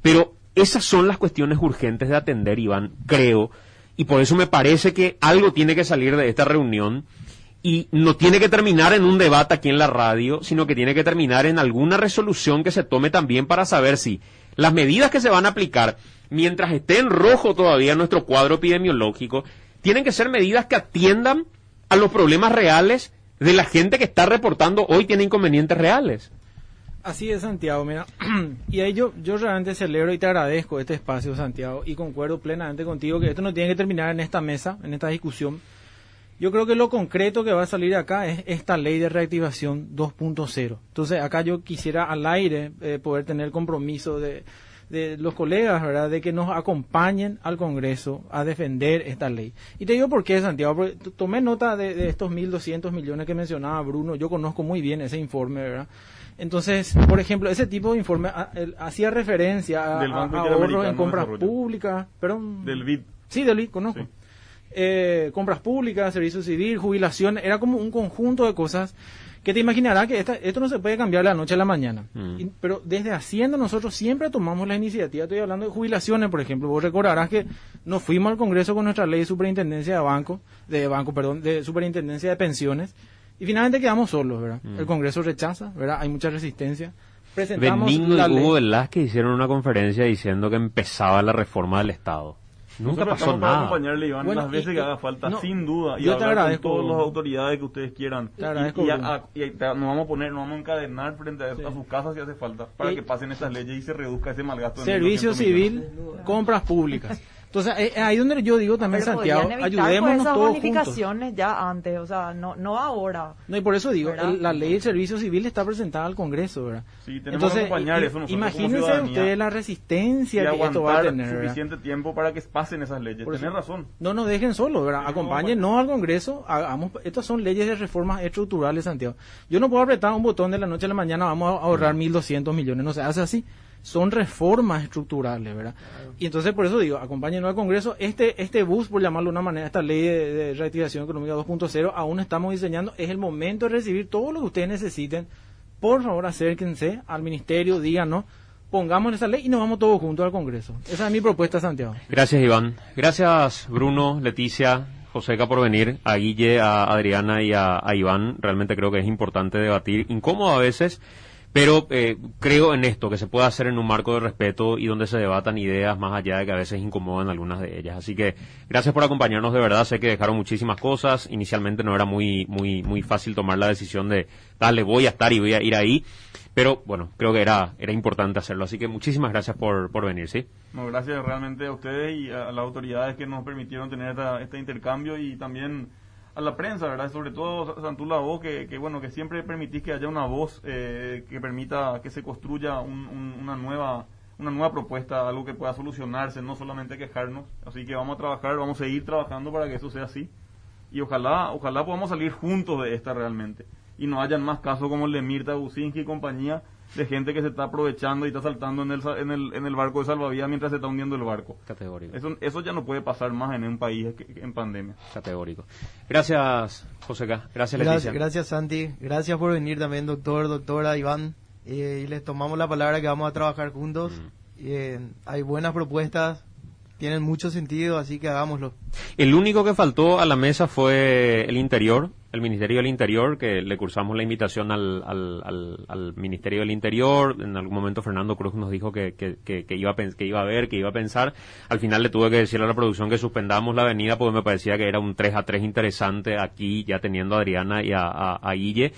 Pero 0.03 0.35
esas 0.55 0.85
son 0.85 1.07
las 1.07 1.19
cuestiones 1.19 1.59
urgentes 1.61 2.09
de 2.09 2.17
atender, 2.17 2.59
Iván, 2.59 2.93
creo, 3.07 3.51
y 3.97 4.05
por 4.05 4.21
eso 4.21 4.37
me 4.37 4.47
parece 4.47 4.95
que 4.95 5.19
algo 5.21 5.53
tiene 5.53 5.75
que 5.75 5.85
salir 5.85 6.17
de 6.17 6.29
esta 6.29 6.45
reunión 6.45 7.05
y 7.63 7.89
no 7.91 8.17
tiene 8.17 8.39
que 8.39 8.49
terminar 8.49 8.93
en 8.93 9.05
un 9.05 9.19
debate 9.19 9.55
aquí 9.55 9.69
en 9.69 9.79
la 9.79 9.87
radio, 9.87 10.41
sino 10.43 10.67
que 10.67 10.75
tiene 10.75 10.95
que 10.95 11.05
terminar 11.05 11.47
en 11.47 11.59
alguna 11.59 11.97
resolución 11.97 12.63
que 12.63 12.71
se 12.71 12.85
tome 12.85 13.11
también 13.11 13.47
para 13.47 13.65
saber 13.65 13.99
si 13.99 14.21
las 14.55 14.73
medidas 14.73 15.11
que 15.11 15.21
se 15.21 15.31
van 15.31 15.47
a 15.47 15.51
aplicar 15.51 15.97
mientras 16.31 16.73
esté 16.73 16.99
en 16.99 17.11
rojo 17.11 17.55
todavía 17.55 17.95
nuestro 17.95 18.25
cuadro 18.25 18.57
epidemiológico, 18.57 19.45
tienen 19.81 20.05
que 20.05 20.13
ser 20.13 20.29
medidas 20.29 20.67
que 20.67 20.77
atiendan 20.77 21.47
a 21.89 21.97
los 21.97 22.11
problemas 22.11 22.53
reales 22.53 23.13
de 23.39 23.53
la 23.53 23.65
gente 23.65 23.99
que 23.99 24.05
está 24.05 24.27
reportando 24.27 24.87
hoy 24.89 25.05
tiene 25.05 25.25
inconvenientes 25.25 25.77
reales. 25.77 26.31
Así 27.03 27.31
es, 27.31 27.43
Santiago, 27.43 27.85
mira. 27.85 28.05
y 28.69 28.81
ahí 28.81 28.93
yo, 28.93 29.13
yo 29.23 29.37
realmente 29.37 29.75
celebro 29.77 30.13
y 30.13 30.19
te 30.19 30.27
agradezco 30.27 30.81
este 30.81 30.95
espacio, 30.95 31.37
Santiago, 31.37 31.83
y 31.87 31.95
concuerdo 31.95 32.41
plenamente 32.41 32.85
contigo 32.85 33.21
que 33.21 33.29
esto 33.29 33.43
no 33.43 33.55
tiene 33.55 33.71
que 33.71 33.77
terminar 33.77 34.11
en 34.11 34.21
esta 34.21 34.41
mesa, 34.41 34.79
en 34.83 34.93
esta 34.93 35.09
discusión. 35.09 35.61
Yo 36.41 36.51
creo 36.51 36.67
que 36.67 36.75
lo 36.75 36.91
concreto 36.91 37.45
que 37.45 37.53
va 37.53 37.63
a 37.63 37.67
salir 37.67 37.95
acá 37.95 38.27
es 38.27 38.43
esta 38.47 38.77
ley 38.77 38.99
de 38.99 39.09
reactivación 39.09 39.95
2.0. 39.95 40.79
Entonces, 40.89 41.23
acá 41.23 41.43
yo 41.43 41.63
quisiera 41.63 42.05
al 42.05 42.27
aire 42.27 42.73
eh, 42.81 42.99
poder 43.03 43.25
tener 43.25 43.51
compromiso 43.53 44.19
de, 44.19 44.45
de 44.89 45.17
los 45.19 45.35
colegas, 45.35 45.83
¿verdad? 45.83 46.09
De 46.11 46.21
que 46.21 46.33
nos 46.33 46.49
acompañen 46.57 47.39
al 47.43 47.57
Congreso 47.57 48.23
a 48.31 48.45
defender 48.45 49.03
esta 49.07 49.29
ley. 49.29 49.53
Y 49.79 49.87
te 49.87 49.95
digo 49.95 50.09
por 50.09 50.23
qué, 50.25 50.41
Santiago, 50.41 50.77
porque 50.77 50.97
tomé 51.17 51.41
nota 51.41 51.77
de, 51.77 51.95
de 51.95 52.09
estos 52.09 52.31
1.200 52.31 52.93
millones 52.93 53.27
que 53.27 53.35
mencionaba 53.35 53.81
Bruno. 53.83 54.15
Yo 54.15 54.29
conozco 54.29 54.63
muy 54.63 54.81
bien 54.81 55.01
ese 55.01 55.19
informe, 55.19 55.63
¿verdad? 55.63 55.89
Entonces, 56.39 56.95
por 57.09 57.19
ejemplo, 57.19 57.49
ese 57.49 57.67
tipo 57.67 57.93
de 57.93 57.99
informe 57.99 58.29
ah, 58.33 58.51
hacía 58.79 59.11
referencia 59.11 59.99
a, 59.99 60.03
Del 60.03 60.13
a- 60.13 60.17
Banco 60.17 60.37
a 60.37 60.39
Interamericano 60.41 60.77
ahorros 60.83 60.91
en 60.93 60.97
compras 60.97 61.27
públicas, 61.41 62.07
perdón. 62.21 62.65
Del 62.65 62.85
BID. 62.85 63.01
Sí, 63.29 63.43
del 63.43 63.57
BID, 63.57 63.71
conozco. 63.71 64.07
Eh, 64.71 65.31
compras 65.33 65.61
públicas, 65.61 66.13
servicio 66.13 66.43
civil, 66.43 66.77
jubilación, 66.77 67.39
era 67.39 67.59
como 67.59 67.79
un 67.79 67.91
conjunto 67.91 68.45
de 68.47 68.55
cosas 68.55 68.95
que 69.47 69.55
te 69.55 69.61
imaginarás 69.61 70.09
que 70.09 70.19
esta- 70.19 70.35
esto 70.35 70.59
no 70.59 70.69
se 70.69 70.81
puede 70.81 70.97
cambiar 70.97 71.23
de 71.23 71.29
la 71.31 71.35
noche 71.37 71.55
a 71.55 71.57
la 71.57 71.65
mañana. 71.65 72.03
Mm. 72.15 72.41
Y- 72.41 72.51
pero 72.61 72.83
desde 72.85 73.13
Hacienda 73.13 73.57
nosotros 73.57 73.95
siempre 73.95 74.29
tomamos 74.29 74.67
la 74.67 74.75
iniciativa. 74.75 75.23
Estoy 75.23 75.39
hablando 75.39 75.67
de 75.67 75.71
jubilaciones, 75.71 76.29
por 76.31 76.41
ejemplo. 76.41 76.69
Vos 76.69 76.83
recordarás 76.83 77.29
que 77.29 77.47
nos 77.85 78.03
fuimos 78.03 78.33
al 78.33 78.39
Congreso 78.39 78.75
con 78.75 78.83
nuestra 78.83 79.07
ley 79.07 79.21
de 79.21 79.27
superintendencia 79.27 79.95
de 79.95 80.01
banco, 80.01 80.41
de 80.67 80.89
banco, 80.89 81.15
perdón, 81.15 81.43
de 81.43 81.63
superintendencia 81.63 82.29
de 82.29 82.35
pensiones. 82.35 82.97
Y 83.39 83.47
finalmente 83.47 83.81
quedamos 83.81 84.11
solos, 84.11 84.43
¿verdad? 84.43 84.59
Mm. 84.65 84.81
El 84.81 84.87
Congreso 84.87 85.23
rechaza, 85.23 85.71
¿verdad? 85.77 85.99
Hay 86.01 86.09
mucha 86.09 86.29
resistencia. 86.29 86.93
Presentamos 87.37 87.87
Benigno 87.87 88.17
la 88.17 88.29
y. 88.29 88.33
Hugo 88.33 88.55
Velázquez 88.55 89.05
hicieron 89.07 89.33
una 89.33 89.47
conferencia 89.47 90.03
diciendo 90.05 90.51
que 90.51 90.57
empezaba 90.57 91.23
la 91.23 91.33
reforma 91.33 91.79
del 91.79 91.91
Estado. 91.91 92.37
Nunca 92.79 93.05
Nosotros 93.05 93.09
pasó 93.09 93.25
estamos 93.25 93.41
para 93.41 93.53
nada. 93.53 93.67
acompañarle, 93.67 94.07
Iván, 94.09 94.27
Bueno, 94.27 94.41
las 94.43 94.51
veces 94.51 94.73
y- 94.73 94.75
que 94.75 94.81
haga 94.83 94.97
falta, 94.99 95.29
no, 95.31 95.41
sin 95.41 95.65
duda. 95.65 95.99
Y 95.99 96.03
yo 96.05 96.17
te 96.17 96.25
hablar 96.25 96.39
agradezco, 96.39 96.69
con 96.71 96.81
todas 96.83 96.97
las 96.97 97.05
autoridades 97.07 97.59
que 97.59 97.65
ustedes 97.65 97.93
quieran. 97.93 98.29
Te 98.37 98.45
agradezco, 98.45 98.83
y, 98.83 98.87
y 98.87 98.91
a- 98.91 98.95
a- 99.15 99.25
y 99.35 99.51
te- 99.51 99.67
nos 99.67 99.81
vamos 99.81 100.05
a 100.05 100.09
poner, 100.09 100.31
nos 100.33 100.41
vamos 100.41 100.57
a 100.57 100.61
encadenar 100.61 101.17
frente 101.17 101.45
a, 101.45 101.53
a 101.53 101.73
sus 101.73 101.87
casas 101.87 102.15
si 102.15 102.21
hace 102.21 102.35
falta, 102.35 102.67
para 102.77 102.93
Y- 102.93 102.97
que 102.97 103.03
pasen 103.03 103.33
estas 103.33 103.53
leyes 103.53 103.79
y 103.79 103.83
se 103.83 103.93
reduzca 103.93 104.33
ese 104.33 104.43
malgasto. 104.43 104.81
de 104.81 104.85
Servicio 104.87 105.31
1.200 105.33 105.39
millones. 105.39 105.91
civil, 105.91 106.23
compras 106.25 106.63
públicas. 106.63 107.23
Entonces, 107.57 107.75
eh, 107.79 107.93
eh, 107.97 108.01
ahí 108.03 108.17
donde 108.19 108.43
yo 108.43 108.59
digo 108.59 108.77
también, 108.77 109.03
Pero 109.03 109.17
Santiago, 109.17 109.49
ayudémonos 109.63 110.01
pues, 110.01 110.21
esas 110.21 110.35
todos 110.35 110.47
juntos. 110.49 110.61
bonificaciones 110.63 111.35
ya 111.35 111.71
antes, 111.71 111.99
o 111.99 112.07
sea, 112.07 112.35
no, 112.35 112.55
no 112.57 112.79
ahora. 112.79 113.33
No, 113.49 113.57
y 113.57 113.61
por 113.63 113.75
eso 113.75 113.91
digo, 113.93 114.11
¿Verdad? 114.11 114.31
el- 114.31 114.43
la 114.43 114.53
ley 114.53 114.73
del 114.75 114.83
servicio 114.83 115.17
civil 115.19 115.47
está 115.47 115.65
presentada 115.65 116.05
al 116.05 116.15
Congreso, 116.15 116.67
¿verdad? 116.67 116.85
Sí, 117.07 117.19
tenemos 117.21 117.53
que 117.53 117.61
acompañar 117.61 118.03
i- 118.03 118.07
eso 118.07 118.19
nosotros 118.19 118.31
Imagínense 118.31 119.01
ustedes 119.01 119.39
la 119.39 119.49
resistencia 119.49 120.43
Y 120.53 120.59
que 120.59 120.65
esto 120.65 120.83
va 120.83 120.99
a 120.99 121.03
tener, 121.03 121.27
¿verdad? 121.27 121.43
suficiente 121.45 121.77
tiempo 121.79 122.15
para 122.15 122.33
que 122.35 122.43
pasen 122.43 122.83
esas 122.83 123.01
leyes. 123.01 123.25
Por 123.25 123.35
Tenés 123.37 123.49
eso- 123.49 123.57
razón. 123.57 123.87
No 124.01 124.13
nos 124.13 124.27
dejen 124.27 124.53
solos, 124.53 124.85
¿verdad? 124.85 125.05
Sí, 125.07 125.11
Acompáñennos 125.13 125.79
al 125.79 125.87
Congreso, 125.87 126.45
hagamos, 126.47 126.91
estas 127.05 127.25
son 127.25 127.43
leyes 127.43 127.67
de 127.67 127.75
reformas 127.75 128.23
estructurales, 128.23 128.85
Santiago. 128.85 129.15
Yo 129.49 129.61
no 129.61 129.71
puedo 129.71 129.83
apretar 129.83 130.13
un 130.13 130.23
botón 130.23 130.51
de 130.51 130.59
la 130.59 130.67
noche 130.67 130.85
a 130.87 130.89
la 130.89 130.95
mañana, 130.95 131.25
vamos 131.25 131.59
a 131.59 131.65
ahorrar 131.65 131.95
1.200 131.95 132.55
millones, 132.55 132.85
no 132.85 132.93
se 132.93 133.01
hace 133.01 133.23
así. 133.23 133.45
Son 133.87 134.11
reformas 134.11 134.83
estructurales, 134.83 135.55
¿verdad? 135.55 135.77
Y 136.19 136.27
entonces 136.27 136.53
por 136.55 136.67
eso 136.67 136.81
digo, 136.81 136.99
acompáñenos 136.99 137.49
al 137.49 137.55
Congreso. 137.55 137.95
Este, 138.01 138.43
este 138.43 138.65
bus, 138.65 138.89
por 138.89 139.01
llamarlo 139.01 139.29
de 139.29 139.35
una 139.35 139.43
manera, 139.43 139.67
esta 139.67 139.81
ley 139.81 140.03
de, 140.03 140.35
de 140.35 140.55
reactivación 140.55 141.05
económica 141.05 141.35
2.0, 141.37 141.93
aún 141.95 142.19
estamos 142.19 142.51
diseñando. 142.51 142.95
Es 142.99 143.11
el 143.11 143.19
momento 143.19 143.67
de 143.67 143.77
recibir 143.77 144.11
todo 144.11 144.33
lo 144.33 144.41
que 144.41 144.47
ustedes 144.47 144.69
necesiten. 144.69 145.29
Por 145.79 146.03
favor, 146.03 146.27
acérquense 146.27 147.01
al 147.07 147.23
ministerio, 147.23 147.79
díganos, 147.79 148.25
pongamos 148.73 149.15
esa 149.15 149.29
ley 149.29 149.47
y 149.47 149.49
nos 149.49 149.61
vamos 149.61 149.79
todos 149.79 150.01
juntos 150.01 150.27
al 150.27 150.33
Congreso. 150.33 150.75
Esa 150.91 151.07
es 151.07 151.13
mi 151.13 151.21
propuesta, 151.21 151.61
Santiago. 151.61 151.95
Gracias, 152.09 152.43
Iván. 152.43 152.75
Gracias, 152.97 153.69
Bruno, 153.71 154.19
Leticia, 154.21 154.89
Joseca, 155.13 155.47
por 155.47 155.61
venir. 155.61 156.01
A 156.03 156.17
Guille, 156.17 156.59
a 156.59 156.93
Adriana 156.93 157.41
y 157.41 157.53
a, 157.53 157.79
a 157.81 157.95
Iván. 157.95 158.35
Realmente 158.41 158.75
creo 158.75 158.91
que 158.91 158.99
es 158.99 159.07
importante 159.07 159.59
debatir. 159.59 160.07
Incómodo 160.09 160.51
a 160.51 160.59
veces 160.59 161.01
pero 161.57 161.87
eh, 161.89 162.19
creo 162.39 162.75
en 162.75 162.85
esto, 162.85 163.09
que 163.09 163.17
se 163.17 163.29
puede 163.29 163.47
hacer 163.47 163.67
en 163.67 163.79
un 163.79 163.87
marco 163.87 164.13
de 164.13 164.21
respeto 164.21 164.77
y 164.77 164.89
donde 164.89 165.07
se 165.07 165.17
debatan 165.17 165.57
ideas 165.57 165.99
más 165.99 166.13
allá 166.13 166.37
de 166.37 166.45
que 166.45 166.53
a 166.53 166.57
veces 166.57 166.83
incomodan 166.83 167.31
algunas 167.31 167.61
de 167.61 167.79
ellas. 167.79 167.97
Así 167.97 168.15
que 168.15 168.35
gracias 168.69 168.93
por 168.93 169.03
acompañarnos 169.03 169.55
de 169.55 169.61
verdad. 169.61 169.87
Sé 169.87 169.99
que 169.99 170.09
dejaron 170.09 170.37
muchísimas 170.37 170.79
cosas. 170.79 171.27
Inicialmente 171.31 171.83
no 171.83 171.95
era 171.95 172.05
muy, 172.05 172.45
muy, 172.47 172.83
muy 172.83 173.01
fácil 173.01 173.35
tomar 173.35 173.57
la 173.57 173.69
decisión 173.69 174.11
de, 174.11 174.27
dale, 174.61 174.83
voy 174.83 175.07
a 175.07 175.09
estar 175.09 175.33
y 175.33 175.39
voy 175.39 175.55
a 175.55 175.63
ir 175.63 175.75
ahí. 175.75 176.05
Pero 176.53 176.83
bueno, 176.85 177.09
creo 177.17 177.33
que 177.33 177.41
era, 177.41 177.73
era 177.79 177.91
importante 177.91 178.39
hacerlo. 178.39 178.65
Así 178.65 178.79
que 178.79 178.87
muchísimas 178.87 179.33
gracias 179.33 179.57
por, 179.57 179.91
por 179.91 180.05
venir, 180.05 180.29
¿sí? 180.29 180.47
No, 180.75 180.87
gracias 180.89 181.25
realmente 181.25 181.65
a 181.65 181.73
ustedes 181.73 182.19
y 182.19 182.31
a 182.31 182.53
las 182.53 182.59
autoridades 182.59 183.17
que 183.17 183.27
nos 183.27 183.43
permitieron 183.45 183.89
tener 183.89 184.11
esta, 184.11 184.43
este 184.43 184.59
intercambio 184.59 185.17
y 185.17 185.37
también 185.37 185.89
a 186.37 186.41
la 186.43 186.55
prensa, 186.55 186.87
¿verdad? 186.87 187.11
Sobre 187.11 187.31
todo 187.31 187.81
Santula 187.81 188.19
Voz, 188.19 188.41
que, 188.41 188.67
que, 188.67 188.77
bueno, 188.77 189.01
que 189.01 189.11
siempre 189.11 189.43
permitís 189.43 189.83
que 189.83 189.95
haya 189.95 190.07
una 190.07 190.27
voz 190.27 190.61
eh, 190.65 191.25
que 191.31 191.41
permita 191.41 192.01
que 192.03 192.11
se 192.11 192.23
construya 192.23 192.81
una 192.81 193.57
nueva 193.57 194.07
una 194.39 194.51
nueva 194.51 194.71
propuesta, 194.71 195.27
algo 195.27 195.47
que 195.47 195.55
pueda 195.55 195.73
solucionarse, 195.73 196.43
no 196.43 196.57
solamente 196.57 196.99
quejarnos. 196.99 197.47
Así 197.65 197.87
que 197.87 197.95
vamos 197.95 198.17
a 198.17 198.19
trabajar, 198.19 198.59
vamos 198.59 198.79
a 198.79 198.85
seguir 198.85 199.07
trabajando 199.07 199.51
para 199.51 199.67
que 199.67 199.77
eso 199.77 199.89
sea 199.89 200.05
así. 200.05 200.29
Y 200.93 201.01
ojalá, 201.01 201.53
ojalá 201.53 201.87
podamos 201.87 202.11
salir 202.11 202.33
juntos 202.33 202.83
de 202.83 202.95
esta 202.95 203.15
realmente. 203.15 203.67
Y 203.97 204.07
no 204.07 204.21
hayan 204.21 204.43
más 204.43 204.61
casos 204.61 204.91
como 204.91 205.07
el 205.07 205.13
de 205.13 205.23
Mirta 205.23 205.55
Businski 205.55 206.01
y 206.01 206.05
compañía, 206.05 206.63
de 206.95 207.07
gente 207.07 207.35
que 207.35 207.43
se 207.43 207.49
está 207.49 207.65
aprovechando 207.65 208.27
y 208.27 208.29
está 208.29 208.43
saltando 208.43 208.83
en 208.83 208.93
el, 208.93 209.03
en 209.19 209.31
el, 209.31 209.53
en 209.55 209.67
el 209.67 209.77
barco 209.77 210.01
de 210.01 210.07
salvavidas 210.07 210.49
mientras 210.49 210.71
se 210.71 210.77
está 210.77 210.87
hundiendo 210.89 211.17
el 211.17 211.23
barco. 211.23 211.57
Categórico. 211.67 212.17
Eso, 212.17 212.37
eso 212.41 212.61
ya 212.61 212.73
no 212.73 212.85
puede 212.85 213.03
pasar 213.03 213.33
más 213.33 213.55
en 213.55 213.65
un 213.65 213.79
país 213.79 214.15
en 214.37 214.53
pandemia. 214.53 214.95
Categórico. 215.13 215.65
Gracias, 216.09 216.87
José 217.07 217.27
Gracias, 217.27 217.55
Leticia. 217.55 217.85
Gracias, 217.85 218.15
gracias, 218.15 218.47
Santi. 218.49 218.95
Gracias 219.01 219.39
por 219.39 219.53
venir 219.53 219.79
también, 219.79 220.07
doctor, 220.07 220.49
doctora, 220.49 220.97
Iván. 220.97 221.35
Eh, 221.67 222.03
y 222.05 222.07
les 222.07 222.23
tomamos 222.23 222.57
la 222.57 222.69
palabra 222.69 223.01
que 223.01 223.09
vamos 223.09 223.29
a 223.29 223.33
trabajar 223.33 223.73
juntos. 223.73 224.13
Eh, 224.59 225.01
hay 225.25 225.43
buenas 225.43 225.73
propuestas, 225.73 226.45
tienen 226.99 227.23
mucho 227.23 227.51
sentido, 227.51 227.99
así 227.99 228.19
que 228.19 228.29
hagámoslo. 228.29 228.73
El 229.17 229.35
único 229.35 229.65
que 229.65 229.75
faltó 229.75 230.21
a 230.21 230.25
la 230.25 230.37
mesa 230.37 230.69
fue 230.69 231.45
el 231.49 231.57
interior, 231.57 232.11
el 232.37 232.43
Ministerio 232.43 232.77
del 232.77 232.87
Interior, 232.87 233.39
que 233.39 233.63
le 233.63 233.77
cursamos 233.77 234.17
la 234.17 234.23
invitación 234.23 234.71
al, 234.71 235.03
al, 235.05 235.85
al, 235.89 236.15
Ministerio 236.15 236.61
del 236.61 236.71
Interior. 236.71 237.37
En 237.41 237.57
algún 237.57 237.75
momento 237.75 238.03
Fernando 238.03 238.37
Cruz 238.37 238.55
nos 238.55 238.71
dijo 238.71 238.93
que, 238.93 239.15
iba 239.71 239.91
a, 239.91 239.97
que 239.97 240.25
iba 240.27 240.41
a 240.41 240.45
ver, 240.45 240.69
que 240.69 240.77
iba 240.77 240.91
a 240.91 240.93
pensar. 240.93 241.35
Al 241.69 241.81
final 241.81 242.03
le 242.03 242.11
tuve 242.11 242.31
que 242.31 242.37
decir 242.37 242.61
a 242.63 242.67
la 242.67 242.75
producción 242.75 243.11
que 243.11 243.19
suspendamos 243.19 243.75
la 243.75 243.83
avenida 243.83 244.17
porque 244.17 244.37
me 244.37 244.43
parecía 244.43 244.77
que 244.77 244.89
era 244.89 245.01
un 245.01 245.15
3 245.15 245.35
a 245.35 245.43
3 245.43 245.63
interesante 245.63 246.39
aquí, 246.39 246.85
ya 246.85 247.01
teniendo 247.01 247.35
a 247.35 247.39
Adriana 247.39 247.83
y 247.83 247.93
a, 247.93 248.07
a, 248.07 248.37
a 248.37 248.53
Guille. 248.53 248.93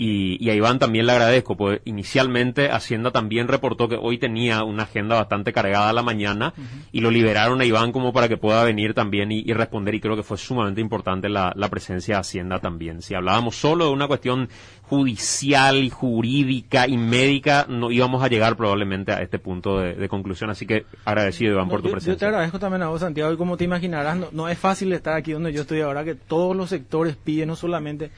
Y, 0.00 0.48
a 0.48 0.54
Iván 0.54 0.78
también 0.78 1.06
le 1.06 1.12
agradezco, 1.12 1.56
pues 1.56 1.80
inicialmente 1.84 2.70
Hacienda 2.70 3.10
también 3.10 3.48
reportó 3.48 3.88
que 3.88 3.98
hoy 4.00 4.16
tenía 4.16 4.62
una 4.62 4.84
agenda 4.84 5.16
bastante 5.16 5.52
cargada 5.52 5.90
a 5.90 5.92
la 5.92 6.04
mañana 6.04 6.54
y 6.92 7.00
lo 7.00 7.10
liberaron 7.10 7.60
a 7.60 7.64
Iván 7.64 7.90
como 7.90 8.12
para 8.12 8.28
que 8.28 8.36
pueda 8.36 8.62
venir 8.62 8.94
también 8.94 9.32
y, 9.32 9.52
responder 9.52 9.96
y 9.96 10.00
creo 10.00 10.14
que 10.14 10.22
fue 10.22 10.38
sumamente 10.38 10.80
importante 10.80 11.28
la, 11.28 11.52
presencia 11.68 12.14
de 12.14 12.20
Hacienda 12.20 12.60
también. 12.60 13.02
Si 13.02 13.14
hablábamos 13.14 13.56
solo 13.56 13.86
de 13.86 13.90
una 13.90 14.06
cuestión 14.06 14.48
judicial 14.82 15.82
y 15.82 15.90
jurídica 15.90 16.86
y 16.86 16.96
médica, 16.96 17.66
no 17.68 17.90
íbamos 17.90 18.22
a 18.22 18.28
llegar 18.28 18.56
probablemente 18.56 19.10
a 19.10 19.20
este 19.20 19.40
punto 19.40 19.80
de, 19.80 20.08
conclusión. 20.08 20.48
Así 20.48 20.64
que 20.64 20.86
agradecido, 21.04 21.54
Iván, 21.54 21.68
por 21.68 21.82
tu 21.82 21.90
presencia. 21.90 22.12
Yo 22.12 22.18
te 22.18 22.26
agradezco 22.26 22.60
también 22.60 22.82
a 22.82 22.88
vos, 22.88 23.00
Santiago, 23.00 23.32
y 23.32 23.36
como 23.36 23.56
te 23.56 23.64
imaginarás, 23.64 24.16
no, 24.16 24.28
no 24.30 24.48
es 24.48 24.58
fácil 24.58 24.92
estar 24.92 25.14
aquí 25.14 25.32
donde 25.32 25.52
yo 25.52 25.62
estoy 25.62 25.80
ahora, 25.80 26.04
que 26.04 26.14
todos 26.14 26.54
los 26.54 26.70
sectores 26.70 27.16
piden, 27.16 27.48
no 27.48 27.56
solamente 27.56 28.12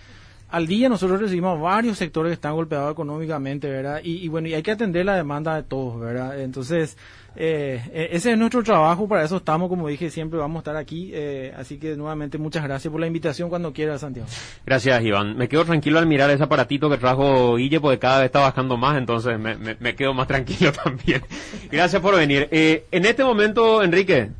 al 0.50 0.66
día 0.66 0.88
nosotros 0.88 1.20
recibimos 1.20 1.60
varios 1.60 1.98
sectores 1.98 2.30
que 2.30 2.34
están 2.34 2.54
golpeados 2.54 2.92
económicamente, 2.92 3.68
¿verdad? 3.68 4.00
Y, 4.02 4.26
bueno, 4.28 4.48
y 4.48 4.54
hay 4.54 4.62
que 4.62 4.72
atender 4.72 5.06
la 5.06 5.16
demanda 5.16 5.54
de 5.54 5.62
todos, 5.62 6.00
¿verdad? 6.00 6.40
Entonces, 6.40 6.96
eh, 7.36 7.80
e, 7.92 8.08
ese 8.12 8.32
es 8.32 8.38
nuestro 8.38 8.62
trabajo, 8.62 9.06
para 9.06 9.24
eso 9.24 9.36
estamos, 9.36 9.68
como 9.68 9.86
dije, 9.86 10.10
siempre 10.10 10.38
vamos 10.38 10.56
a 10.56 10.60
estar 10.60 10.76
aquí. 10.76 11.10
Eh, 11.12 11.54
así 11.56 11.78
que 11.78 11.96
nuevamente 11.96 12.38
muchas 12.38 12.64
gracias 12.64 12.90
por 12.90 13.00
la 13.00 13.06
invitación 13.06 13.48
cuando 13.48 13.72
quiera, 13.72 13.98
Santiago. 13.98 14.28
Gracias, 14.66 15.02
Iván. 15.02 15.36
Me 15.36 15.48
quedo 15.48 15.64
tranquilo 15.64 15.98
al 15.98 16.06
mirar 16.06 16.30
ese 16.30 16.42
aparatito 16.42 16.90
que 16.90 16.98
trajo 16.98 17.56
Guille, 17.56 17.80
porque 17.80 17.98
cada 17.98 18.18
vez 18.18 18.26
está 18.26 18.40
bajando 18.40 18.76
más, 18.76 18.98
entonces 18.98 19.38
me, 19.38 19.56
me, 19.56 19.94
quedo 19.94 20.14
más 20.14 20.26
tranquilo 20.26 20.72
también. 20.84 21.22
Gracias 21.70 22.02
por 22.02 22.16
venir. 22.16 22.48
Eh, 22.50 22.86
en 22.90 23.04
este 23.04 23.22
momento, 23.22 23.82
Enrique, 23.82 24.30